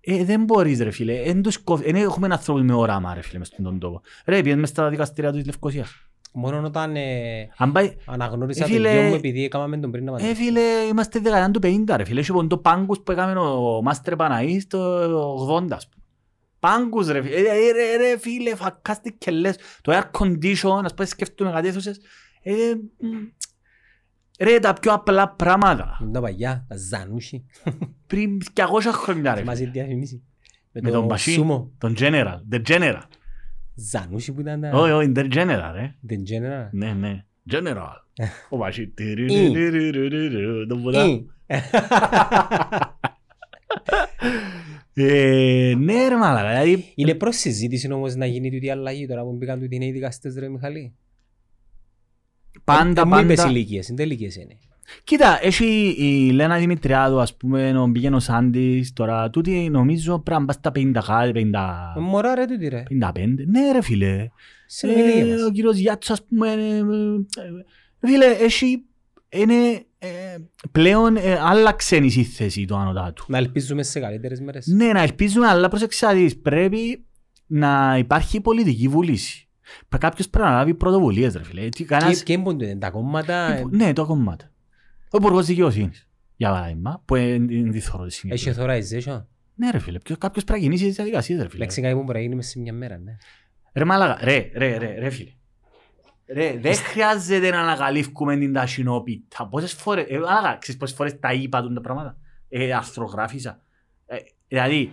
Ε, 0.00 0.24
δεν 0.24 0.44
μπορείς 0.44 0.78
ρε 0.80 0.90
φίλε, 0.90 1.14
εν 1.20 1.42
τους 1.42 1.58
κόβ- 1.58 1.86
εν 1.86 1.94
έχουμε 1.94 2.28
ανθρώπους 2.30 2.62
με 2.62 2.72
όραμα 2.74 3.14
ρε 3.14 3.20
φίλε 3.22 3.38
μες 3.38 3.46
στον 3.48 3.78
τόπο. 3.78 4.00
Ρε, 4.26 4.40
πήγαινε 4.42 4.60
μες 4.60 4.68
στα 4.68 4.88
δικαστήρια 4.88 5.30
του 5.30 5.36
της 5.36 5.46
Λευκοσίας. 5.46 5.90
Μόνο 6.38 6.62
όταν 6.66 6.96
ε, 6.96 7.48
Αν 7.56 7.72
πάει, 7.72 7.96
αναγνώρισα 8.04 8.64
Ε, 8.64 8.66
το 8.66 8.72
φίλε, 8.72 8.92
γιο 8.92 9.02
μου 9.02 9.14
επειδή 9.14 9.44
έκαναμε 9.44 9.78
τον 9.78 9.90
πριν 9.90 10.04
να 10.04 10.10
ε 10.10 10.12
μαζέψει. 10.14 10.42
φίλε, 10.42 10.60
είμαστε 10.60 11.18
δεκαετία 11.18 11.50
του 11.50 11.60
50 11.62 11.94
ρε 11.96 12.04
φίλε, 12.04 12.20
έχει 12.20 12.32
ποντό 12.32 12.56
πάγκους 12.58 13.00
που 13.00 13.12
έκαμε 13.12 13.40
ο 13.40 13.82
Μάστερ 13.82 14.16
Παναής 14.16 14.66
το 14.66 14.78
80 15.58 15.66
ας 15.70 15.88
πούμε. 15.88 16.04
Πάγκους 16.58 17.08
ρε 17.08 17.22
φίλε, 17.22 17.34
ε, 17.34 17.40
ε, 17.40 17.70
ρε, 17.72 17.96
ρε 17.96 18.18
φίλε, 18.18 18.54
φακάστηκε 18.54 19.16
και 19.18 19.30
λες, 19.30 19.56
το 19.82 19.92
air 19.92 20.20
condition, 20.20 20.80
ας 20.84 20.94
πούμε 20.94 21.06
σκέφτομαι 21.06 21.50
κάτι 21.50 21.68
αίθουσες, 21.68 22.00
ε, 22.42 22.52
μ, 22.98 23.14
ρε 24.40 24.58
τα 24.58 24.72
πιο 24.72 24.92
απλά 24.92 25.28
πράγματα, 25.28 26.08
Τα 26.12 26.20
παγιά, 26.20 26.64
τα 26.68 26.76
ζανούσι. 26.76 27.44
πριν 28.06 28.38
200 28.54 28.64
χρόνια 28.92 29.30
ρε 29.30 29.36
φίλε, 29.36 29.46
Μαζί 29.50 29.64
διαφημίσει. 29.66 30.22
με 30.72 30.80
το 30.80 30.90
τον 30.90 31.04
Μπασί, 31.04 31.44
Sumo. 31.48 31.66
τον 31.78 31.94
General, 31.98 32.36
the 32.52 32.62
General, 32.68 33.00
Ζανούσι 33.78 34.32
που 34.32 34.40
ήταν 34.40 34.60
τα... 34.60 34.70
όχι, 34.70 34.90
όχι, 34.90 35.12
the 35.16 35.32
General 35.32 35.70
ρε. 35.74 35.94
The 36.08 36.14
General. 36.14 36.68
Ναι, 36.70 36.92
ναι. 36.92 37.24
General. 37.52 37.94
Ο 38.48 38.56
Μπασί. 38.56 38.82
Ή. 38.82 39.52
Τον 40.68 40.82
ποτά. 40.82 41.04
Ή. 41.06 41.26
Ε, 44.98 45.74
Ναι 45.78 46.08
ρε 46.08 46.16
μάλακα. 46.16 46.48
Δηλαδή, 46.62 46.92
Είναι 46.94 47.14
προς 47.14 47.36
συζήτηση 47.36 47.92
όμως 47.92 48.14
να 48.14 48.26
γίνει 48.26 48.50
τούτη 48.50 48.70
αλλαγή 48.70 49.06
τώρα 49.06 49.22
που 49.22 49.32
μπήκαν 49.32 49.60
τούτοι 49.60 49.78
νέοι 49.78 49.90
δικαστές 49.92 50.34
ρε 50.34 50.48
Μιχαλή. 50.48 50.94
πάντα 52.64 53.00
Ε, 53.00 53.04
Μου 53.04 53.18
είπες 53.18 53.36
πάντα. 53.36 53.50
ηλικίες, 53.50 53.88
είναι 53.88 54.02
ηλικίες 54.02 54.36
είναι. 54.36 54.58
Κοίτα, 55.04 55.38
έχει 55.42 55.94
η 55.98 56.30
Λένα 56.30 56.56
Δημητριάδου, 56.58 57.20
ας 57.20 57.36
πούμε, 57.36 57.78
ο 57.78 57.90
πήγαινε 57.92 58.16
ο 58.16 58.20
Σάντης, 58.20 58.92
τώρα 58.92 59.30
τούτη 59.30 59.68
νομίζω 59.70 60.18
πρέπει 60.18 60.40
να 60.40 60.46
πας 60.46 60.54
στα 60.54 60.70
50 60.74 60.92
κάτι, 61.06 61.32
50... 61.34 61.96
Ε, 61.96 62.00
Μωρά 62.00 62.34
ρε 62.34 62.44
τούτη 62.44 62.68
ρε. 62.68 62.82
55. 62.90 63.10
Ναι 63.46 63.72
ρε 63.72 63.82
φίλε. 63.82 64.28
Σε 64.66 64.86
ηλικία 64.88 65.26
Ε, 65.26 65.30
μας. 65.30 65.42
Ο 65.42 65.50
κύριος 65.50 65.76
Γιάτσος, 65.76 66.10
ας 66.18 66.26
πούμε, 66.26 66.48
ε, 66.52 66.76
ε, 66.78 68.06
φίλε, 68.08 68.26
έχει... 68.26 68.84
Είναι 69.28 69.84
ε, 69.98 70.08
πλέον 70.72 71.16
ε, 71.16 71.38
άλλαξε 71.42 71.96
η 71.96 72.08
σύνθεση 72.08 72.64
του 72.64 72.76
άνωτα 72.76 73.12
του. 73.12 73.24
Να 73.28 73.38
ελπίζουμε 73.38 73.82
σε 73.82 74.00
καλύτερες 74.00 74.40
μέρες. 74.40 74.66
Ναι, 74.66 74.86
να 74.92 75.00
ελπίζουμε, 75.02 75.46
αλλά 75.46 75.68
πρόσεξε 75.68 76.06
να 76.06 76.12
δεις, 76.12 76.36
πρέπει 76.38 77.04
να 77.46 77.96
υπάρχει 77.98 78.40
πολιτική 78.40 78.88
βούληση. 78.88 79.48
Πα- 79.88 79.98
Κάποιος 79.98 80.28
πρέπει 80.28 80.48
να 80.48 80.54
λάβει 80.54 80.74
πρωτοβουλίες 80.74 81.34
ρε 81.34 81.44
φίλε. 81.44 81.68
Τι, 81.68 81.84
κανένας... 81.84 82.22
Και 82.22 82.32
έμπονται 82.32 82.76
τα 82.80 82.90
κόμματα, 82.90 83.58
Υπο- 83.58 83.68
Ναι, 83.72 83.92
το 83.92 84.06
κομμάτι. 84.06 84.44
Ο 85.10 85.16
Υπουργός 85.16 85.46
Δικαιοσύνης, 85.46 86.08
για 86.36 86.50
παράδειγμα, 86.50 87.02
που 87.04 87.14
είναι 87.16 87.70
τη 87.70 87.80
θωρώ 87.80 88.06
τη 88.06 88.20
έχει 88.28 88.38
συγκεκριμένη. 88.38 88.84
authorization; 89.04 89.24
Ναι 89.54 89.70
ρε 89.70 89.78
φίλε, 89.78 89.98
ποιος- 89.98 90.18
κάποιος 90.18 90.44
πρέπει 90.44 90.60
να 90.60 90.66
κινήσει 90.66 90.84
τις 90.86 90.94
διαδικασίες 90.94 91.42
ρε 91.42 91.48
φίλε. 91.48 91.62
Λέξη 91.62 91.80
κάτι 91.82 91.94
που 91.94 92.02
μπορεί 92.02 92.16
να 92.18 92.20
γίνει 92.24 92.34
μες 92.34 92.46
σε 92.46 92.58
μια 92.58 92.72
μέρα, 92.72 92.98
ναι. 92.98 93.16
Ρε 93.72 93.84
μάλακα, 93.84 94.24
ρε, 94.24 94.50
ρε, 94.54 94.76
ρε, 94.76 94.94
ρε 94.98 95.10
φίλε. 95.10 95.30
Ρε, 96.34 96.58
δεν 96.60 96.74
χρειάζεται 96.74 97.50
να 97.50 97.60
ανακαλύφουμε 97.60 98.36
την 98.36 98.52
ταχυνόπιτα. 98.52 99.48
Πόσες 99.48 99.72
φορές, 99.72 100.04
ε, 100.08 100.18
μάλακα, 100.18 100.56
ξέρεις 100.58 100.80
πόσες 100.80 100.96
φορές 100.96 101.18
τα 101.18 101.32
είπα 101.32 101.62
τούν 101.62 101.74
τα 101.74 101.80
πράγματα; 101.80 102.16
Ε, 102.48 102.72
αρθρογράφησα. 102.74 103.62
Ε, 104.06 104.16
δηλαδή, 104.48 104.92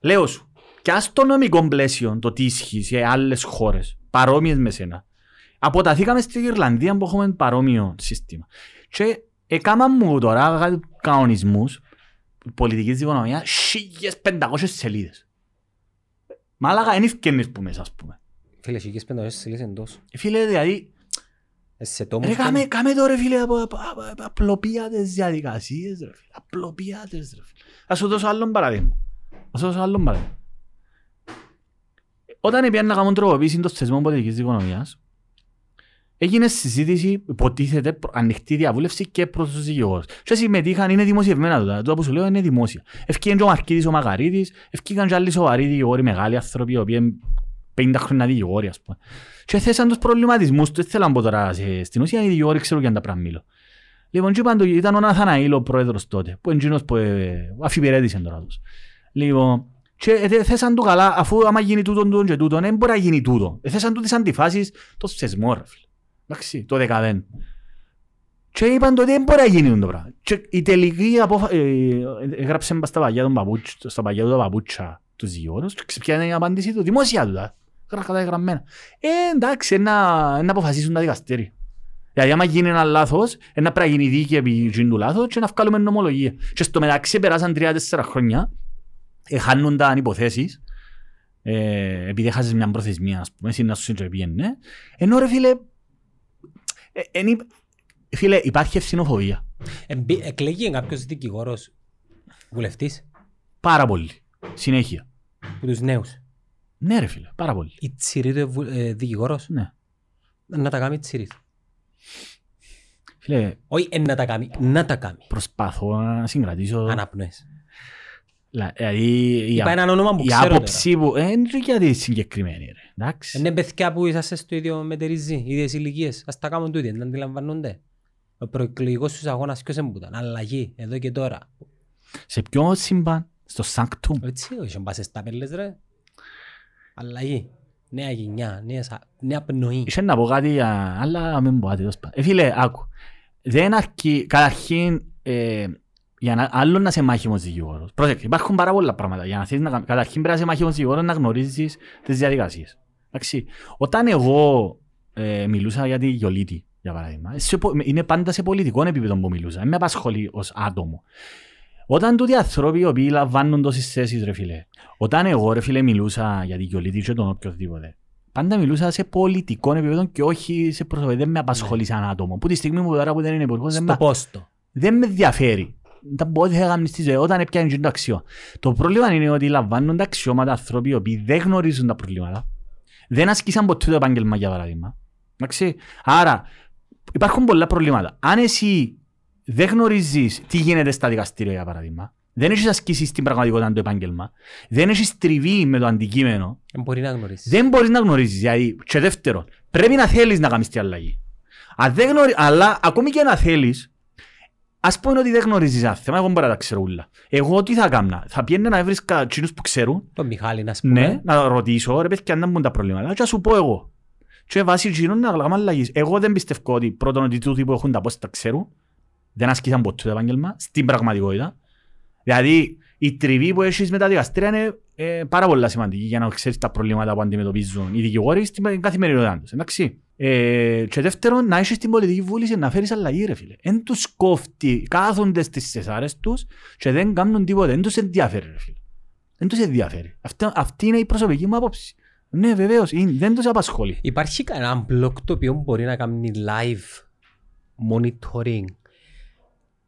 λέω 0.00 0.26
σου, 0.26 0.52
και 0.82 0.92
ας 0.92 1.04
στο 1.04 1.24
νομικό 1.24 1.68
πλαίσιο 1.68 2.18
το 2.18 2.32
τι 2.32 2.44
ισχύει 2.44 2.82
σε 2.82 3.02
άλλες 3.04 3.42
χώρες, 3.42 3.98
παρόμοιες 4.10 4.58
με 4.58 4.70
σένα. 4.70 5.04
Αποταθήκαμε 5.58 6.20
στην 6.20 6.44
Ιρλανδία 6.44 6.96
που 6.96 7.04
έχουμε 7.04 7.32
παρόμοιο 7.32 7.94
σύστημα. 7.98 8.46
Και 8.88 9.22
έκανα 9.54 9.88
μου 9.90 10.18
τώρα 10.18 10.58
κάτι 10.60 10.80
κανονισμούς 11.02 11.80
πολιτικής 12.54 13.00
οικονομίας 13.00 13.42
1500 14.22 14.38
σελίδες. 14.56 15.26
Μάλακα, 16.56 16.90
δεν 16.92 17.02
ευκαινείς 17.02 17.50
που 17.50 17.62
μέσα, 17.62 17.80
ας 17.80 17.92
πούμε. 17.92 18.20
Φίλε, 18.60 18.76
εσύ 18.76 18.90
και 18.90 19.00
πέντε 19.06 19.20
ώρες 19.20 19.34
σελίδες 19.34 19.64
εντός. 19.66 19.98
Ε, 20.10 20.18
Φίλε, 20.18 20.46
δηλαδή, 20.46 20.92
Ε, 21.76 21.84
Σε 21.84 22.04
τόμους 22.04 22.26
ρε, 22.28 22.34
και- 22.34 22.42
κάμε, 22.42 22.64
κάμε 22.64 22.94
το 22.94 23.06
ρε 23.06 23.16
φίλε, 23.18 23.38
απο- 23.40 23.62
απο- 23.62 23.76
απο- 23.90 24.24
απλοποίητα 24.24 24.88
τις 24.88 25.14
διαδικασίες, 25.14 25.98
ρε 26.00 26.06
φίλε. 26.14 26.28
Απλοποίητα 26.32 27.00
τις, 27.08 27.34
ρε 27.36 27.42
φίλε. 27.44 27.62
Ας 27.86 27.98
σου 27.98 28.08
δώσω 28.08 28.26
άλλον 28.26 28.52
παράδειγμα. 28.52 28.96
Ας 29.50 29.60
σου 29.60 29.66
δώσω 29.66 29.78
άλλον 29.80 30.04
παράδειγμα. 30.04 30.38
Όταν 32.40 32.70
πήγαν 32.70 32.86
να 32.86 32.94
κάνουν 32.94 33.14
τροποποίηση 33.14 33.60
των 33.60 33.70
θεσμών 33.70 34.02
πολιτικής 34.02 34.38
οικονομίας, 34.38 35.00
έγινε 36.24 36.48
συζήτηση, 36.48 37.22
υποτίθεται, 37.28 37.92
προ- 37.92 38.12
ανοιχτή 38.16 38.56
διαβούλευση 38.56 39.08
και 39.08 39.26
προς 39.26 39.50
τους 39.52 39.64
δικηγόρους. 39.64 40.04
Και 40.22 40.34
συμμετείχαν, 40.34 40.90
είναι 40.90 41.04
δημοσιευμένα 41.04 41.60
τούτα. 41.60 41.76
Τούτα 41.76 41.94
που 41.94 42.02
σου 42.02 42.12
λέω 42.12 42.26
είναι 42.26 42.40
δημόσια. 42.40 42.82
Ευκήγαν 43.06 43.38
και 43.38 43.44
ο 43.44 43.46
Μαρκίδης 43.46 43.86
ο 43.86 43.90
Μαγαρίτης, 43.90 44.52
ευκήγαν 44.70 45.08
και 45.08 45.14
άλλοι 45.14 45.30
σοβαροί 45.30 45.66
δικηγόροι, 45.66 46.02
μεγάλοι 46.02 46.36
άνθρωποι, 46.36 46.72
οι 46.72 46.76
οποίοι 46.76 46.96
είναι 47.00 47.12
50 47.74 47.94
χρόνια 47.98 48.26
δικηγόροι, 48.26 48.66
ας 48.68 48.80
πούμε. 48.80 48.96
Και 49.44 49.58
θέσαν 49.58 49.88
τους 49.88 49.98
προβληματισμούς 49.98 50.70
τους, 50.70 50.82
δεν 50.82 50.92
θέλω 50.92 51.06
να 51.06 51.12
πω 51.12 51.22
τώρα 51.22 51.52
σε- 51.52 51.84
στην 51.84 52.02
ουσία, 52.02 52.22
οι 52.24 52.28
δικηγόροι 52.28 52.58
ξέρουν 52.58 52.82
για 52.82 52.92
τα 52.92 53.00
πράγματα 53.00 53.28
μιλώ. 53.28 53.44
Λοιπόν, 54.10 54.32
και 54.32 54.40
είπαν 54.40 54.58
το- 54.58 54.64
ήταν 54.64 54.94
ο 54.94 55.00
Ναθαναήλ 55.00 55.52
ο 55.52 55.62
πρόεδρος 55.62 56.06
τότε, 56.06 56.38
που 56.40 56.50
είναι 56.50 56.58
εκείνος 56.58 56.84
που 56.84 56.96
ε, 56.96 57.34
αφιπηρέτησε 57.62 58.18
τώρα 58.18 58.40
τους. 58.40 58.58
Λοιπόν, 59.12 59.64
και 59.96 60.10
ε, 60.10 60.42
θέσαν 60.44 60.74
του 60.74 60.82
καλά, 60.82 61.14
αφού 61.16 61.46
άμα 61.46 61.60
γίνει 61.60 61.82
τούτον, 61.82 62.10
τούτον 62.10 62.26
και 62.26 62.36
τούτον, 62.36 62.60
δεν 62.62 62.76
μπορεί 62.76 62.92
να 62.92 62.98
γίνει 62.98 63.20
τούτο. 63.20 63.58
Ε, 63.62 63.70
θέσαν 63.70 63.92
του 63.94 64.00
τις 64.00 64.12
αντιφάσεις, 64.12 64.72
το 64.96 65.08
θεσμό, 65.08 65.54
ρε 65.54 65.60
φίλε. 65.64 65.81
Εντάξει, 66.32 66.64
το 66.64 66.76
δεκαδέν. 66.76 67.24
Και 68.50 68.64
είπαν 68.64 68.98
ότι 68.98 69.04
δεν 69.04 69.22
μπορεί 69.22 69.40
να 69.40 69.46
γίνει 69.46 69.78
το 69.78 69.86
πράγμα. 69.86 70.10
Και 70.22 70.42
η 70.50 70.62
τελική 70.62 71.18
απόφαση, 71.22 71.56
έγραψε 72.36 72.78
στα 72.82 73.00
παγιά 73.00 73.22
των 73.22 73.34
παπούτσια, 73.34 73.90
στα 73.90 74.02
παγιά 74.02 74.24
του 74.24 74.30
τα 74.30 74.36
παπούτσια 74.36 75.00
τους 75.16 75.30
δικηγόρους 75.32 75.74
και 75.74 75.94
ποια 76.00 76.26
η 76.26 76.32
απάντηση 76.32 76.74
του, 76.74 76.82
δημόσια 76.82 77.26
του, 77.26 77.32
τα. 77.32 77.54
καταγραμμένα. 77.86 78.62
Ε, 79.00 79.08
εντάξει, 79.34 79.78
να, 79.78 79.92
να 80.42 80.50
αποφασίσουν 80.50 80.92
τα 80.94 81.00
δικαστήρια. 81.00 81.52
Δηλαδή, 82.12 82.32
άμα 82.32 82.44
γίνει 82.44 82.68
ένα 82.68 82.84
λάθος, 82.84 83.36
ε, 83.52 83.60
να 83.60 83.72
πρέπει 83.72 83.90
να 83.90 83.96
γίνει 83.96 84.16
δίκη 84.16 84.36
επί 84.36 84.66
εκείνου 84.66 84.88
του 84.88 84.96
λάθος 84.98 85.26
και 85.26 85.40
να 85.40 85.46
βγάλουμε 85.46 85.78
νομολογία. 85.78 86.34
Και 86.54 86.62
στο 86.62 86.80
μεταξύ 86.80 87.18
περάσαν 87.18 87.54
τρία-τέσσερα 87.54 88.02
χρόνια, 88.02 88.50
ε, 89.28 89.38
χάνονταν 89.38 89.96
υποθέσεις, 89.96 90.62
ε, 91.42 92.08
επειδή 92.08 92.28
έχασες 92.28 92.52
μια 92.54 92.70
προθεσμία, 92.70 93.20
ας 93.20 93.32
πούμε, 93.32 93.50
εσύ 93.50 93.62
να 93.62 93.74
σου 93.74 93.94
πήγαινε. 93.94 94.58
Ενώ 94.96 95.18
ρε 95.18 95.28
φίλε, 95.28 95.48
ε, 95.48 95.50
εν 95.50 95.56
είπ- 95.56 95.70
φίλε, 98.16 98.36
υπάρχει 98.36 98.76
ευθυνοφοβία. 98.76 99.44
Εμπι- 99.86 100.24
Εκλέγει 100.24 100.70
κάποιος 100.70 101.04
δικηγόρος 101.04 101.74
βουλευτής; 102.50 103.06
Πάρα 103.60 103.86
πολύ. 103.86 104.10
Συνέχεια. 104.54 105.06
από 105.38 105.66
τους 105.66 105.80
νέους; 105.80 106.18
Ναι 106.78 106.98
ρε 106.98 107.06
φίλε, 107.06 107.28
πάρα 107.34 107.54
πολύ. 107.54 107.72
Η 107.78 107.90
τσιρή 107.94 108.32
του 108.32 108.38
ε, 108.38 108.44
βου- 108.44 108.68
ε, 108.70 108.92
δικηγόρος; 108.94 109.48
Ναι. 109.48 109.72
να 110.46 110.70
τα 110.70 110.78
κάνει 110.78 110.98
τσιρή 110.98 111.26
του. 111.26 111.36
Φίλε, 113.18 113.54
Όχι 113.68 113.88
εν 113.90 114.02
να 114.02 114.14
τα 114.14 114.26
κάνει, 114.26 114.50
να 114.58 114.84
τα 114.84 114.96
κάνει. 114.96 115.24
προσπαθώ 115.28 116.00
να 116.00 116.26
συγκρατήσω... 116.26 116.78
Αναπνοές. 116.78 117.46
Λα- 118.54 118.72
Δηλαδή, 118.76 119.04
η, 119.06 119.54
Είπα 119.54 119.64
α- 119.68 119.72
έναν 119.72 119.88
όνομα 119.88 120.10
που 120.16 120.22
η 120.22 120.26
ξέρω 120.26 120.42
τώρα. 120.42 120.54
άποψη 120.54 120.96
που... 120.96 121.16
Ε, 121.16 121.30
είναι 121.30 121.48
γιατί 121.64 121.92
συγκεκριμένη 121.92 122.64
ρε. 122.64 123.04
Εντάξει. 123.06 123.38
Είναι 123.38 123.52
παιδιά 123.52 123.92
που 123.92 124.06
είσαστε 124.06 124.34
στο 124.36 124.54
ίδιο 124.56 124.82
μετερίζει, 124.82 125.34
ίδιες 125.34 125.72
ηλικίες. 125.72 126.24
Ας 126.26 126.38
τα 126.38 126.48
κάνουν 126.48 126.72
τούτοι, 126.72 126.90
δεν 126.90 127.02
αντιλαμβάνονται. 127.02 127.80
Ο 128.38 128.46
προεκλογικός 128.48 129.12
τους 129.12 129.26
αγώνας 129.26 129.62
ποιος 129.62 129.76
έμπουταν. 129.76 130.14
Αλλαγή, 130.14 130.72
εδώ 130.76 130.98
και 130.98 131.10
τώρα. 131.10 131.38
Σε 132.26 132.42
ποιο 132.50 132.74
σύμπαν, 132.74 133.26
στο 133.44 133.64
Sanctum. 133.74 134.22
Έτσι, 134.22 134.54
όχι 134.60 134.76
να 134.76 134.82
πας 134.82 134.94
στις 134.94 135.10
ταπέλες 135.10 135.50
ρε. 135.50 135.76
Αλλαγή. 136.94 137.50
Νέα 137.88 138.10
γενιά, 138.10 138.62
νέα, 138.66 138.82
σα- 138.82 139.00
νέα 139.20 139.42
πνοή. 139.42 139.84
Είχε 139.86 140.00
να 140.00 140.16
πω 140.16 140.24
κάτι, 140.24 140.50
για- 140.50 140.96
αλλά 141.00 141.40
μην 141.40 141.60
πω 141.60 141.66
κάτι. 141.66 141.78
τέλος 141.78 141.98
πάντων. 141.98 142.18
Ε, 142.20 142.22
φίλε, 142.22 142.52
άκου. 142.56 142.86
Δεν 143.42 143.74
αρκεί, 143.74 144.26
καταρχήν, 144.26 145.02
ε, 145.22 145.66
για 146.22 146.34
να, 146.34 146.48
άλλο 146.52 146.78
να 146.78 146.88
είσαι 146.88 147.02
μάχημος 147.02 147.42
δικηγόρος. 147.42 147.90
Πρόσεχε, 147.94 148.26
υπάρχουν 148.26 148.56
πάρα 148.56 148.72
πολλά 148.72 148.94
πράγματα. 148.94 149.26
Για 149.26 149.38
να 149.38 149.46
θέλεις 149.46 149.64
να, 149.64 149.70
κα- 149.70 149.80
καταρχήν 149.80 150.12
πρέπει 150.12 150.28
να 150.28 150.34
είσαι 150.34 150.44
μάχημος 150.44 150.74
δικηγόρος 150.74 151.04
να 151.04 151.12
γνωρίζεις 151.12 151.76
τις 152.02 152.18
διαδικασίες. 152.18 152.78
Εντάξει. 153.10 153.44
Όταν 153.76 154.06
εγώ 154.06 154.76
ε, 155.12 155.46
μιλούσα 155.46 155.86
για 155.86 155.98
τη 155.98 156.06
Γιολίτη, 156.08 156.64
για 156.82 156.92
παράδειγμα, 156.92 157.32
σε, 157.36 157.56
πο- 157.56 157.72
είναι 157.84 158.02
πάντα 158.02 158.32
σε 158.32 158.42
πολιτικό 158.42 158.82
επίπεδο 158.82 159.16
που 159.20 159.28
μιλούσα. 159.30 159.58
Δεν 159.60 159.68
με 159.68 159.76
απασχολεί 159.76 160.28
ως 160.32 160.52
άτομο. 160.54 161.02
Όταν 161.86 162.16
τούτοι 162.16 162.32
οι 162.32 162.36
άνθρωποι 162.36 162.78
οι 162.78 162.84
οποίοι 162.84 163.08
λαμβάνουν 163.10 163.62
τόσες 163.62 163.92
θέσεις, 163.92 164.24
ρε 164.24 164.32
φίλε, 164.32 164.64
όταν 164.96 165.26
εγώ, 165.26 165.52
ρε 165.52 165.60
φίλε, 165.60 165.82
μιλούσα 165.82 166.42
για 166.44 166.56
τη 166.56 166.62
Γιολίτη 166.62 167.00
και 167.00 167.12
τον 167.12 167.28
οποιοδήποτε, 167.28 167.96
πάντα 168.32 168.58
μιλούσα 168.58 168.90
σε 168.90 169.04
πολιτικό 169.04 169.74
επίπεδο 169.74 170.04
και 170.04 170.22
όχι 170.22 170.70
σε 170.72 170.84
προσωπικό. 170.84 171.16
Δεν 171.18 171.28
με 171.30 171.38
απασχολεί 171.38 171.84
σαν 171.84 172.04
άτομο. 172.04 172.36
Που 172.38 172.48
τη 172.48 172.54
στιγμή 172.54 172.82
που 172.82 172.94
τώρα 172.94 173.12
που 173.12 173.20
δεν 173.22 173.34
είναι 173.34 173.42
υπουργός, 173.42 173.72
δεν, 173.72 173.82
Στο 173.82 173.90
με- 173.92 173.98
πόστο. 173.98 174.48
δεν 174.72 174.98
με 174.98 175.06
ενδιαφέρει. 175.06 175.74
Δεν 176.16 176.32
πω 176.32 176.42
ότι 176.42 176.54
θα 176.54 176.66
κάνεις 176.66 176.90
στη 176.90 177.02
ζωή 177.02 177.14
όταν 177.14 177.40
έπιανε 177.40 177.78
το 177.78 177.88
αξιό. 177.88 178.22
Το 178.58 178.72
πρόβλημα 178.72 179.12
είναι 179.12 179.30
ότι 179.30 179.48
λαμβάνουν 179.48 179.96
τα 179.96 180.04
αξιώματα 180.04 180.50
άνθρωποι 180.50 180.88
οι 180.88 180.94
οποίοι 180.94 181.22
δεν 181.26 181.38
γνωρίζουν 181.38 181.86
τα 181.86 181.94
προβλήματα. 181.94 182.48
Δεν 183.08 183.28
ασκήσαν 183.28 183.66
ποτέ 183.66 183.86
το 183.90 183.94
επάγγελμα 183.96 184.36
για 184.36 184.48
παράδειγμα. 184.48 184.96
Εντάξει. 185.36 185.76
Άρα 186.04 186.42
υπάρχουν 187.12 187.44
πολλά 187.44 187.66
προβλήματα. 187.66 188.16
Αν 188.20 188.38
εσύ 188.38 188.96
δεν 189.44 189.68
γνωρίζεις 189.68 190.40
τι 190.46 190.56
γίνεται 190.56 190.90
στα 190.90 191.08
δικαστήρια 191.08 191.52
για 191.52 191.64
παράδειγμα, 191.64 192.14
δεν 192.32 192.50
έχεις 192.50 192.66
ασκήσει 192.66 193.06
στην 193.06 193.24
πραγματικότητα 193.24 193.72
το 193.72 193.78
επάγγελμα, 193.80 194.32
δεν 194.68 194.88
έχεις 194.88 195.18
τριβή 195.18 195.66
με 195.66 195.78
το 195.78 195.86
αντικείμενο, 195.86 196.60
Δεν 196.72 196.82
μπορεί 196.82 197.00
να 197.00 197.10
γνωρίσει. 197.10 197.50
δεν 197.50 197.68
μπορείς 197.68 197.88
να 197.88 197.98
γνωρίζεις. 197.98 198.38
Δηλαδή, 198.38 198.76
και 198.84 199.00
δεύτερον, 199.00 199.44
πρέπει 199.70 199.94
να 199.94 200.06
θέλεις 200.06 200.40
να 200.40 200.48
κάνεις 200.48 200.68
τη 200.68 200.78
αλλαγή. 200.78 201.18
Αν 201.76 201.94
δεν 201.94 202.08
γνωρι... 202.10 202.32
Αλλά 202.36 202.78
ακόμη 202.82 203.10
και 203.10 203.22
να 203.22 203.36
θέλεις, 203.36 203.91
ας 204.84 205.00
πούμε 205.00 205.18
ότι 205.18 205.30
δεν 205.30 205.42
γνωρίζεις 205.42 205.82
ένα 205.82 205.94
θέμα, 205.94 206.16
εγώ 206.16 206.28
μπορώ 206.28 206.46
να 206.46 206.52
τα 206.52 206.56
ξέρω 206.58 206.80
όλα. 206.80 207.08
Εγώ 207.28 207.62
τι 207.62 207.74
θα 207.74 207.88
κάνω, 207.88 208.22
θα 208.26 208.44
πιένω 208.44 208.68
να 208.68 208.84
βρεις 208.84 209.04
εκείνους 209.20 209.52
που 209.54 209.62
ξέρουν, 209.62 210.02
Το 210.12 210.24
Μιχάλη 210.24 210.62
να 210.62 210.74
πούμε. 210.80 211.00
ναι, 211.00 211.20
να 211.24 211.48
ρωτήσω, 211.48 212.00
ρε 212.00 212.08
παιδιά, 212.08 212.36
να 212.36 212.46
μπουν 212.46 212.62
τα 212.62 212.70
προβλήματα, 212.70 213.08
και 213.08 213.14
να 213.18 213.26
σου 213.26 213.40
πω 213.40 213.56
εγώ. 213.56 213.90
Και 214.46 214.62
βάσει 214.62 214.88
εκείνων 214.88 215.18
να 215.18 215.28
κάνουμε 215.30 215.54
αλλαγής. 215.54 215.90
Εγώ 215.94 216.18
δεν 216.18 216.32
πιστεύω 216.32 216.74
ότι 216.74 216.90
πρώτον 216.90 217.24
ότι 217.24 217.38
τούτοι 217.38 217.64
που 217.64 217.72
έχουν 217.72 217.92
τα 217.92 218.00
πώς 218.00 218.18
τα 218.18 218.28
ξέρουν, 218.28 218.66
δεν 219.32 219.48
ασκήσαν 219.48 219.80
ποτέ 219.80 220.02
το 220.02 220.10
επάγγελμα, 220.10 220.54
στην 220.58 220.86
πραγματικότητα. 220.86 221.56
Δηλαδή, 222.24 222.76
η 222.98 223.16
τριβή 223.16 223.54
που 223.54 223.62
έχεις 223.62 223.90
με 223.90 223.98
τα 223.98 224.08
δικαστήρια 224.08 224.48
είναι 224.48 224.78
ε, 224.94 225.24
πάρα 225.28 225.46
πολύ 225.46 225.70
σημαντική 225.70 226.04
για 226.04 226.18
να 226.18 226.28
ξέρεις 226.28 226.58
τα 226.58 226.70
προβλήματα 226.70 227.14
που 227.14 227.20
αντιμετωπίζουν 227.20 227.94
οι 227.94 228.00
δικηγόροι 228.00 228.44
στην 228.44 228.80
καθημερινότητά 228.80 229.38
τους. 229.40 229.52
Εντάξει. 229.52 229.98
Ε, 230.24 230.86
και 230.88 231.00
δεύτερον, 231.00 231.46
να 231.46 231.56
έχεις 231.58 231.78
την 231.78 231.90
πολιτική 231.90 232.20
βούληση 232.22 232.56
να 232.56 232.70
φέρεις 232.70 232.90
αλλαγή, 232.90 233.24
ρε 233.24 233.34
φίλε. 233.34 233.56
Εν 233.62 233.82
τους 233.84 234.06
κόφτει, 234.16 234.86
κάθονται 234.90 235.42
στις 235.42 235.70
σεσάρες 235.70 236.18
τους 236.18 236.46
και 236.76 236.90
δεν 236.90 237.14
κάνουν 237.14 237.44
τίποτα. 237.44 237.66
Δεν 237.66 237.82
τους 237.82 237.96
ενδιαφέρει, 237.96 238.46
ρε 238.46 238.58
φίλε. 238.58 238.76
Δεν 239.36 239.48
τους 239.48 239.58
ενδιαφέρει. 239.58 240.16
Αυτή, 240.20 240.46
αυτή 240.54 240.86
είναι 240.86 240.98
η 240.98 241.04
προσωπική 241.04 241.46
μου 241.46 241.56
άποψη. 241.56 241.94
Ναι, 242.30 242.54
βεβαίως, 242.54 242.92
είναι, 242.92 243.12
δεν 243.12 243.34
τους 243.34 243.46
απασχολεί. 243.46 243.98
Υπάρχει 244.02 244.44
κανένα 244.44 244.74
μπλοκ 244.74 245.20
το 245.20 245.32
οποίο 245.32 245.52
μπορεί 245.54 245.84
να 245.84 245.96
κάνει 245.96 246.30
live 246.34 247.02
monitoring 247.92 248.64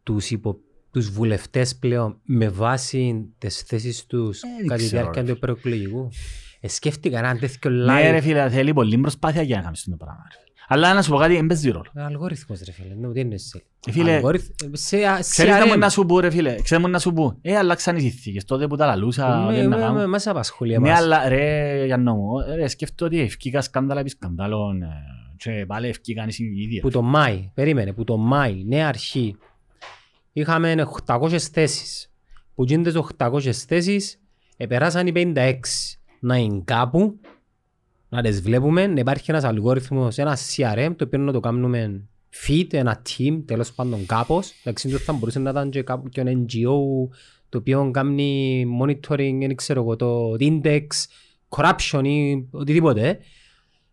τους, 0.02 0.31
υπο, 0.31 0.59
τους 0.90 1.11
βουλευτές 1.11 1.77
πλέον 1.77 2.20
με 2.23 2.48
βάση 2.48 3.28
τις 3.39 3.61
θέσεις 3.61 4.06
τους 4.06 4.43
Ε, 4.43 4.47
δεν 4.59 4.66
κατά 4.66 4.81
τη 4.81 4.86
ξέρω, 4.86 5.02
διάρκεια 5.02 5.23
ρε. 5.23 5.32
του 5.32 5.39
προεκλογικού; 5.39 6.09
Ε, 6.65 6.69
σκέφτηκα 6.69 7.19
ένα 7.19 7.39
τέτοιο 7.39 7.70
live. 7.70 7.85
Ναι, 7.85 8.11
ρε 8.11 8.20
φίλε, 8.20 8.51
θέλει 8.51 8.73
πολύ 8.73 8.99
προσπάθεια 8.99 9.43
για 9.43 9.57
να 9.57 9.62
κάνεις 9.62 9.86
το 9.91 9.97
πράγμα. 9.97 10.27
ρε. 10.31 10.39
Αλλά 10.69 10.95
να 10.95 11.03
σου 11.03 11.11
πω 11.11 11.16
κάτι, 11.16 11.35
δεν 11.35 11.47
παίζει 11.47 11.70
ρόλο. 11.70 11.91
Ε, 11.95 12.03
Αλγόριθμος 12.03 12.61
ρε 12.65 12.73
φίλε, 12.73 12.95
ναι, 12.95 13.12
τι 13.12 13.20
είναι 13.20 13.36
σε. 13.36 13.62
Ε, 13.86 13.93
φίλε, 13.93 14.15
Αλγόριθ- 14.15 14.61
σε, 14.73 14.97
σε 14.97 15.20
Ξέρεις 15.20 15.57
τι 15.57 15.66
μου 15.69 15.74
CRM. 15.74 15.78
να 15.78 15.89
σου 15.89 16.07
πω 16.07 16.20
ρε 16.20 16.31
φίλε, 16.31 16.55
ξέρεις 16.62 16.85
μου 16.85 16.91
να 16.91 16.99
σου 16.99 17.12
πω. 17.12 17.39
Ε, 17.43 17.57
αλλάξαν 17.57 17.97
οι 17.97 18.01
συνθήκες, 18.01 18.45
τότε 18.45 18.66
που 18.66 18.77
τα 18.77 18.86
λαλούσα, 18.86 19.45
Με- 19.47 19.53
δεν 19.55 19.69
να 19.69 19.77
με- 19.77 19.82
κάνω. 19.82 19.95
με- 19.99 20.07
Μας 20.07 20.27
απασχολεί 20.27 20.70
Ναι, 20.78 20.89
εμάς. 20.89 20.99
αλλά 21.01 21.28
ρε 21.28 21.85
Γιάννο 21.85 22.15
μου, 22.15 22.32
ρε 22.55 22.69
σκέφτομαι 22.69 23.15
ότι 23.15 23.24
ευκήκα 23.24 23.61
σκάνδαλα 23.61 24.01
επί 24.01 24.09
σκανδάλων 24.09 24.82
ε, 24.82 24.89
και 25.36 25.65
πάλι 25.66 25.89
ευκήκαν 25.89 26.28
οι 26.28 26.32
συνειδητοί. 26.32 26.81
Που 26.81 26.91
το 26.91 27.03
Μάη, 27.03 27.51
περίμενε, 27.55 27.93
που 27.93 28.05
το 28.05 28.16
Μάη, 28.16 28.65
νέα 28.66 28.89
αρχή, 28.89 29.36
είχαμε 30.32 30.74
800 31.07 31.39
θέσεις. 31.53 32.09
Που 32.55 32.65
γίνονται 32.65 32.93
800 33.19 33.51
θέσεις, 33.66 34.20
επεράσαν 34.57 35.07
οι 35.07 35.12
56. 35.12 35.99
Να 36.24 36.36
είναι 36.36 36.62
κάπου, 36.64 37.20
να 38.09 38.22
τις 38.22 38.42
βλέπουμε, 38.42 38.86
να 38.86 39.01
υπάρχει 39.01 39.30
ένας 39.30 39.44
αλγόριθμος, 39.44 40.18
ένα 40.18 40.36
CRM, 40.36 40.92
το 40.96 41.05
οποίο 41.05 41.18
να 41.18 41.32
το 41.32 41.40
κάνουμε 41.40 42.09
feed, 42.46 42.66
ένα 42.72 43.02
team, 43.09 43.42
τέλος 43.46 43.72
πάντων 43.72 44.06
κάπως. 44.06 44.52
Εντάξει, 44.62 44.88
το 44.88 44.98
θα 44.98 45.12
μπορούσε 45.12 45.38
να 45.38 45.51
ήταν 45.51 45.70
και 45.70 45.82
κάπου 45.82 46.09
και 46.09 46.20
ένα 46.20 46.32
NGO, 46.32 47.09
το 47.48 47.59
οποίο 47.59 47.90
κάνει 47.92 48.64
monitoring, 48.82 49.36
δεν 49.40 49.56
ξέρω 49.56 49.80
εγώ, 49.80 49.96
το 49.96 50.34
index, 50.38 50.86
corruption 51.48 52.02
ή 52.05 52.46
οτιδήποτε. 52.51 53.18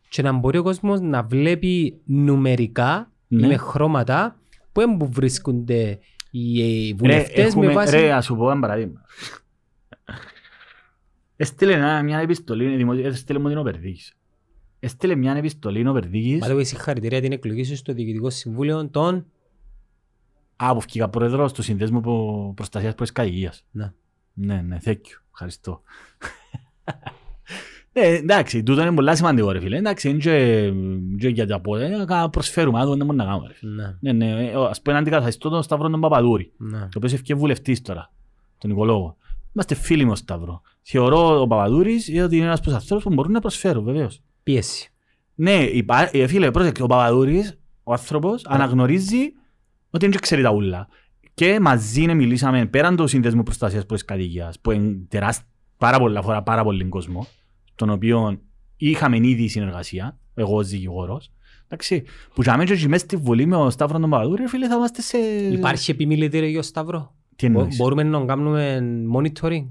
Και 0.10 0.22
να 0.22 0.32
μπορεί 0.32 0.58
ο 0.58 0.64
κόσμος 0.64 1.00
να 1.02 1.24
βλέπει 1.24 2.02
νουμερικά 2.06 3.12
Ναι. 3.28 3.48
με 3.48 3.58
χρώματα 3.58 4.40
που 4.72 4.82
δεν 4.82 5.10
βρίσκονται 5.12 6.00
οι 6.32 6.62
ε, 6.62 6.88
Ρε, 6.88 6.94
βουλευτές 6.96 7.56
με 7.56 7.62
έχουμε, 7.66 7.74
βάση... 7.74 7.98
ρε, 7.98 8.12
ας 8.14 8.26
σου 8.26 8.36
πω 8.36 8.52
ένα 8.52 8.60
παράδειγμα. 8.60 9.02
Έστειλε 11.42 11.74
ένα- 11.74 12.04
μια 12.04 12.20
επιστολή, 12.20 12.76
δημο- 12.76 12.94
έστειλε 12.94 13.40
μου 13.40 13.48
την 13.48 13.58
ο 13.58 13.64
Περδίκης. 13.64 14.14
Έστειλε 14.80 15.16
μια 15.16 15.34
επιστολή 15.36 15.88
ο 15.88 15.94
Περδίκης, 15.94 16.40
By 16.44 16.48
the 16.52 16.56
way, 16.56 16.66
συγχαρητήρια 16.66 17.22
την 17.22 17.32
εκλογή 17.32 17.64
σου 17.64 17.76
στο 17.76 17.94
Διοικητικό 17.94 18.30
Συμβούλιο 18.30 18.88
των... 18.90 19.26
Α, 20.56 20.74
που 20.74 20.80
βγήκα 20.80 21.10
πρόεδρος 21.10 21.54
του 21.54 21.62
Συνδέσμου 21.62 22.02
Προ- 22.02 22.54
Προστασίας 22.56 22.96
Πρώτης 22.96 23.14
Κατοικίας. 23.14 23.66
Ναι. 23.72 23.94
Ναι, 24.34 24.62
ναι, 24.62 24.78
thank 24.86 24.92
you. 24.92 25.22
Ευχαριστώ. 25.32 25.82
Ναι, 27.94 28.02
εντάξει, 28.02 28.64
τούτο 28.64 28.82
είναι 28.82 28.94
πολύ 28.94 29.16
σημαντικό 29.16 29.52
ρε 29.52 29.60
φίλε. 29.60 29.78
Εντάξει, 29.78 30.10
είναι 30.10 30.18
και, 30.20 30.72
και 31.20 31.28
για 31.28 31.48
τα 31.48 31.60
πόδια, 31.62 32.06
να 32.08 32.30
προσφέρουμε, 32.30 32.78
να 32.78 32.84
δούμε 32.86 32.98
τι 32.98 33.04
μπορούμε 33.06 33.24
να 33.24 33.30
κάνουμε 33.30 33.48
ρε 33.48 33.54
φίλε. 33.54 33.76
Ναι, 33.76 33.96
Ναι, 34.00 34.12
ναι, 34.12 34.46
ε, 34.50 34.54
ας 34.70 34.82
πούμε 34.82 34.98
αντικαταστώ 34.98 35.50
τον 35.50 35.64
Σταύρο 35.64 35.90
τον 35.90 36.00
Παπαδούρη, 36.02 36.52
ναι. 36.58 36.80
το 36.80 36.90
οποίος 36.98 37.14
ευκαιρία 37.14 37.42
βουλευτής 37.42 37.82
τώρα, 37.82 38.12
τον 38.58 38.70
οικολόγο. 38.72 39.18
Είμαστε 39.56 39.76
φίλοι 39.76 40.02
με 40.02 40.08
τον 40.08 40.16
Σταύρο. 40.16 40.62
Θεωρώ 40.82 41.42
ο 41.42 41.48
Παπαδούρης 41.48 42.22
ότι 42.24 42.36
είναι 42.36 42.46
ένας 42.46 42.58
από 42.58 42.66
τους 42.66 42.74
ανθρώπους 42.76 43.04
που 43.04 43.14
μπορούν 43.14 43.32
να 43.32 43.40
προσφέρουν, 43.40 43.84
βεβαίως. 43.84 44.22
Πίεση. 44.44 44.92
Ναι, 45.36 45.64
υπά... 45.64 46.10
ε, 46.12 46.28
φίλε, 46.28 46.52
πρόσεξε, 46.52 46.84
ο 46.84 46.88
Παπαδούρης, 46.88 47.60
ο 47.84 47.92
άνθρωπος, 47.92 48.46
αναγνωρίζει 48.46 49.34
ότι 49.90 50.08
δεν 50.08 50.20
ξέρει 50.20 50.42
τα 50.42 50.52
ούλα. 50.52 50.88
Και 51.34 51.60
μαζί 51.60 52.06
ναι, 52.06 52.14
μιλήσαμε 52.14 52.66
πέραν 52.66 52.96
του 52.96 53.08
Σύνδεσμου 53.08 53.44
Προστασίας 53.44 53.86
Πρώτης 53.86 54.06
Κατοικίας, 54.06 54.60
που 54.60 54.72
είναι 54.72 55.06
τεράστια, 55.08 55.48
πάρα 55.78 56.00
πολλά 56.00 56.22
φορά, 56.22 56.44
πάρα 56.44 56.64
πολύ 56.64 56.86
κόσμο, 56.86 57.28
τον 57.76 57.90
οποίο 57.90 58.42
είχαμε 58.78 59.18
ήδη 59.18 59.48
συνεργασία, 59.48 60.20
εγώ 60.34 60.56
ως 60.56 60.68
δικηγόρος. 60.68 61.32
Εντάξει, 61.64 62.04
που 62.34 62.42
για 62.42 62.58
μένα 62.58 62.76
και 62.76 62.88
μέσα 62.88 63.06
στη 63.06 63.16
Βουλή 63.16 63.46
με 63.46 63.56
ο 63.56 63.70
Σταύρος 63.70 64.02
τον 64.02 64.10
Παπαδούρη, 64.10 64.48
φίλε, 64.48 64.68
θα 64.68 64.76
είμαστε 64.76 65.02
σε... 65.02 65.18
Υπάρχει 65.52 65.92
επιμιλητήριο 65.92 66.50
για 66.50 66.62
Σταύρο; 66.62 67.16
Τι 67.36 67.50
Μπο- 67.50 67.60
εννοείς. 67.60 67.78
Μπορούμε 67.78 68.04
να 68.04 68.26
κάνουμε 68.26 68.80
monitoring; 69.16 69.66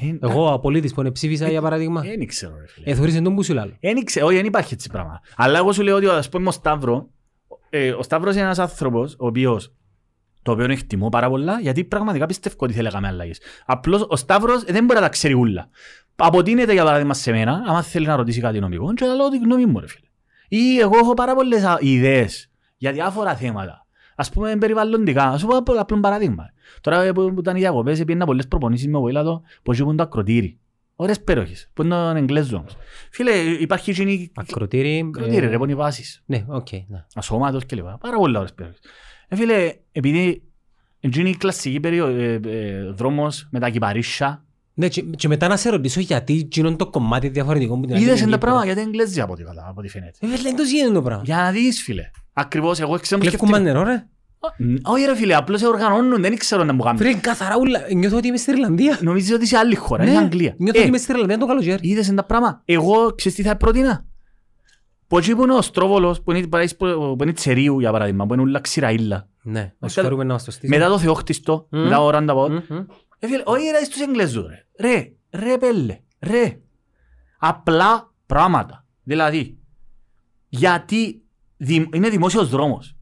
Ε, 0.00 0.26
Εγώ, 0.26 0.52
απολύτης 0.52 0.94
που 0.94 1.12
ψήφισα 1.12 1.48
για 1.48 1.60
παράδειγμα. 1.62 2.00
Δεν 2.00 2.26
ξέρω, 2.26 2.56
ρε 2.60 2.66
φίλε. 2.66 2.90
Ε, 2.90 2.94
θεωρείς 2.94 3.22
τον 3.22 3.34
που 3.34 3.42
σου 3.42 3.54
λάλλω. 3.54 3.72
Δεν 3.80 4.04
ξέρω, 4.04 4.26
όχι, 4.26 4.36
δεν 4.36 4.44
υπάρχει 4.44 4.74
έτσι 4.74 4.88
πράγμα. 4.90 5.20
Αλλά 5.36 5.58
εγώ 5.58 5.72
σου 5.72 5.82
λέω 5.82 5.96
ότι 5.96 6.06
ας 6.06 6.28
πούμε 6.28 6.48
ο 6.48 6.52
Σταύρο, 6.52 7.08
ε, 7.70 7.90
ο 7.90 8.02
Σταύρος 8.02 8.34
είναι 8.34 8.44
ένας 8.44 8.58
άνθρωπος 8.58 9.16
ο 9.18 9.26
οποίος 9.26 9.72
το 10.42 10.52
οποίο 10.52 10.64
εκτιμώ 10.64 11.08
πάρα 11.08 11.28
πολλά, 11.28 11.60
γιατί 11.60 11.84
πραγματικά 11.84 12.26
πιστεύω 12.26 12.56
ότι 12.58 12.72
θέλει 12.72 12.84
να 12.84 12.90
κάνει 12.92 13.06
αλλαγές. 13.06 13.40
Απλώς 13.66 14.06
ο 14.08 14.16
Σταύρος 14.16 14.64
δεν 14.64 14.84
μπορεί 14.84 14.98
να 14.98 15.04
τα 15.04 15.08
ξέρει 15.08 15.34
ούλα. 15.34 15.68
Αποτείνεται 16.16 16.72
για 16.72 16.84
παράδειγμα 16.84 17.14
σε 17.14 17.30
μένα, 17.30 17.62
άμα 17.66 17.82
θέλει 17.82 18.06
να 18.06 18.16
ρωτήσει 18.16 18.40
κάτι 18.40 18.58
νομικό, 18.60 18.94
και 18.94 19.04
να 19.04 19.14
λέω 19.14 19.28
τη 19.28 19.38
γνώμη 19.38 19.66
μου 19.66 19.80
ρε 19.80 19.86
φίλε. 19.86 20.06
Ή 20.48 20.78
εγώ 20.78 20.98
έχω 20.98 21.14
πάρα 21.14 21.34
πολλές 21.34 21.64
α- 21.64 21.78
ιδέες 21.80 22.50
για 22.76 22.92
διάφορα 22.92 23.34
θέματα. 23.36 23.86
Ας 24.16 24.30
πούμε 24.30 24.56
περιβαλλοντικά, 24.56 25.24
ας 25.24 25.42
πούμε 25.42 25.56
απλό 25.56 25.80
απλό 25.80 26.00
παράδειγμα. 26.00 26.44
Τώρα 26.80 27.02
ε, 27.02 27.12
που 27.12 27.32
που 27.34 27.40
ήταν 27.40 27.56
οι 27.56 27.58
διακοπές, 27.58 28.04
πήγαινα 28.04 28.24
πολλές 28.26 28.48
προπονήσεις 28.48 28.86
με 28.88 28.98
βοήλατο, 28.98 29.42
που 29.62 29.72
εκεί 29.72 29.82
που 29.82 29.88
είναι 29.88 29.96
το 29.96 30.02
ακροτήρι. 30.02 30.58
Ωραίες 31.00 31.20
πέροχες, 31.22 31.70
που 31.74 31.82
είναι 31.82 31.94
τον 31.94 32.16
Εγγλέζο 32.16 32.56
όμως. 32.56 32.76
Φίλε, 33.10 33.30
υπάρχει 33.30 33.92
και 33.92 34.02
η 34.02 34.30
Ακροτήρι. 34.34 34.96
ε, 34.98 35.00
ακροτήρι 35.08 35.46
ρε, 35.46 35.56
που 35.56 35.62
είναι 35.64 35.72
οι 35.72 35.76
βάσεις 35.76 36.22
Ναι, 36.26 36.44
οκ. 36.48 36.66
ναι. 36.86 37.04
ασώματος 37.14 37.66
κλπ. 37.66 37.84
Πάρα 38.00 38.16
πολλά 38.16 38.38
ώρες 38.38 38.52
πέρα. 38.54 38.74
Ε, 39.28 39.36
φίλε, 39.36 39.74
επειδή 39.92 40.42
είναι 41.00 41.28
η 41.28 41.36
κλασική 41.36 41.80
περίοδο, 41.80 42.20
ε, 42.20 42.40
ε, 42.46 42.82
δρόμος 42.90 43.48
με 43.50 43.58
τα 43.60 43.68
κυπαρίσια, 43.68 44.44
Ναι, 44.74 44.88
και, 44.88 45.02
και 45.02 45.28
μετά 45.28 45.48
να 45.48 45.56
σε 45.56 45.70
ρωτήσω 45.70 46.00
γιατί 46.00 46.48
γίνον 46.50 46.76
το 46.76 46.86
κομμάτι 46.90 47.28
διαφορετικό 47.28 47.74
που 47.78 47.86
την 47.86 47.94
άλλη 47.94 48.02
είδες 48.04 48.20
είναι 48.20 48.24
τα 48.30 48.36
Κύπρο. 48.36 48.38
πράγματα 48.50 48.64
γιατί 48.64 48.80
είναι 48.80 48.88
Εγγλέζια 48.90 49.22
από 49.24 49.32
ό,τι 49.32 49.42
καλά, 49.42 49.64
από 49.68 49.80
ό,τι 49.80 49.88
φαίνεται. 49.88 50.12
Ε, 50.20 50.26
βέβαια, 50.26 50.42
δεν 50.42 50.56
το 50.56 50.62
γίνεται 50.62 50.92
το 50.94 51.02
πράγμα. 51.02 51.22
Για 51.24 51.36
να 51.36 51.50
δεις 51.50 51.82
φίλε. 51.82 52.10
Ακριβώς, 52.32 52.80
εγώ 52.80 52.98
ξέρω 52.98 53.20
μου 53.22 53.26
Κλέφκουμε 53.28 53.56
σκεφτεί. 53.56 53.72
νερό, 53.72 53.82
ρε. 53.84 54.06
Όχι 54.84 55.04
ρε 55.04 55.16
φίλε, 55.16 55.34
απλώς 55.34 55.62
οργανώνουν, 55.62 56.20
δεν 56.22 56.36
ξέρω 56.36 56.64
να 56.64 56.72
μου 56.72 56.82
κάνουν. 56.82 56.98
Φίλε, 56.98 57.14
καθαρά 57.14 57.56
ούλα. 57.58 57.80
Νιώθω 57.94 58.16
ότι 58.16 58.26
είμαι 58.28 58.36
στη 58.36 58.50
Ιρλανδία. 58.50 58.98
Νομίζεις 59.02 59.32
ότι 59.34 59.44
είσαι 59.44 59.56
άλλη 59.56 59.74
χώρα, 59.74 60.04
Ναι, 60.04 60.10
είναι 60.10 60.18
Αγγλία. 60.18 60.54
Νιώθω 60.58 60.78
Ε, 60.78 60.80
ότι 60.80 60.88
είμαι 60.88 60.98
στη 60.98 61.10
Ιρλανδία 61.12 61.38
το 61.38 61.46
καλοκαίρι. 61.46 61.88
Είδες 61.88 62.14
τα 62.14 62.24
πράγματα. 62.24 62.62
Εγώ, 62.64 63.12
ξέρεις 63.14 63.38
τι 63.38 63.42
θα 63.44 63.56
πρότεινα; 63.56 64.04
Που 65.06 65.18
εκεί 65.18 65.34
που 65.34 65.42
είναι 65.42 65.54
ο 65.54 65.62
Στρόβολος, 65.62 66.22
που 66.22 66.32
είναι, 66.32 66.46
που 66.48 67.16
είναι 67.22 67.32
Τσερίου 67.32 67.80
για 67.80 67.92
παράδειγμα, 67.92 68.26
που 68.26 68.32
είναι 68.32 68.42
όλα 68.42 68.60
ξηραΐλα. 68.60 69.28
Ναι, 69.42 69.52
να 69.60 69.60
Μετά- 69.78 69.88
σου 69.88 70.00
φέρουμε 70.00 70.24
να 70.24 70.32
μας 70.32 70.44
το 70.44 70.50
στήσουμε. 70.50 70.76
Μετά 70.76 70.90
το 70.90 70.98
Θεόχτιστο, 70.98 71.66
Μμ. 71.70 71.78
μετά 71.80 72.00
ο 72.02 72.10
Ρανταβότ, 72.10 72.50
Μμ, 72.50 72.54
μμ. 72.68 72.78
Ε, 73.18 73.26
φίλε, 73.26 73.42
όχι 73.44 73.70
ρε 73.70 73.84
στους 73.84 74.00
Εγγλέζους 74.00 74.46
ρε. 74.46 74.66
Ρε, 74.88 75.12
ρε 75.30 75.58
πέλε, 75.58 75.98
ρε. 76.20 76.58
Απλά 77.38 78.12
πράγματα. 78.26 78.84
Δηλαδή, 79.02 79.58
γιατί 80.48 81.22
δη- 81.56 81.88
είναι 81.94 82.08
δημόσιος 82.08 82.48
δρόμος. 82.48 82.96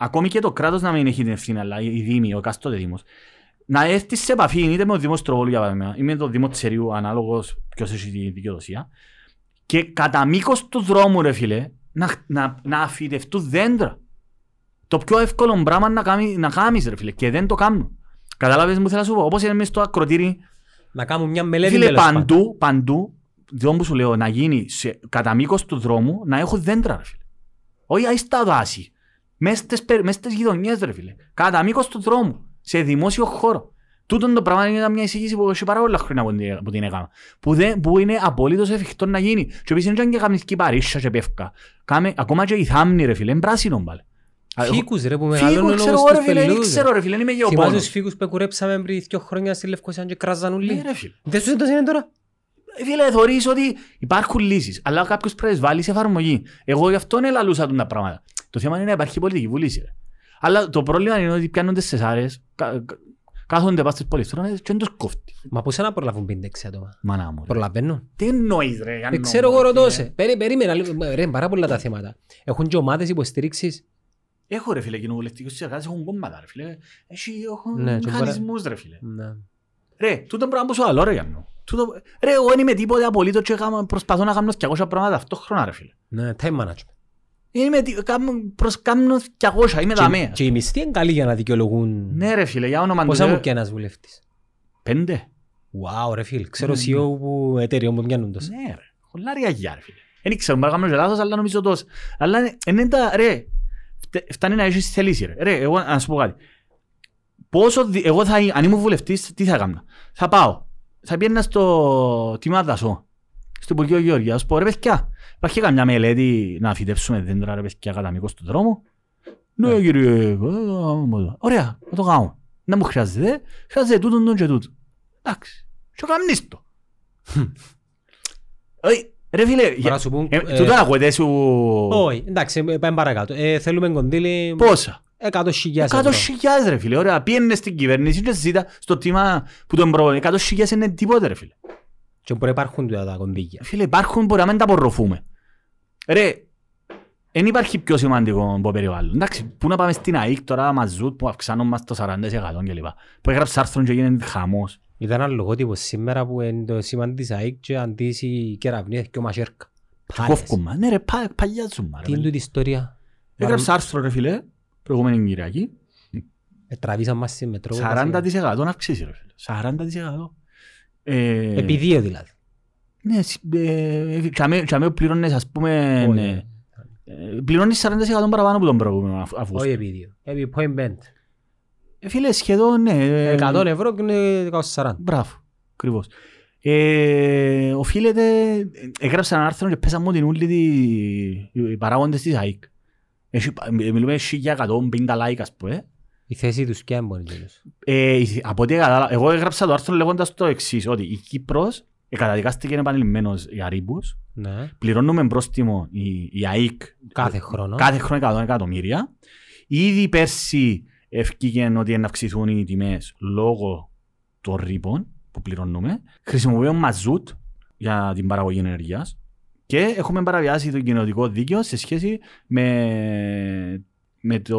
Ακόμη 0.00 0.28
και 0.28 0.40
το 0.40 0.52
κράτος 0.52 0.82
να 0.82 0.92
μην 0.92 1.06
έχει 1.06 1.22
την 1.22 1.32
ευθύνη, 1.32 1.58
αλλά 1.58 1.80
η 1.80 2.00
Δήμη, 2.00 2.34
ο 2.34 2.40
κάστοτε 2.40 2.76
Δήμος. 2.76 3.02
Να 3.66 3.84
έρθει 3.84 4.16
σε 4.16 4.32
επαφή 4.32 4.60
είτε 4.60 4.84
με 4.84 4.92
το 4.92 4.98
Δήμο 4.98 5.16
Στροβόλου 5.16 5.48
για 5.48 5.58
παράδειγμα, 5.58 5.94
ή 5.96 6.02
με 6.02 6.16
το 6.16 6.28
Δήμο 6.28 6.48
Τσερίου, 6.48 6.94
ανάλογος 6.94 7.56
ποιος 7.68 7.92
έχει 7.92 8.10
τη 8.10 8.30
δικαιοδοσία, 8.30 8.88
και 9.66 9.84
κατά 9.84 10.24
μήκος 10.24 10.68
του 10.68 10.82
δρόμου, 10.82 11.22
ρε 11.22 11.32
φίλε, 11.32 11.70
να, 11.92 12.14
να, 12.26 12.56
να 12.62 12.80
αφιτευτούν 12.80 13.48
δέντρα. 13.48 13.98
Το 14.88 14.98
πιο 14.98 15.18
εύκολο 15.18 15.62
πράγμα 15.62 15.88
να, 15.88 16.02
κάνει, 16.02 16.36
να 16.36 16.48
κάνεις, 16.48 16.88
ρε 16.88 16.96
φίλε, 16.96 17.10
και 17.10 17.30
δεν 17.30 17.46
το 17.46 17.54
κάνουν. 17.54 17.98
Κατάλαβες 18.36 18.78
μου 18.78 18.88
θέλω 18.88 19.00
να 19.00 19.06
σου 19.06 19.14
πω, 19.14 19.24
όπως 19.24 19.42
είναι 19.42 19.52
μέσα 19.52 19.70
στο 19.70 19.80
ακροτήρι, 19.80 20.38
Να 20.92 21.04
κάνουμε 21.04 21.30
μια 21.30 21.44
μελέτη 21.44 21.72
φίλε 21.72 21.84
τέλος 21.84 22.00
πάντων. 22.00 22.14
παντού, 22.14 22.56
παντού, 22.58 23.14
διόν 23.50 23.76
που 23.76 23.84
σου 23.84 23.94
λέω, 23.94 24.16
να 24.16 24.28
γίνει 24.28 24.68
σε, 24.68 25.00
κατά 25.08 25.34
μήκος 25.34 25.64
του 25.64 25.78
δρόμου, 25.78 26.22
να 26.26 26.38
έχουν 26.38 26.62
δέντρα, 26.62 26.96
ρε 26.96 27.04
φίλε. 27.04 27.22
Όχι 27.86 28.06
άι 28.06 28.16
στα 29.38 29.54
δάση, 29.54 29.58
μες 29.58 29.58
στις, 29.58 29.84
περ- 29.84 30.04
μες 30.04 30.14
στις 30.14 30.34
γειτονιές, 30.34 30.78
ρε 30.80 30.92
φίλε. 30.92 31.14
Κατά 31.34 31.62
μήκος 31.62 31.88
του 31.88 32.00
δρόμου, 32.00 32.46
σε 32.60 32.82
δημόσιο 32.82 33.24
χώρο. 33.24 33.72
Τούτον 34.06 34.34
το 34.34 34.42
πράγμα 34.42 34.66
είναι 34.68 34.88
μια 34.88 35.02
εισήγηση 35.02 35.36
που 35.36 35.50
έχει 35.50 35.64
πάρα 35.64 35.80
πολλά 35.80 35.98
χρόνια 35.98 36.22
που 36.22 36.34
την- 36.34 36.62
που 36.64 36.70
την 36.70 36.82
έκανα. 36.82 37.08
Που, 37.40 37.54
δεν, 37.54 37.80
που 37.80 37.98
είναι 37.98 38.18
απολύτως 38.22 38.70
εφικτό 38.70 39.06
να 39.06 39.18
γίνει. 39.18 39.44
Και 39.46 39.72
επίσης 39.72 39.90
είναι 39.90 40.04
και 40.06 40.18
κάνεις 40.18 40.44
κυπαρίσια 40.44 41.00
και 41.00 41.10
πεύκα. 41.10 41.52
Κάμε, 41.84 42.12
ακόμα 42.16 42.44
και 42.44 42.54
η 42.54 42.64
θάμνη 42.64 43.04
ρε 43.04 43.14
φίλε, 43.14 43.30
είναι 43.30 43.40
πράσινο 43.40 43.82
πάλι. 43.84 44.00
Φίκους 44.74 45.02
ρε 45.02 45.16
που 45.18 45.32
Φύγω, 45.32 45.44
μεγαλώνουν 45.46 45.76
ξέρω 45.76 45.90
όμως 45.90 46.00
εγώ, 46.00 46.08
ρε 46.10 46.16
τους 46.16 46.24
φίλε, 46.26 46.38
δεν 46.40 46.48
πελούδες. 46.48 46.68
ξέρω 46.70 46.92
ρε 46.92 47.00
φίλε, 47.00 47.14
είμαι 47.16 47.32
Θυμάσαι 47.32 47.54
γεωπόνος. 47.54 47.82
τους 47.82 47.88
φίκους 47.90 48.16
που 48.16 48.28
κουρέψαμε 48.28 48.82
πριν 48.82 49.02
δύο 49.08 49.18
χρόνια 49.18 49.54
στη 49.54 49.66
Λευκοσία 49.66 50.04
και 50.04 50.14
κράζαν 50.14 50.50
Ναι 50.50 50.56
ούλοι. 50.56 50.82
ρε 50.86 50.94
φίλε. 50.94 51.12
Δεν 51.22 51.40
σου 51.40 51.50
έντος 51.50 51.68
είναι 51.68 51.82
τώρα; 51.82 52.08
Ε, 52.80 52.84
Φίλε, 52.84 53.10
θεωρείς 53.10 53.46
ότι 53.46 53.76
υπάρχουν 53.98 54.40
λύσεις, 54.40 54.80
αλλά 54.84 55.04
κάποιος 55.04 55.34
πρέπει 55.34 55.54
να 55.54 55.60
βάλεις 55.60 55.84
σε 55.84 55.90
εφαρμογή. 55.90 56.42
Εγώ 56.64 56.88
γι' 56.90 56.94
αυτό 56.96 57.18
ελαλούσα 57.24 57.66
τα 57.66 57.86
πράγματα. 57.86 58.22
Το 58.50 58.60
θέμα 58.60 58.76
είναι 58.76 58.84
να 58.84 58.92
υπάρχει 58.92 59.20
πολιτική 59.20 59.48
βούληση. 59.48 59.80
ρε. 59.80 59.94
Αλλά 60.40 60.68
το 60.68 60.82
πρόβλημα 60.82 61.18
είναι 61.18 61.32
ότι 61.32 61.48
πιάνονται 61.48 61.80
σε 61.80 61.96
σάρες, 61.96 62.42
κα- 62.54 62.82
κα- 62.86 62.98
κάθονται 63.46 63.82
πας 63.82 63.92
στις 63.94 64.06
πολυθρόνες 64.06 64.50
και 64.58 64.64
δεν 64.66 64.78
τους 64.78 64.88
κόφτει. 64.96 65.34
Μα 65.50 65.62
πώς 65.62 65.76
να 65.76 65.92
προλάβουν 65.92 66.24
πέντε 66.24 66.46
έξι 66.46 66.66
άτομα; 66.66 66.88
Μάνα 67.02 67.30
μου. 67.30 67.38
ρε. 67.40 67.46
Προλαβαίνουν. 67.46 68.08
Τι 68.16 68.28
εννοείς 68.28 68.78
ρε. 68.82 68.90
Γιάννο 68.96 69.10
Δεν 69.10 69.22
ξέρω 69.22 69.48
μου, 69.48 69.54
εγώ 69.54 69.62
ρε, 69.62 69.68
ρωτώ 69.68 69.80
φίλε. 69.80 69.92
σε. 69.92 70.04
Περί- 70.04 70.36
Περίμενα 70.38 70.74
λίγο. 70.74 70.92
Ρε, 71.14 71.22
είναι 71.22 71.30
πάρα 71.30 71.48
πολλά 71.48 71.66
τα 71.66 71.78
θέματα. 71.78 72.16
Έχουν 72.44 72.66
και 72.66 72.76
ομάδες 72.76 73.08
υποστήριξης. 73.08 73.84
Έχω 74.48 74.72
ρε 74.72 74.80
φίλε 74.80 74.98
κοινοβουλευτικούς 74.98 75.52
συνεργάτες, 75.54 75.86
έχουν 75.86 76.04
κόμματα 76.04 76.40
ρε 76.40 76.46
φίλε. 76.46 76.76
Έχει, 77.06 77.32
έχουν 77.50 77.82
Ναι, 77.82 77.98
και 77.98 78.06
μηχανισμούς 78.10 78.62
ρε 78.62 78.74
φίλε. 78.76 78.96
Ναι. 79.00 79.34
Ρε, 80.00 80.16
τούτο 80.16 80.48
πράγμα 80.48 80.66
που 80.66 80.74
σου 80.74 80.84
άλλο 80.84 81.04
ρε 81.04 81.12
Γιάννο. 81.12 81.46
Τούτο- 81.64 81.92
Ρε, 82.22 82.32
εγώ 82.32 82.48
δεν 82.48 82.58
είμαι 82.58 82.74
τίποτε 82.74 83.04
απολύτως 83.04 83.42
και 83.42 83.54
κάνω- 83.54 83.84
προσπαθώ 83.86 84.24
να 84.24 84.32
κάνω 84.32 84.52
200 84.58 84.86
πράγματα 84.88 85.10
ταυτόχρονα 85.10 85.64
ρε 85.64 85.72
φίλε. 85.72 85.90
Ναι, 86.08 86.30
time 86.42 86.60
management. 86.60 86.92
Είμαι, 87.50 87.82
τι- 87.82 88.02
κάνω- 88.02 88.32
προς 88.54 88.82
κάνω 88.82 89.16
200, 89.36 89.80
είμαι 89.82 89.94
Και- 89.94 90.00
δαμέας. 90.00 90.30
Και 90.32 90.44
οι 90.44 90.50
μισθοί 90.50 90.80
είναι 90.80 90.90
καλοί 90.90 91.12
για 91.12 91.24
να 91.24 91.34
δικαιολογούν. 91.34 92.08
Ναι 92.16 92.34
ρε 92.34 92.44
φίλε, 92.44 92.66
για 92.66 92.80
όνομα 92.82 93.00
του 93.02 93.06
Πόσα 93.08 93.24
Θεού. 93.24 93.34
μου 93.34 93.40
και 93.40 93.50
ένας 93.50 93.70
βουλευτής; 93.70 94.20
Πέντε. 94.82 95.28
Wow, 95.82 96.14
ρε 96.14 96.22
φίλ. 96.22 96.48
Ξέρω 96.50 96.72
Ναι, 96.74 96.80
CEO 96.80 97.18
που 97.18 97.56
εταιρεών 97.60 97.94
που 97.94 98.02
πιάνουν 98.02 98.32
τόσο. 98.32 98.48
Ναι 98.50 98.66
ρε, 98.74 98.82
χολάρια 99.00 99.48
γιά 99.48 99.74
ρε 99.74 99.80
φίλε. 99.80 99.96
Δεν 100.22 100.36
ξέρω, 100.36 100.58
μπορεί 100.58 100.72
να 100.72 100.78
κάνω 100.78 100.90
και 100.90 100.96
λάθος, 100.98 101.18
αλλά 101.18 101.36
νομίζω 101.36 101.60
τόσο. 101.60 101.84
Αλλά 102.18 102.38
είναι- 102.38 102.56
είναι 102.66 102.88
τα, 102.88 103.12
ρε, 103.16 103.44
φτε- 103.98 104.32
φτάνει 104.32 104.54
να 104.54 104.62
έχεις 104.62 104.90
θέληση, 104.92 105.24
ρε. 105.24 105.34
Ρε, 105.38 105.56
εγώ 105.56 105.78
να 105.78 105.98
σου 105.98 106.06
πω 106.06 106.16
κάτι. 106.16 106.44
Πόσο, 107.50 107.84
δι- 107.86 108.06
εγώ 108.06 108.24
θα, 108.24 108.34
αν 108.52 108.64
ήμουν 108.64 108.80
βουλευτής, 108.80 109.34
τι 109.34 109.44
θα 109.44 109.54
έκανα; 109.54 109.84
Θα 110.12 110.28
πάω. 110.28 110.62
Θα 111.00 111.16
πήγαινα 111.16 111.42
στο 111.42 112.36
τιμά 112.40 112.62
δασό. 112.62 113.06
Στο 113.60 113.72
Υπουργείο 113.74 113.98
Γεωργίας. 113.98 114.32
Θα 114.32 114.38
σου 114.38 114.46
πω, 114.46 114.58
ρε 114.58 114.64
παιδιά, 114.64 115.08
υπάρχει 115.36 115.60
καμιά 115.60 115.84
μελέτη 115.84 116.58
να 116.60 116.74
φυτέψουμε 116.74 117.20
δέντρα, 117.20 117.54
ρε 117.54 117.60
παιδιά, 117.62 117.92
κατά 117.92 118.10
μήκος 118.10 118.34
του 118.34 118.44
δρόμου. 118.44 118.82
Ναι, 119.54 119.68
Ναι. 119.74 119.80
κύριε, 119.80 120.28
ε, 120.30 120.38
ωραία, 121.38 121.78
θα 121.90 121.96
το 121.96 122.02
κάνω. 122.02 122.38
Να 122.64 122.76
μου 122.76 122.84
χρειάζεται, 122.84 123.40
χρειάζεται 123.70 123.98
τούτον 123.98 124.24
τον 124.24 124.36
και 124.36 124.46
τούτον. 124.46 124.76
Εντάξει, 125.22 125.66
και 125.94 126.04
κάνεις 126.06 126.48
το. 126.48 126.64
Όχι, 128.80 129.12
Ρε 129.30 129.46
φίλε, 129.46 129.62
Μπορώ 129.62 129.74
για- 129.76 129.90
να 129.90 129.98
σου 129.98 130.10
πω, 130.10 130.26
ε, 130.30 130.36
ε, 130.36 130.56
τούτο 130.56 130.74
ακούετε 130.74 131.10
σου 131.10 131.26
Όχι, 131.92 132.24
εντάξει, 132.26 132.64
ε, 132.68 132.78
πάμε 132.78 132.96
παρακάτω. 132.96 133.34
Ε, 133.36 133.58
Θέλουμε 133.58 133.88
κονδύλι 133.88 134.54
πόσα; 134.58 135.02
100.000 135.16 135.84
Εκατό 135.84 136.08
ευρώ. 136.08 136.12
χιλιάδες 136.20 136.68
ρε 136.68 136.78
φίλε, 136.78 136.96
ωραία, 136.96 137.22
πήγαινε 137.22 137.54
στην 137.54 137.76
κυβέρνηση 137.76 138.20
και 138.22 138.32
ζήτα 138.32 138.66
στο 138.78 138.98
τίμα 138.98 139.46
που 139.66 139.76
τον 139.76 139.90
προβολεί. 139.90 140.16
Εκατό 140.16 140.38
χιλιάδες 140.38 140.70
είναι 140.70 140.88
τίποτε 140.88 141.26
ρε 141.26 141.34
φίλε. 141.34 141.52
Και 142.28 142.34
μπορεί 142.34 142.52
να 142.52 142.60
υπάρχουν 142.62 142.86
τούτα 142.86 143.04
τα 143.04 143.16
κονδύλια. 143.16 143.60
Φίλε, 143.64 143.82
υπάρχουν 143.82 144.24
μπορεί 144.24 144.40
να 144.40 144.46
μην 144.46 144.56
τα 144.58 144.64
απορροφούμε. 144.64 145.24
Ρε, 146.08 146.34
δεν 147.32 147.46
υπάρχει 147.46 147.78
πιο 147.78 147.96
σημαντικό 147.96 148.54
από 148.58 148.70
περιβάλλον. 148.70 149.14
Εντάξει, 149.14 149.44
πού 149.44 149.68
να 149.68 149.76
πάμε 149.76 149.92
στην 149.92 150.16
ΑΕΚ 150.16 150.42
τώρα, 150.42 150.72
μαζούτ 150.72 151.16
που 151.18 151.28
αυξάνουμε 151.28 151.78
το 151.84 151.94
40% 151.98 152.16
κλπ. 152.64 152.84
Που 153.20 153.30
έγραψε 153.30 153.60
άρθρο 153.60 153.82
και 153.82 153.92
γίνεται 153.92 154.24
χαμός. 154.24 154.80
Είδα 154.96 155.14
ένα 155.14 155.26
λογότυπο 155.26 155.74
σήμερα 155.74 156.26
που 156.26 156.40
είναι 156.40 156.64
το 156.64 156.80
σήμα 156.80 157.14
της 157.14 157.30
ΑΕΚ 157.30 157.56
και 157.60 157.76
αντίσει 157.76 158.26
η 158.26 158.56
κεραυνή 158.56 159.08
και 159.10 159.18
ο 159.18 159.22
Μασέρκα. 159.22 159.70
Και 160.06 160.14
Πάλες. 160.16 160.30
κόφκουμε. 160.38 160.74
Ναι 160.76 160.88
ρε, 160.88 160.98
πα- 160.98 161.32
παγιάζουμε. 161.34 161.90
ρε, 161.98 162.02
Τι 162.04 162.10
είναι 162.10 162.16
φίλε. 162.20 162.22
τούτη 162.22 162.34
η 162.34 162.38
ιστορία. 162.38 162.98
Έγραψε 163.36 163.72
άρθρο 163.72 164.00
ρε 164.00 164.10
φίλε, 164.10 164.42
προηγούμενη 164.82 165.26
Κυριακή. 165.28 165.70
Ε, 166.68 166.76
Τραβήσαν 166.76 167.16
μας 167.16 167.30
στη 167.30 167.46
μετρό. 167.46 167.76
40% 167.76 168.56
να 168.56 168.68
αυξήσει 168.70 169.04
ρε 169.04 169.12
φίλε. 169.12 169.32
40%. 169.36 170.32
Ε, 171.10 171.58
Επί 171.58 171.76
δύο 171.76 172.00
δηλαδή. 172.00 172.28
Ναι, 173.02 173.22
σ- 173.22 173.54
ε, 173.54 174.28
και 174.32 174.42
αμέ- 174.42 174.64
και 174.64 174.74
αμέ 174.74 174.90
πληρώνεις 174.90 175.32
ας 175.32 175.46
πούμε... 175.50 176.00
Όχι. 176.08 176.18
ναι, 176.20 176.42
ε, 177.04 177.40
Πληρώνεις 177.44 177.86
40% 177.86 177.90
παραπάνω 178.30 178.56
από 178.56 178.64
τον 178.66 178.76
προηγούμενο 178.78 179.14
Αύ- 179.16 179.36
Αύγουστο. 179.38 179.64
Όχι 179.68 179.70
επί 179.74 179.90
δύο. 179.90 180.08
Επί 180.22 180.50
point 180.56 180.74
pent. 180.80 180.96
Ε, 181.98 182.08
Φίλε, 182.08 182.32
σχεδόν, 182.32 182.82
ναι. 182.82 182.90
ε, 183.30 183.34
100 183.40 183.64
ευρώ 183.66 183.94
και 183.94 184.02
είναι 184.02 184.48
140. 184.74 184.92
Μπράβο, 184.98 185.30
ακριβώς. 185.72 186.06
Ε, 186.62 187.72
οφείλεται, 187.74 188.22
έγραψα 189.00 189.36
ένα 189.36 189.46
άρθρο 189.46 189.68
και 189.68 189.76
πέσαμε 189.76 190.04
μου 190.04 190.12
την 190.12 190.24
ούλη 190.24 190.46
τη, 190.46 190.62
οι 191.70 191.76
παράγοντες 191.76 192.22
της 192.22 192.34
ΑΕΚ. 192.36 192.62
Έχει, 193.30 193.50
μι- 193.70 193.92
μιλούμε 193.92 194.16
1150 194.16 195.16
like 195.16 195.38
ας 195.38 195.54
πούμε. 195.56 195.86
Η 196.30 196.34
θέση 196.34 196.66
τους 196.66 196.84
και 196.84 196.94
έμπονε 196.94 197.22
τέλος. 197.22 197.62
Ε, 197.84 198.16
η- 198.16 198.40
από 198.42 198.62
ό,τι 198.62 198.74
κατάλαβα, 198.74 199.12
εγώ 199.12 199.30
έγραψα 199.30 199.66
το 199.66 199.72
άρθρο 199.72 199.94
λέγοντας 199.94 200.34
το 200.34 200.44
εξής, 200.44 200.86
ότι 200.88 201.02
η 201.02 201.16
Κύπρος 201.16 201.84
καταδικάστηκε 202.08 202.74
επανειλημμένος 202.74 203.46
για 203.46 203.68
ρήπους, 203.68 204.18
Ναι. 204.34 204.70
πληρώνουμε 204.78 205.26
πρόστιμο 205.26 205.88
η, 205.90 206.28
η 206.32 206.46
ΑΕΚ 206.46 206.82
Κάθε 207.12 207.38
χρόνο. 207.38 207.76
κάθε 207.76 207.98
χρόνο 207.98 208.26
100 208.38 208.40
εκατομμύρια. 208.42 209.12
Ήδη 209.66 210.08
πέρσι 210.08 210.84
ευκήγε 211.08 211.72
ότι 211.78 211.98
να 211.98 212.06
αυξηθούν 212.06 212.48
οι 212.48 212.64
τιμές 212.64 213.14
λόγω 213.20 213.90
των 214.40 214.54
ρήπων 214.56 215.06
που 215.30 215.42
πληρώνουμε. 215.42 216.00
Χρησιμοποιούμε 216.22 216.78
μαζούτ 216.78 217.28
για 217.76 218.12
την 218.14 218.26
παραγωγή 218.26 218.58
ενέργειας 218.58 219.18
και 219.66 219.78
έχουμε 219.96 220.22
παραβιάσει 220.22 220.70
το 220.70 220.80
κοινωτικό 220.80 221.28
δίκαιο 221.28 221.62
σε 221.62 221.76
σχέση 221.76 222.18
με, 222.46 223.84
με, 224.20 224.38
το, 224.38 224.58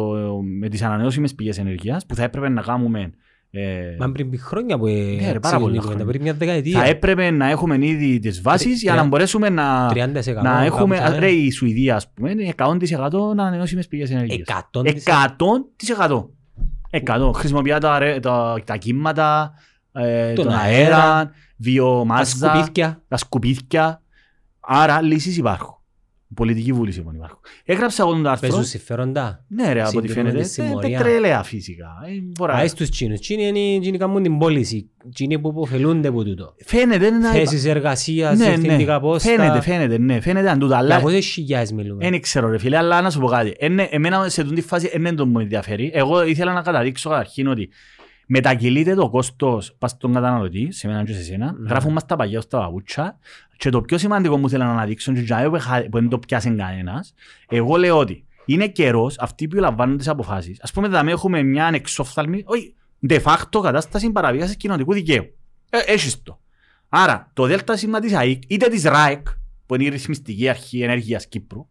με 0.58 0.68
τις 0.68 0.82
ανανεώσιμες 0.82 1.34
πηγές 1.34 1.58
ενέργειας 1.58 2.06
που 2.06 2.14
θα 2.14 2.22
έπρεπε 2.22 2.48
να 2.48 2.62
κάνουμε 2.62 3.10
ε, 3.52 3.96
Μα 3.98 4.10
πριν 4.12 4.30
πει 4.30 4.36
χρόνια 4.36 4.78
που 4.78 4.86
Ναι, 4.86 5.32
ρε, 5.32 5.38
πάρα 5.40 5.58
πολλά 5.58 5.82
χρόνια. 5.82 6.04
πριν 6.04 6.22
μια 6.22 6.32
θα 6.32 6.38
δεκαετία. 6.38 6.82
έπρεπε 6.82 7.30
να 7.30 7.50
έχουμε 7.50 7.86
ήδη 7.86 8.18
τις 8.18 8.42
βάσεις 8.42 8.82
για 8.82 8.90
να 8.92 8.96
τρία- 8.96 9.08
μπορέσουμε 9.08 9.48
να, 9.48 9.88
30% 9.92 10.42
να 10.42 10.64
έχουμε, 10.64 10.96
κάπου 10.96 11.16
ρε, 11.20 11.30
η 11.30 11.50
Σουηδία 11.50 11.96
ας 11.96 12.12
πούμε, 12.12 12.30
είναι 12.30 12.52
100% 12.56 13.30
ανανεώσιμες 13.30 13.88
πηγές 13.88 14.10
ενέργειας. 14.10 14.46
100%. 14.72 14.82
100%. 15.98 16.30
100. 16.90 17.32
Χρησιμοποιεί 17.34 17.78
τα, 17.80 17.98
ρε- 17.98 18.20
τα, 18.20 18.62
τα 18.64 18.76
κύματα, 18.76 19.52
ε, 19.92 20.32
Τον 20.32 20.44
τον 20.44 20.54
αέρα, 20.54 20.96
αέρα, 20.96 20.96
Τα 21.24 21.30
βιομάζα, 21.56 22.48
σκουπίθκια. 22.48 23.02
τα 23.08 23.16
σκουπίθκια. 23.16 24.02
Άρα 24.60 25.02
λύσεις 25.02 25.36
υπάρχουν. 25.36 25.74
Πολιτική 26.34 26.72
βούληση 26.72 27.00
μόνο 27.02 27.16
υπάρχουν. 27.16 27.38
Έγραψα 27.64 28.02
εγώ 28.02 28.12
τον 28.12 28.26
άρθρο. 28.26 28.48
Παίζουν 28.48 28.64
συμφέροντα. 28.66 29.44
Ναι 29.48 29.72
ρε, 29.72 29.80
από 29.82 29.98
ό,τι 29.98 30.08
συντηρούν 30.08 30.26
φαίνεται. 30.30 30.42
τη 30.42 30.48
συμμορία. 30.52 30.98
Ε, 30.98 31.02
Πετρέλαια 31.02 31.42
φυσικά. 31.42 31.86
Ε, 32.06 32.10
μπορεί 32.38 32.52
να- 32.52 32.58
Άι 32.58 32.68
στους 32.68 32.88
Τσίνους. 32.90 33.20
Τσίνοι 33.20 33.46
είναι 33.48 33.58
εκείνοι 33.76 33.98
κάνουν 33.98 34.22
την 34.22 34.38
πώληση. 34.38 34.90
Τσίνοι 35.14 35.38
που 35.38 35.48
υποφελούνται 35.48 36.08
από 36.08 36.24
τούτο. 36.24 36.54
Φαίνεται 36.64 37.10
να... 37.10 37.30
Θέσεις 37.30 37.64
εργασίας, 37.64 38.38
Ναι, 38.38 38.46
ευθυντικά 38.46 38.94
ναι. 38.94 39.00
πόστα. 39.00 39.30
Φαίνεται, 39.30 39.60
φαίνεται, 39.60 39.98
ναι. 39.98 40.20
Φαίνεται 40.20 40.50
αν 40.50 40.58
τούτα. 40.58 40.74
Για 40.82 40.94
Αλλά 40.94 41.00
πόσες 41.00 41.26
χιλιάδες 41.26 41.72
μιλούμε. 41.72 42.08
Δεν 42.10 42.20
ξέρω 42.20 42.50
ρε 42.50 42.58
φίλε, 42.58 42.76
αλλά 42.76 43.00
να 43.00 43.10
σου 43.10 43.20
πω 43.20 43.26
κάτι. 43.26 43.54
Ενε- 43.58 43.88
Εμένα 43.90 44.28
σε 44.28 44.40
αυτή 44.40 44.54
τη 44.54 44.60
φάση 44.60 44.90
δεν 44.98 45.16
το 45.16 45.26
μου 45.26 45.38
ενδιαφέρει. 45.38 45.90
Εγώ 45.94 46.24
ήθελα 46.26 46.52
να 46.52 46.62
καταδείξω 46.62 47.08
καταρχήν 47.10 47.46
ότι 47.46 47.68
μετακυλείται 48.32 48.94
το 48.94 49.10
κόστος 49.10 49.74
πας 49.78 49.90
στον 49.90 50.12
καταναλωτή, 50.12 50.72
σε 50.72 50.86
μένα 50.88 51.04
και 51.04 51.12
σε 51.12 51.22
σένα, 51.22 51.52
Ναι. 51.58 51.68
γράφουν 51.68 51.92
μας 51.92 52.06
τα 52.06 52.16
παγιά 52.16 52.40
στα 52.40 52.58
παπούτσια 52.58 53.18
και 53.56 53.70
το 53.70 53.80
πιο 53.82 53.98
σημαντικό 53.98 54.36
μου 54.38 54.48
θέλω 54.48 54.64
να 54.64 54.70
αναδείξω 54.70 55.12
και 55.12 55.20
για 55.20 55.48
που 55.48 55.54
έχα- 55.56 55.82
που 55.90 55.98
δεν 55.98 56.08
το 56.08 56.18
πιάσει 56.18 56.54
κανένας, 56.54 57.14
εγώ 57.48 57.76
λέω 57.76 57.98
ότι 57.98 58.24
είναι 58.44 58.68
καιρός 58.68 59.18
αυτοί 59.18 59.48
που 59.48 59.56
λαμβάνουν 59.56 59.96
τις 59.96 60.08
αποφάσεις. 60.08 60.58
Ας 60.62 60.72
πούμε, 60.72 60.88
δηλαδή 60.88 61.10
έχουμε 61.10 61.42
μια 61.42 61.66
ανεξόφθαλμη, 61.66 62.42
όχι, 62.46 62.74
de 63.08 63.22
facto 63.22 63.60
κατάσταση 63.62 64.10
παραβίασης 64.10 64.56
κοινωνικού 64.56 64.92
δικαίου. 64.92 65.24
Ε, 65.70 65.78
έχεις 65.86 66.22
το. 66.22 66.40
Άρα, 66.88 67.30
το 67.32 67.46
ΔΣ 67.46 67.64
της 68.00 68.14
ΑΕΚ, 68.14 68.42
είτε 68.46 68.68
της 68.68 68.82
ΡΑΕΚ, 68.84 69.26
που 69.66 69.74
είναι 69.74 69.84
η 69.84 69.88
ρυθμιστική 69.88 70.48
αρχή 70.48 70.82
ενέργειας 70.82 71.26
Κύπρου, 71.28 71.66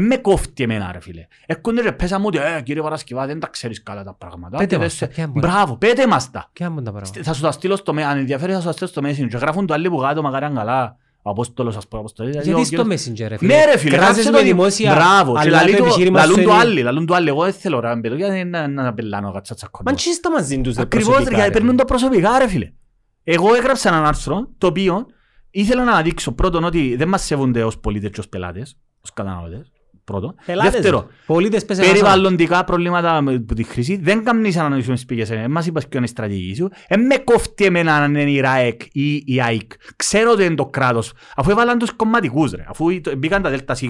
δεν 0.00 0.06
με 0.06 0.16
κόφτει 0.16 0.62
εμένα 0.62 0.90
ρε 0.92 1.00
φίλε. 1.00 1.26
Έρχονται 1.46 1.82
και 1.82 1.92
πέσαμε 1.92 2.26
ότι 2.26 2.38
«Ε, 2.38 2.60
κύριε 2.62 2.82
Παρασκευά 2.82 3.26
δεν 3.26 3.40
τα 3.40 3.46
ξέρεις 3.46 3.82
καλά 3.82 4.04
τα 4.04 4.14
πράγματα. 4.14 4.56
Πέτε 4.58 4.74
Και 4.76 4.82
μας 4.82 4.86
δεν 4.86 4.96
σε- 4.96 5.06
τα, 5.06 5.12
ποια 5.12 5.26
μπορεί. 5.26 5.38
Μπράβο, 5.46 5.76
πέτε 5.76 6.06
μας 6.06 6.30
τα. 6.30 6.50
Ποια 6.52 6.66
είναι 6.66 6.82
τα 6.82 6.92
πράγματα. 6.92 7.22
Θα 7.22 7.32
σου 7.32 7.42
τα 7.42 7.50
στείλω 7.52 7.76
στο, 7.76 7.94
με- 7.94 8.04
αν 8.04 8.18
ενδιαφέρει 8.18 8.52
θα 8.52 8.58
σου 8.60 8.66
τα 8.66 8.72
στείλω 8.72 8.88
στο 8.88 9.02
Messenger. 9.04 9.28
Και 9.28 9.36
γράφουν 9.36 9.66
το 9.66 9.74
άλλοι 9.74 9.90
που 9.90 9.96
κάτω 9.98 10.22
μακάρι 10.22 10.44
αν 10.44 10.54
καλά. 10.54 10.96
Ο 11.22 11.30
Απόστολος 11.30 11.76
ας 11.76 11.88
πούμε. 11.88 12.00
Απόστολος. 12.00 12.32
Γιατί 12.32 12.52
Ο 12.52 12.64
στο 12.64 12.82
κύριος- 12.82 13.06
Messenger 13.06 13.28
ρε 13.28 13.36
φίλε. 13.36 13.54
Ναι 13.54 13.64
ρε 13.64 13.76
φίλε, 13.78 13.96
Κράζεις 13.96 14.12
γράψε 14.14 14.30
με 14.30 14.38
το- 14.38 14.44
δημόσια. 14.44 14.94
Μπράβο, 14.94 15.32
και 15.32 15.38
αλλά 15.40 15.50
λαλεί 15.50 15.70
το 15.72 15.76
το- 15.78 15.84
επιχείρημα 15.84 16.20
σου 16.20 16.26
λαλούν 16.28 16.44
το 16.44 16.50
είναι- 16.50 16.60
άλλοι, 16.60 16.82
λαλούν 16.82 17.06
το 17.06 17.14
άλλοι. 17.14 17.28
Εγώ 17.28 17.42
δεν 17.42 17.52
θέλω 17.52 17.80
ρε 17.80 17.96
μπελό, 17.96 18.14
γιατί 18.14 18.44
να 18.44 18.68
να 18.68 18.94
πελάνω 18.94 19.32
κάτσα 19.32 19.52
Μα 19.52 19.56
τσακώνω. 19.56 19.96
τι 19.96 20.08
είστε 20.10 20.30
μαζί 20.30 20.60
τους 20.60 20.74
ρε 20.76 20.82
Ακριβώς 20.82 21.06
ρε, 21.08 21.12
προσωπικά, 21.12 21.36
γιατί 21.36 21.52
ρε. 21.52 21.58
παίρνουν 21.58 21.76
το 21.76 21.84
προσωπικά 21.84 22.38
ρε 22.38 22.48
φίλε. 22.48 22.72
Εγώ 23.24 23.54
έγραψα 23.54 23.88
έναν 23.88 24.04
άρθρο, 24.04 24.48
το 24.58 24.66
οποίο 24.66 25.06
ήθελα 25.50 25.84
να 25.84 26.02
δείξω 26.02 26.32
πρώτον 26.32 26.64
ότι 26.64 26.96
δεν 26.96 27.08
μας 27.08 27.22
σέβονται 27.22 27.64
ως 27.64 27.78
πολίτες 27.78 28.10
και 28.10 28.20
ως 28.20 28.28
πελάτες, 28.28 28.76
ως 29.00 29.12
καταναλωτές. 29.12 29.70
Πρώτον. 30.06 30.34
Πελάτες, 30.46 30.72
Δεύτερο, 30.72 30.98
ρε. 31.08 31.14
Πολίτες 31.26 31.64
πες 31.64 31.78
ένα 31.78 31.86
περιβαλλοντικά 31.88 32.64
προβλήματα 32.64 33.20
με- 33.20 33.38
που 33.38 33.54
τη 33.54 33.62
χρήση 33.62 33.96
δεν 34.02 34.24
κάνεις 34.24 34.56
ανανεώσιμες 34.56 35.04
πηγές 35.04 35.28
ενέργειας. 35.28 35.52
Μας 35.52 35.66
είπες 35.66 35.86
ποιο 35.88 35.98
είναι 35.98 36.06
η 36.06 36.10
στρατηγική 36.10 36.54
σου. 36.54 36.68
Δεν 36.88 37.06
με 37.06 37.16
κόφτει 37.16 37.64
εμένα 37.64 37.94
αν 37.96 38.14
είναι 38.14 38.30
η 38.30 38.40
ΡΑΕΚ 38.40 38.80
ή 38.92 39.22
η 39.26 39.40
ΑΕΚ. 39.42 39.70
Ξέρω 39.96 40.30
ότι 40.30 40.44
είναι 40.44 40.54
το 40.54 40.66
κράτος. 40.66 41.12
Αφού 41.36 41.50
έβαλαν 41.50 41.78
τους 41.78 41.90
κομματικούς 41.92 42.50
ρε. 42.52 42.64
Αφού 42.68 43.00
το- 43.00 43.16
μπήκαν 43.16 43.42
τα 43.42 43.50
ΔΣ. 43.50 43.82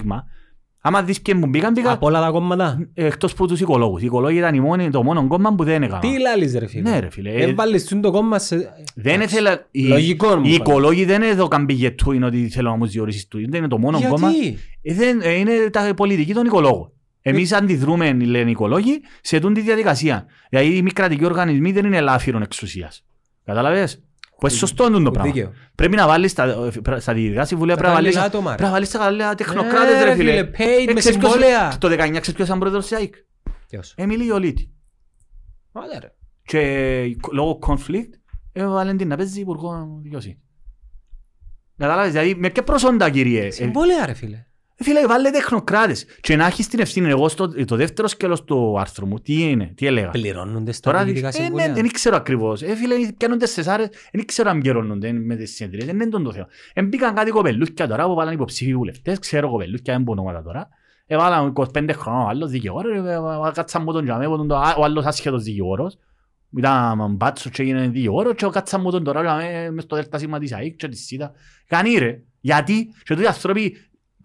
Άμα 0.81 1.03
δεις 1.03 1.23
ποιοι 1.23 1.35
μου 1.39 1.47
μπήκαν, 1.47 1.73
μπήκαν 1.73 1.93
Από 1.93 2.07
όλα 2.07 2.20
τα 2.20 2.31
κόμματα; 2.31 2.89
εκτός 2.94 3.32
από 3.32 3.47
τους 3.47 3.61
οικολόγους. 3.61 4.03
Οι 4.03 4.05
οικολόγοι 4.05 4.39
ήταν 4.39 4.55
οι 4.55 4.61
μόνοι, 4.61 4.90
το 4.90 5.03
μόνο 5.03 5.27
κόμμα 5.27 5.55
που 5.55 5.65
δεν 5.65 5.82
έκαναν. 5.82 6.01
Τι 6.01 6.20
λάλης 6.20 6.59
ρε 6.59 6.66
φίλε; 6.66 6.90
Ναι 6.90 6.98
ρε 6.98 7.11
φίλε. 7.11 7.31
Ε, 7.31 7.43
Έβαλες 7.43 7.85
τούν 7.85 8.01
το 8.01 8.11
κόμμα 8.11 8.39
σε... 8.39 8.73
Δεν 8.94 9.20
ήθελα... 9.20 9.66
οι- 9.70 9.82
Λογικό 9.86 10.27
μου 10.27 10.32
Οι 10.44 10.48
φαίνεται. 10.48 10.70
οικολόγοι 10.70 11.05
δεν 11.05 11.23
είναι 11.23 11.31
εδώ 11.31 11.48
καμπηγετού, 11.48 12.12
είναι 12.12 12.27
ότι 12.27 12.48
θέλω 12.48 12.70
να 12.70 12.77
μου 12.77 12.86
διορίσεις 12.86 13.28
του. 13.28 13.39
Δεν 13.39 13.59
είναι 13.59 13.69
το 13.69 13.78
μόνο 13.78 14.01
κόμμα. 14.09 14.31
Γιατί. 14.31 14.59
Ε, 14.82 14.94
δεν- 14.94 15.20
ε, 15.23 15.31
είναι 15.32 15.53
τα 15.70 15.93
πολιτική 15.97 16.32
των 16.35 16.47
οικολόγων. 16.47 16.90
Εμείς 17.23 17.53
αντιδρούμε, 17.53 18.12
λένε 18.12 18.48
οι 18.48 18.51
οικολόγοι, 18.51 19.01
σε 19.20 19.40
τούν 19.40 19.55
τη 19.55 19.61
διαδικασία. 19.61 20.27
Δηλαδή 20.51 20.77
οι 20.77 20.82
μη 20.82 20.90
κρατικοί 20.90 21.24
οργανισμοί 21.24 21.73
δεν 21.73 21.85
είναι 21.85 21.97
ελάφυρον 21.97 22.43
εξουσίας. 22.43 23.05
Κατάλαβες; 23.44 24.03
Που 24.38 24.46
είναι 24.46 24.56
σωστό 24.56 24.86
είναι 24.86 25.02
το 25.02 25.10
πράγμα. 25.10 25.32
Δίκαιο. 25.32 25.52
Πρέπει 25.74 25.96
να 25.96 26.06
βάλεις 26.06 26.30
στα, 26.30 26.70
στα 26.98 27.12
διοικητικά 27.14 27.44
συμβούλια, 27.44 27.74
πρέπει 27.76 27.88
να 27.88 27.94
βάλεις, 27.94 28.14
κατάλληλα 28.14 28.36
άτομα, 28.38 28.50
ρε. 28.50 28.56
πρέπει 28.56 28.68
να 28.68 28.74
βάλεις 28.74 28.90
τα 28.90 28.98
καλά 28.98 29.34
τεχνοκράτες 29.34 29.94
Ναι, 29.94 30.04
ρε 30.04 30.10
ρε, 30.10 30.14
φίλε. 30.14 30.30
φίλε, 30.32 30.50
paid 30.56 30.88
Ε, 30.88 30.92
με 30.92 30.98
ξέρεις 31.00 31.18
ποιος- 31.18 31.32
συμβόλαια. 31.32 31.78
Το 31.78 31.88
19 31.88 31.94
ξέρεις 32.10 32.32
ποιος 32.32 32.46
ήταν 32.46 32.58
πρόεδρος 32.58 32.86
της 32.86 32.96
ΑΕΚ; 32.98 33.14
Ποιος; 33.68 33.94
Εμίλη 33.96 34.26
Ιολίτη. 34.26 34.70
Άντε, 35.72 35.98
ρε. 35.98 36.12
Και 36.42 37.16
λόγω 37.32 37.58
conflict 37.66 38.10
έβαλε 38.52 38.94
την 38.94 39.08
να 39.08 39.16
παίζει 39.16 39.40
υπουργό 39.40 39.98
δικαιοσύνης. 40.02 40.38
Κατάλαβες, 41.76 42.12
δηλαδή 42.12 42.34
με 42.34 42.50
ποια 42.50 42.62
προσόντα 42.62 43.10
κύριε. 43.10 43.46
Ε, 43.46 43.50
Συμβόλαια 43.50 44.06
ρε 44.06 44.12
φίλε. 44.14 44.44
Φίλε, 44.78 45.07
βάλε 45.07 45.31
τεχνοκράτες. 45.31 46.07
Και 46.20 46.36
να 46.36 46.47
έχεις 46.47 46.69
την 46.69 46.81
ευθύνη. 46.81 47.09
Εγώ 47.09 47.28
στο 47.28 47.65
το 47.65 47.77
δεύτερο 47.77 48.09
σκέλος 48.09 48.44
του 48.44 48.78
άρθρου 48.81 49.07
μου, 49.07 49.19
τι 49.20 49.43
είναι, 49.43 49.73
τι 49.77 49.86
έλεγα; 49.86 50.11
Πληρώνονται 50.11 50.73
στα 50.73 50.90
Τώρα 50.90 51.05
διοικητικά 51.05 51.28
δεις, 51.31 51.39
ε, 51.39 51.40
ναι, 51.43 51.47
συμβούλια. 51.48 51.73
δεν 51.73 51.90
ξέρω 51.93 52.16
ακριβώς. 52.16 52.62
Ε, 52.62 52.74
φίλε, 52.77 52.94
πιάνονται 53.16 53.47
σε 53.47 53.62
σάρες, 53.62 53.89
δεν 54.12 54.24
ξέρω 54.27 54.51
αν 54.51 54.61
πληρώνονται 54.61 55.12
με 55.12 55.36
τις 55.36 55.55
συνεδρίες, 55.55 55.85
δεν 55.86 55.94
είναι 55.94 56.09
τον 56.09 56.24
το 56.24 56.32
θέμα. 56.32 56.47
Εμπήκαν 56.73 57.15
κάτι 57.15 57.31
κοπελούκια 57.31 57.86
τώρα 57.89 58.05
που 58.07 58.15
βάλαν 58.15 58.35
υποψήφοι 58.35 58.74
βουλευτές, 58.77 59.19
ξέρω 59.19 59.51
κοπελούκια, 59.51 59.93
δεν 59.94 60.03
μπορώ 60.03 60.20
ονόματα 60.20 60.43
τώρα. 60.44 60.69
Έβαλαν 61.07 61.53
25 61.74 61.93
χρόνων 61.93 62.23
ο 62.23 62.28
άλλος 62.28 62.51
δικηγόρος, 62.51 62.93
ε, 63.07 63.11
ε, 63.48 63.51
κάτσαν 63.55 63.82
μου 63.82 63.93
τον 63.93 64.05
τζαμέ, 64.05 64.27
που 64.28 64.36
τον 64.36 64.48
το- 64.48 64.55
ο 64.78 64.85
άλλος 64.85 65.05
άσχετος 65.05 65.43
δικηγόρος. 65.43 65.98
Ήταν 66.57 67.15
μπάτσος 67.15 67.51
και 67.53 67.62
έγινε 67.62 67.86
δικηγόρος 67.89 68.35
και 68.35 68.47
κάτσαν 68.53 68.81
μου 68.81 68.90
τον 68.90 69.05
τώρα 69.05 69.20
τζαμέ, 69.23 69.70
μες 69.70 69.85
στο 69.85 69.97
δέλτα 69.97 70.19
σήμα 70.19 70.39
της 70.39 70.53
ΑΕΚ 70.53 70.77
και 70.77 70.89
της 70.89 71.05
ΣΥΤΑ. 71.07 71.32
Κάνει 71.66 71.94
ρε, 71.94 72.20
γιατί; 72.40 72.89
Και 73.05 73.15
τούτοι 73.15 73.27
άνθρωποι 73.27 73.77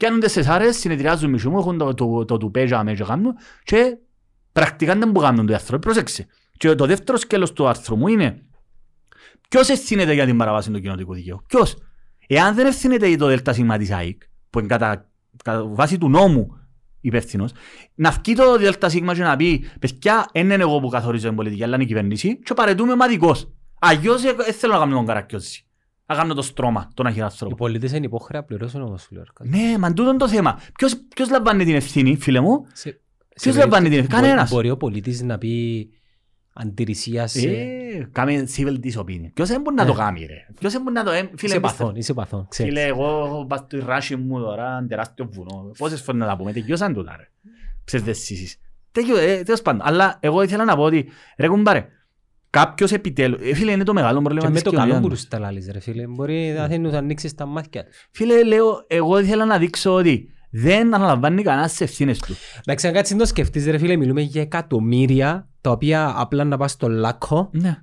πιάνονται 0.02 0.28
σε 0.28 0.44
σάρες, 0.44 0.78
συνεδριάζουν 0.78 1.30
μισού 1.30 1.50
μου, 1.50 1.60
έχουν 1.60 1.78
το- 1.78 1.94
το- 1.94 2.26
το 2.26 2.38
τουπέ 2.38 2.66
τζαμέ 2.66 2.94
και 2.94 3.04
κάνουν 3.04 3.34
και 3.64 3.98
πρακτικά 4.52 4.96
δεν 4.96 5.10
μπορούν 5.12 5.22
να 5.22 5.30
κάνουν 5.30 5.46
το 5.46 5.54
άνθρωποι, 5.54 5.86
πρόσεξε. 5.86 6.28
Και 6.58 6.76
το 6.76 6.86
δεύτερο 6.86 7.18
σκέλος 7.18 7.54
του 7.54 7.68
άρθρου 7.68 7.96
μου 7.96 8.08
είναι 8.08 8.42
ποιος 9.50 9.70
ευθύνεται 9.70 10.14
για 10.14 10.26
την 10.26 10.38
παραβάση 10.38 10.72
του 10.72 10.80
κοινωτικού 10.82 11.14
δικαίου. 11.14 11.44
Ποιος. 11.48 11.76
Εάν 12.28 12.56
δεν 12.56 12.66
ευθύνεται 12.66 13.16
το 13.16 13.28
ΔΣ 13.28 13.42
της 13.78 13.92
ΑΕΚ, 13.92 14.22
που 14.50 14.60
είναι 14.60 14.68
κατά, 14.68 15.10
κατά 15.44 15.66
βάση 15.66 15.98
του 15.98 16.10
νόμου 16.10 16.58
υπεύθυνος, 17.02 17.52
να 17.96 18.12
βγει 18.12 18.36
το 18.36 18.58
ΔΣ 18.58 18.78
και 18.94 19.02
να 19.02 19.36
πει 19.36 19.66
«Παιδιά, 19.80 20.30
δεν 20.34 20.44
είναι 20.44 20.64
εγώ 20.64 20.80
που 20.80 20.90
καθορίζω 20.90 21.28
την 21.28 21.36
πολιτική, 21.36 21.64
αλλά 21.64 21.76
είναι 21.76 21.84
η 21.84 21.88
κυβέρνηση» 21.88 22.40
και 22.40 22.54
παρετούμε 22.54 22.96
μαδικός. 22.96 23.52
Αγιώς 23.80 24.24
ε, 24.24 24.34
δεν 24.34 24.54
θέλω 24.54 24.74
να 24.74 24.80
κάνω 24.80 24.96
τον 24.96 25.06
καρακιόζη. 25.06 25.66
Να 26.12 26.18
κάνω 26.18 26.34
το 26.34 26.42
στρώμα, 26.42 26.90
τον 26.94 27.06
Οι 27.06 27.10
αχυράνθρωπο. 27.10 27.56
πολίτες 27.56 27.92
είναι 27.92 28.06
υπόχρεα 28.06 28.40
να 28.40 28.46
πληρώσουν 28.46 28.82
όμως 28.82 29.04
φίλε 29.06 29.20
Αρκάδη. 29.20 29.50
Ναι, 29.50 29.78
μα 29.78 29.94
τούτο 29.94 30.10
είναι 30.10 30.18
το 30.18 30.28
θέμα. 30.30 30.60
Ποιος, 30.78 30.96
ποιος 31.16 31.30
λαμβάνει 31.30 31.66
την 31.66 31.76
ευθύνη, 31.76 32.16
φίλε 32.18 32.40
μου; 32.40 32.66
Σε- 32.74 33.00
Ποιος 33.42 33.54
σε 33.54 33.60
λαμβάνει 33.60 33.84
την 33.84 33.92
περίπτωση- 33.94 34.14
ευθύνη, 34.16 34.28
κανένας. 34.32 34.50
Μπορεί 34.52 34.70
ο 34.70 34.78
πολίτης 34.78 35.22
να 35.22 35.38
πει 35.38 35.90
αντιρρησία 36.54 37.28
σε... 37.28 37.50
Ε, 37.50 38.08
κάμε 38.12 38.48
civil 38.58 38.76
disobedience. 38.84 39.32
Ποιος 39.34 39.48
δεν 39.50 39.62
μπορεί 39.62 39.76
να 39.76 39.86
το 39.86 39.92
Ναι. 39.94 39.98
κάνει 40.00 40.20
ρε; 40.26 40.46
Ποιος 40.60 40.72
δεν 40.74 40.82
μπορεί 40.82 40.96
να 40.96 41.04
το... 41.04 41.12
ε, 41.12 41.30
Φίλε, 41.36 41.52
Είσαι 41.52 41.60
πας- 41.60 41.76
παθόν, 41.76 41.96
είσαι 41.96 42.14
παθόν, 42.14 42.48
ξέρεις. 42.50 42.72
Φίλε, 42.74 42.86
εγώ 42.86 43.46
πάω 43.50 43.58
στο 43.60 43.86
ράσι 43.86 44.16
μου 44.16 44.40
τώρα, 44.40 44.78
ένα 44.78 44.88
τεράστιο 44.88 45.30
βουνό. 45.32 45.72
Πόσες 45.78 46.02
φορές 46.02 46.22
να 46.22 46.28
τα 46.28 46.38
πούμε, 46.38 46.54
τελειώσαν 46.54 46.94
τούτα 46.94 47.16
ρε. 47.18 47.30
Ψευδεσίσεις. 47.84 48.58
Τέλειο, 48.92 49.18
ε, 49.18 49.44
τέλος 49.44 49.62
πάντων. 49.62 49.82
Αλλά 49.88 50.18
εγώ 50.20 50.42
ήθελα 50.44 50.64
να 50.66 50.76
πω 50.76 50.84
ότι, 50.84 51.10
ρε 51.38 51.48
κουμπάρε, 51.48 51.88
κάποιος 52.52 52.92
επιτέλους, 52.92 53.40
ε, 53.50 53.54
φίλε, 53.54 53.72
είναι 53.72 53.84
το 53.84 53.94
μεγάλο 53.94 54.20
πρόβλημα 54.20 54.42
Και 54.42 54.48
με 54.48 54.54
της 54.54 54.64
το 54.64 54.70
καλό 54.70 54.82
κοινωνίας 54.84 55.02
μπορείς 55.08 55.24
μας. 55.24 55.28
να 55.32 55.38
τα 55.40 55.46
λάλεις 55.46 55.70
ρε 55.72 55.80
φίλε. 55.80 56.08
Μπορεί 56.08 56.54
να 56.58 56.68
θέλει 56.68 56.80
να 56.92 56.98
ανοίξεις 56.98 57.36
τα 57.36 57.46
μάτια 57.46 57.86
τους. 57.86 58.08
Φίλε, 58.12 58.44
λέω, 58.44 58.84
εγώ 58.88 59.20
ήθελα 59.20 59.46
να 59.46 59.58
δείξω 59.58 59.94
ότι 59.94 60.30
δεν 60.52 60.94
αναλαμβάνει 60.94 61.44
κανένας 61.44 61.72
τις 61.72 61.82
ευθύνες 61.82 62.20
του. 62.20 62.36
Εντάξει, 62.60 62.88
αν 62.88 62.94
κάτσεις 62.94 63.14
να 63.16 63.22
το 63.22 63.26
σκεφτείς 63.28 63.66
ρε 63.66 63.78
φίλε, 63.78 63.96
μιλούμε 63.96 64.22
για 64.22 64.42
εκατομμύρια 64.42 65.48
τα 65.62 65.72
οποία 65.72 66.14
απλά 66.18 66.44
να 66.44 66.58
πας 66.58 66.72
στο 66.72 66.88
λάκκο, 66.90 67.50
Ναι. 67.54 67.78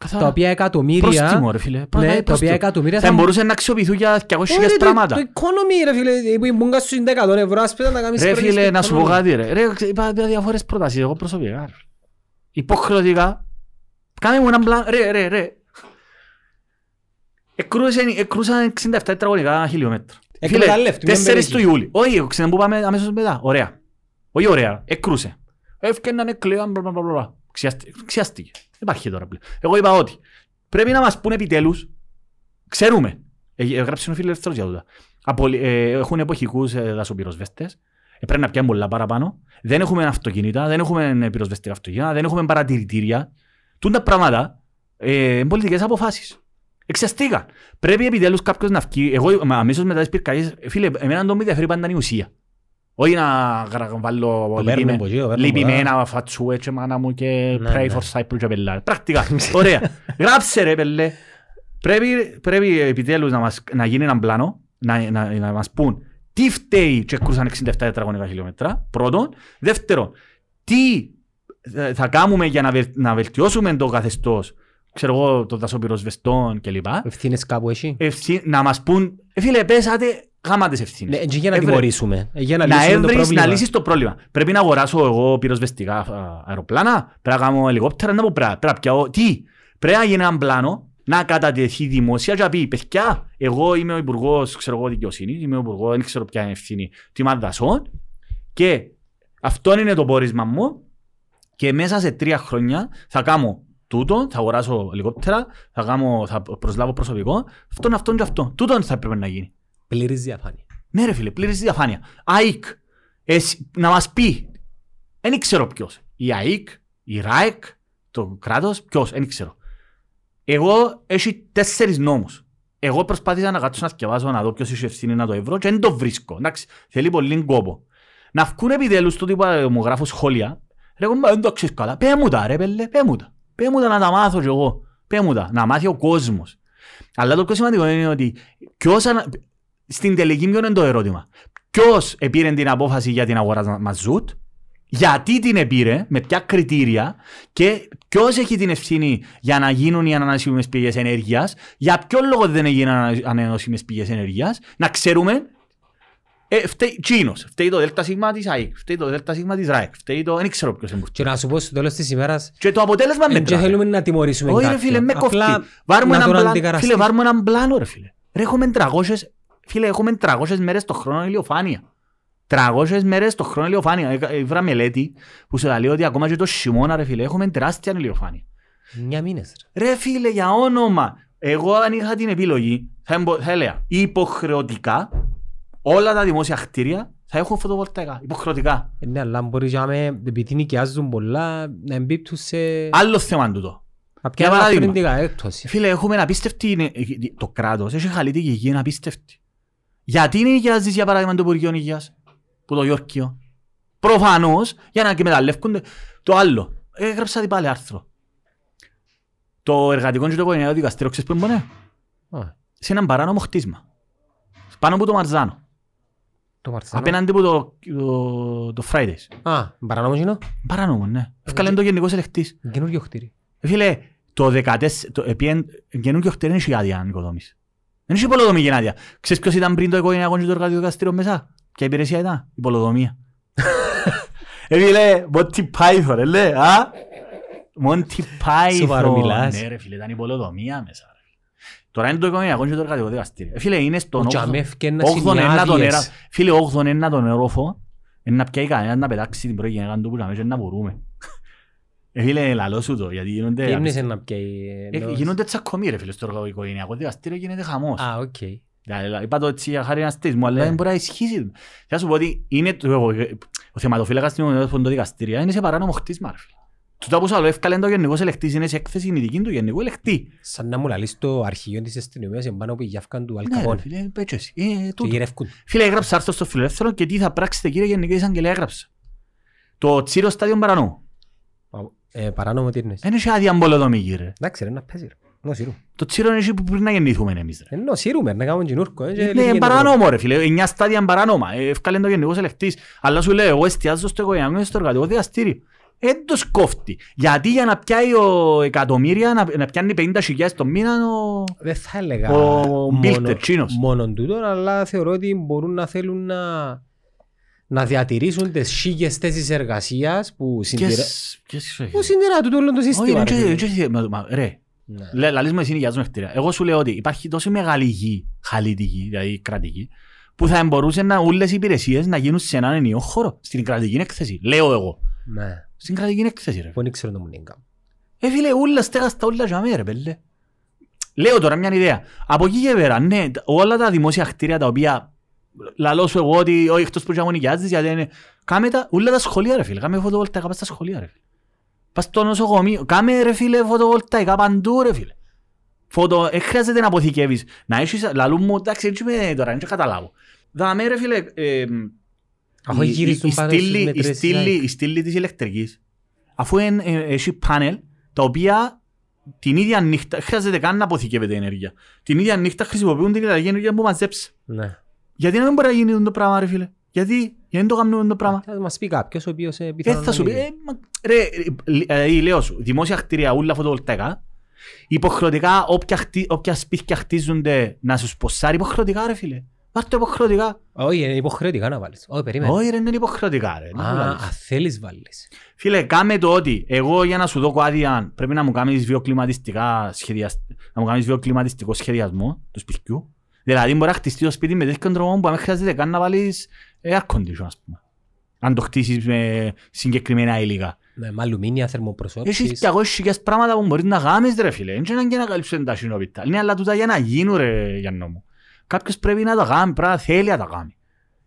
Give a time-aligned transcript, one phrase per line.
[0.00, 0.22] Καθαρά.
[0.22, 1.00] τα οποία εκατομμύρια...
[1.22, 1.78] Πρόστιμο, ρε φίλε.
[1.86, 2.52] Πρώτα Ναι, είναι τα οποία πρόστιμο.
[2.54, 5.14] εκατομμύρια Θα μπορούσαν να αξιοποιηθούν για 200.000 Όχι, ρε, το- πράγματα.
[5.16, 8.32] Το economy ρε φίλε, που ήμουν κάτω στους 100 ευρώ, ας πέρα να κάνεις Ρε
[8.32, 9.08] project φίλε, στο να σου πω economy.
[9.08, 9.52] κάτι ρε.
[9.52, 11.50] Ρε, είπα είπα διάφορες προτάσεις, εγώ προσωπικά.
[11.66, 11.72] ρε.
[12.50, 13.44] Υποχρεωτικά.
[14.20, 14.84] Κάνε μου έναν πλάνο.
[14.90, 15.50] Ρε, ρε, ρε.
[17.54, 20.18] Εκρούσαν εκρούσαν 67 τετραγωνικά χιλιόμετρα.
[20.40, 21.60] Φίλε, Εκμεταλλεύτηκε, μια 4 του περιοχή.
[21.62, 21.88] Ιούλη.
[21.92, 23.38] Όχι, εγώ ξέρω που πάμε αμέσως μετά.
[23.42, 23.80] Ωραία.
[24.32, 24.82] Όχι ωραία.
[24.86, 25.36] Εκρούσε.
[25.78, 27.34] Έφκαιναν εκλέαν, μπλα, μπλα, μπλα, μπλα.
[27.52, 28.50] Ξιάστη- Ξιάστηκε.
[28.54, 29.42] Δεν υπάρχει τώρα πλέον.
[29.60, 30.12] Εγώ είπα ότι
[30.68, 31.88] πρέπει να μας πούν επιτέλους,
[32.68, 33.20] ξέρουμε,
[33.58, 34.84] Ε, έγραψε ο φίλος ελεύθερος για τούτα.
[35.24, 37.78] Απολυ- ε, Έχουν εποχικούς ε, δασοπυροσβέστες,
[38.20, 39.38] Ε, πρέπει να πιάνουν πολλά παραπάνω.
[39.62, 43.30] Δεν έχουμε αυτοκίνητα, δεν έχουμε ε, πυροσβεστικά αυτοκίνητα, δεν έχουμε παρατηρητήρια.
[43.78, 44.60] Τούν τα πράγματα
[44.96, 46.40] ε, είναι πολιτικές αποφάσεις.
[46.86, 47.44] Εξαστήκαν.
[47.78, 49.10] Πρέπει επιτέλους κάποιος να βγει.
[49.14, 52.28] Εγώ μα, αμέσως μετά τις πυρκαγιές, ε, φίλε, εμένα το με ενδιαφέρει πάντα η ουσία.
[52.94, 53.22] Όχι να
[53.70, 57.14] γρα- βάλω Το παίρνουμε λυπημέ- από εκεί, το παίρνουμε από λυπημένα φατσού έτσι μάνα μου
[57.14, 57.94] και Ναι, pray ναι.
[57.98, 58.80] for Cyprus και πελάρε.
[58.80, 59.26] Πρακτικά.
[59.52, 59.90] Ωραία.
[60.18, 61.12] Γράψε ρε πελέ.
[61.80, 65.98] Πρέπει, πρέπει επιτέλους να, μας, να γίνει ένα πλάνο, να, να, να μας πούν
[66.32, 69.28] τι φταίει και κρούσαν 67 τετραγωνικά χιλιόμετρα, πρώτον.
[69.58, 70.10] Δεύτερον,
[70.64, 71.00] τι ε,
[71.94, 74.54] θα κάνουμε για να, βελ, να βελτιώσουμε το καθεστώς
[74.92, 76.86] ξέρω εγώ, των δασοπυροσβεστών κλπ.
[77.04, 77.96] Ευθύνες κάπου έχει.
[77.98, 80.06] Ευθύ, να μας πούν, ε, φίλε, πέσατε
[80.48, 81.18] γάμα τις ευθύνες.
[81.18, 81.68] Ναι, και για να Έβρε.
[81.68, 82.30] τιμωρήσουμε.
[82.32, 83.40] ε, Για να να λύσουμε το έβρεις, πρόβλημα.
[83.44, 84.16] να λύσεις το πρόβλημα.
[84.30, 88.74] Πρέπει να αγοράσω εγώ πυροσβεστικά α, αεροπλάνα, πρέπει να κάνω ελικόπτερα, να πω πρέπει, πρέπει
[88.74, 89.42] να πιάω, τι.
[89.78, 93.96] Πρέπει να γίνει ένα πλάνο, να κατατεθεί δημόσια και να πει, παιδιά, εγώ είμαι ο
[93.96, 97.90] υπουργός, ξέρω εγώ, δικαιοσύνης, είμαι ο υπουργός, δεν ξέρω ποια είναι η ευθύνη τιμά δασών
[98.52, 98.80] και
[99.40, 100.80] αυτό είναι το πόρισμα μου
[101.56, 106.92] και μέσα σε τρία χρόνια θα κάνω τούτο, θα αγοράσω ελικόπτερα, θα, κάνω, θα προσλάβω
[106.92, 108.52] προσωπικό, αυτόν, αυτόν και αυτό.
[108.56, 109.52] Τούτο θα πρέπει να γίνει.
[109.86, 110.64] Πλήρης διαφάνεια.
[110.90, 112.00] Ναι ρε φίλε, πλήρης διαφάνεια.
[112.24, 112.64] ΑΕΚ,
[113.24, 114.50] εσύ, να μας πει,
[115.20, 116.00] δεν ξέρω ποιος.
[116.16, 116.68] Η ΑΕΚ,
[117.02, 117.64] η ΡΑΕΚ,
[118.10, 119.56] το κράτος, ποιος, δεν ξέρω.
[120.44, 122.46] Εγώ έχει τέσσερις νόμους.
[122.78, 125.70] Εγώ προσπάθησα να κάτσω να σκευάσω να δω ποιος έχει ευθύνη να το ευρώ και
[125.70, 126.36] δεν το βρίσκω.
[126.36, 127.82] Εντάξει, θέλει πολύ κόπο.
[128.32, 130.60] Να βγουν επιτέλους τούτοι που μου γράφουν σχόλια.
[130.98, 131.96] Ρε κομπά, δεν το ξέρεις καλά.
[131.96, 133.32] Πέ μου τα ρε πέλε, πέ μου τα.
[133.54, 134.80] Πέ μου τα να τα μάθω κι εγώ.
[135.06, 136.58] Πέ μου τα, να μάθει ο κόσμος.
[137.14, 138.34] Αλλά το πιο σημαντικό είναι ότι
[138.76, 139.26] ποιος ανα...
[139.86, 141.28] στην τελική ποιο είναι το ερώτημα.
[141.70, 144.30] Ποιος επήρε την απόφαση για την αγορά μαζούτ,
[144.88, 147.16] γιατί την επήρε, με ποια κριτήρια
[147.52, 152.48] και ποιο έχει την ευθύνη για να γίνουν οι ανανεώσιμε πηγέ ενέργεια, για ποιο λόγο
[152.48, 155.42] δεν έγιναν οι ανανεώσιμε πηγέ ενέργεια, να ξέρουμε.
[156.48, 157.92] Ε, φταίει Τσίνος, φταίει το ΔΣ
[158.32, 159.22] της ΑΕΚ, φταίει το ΔΣ
[159.56, 160.36] της ΡΑΕΚ, φταίει το...
[160.36, 161.02] Δεν ξέρω ποιος είναι.
[161.12, 163.58] Και να σου πω στο τέλος της ημέρας, Και το αποτέλεσμα δεν μετρά.
[163.58, 164.80] θέλουμε να τιμωρήσουμε Όχι ρε κάποιον.
[164.86, 165.36] φίλε, με κοφτεί.
[165.36, 166.92] Απλά Βάρουμε να έναν τον πλάνο, αντικαταστήσει.
[166.92, 168.12] φίλε, βάρουμε έναν πλάνο ρε φίλε.
[168.32, 168.88] Ρε έχουμε 300,
[169.66, 171.82] φίλε, έχουμε 300 μέρες το χρόνο ηλιοφάνεια.
[172.46, 174.08] 300 μέρες το χρόνο ηλιοφάνεια.
[174.08, 175.12] Έκα- Ήβρα μελέτη
[175.48, 178.42] που σου λέει ότι ακόμα και το χειμώνα ρε φίλε έχουμε τεράστια ηλιοφάνεια.
[179.06, 179.52] Μια μήνες.
[179.74, 179.84] ρε.
[179.88, 185.08] Ρε φίλε, για όνομα, εγώ αν είχα την επιλογή θα, εμπο- θα έλεγα υποχρεωτικά
[185.88, 188.18] όλα τα δημόσια κτίρια θα έχουν φωτοβολταϊκά.
[188.22, 188.92] Υποχρεωτικά.
[188.98, 192.56] Ε, Ναι, αλλά μπορείς για με, επειδή νοικιάζουν πολλά, να εμπίπτουν σε
[192.92, 193.84] Άλλο θέμα τούτο.
[194.20, 194.84] κάποια για παράδειγμα.
[194.84, 195.68] ελαφρυντικά έκπτωση.
[195.68, 196.70] Φίλε, έχουμε απίστευτη.
[196.70, 196.92] είναι-
[197.36, 199.40] Το κράτος έχει χαλή τη γη, είναι απίστευτη.
[200.04, 202.14] Γιατί είναι νοικιάζεις για παράδειγμα το Υπουργείο Υγείας,
[202.64, 203.38] που το Γιώργιο;
[203.98, 205.82] Προφανώς, για να εκμεταλλεύκονται
[206.22, 206.82] το άλλο.
[206.92, 208.06] Έγραψα την πάλι άρθρο.
[209.62, 211.64] Το εργατικό και το οικογενειακό δικαστήριο, ξέρεις που είναι,
[212.30, 212.40] Α,
[212.72, 213.84] σε έναν παράνομο χτίσμα.
[214.78, 215.65] Πάνω από το Μαρζάνο.
[216.66, 217.02] Το Μαρθάνο.
[217.02, 219.38] Απέναντι από το, το, το Fridays.
[219.42, 220.38] Α, παράνομο είναι.
[220.66, 221.32] Παράνομο, ναι.
[221.42, 222.58] Έφκαλε το γενικός ελεκτής.
[222.70, 223.32] Καινούργιο κτίρι.
[223.58, 223.98] Φίλε,
[224.32, 225.66] το 14, το επίεν,
[226.00, 227.56] καινούργιο χτέρι δεν έχει άδεια νοικοδόμηση.
[228.06, 228.96] Δεν έχει υπολοδομή για άδεια.
[229.20, 233.16] Ξέρεις ποιος ήταν πριν το οικογενειακό και το εργατικό δικαστήριο μέσα; Ποια υπηρεσία ήταν; Υπολοδομία.
[234.68, 236.90] Ε, φίλε, Monty Python, ρε, λέει, α;
[237.86, 238.22] Monty
[238.78, 239.16] Σοβαρό Python.
[239.16, 239.60] μιλάς.
[239.60, 241.04] Ναι, ρε, φίλε, ήταν υπολοδομία μέσα.
[241.58, 241.86] Ρε.
[241.90, 243.52] Τώρα είναι το οικογενειακό και το εργατικό δικαστήριο.
[243.56, 245.62] Ε, Φίλε, είναι Ο στον Τζαμέφ και ένα 8 ένα τον έρα.
[245.64, 246.10] συνιάδειες.
[246.30, 247.80] Φίλε, 8 ένα τον ερόφο.
[248.22, 250.98] Είναι να πιάει κανένα να πετάξει την πρώτη γενιά του που να μέσα να μπορούμε.
[252.12, 253.64] Ε, φίλε, λαλό σου το, γιατί γίνονται...
[253.66, 254.68] Τι έμεινες να πιάει.
[254.92, 255.18] Ε, εννοείς.
[255.18, 258.00] Γίνονται τσακωμοί ρε φίλε στο οικογενειακό δικαστήριο γίνεται χαμός.
[258.00, 258.34] Α, οκ.
[258.82, 260.64] Δηλαδή, Είπα το έτσι για χάρη να στείς μου, αλλά Ναι.
[260.64, 261.50] δεν μπορεί να ισχύσει.
[261.88, 263.06] Θα σου πω ότι είναι το, εγώ,
[263.72, 266.55] ο θεματοφύλακας στην ομονία των δικαστήρια είναι σε παράνομο χτίσμα ρε φίλε.
[266.98, 269.80] Τούτα που σου άλλο έφκαλε το γενικός ελεκτής είναι σε έκθεση η δική του γενικού
[269.80, 270.28] ελεκτή.
[270.40, 273.46] Σαν να μου λαλείς το αρχηγείο της αστυνομίας εμπάνω από η γιάφκαν του Ναι ρε
[273.54, 273.80] Αλκαπόνε.
[273.80, 274.52] φίλε, πέτσο εσύ.
[274.56, 275.06] Ε, Και τούτο.
[275.10, 275.46] γυρεύκουν.
[275.66, 278.86] Φίλε, έγραψα άρθρο στο φιλελεύθερο και τι θα πράξετε κύριε Γενική Εισαγγελέα έγραψα.
[279.78, 281.00] Το τσίρο στάδιο παρανόμου.
[282.12, 282.94] Ε, Παράνομο τι είναι.
[282.98, 284.32] Δεν έχει άδεια μπολοδομή κύριε.
[284.40, 285.14] Εντάξει ρε, να παίζει ρε.
[285.40, 285.74] Νο σύρου.
[285.96, 287.76] Το τσίρο είναι εκεί που πριν να γεννηθούμε εμείς ρε.
[287.76, 289.04] Ενώ σύρουμε, να κάνουμε κοινούρκο.
[289.04, 291.52] ε, και Ναι, λίγη είναι είναι παράνομο ρε φίλε, εννιά στάδια είναι παράνομα.
[291.52, 292.76] Ε, Έφκαλε το γενικός ελεκτής.
[293.00, 295.60] Αλλά σου λέει, εγώ εστιάζω στο οικογενειακό και στο εργατικό δικαστήριο.
[295.98, 296.98] Δεν το σκόφτει.
[297.14, 301.44] Γιατί για να πιάει ο εκατομμύρια, να, να πιάνει 50 χιλιάδες το μήνα ο...
[301.58, 303.76] Δεν θα έλεγα Ο μόνο, Μπίλτερ, τσίνος.
[303.80, 306.36] μόνον τούτον, αλλά θεωρώ ότι μπορούν να θέλουν να,
[307.66, 312.78] να διατηρήσουν τις σίγες θέσεις εργασίας που συντηρά, Ποιες- ποιες- που συντηρά τούτο όλο το
[312.78, 313.24] Όχι, σύστημα.
[313.24, 313.74] δεν ρε και- φίλε.
[313.84, 315.04] και- μα- μα- Ρε, Ναι.
[315.14, 316.30] λέ- λαλείς μου εσύ νοικιάζουν κτίρια.
[316.34, 319.88] Εγώ σου λέω ότι υπάρχει τόσο μεγάλη γη, χαλίτικη, δηλαδή κρατική,
[320.34, 323.96] που θα μπορούσε να όλες οι υπηρεσίες να γίνουν σε έναν ενιαίο χώρο, στην κρατική
[323.96, 324.40] έκθεση.
[324.42, 324.98] Λέω εγώ.
[325.24, 325.64] Ναι.
[325.86, 326.68] Στην κρατική έκθεση ρε.
[326.68, 327.56] Που δεν ξέρω να μου νίγκα.
[328.18, 330.16] Ε, φίλε, όλα στέγαστα όλα για μέρα, πέλε.
[331.14, 332.02] Λέω τώρα μια ιδέα.
[332.26, 335.12] Από εκεί και πέρα, ναι, τα- όλα τα δημόσια κτίρια τα οποία
[335.76, 338.08] λαλώ σου εγώ ότι όχι εκτός που και νοικιάζεις γιατί είναι...
[338.44, 341.22] Κάμε τα, όλα τα σχολεία ρε φίλε, κάμε φωτοβολταϊκά πας στα σχολεία ρε φίλε.
[341.92, 345.12] Πας στο νοσοκομείο, κάμε ρε φίλε φωτοβολταϊκά παντού ρε φίλε.
[345.86, 347.44] Φωτο, ε, χρειάζεται να αποθηκεύεις.
[347.66, 350.12] Να έχεις, λαλούν μου, εντάξει, έτσι με τώρα, δεν καταλάβω.
[350.52, 351.64] Δάμε ρε φίλε, ε,
[352.66, 354.62] Αφού η- γυρίζουν η- η πάνω στις στήλη- η μετρήσεις στήλη- ΑΕΚ.
[354.62, 355.80] Η στήλη της ηλεκτρικής,
[356.34, 357.78] αφού εν- ε, έχει πάνελ,
[358.12, 358.80] τα οποία
[359.38, 361.72] την ίδια νύχτα, χρειάζεται καν να αποθηκεύεται η ενέργεια.
[362.02, 364.34] Την ίδια νύχτα χρησιμοποιούν την ηλεκτρική ενέργεια που μαζέψει.
[364.44, 364.78] Ναι.
[365.14, 368.06] Γιατί να μην μπορεί να γίνει το πράγμα ρε φίλε; Γιατί, γιατί δεν το κάνουμε
[368.06, 370.30] το πράγμα; Θα μας πει κάποιος ο οποίος ε, Ε, πιθανόν θα να σου πει,
[370.30, 371.28] μην- ε, μα- ρε,
[371.94, 374.22] ε, ε, λέω σου, δημόσια κτίρια ούλα φωτοβολταϊκά,
[374.88, 379.42] υποχρεωτικά όποια, χτί- όποια σπίτια χτίζονται να σου σποσάρει υποχρεωτικά ρε φίλε.
[379.76, 380.60] Βάρ' το υποχρεωτικά.
[380.72, 382.04] Όχι, είναι υποχρεωτικά να βάλεις.
[382.08, 382.52] Όχι, περίμενε.
[382.52, 383.70] Όχι ρε, είναι υποχρεωτικά ρε.
[383.74, 384.22] να Α, μου λαλείς.
[384.22, 385.28] αν θέλεις βάλεις.
[385.56, 389.90] Φίλε, κάμε το ότι εγώ για να σου δω άδεια πρέπει να μου κάνεις βιοκλιματιστικά
[389.92, 390.38] σχεδιασ...
[390.74, 393.14] να μου κάνεις βιοκλιματιστικό σχεδιασμό του σπιτιού.
[393.44, 396.48] Δηλαδή μπορεί να χτιστεί το σπίτι με τέτοιον τρόπο που δεν χρειάζεται καν να βάλεις
[396.82, 397.80] air condition ας πούμε.
[398.38, 400.78] Αν το χτίσεις με συγκεκριμένα υλικά.
[400.94, 402.60] Ναι, με αλουμίνια, Έχεις θερμοπροσώπησης.
[402.60, 404.72] και εγώ χιλιάς πράγματα που μπορείς να κάνεις ρε φίλε.
[404.72, 406.22] Δεν είναι και να καλύψουν τα συνόπιτα.
[406.26, 408.24] Είναι αλλά τούτα για να γίνουν ρε Γιάννο μου.
[408.66, 410.70] Κάποιος πρέπει να τα κάνει, πρέπει να θέλει να τα κάνει.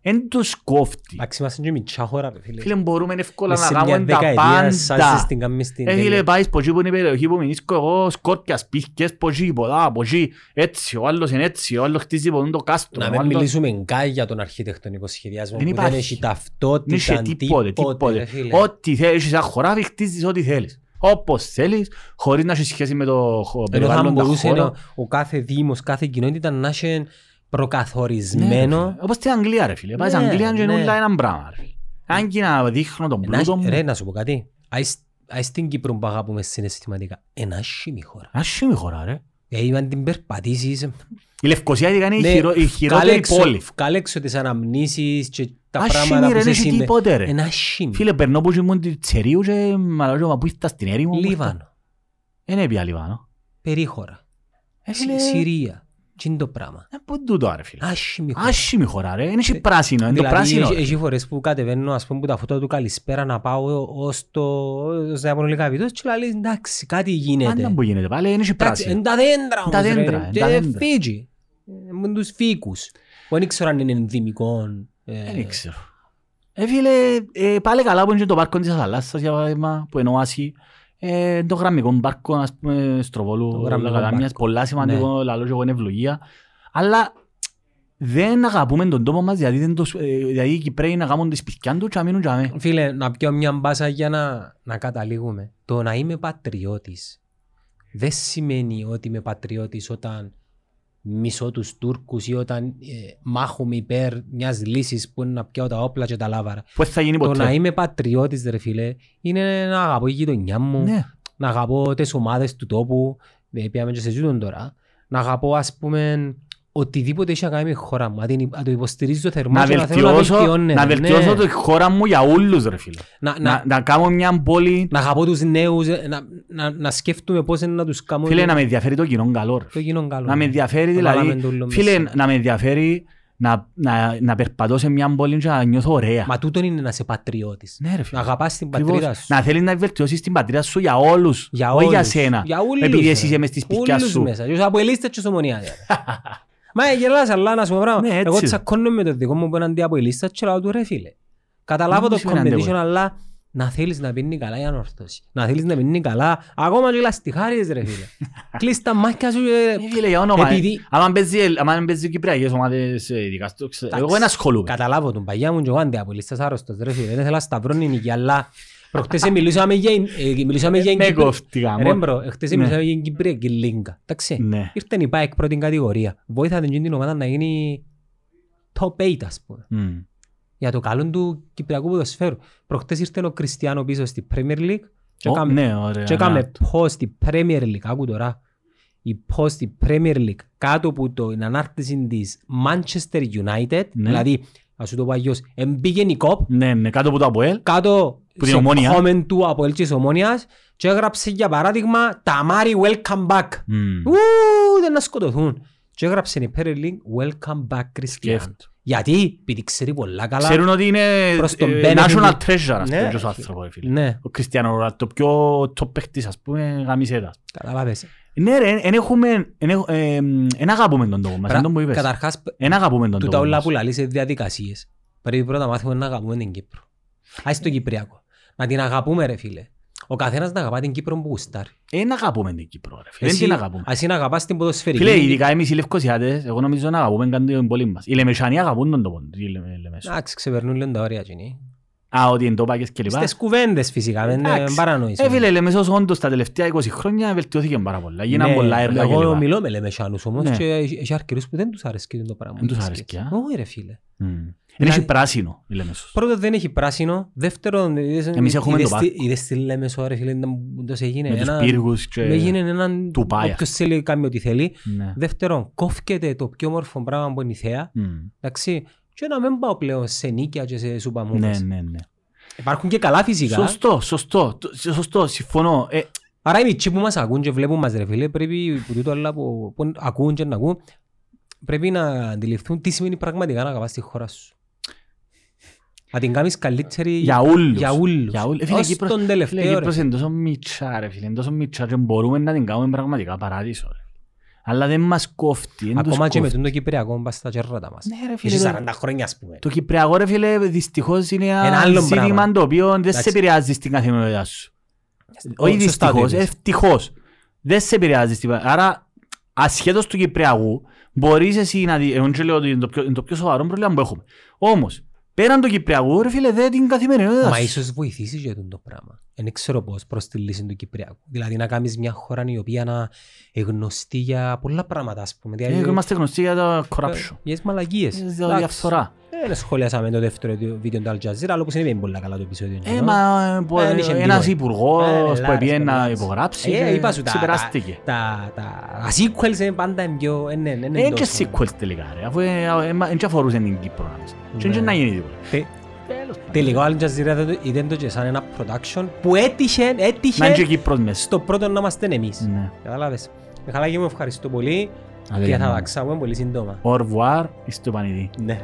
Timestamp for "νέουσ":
125.41-125.87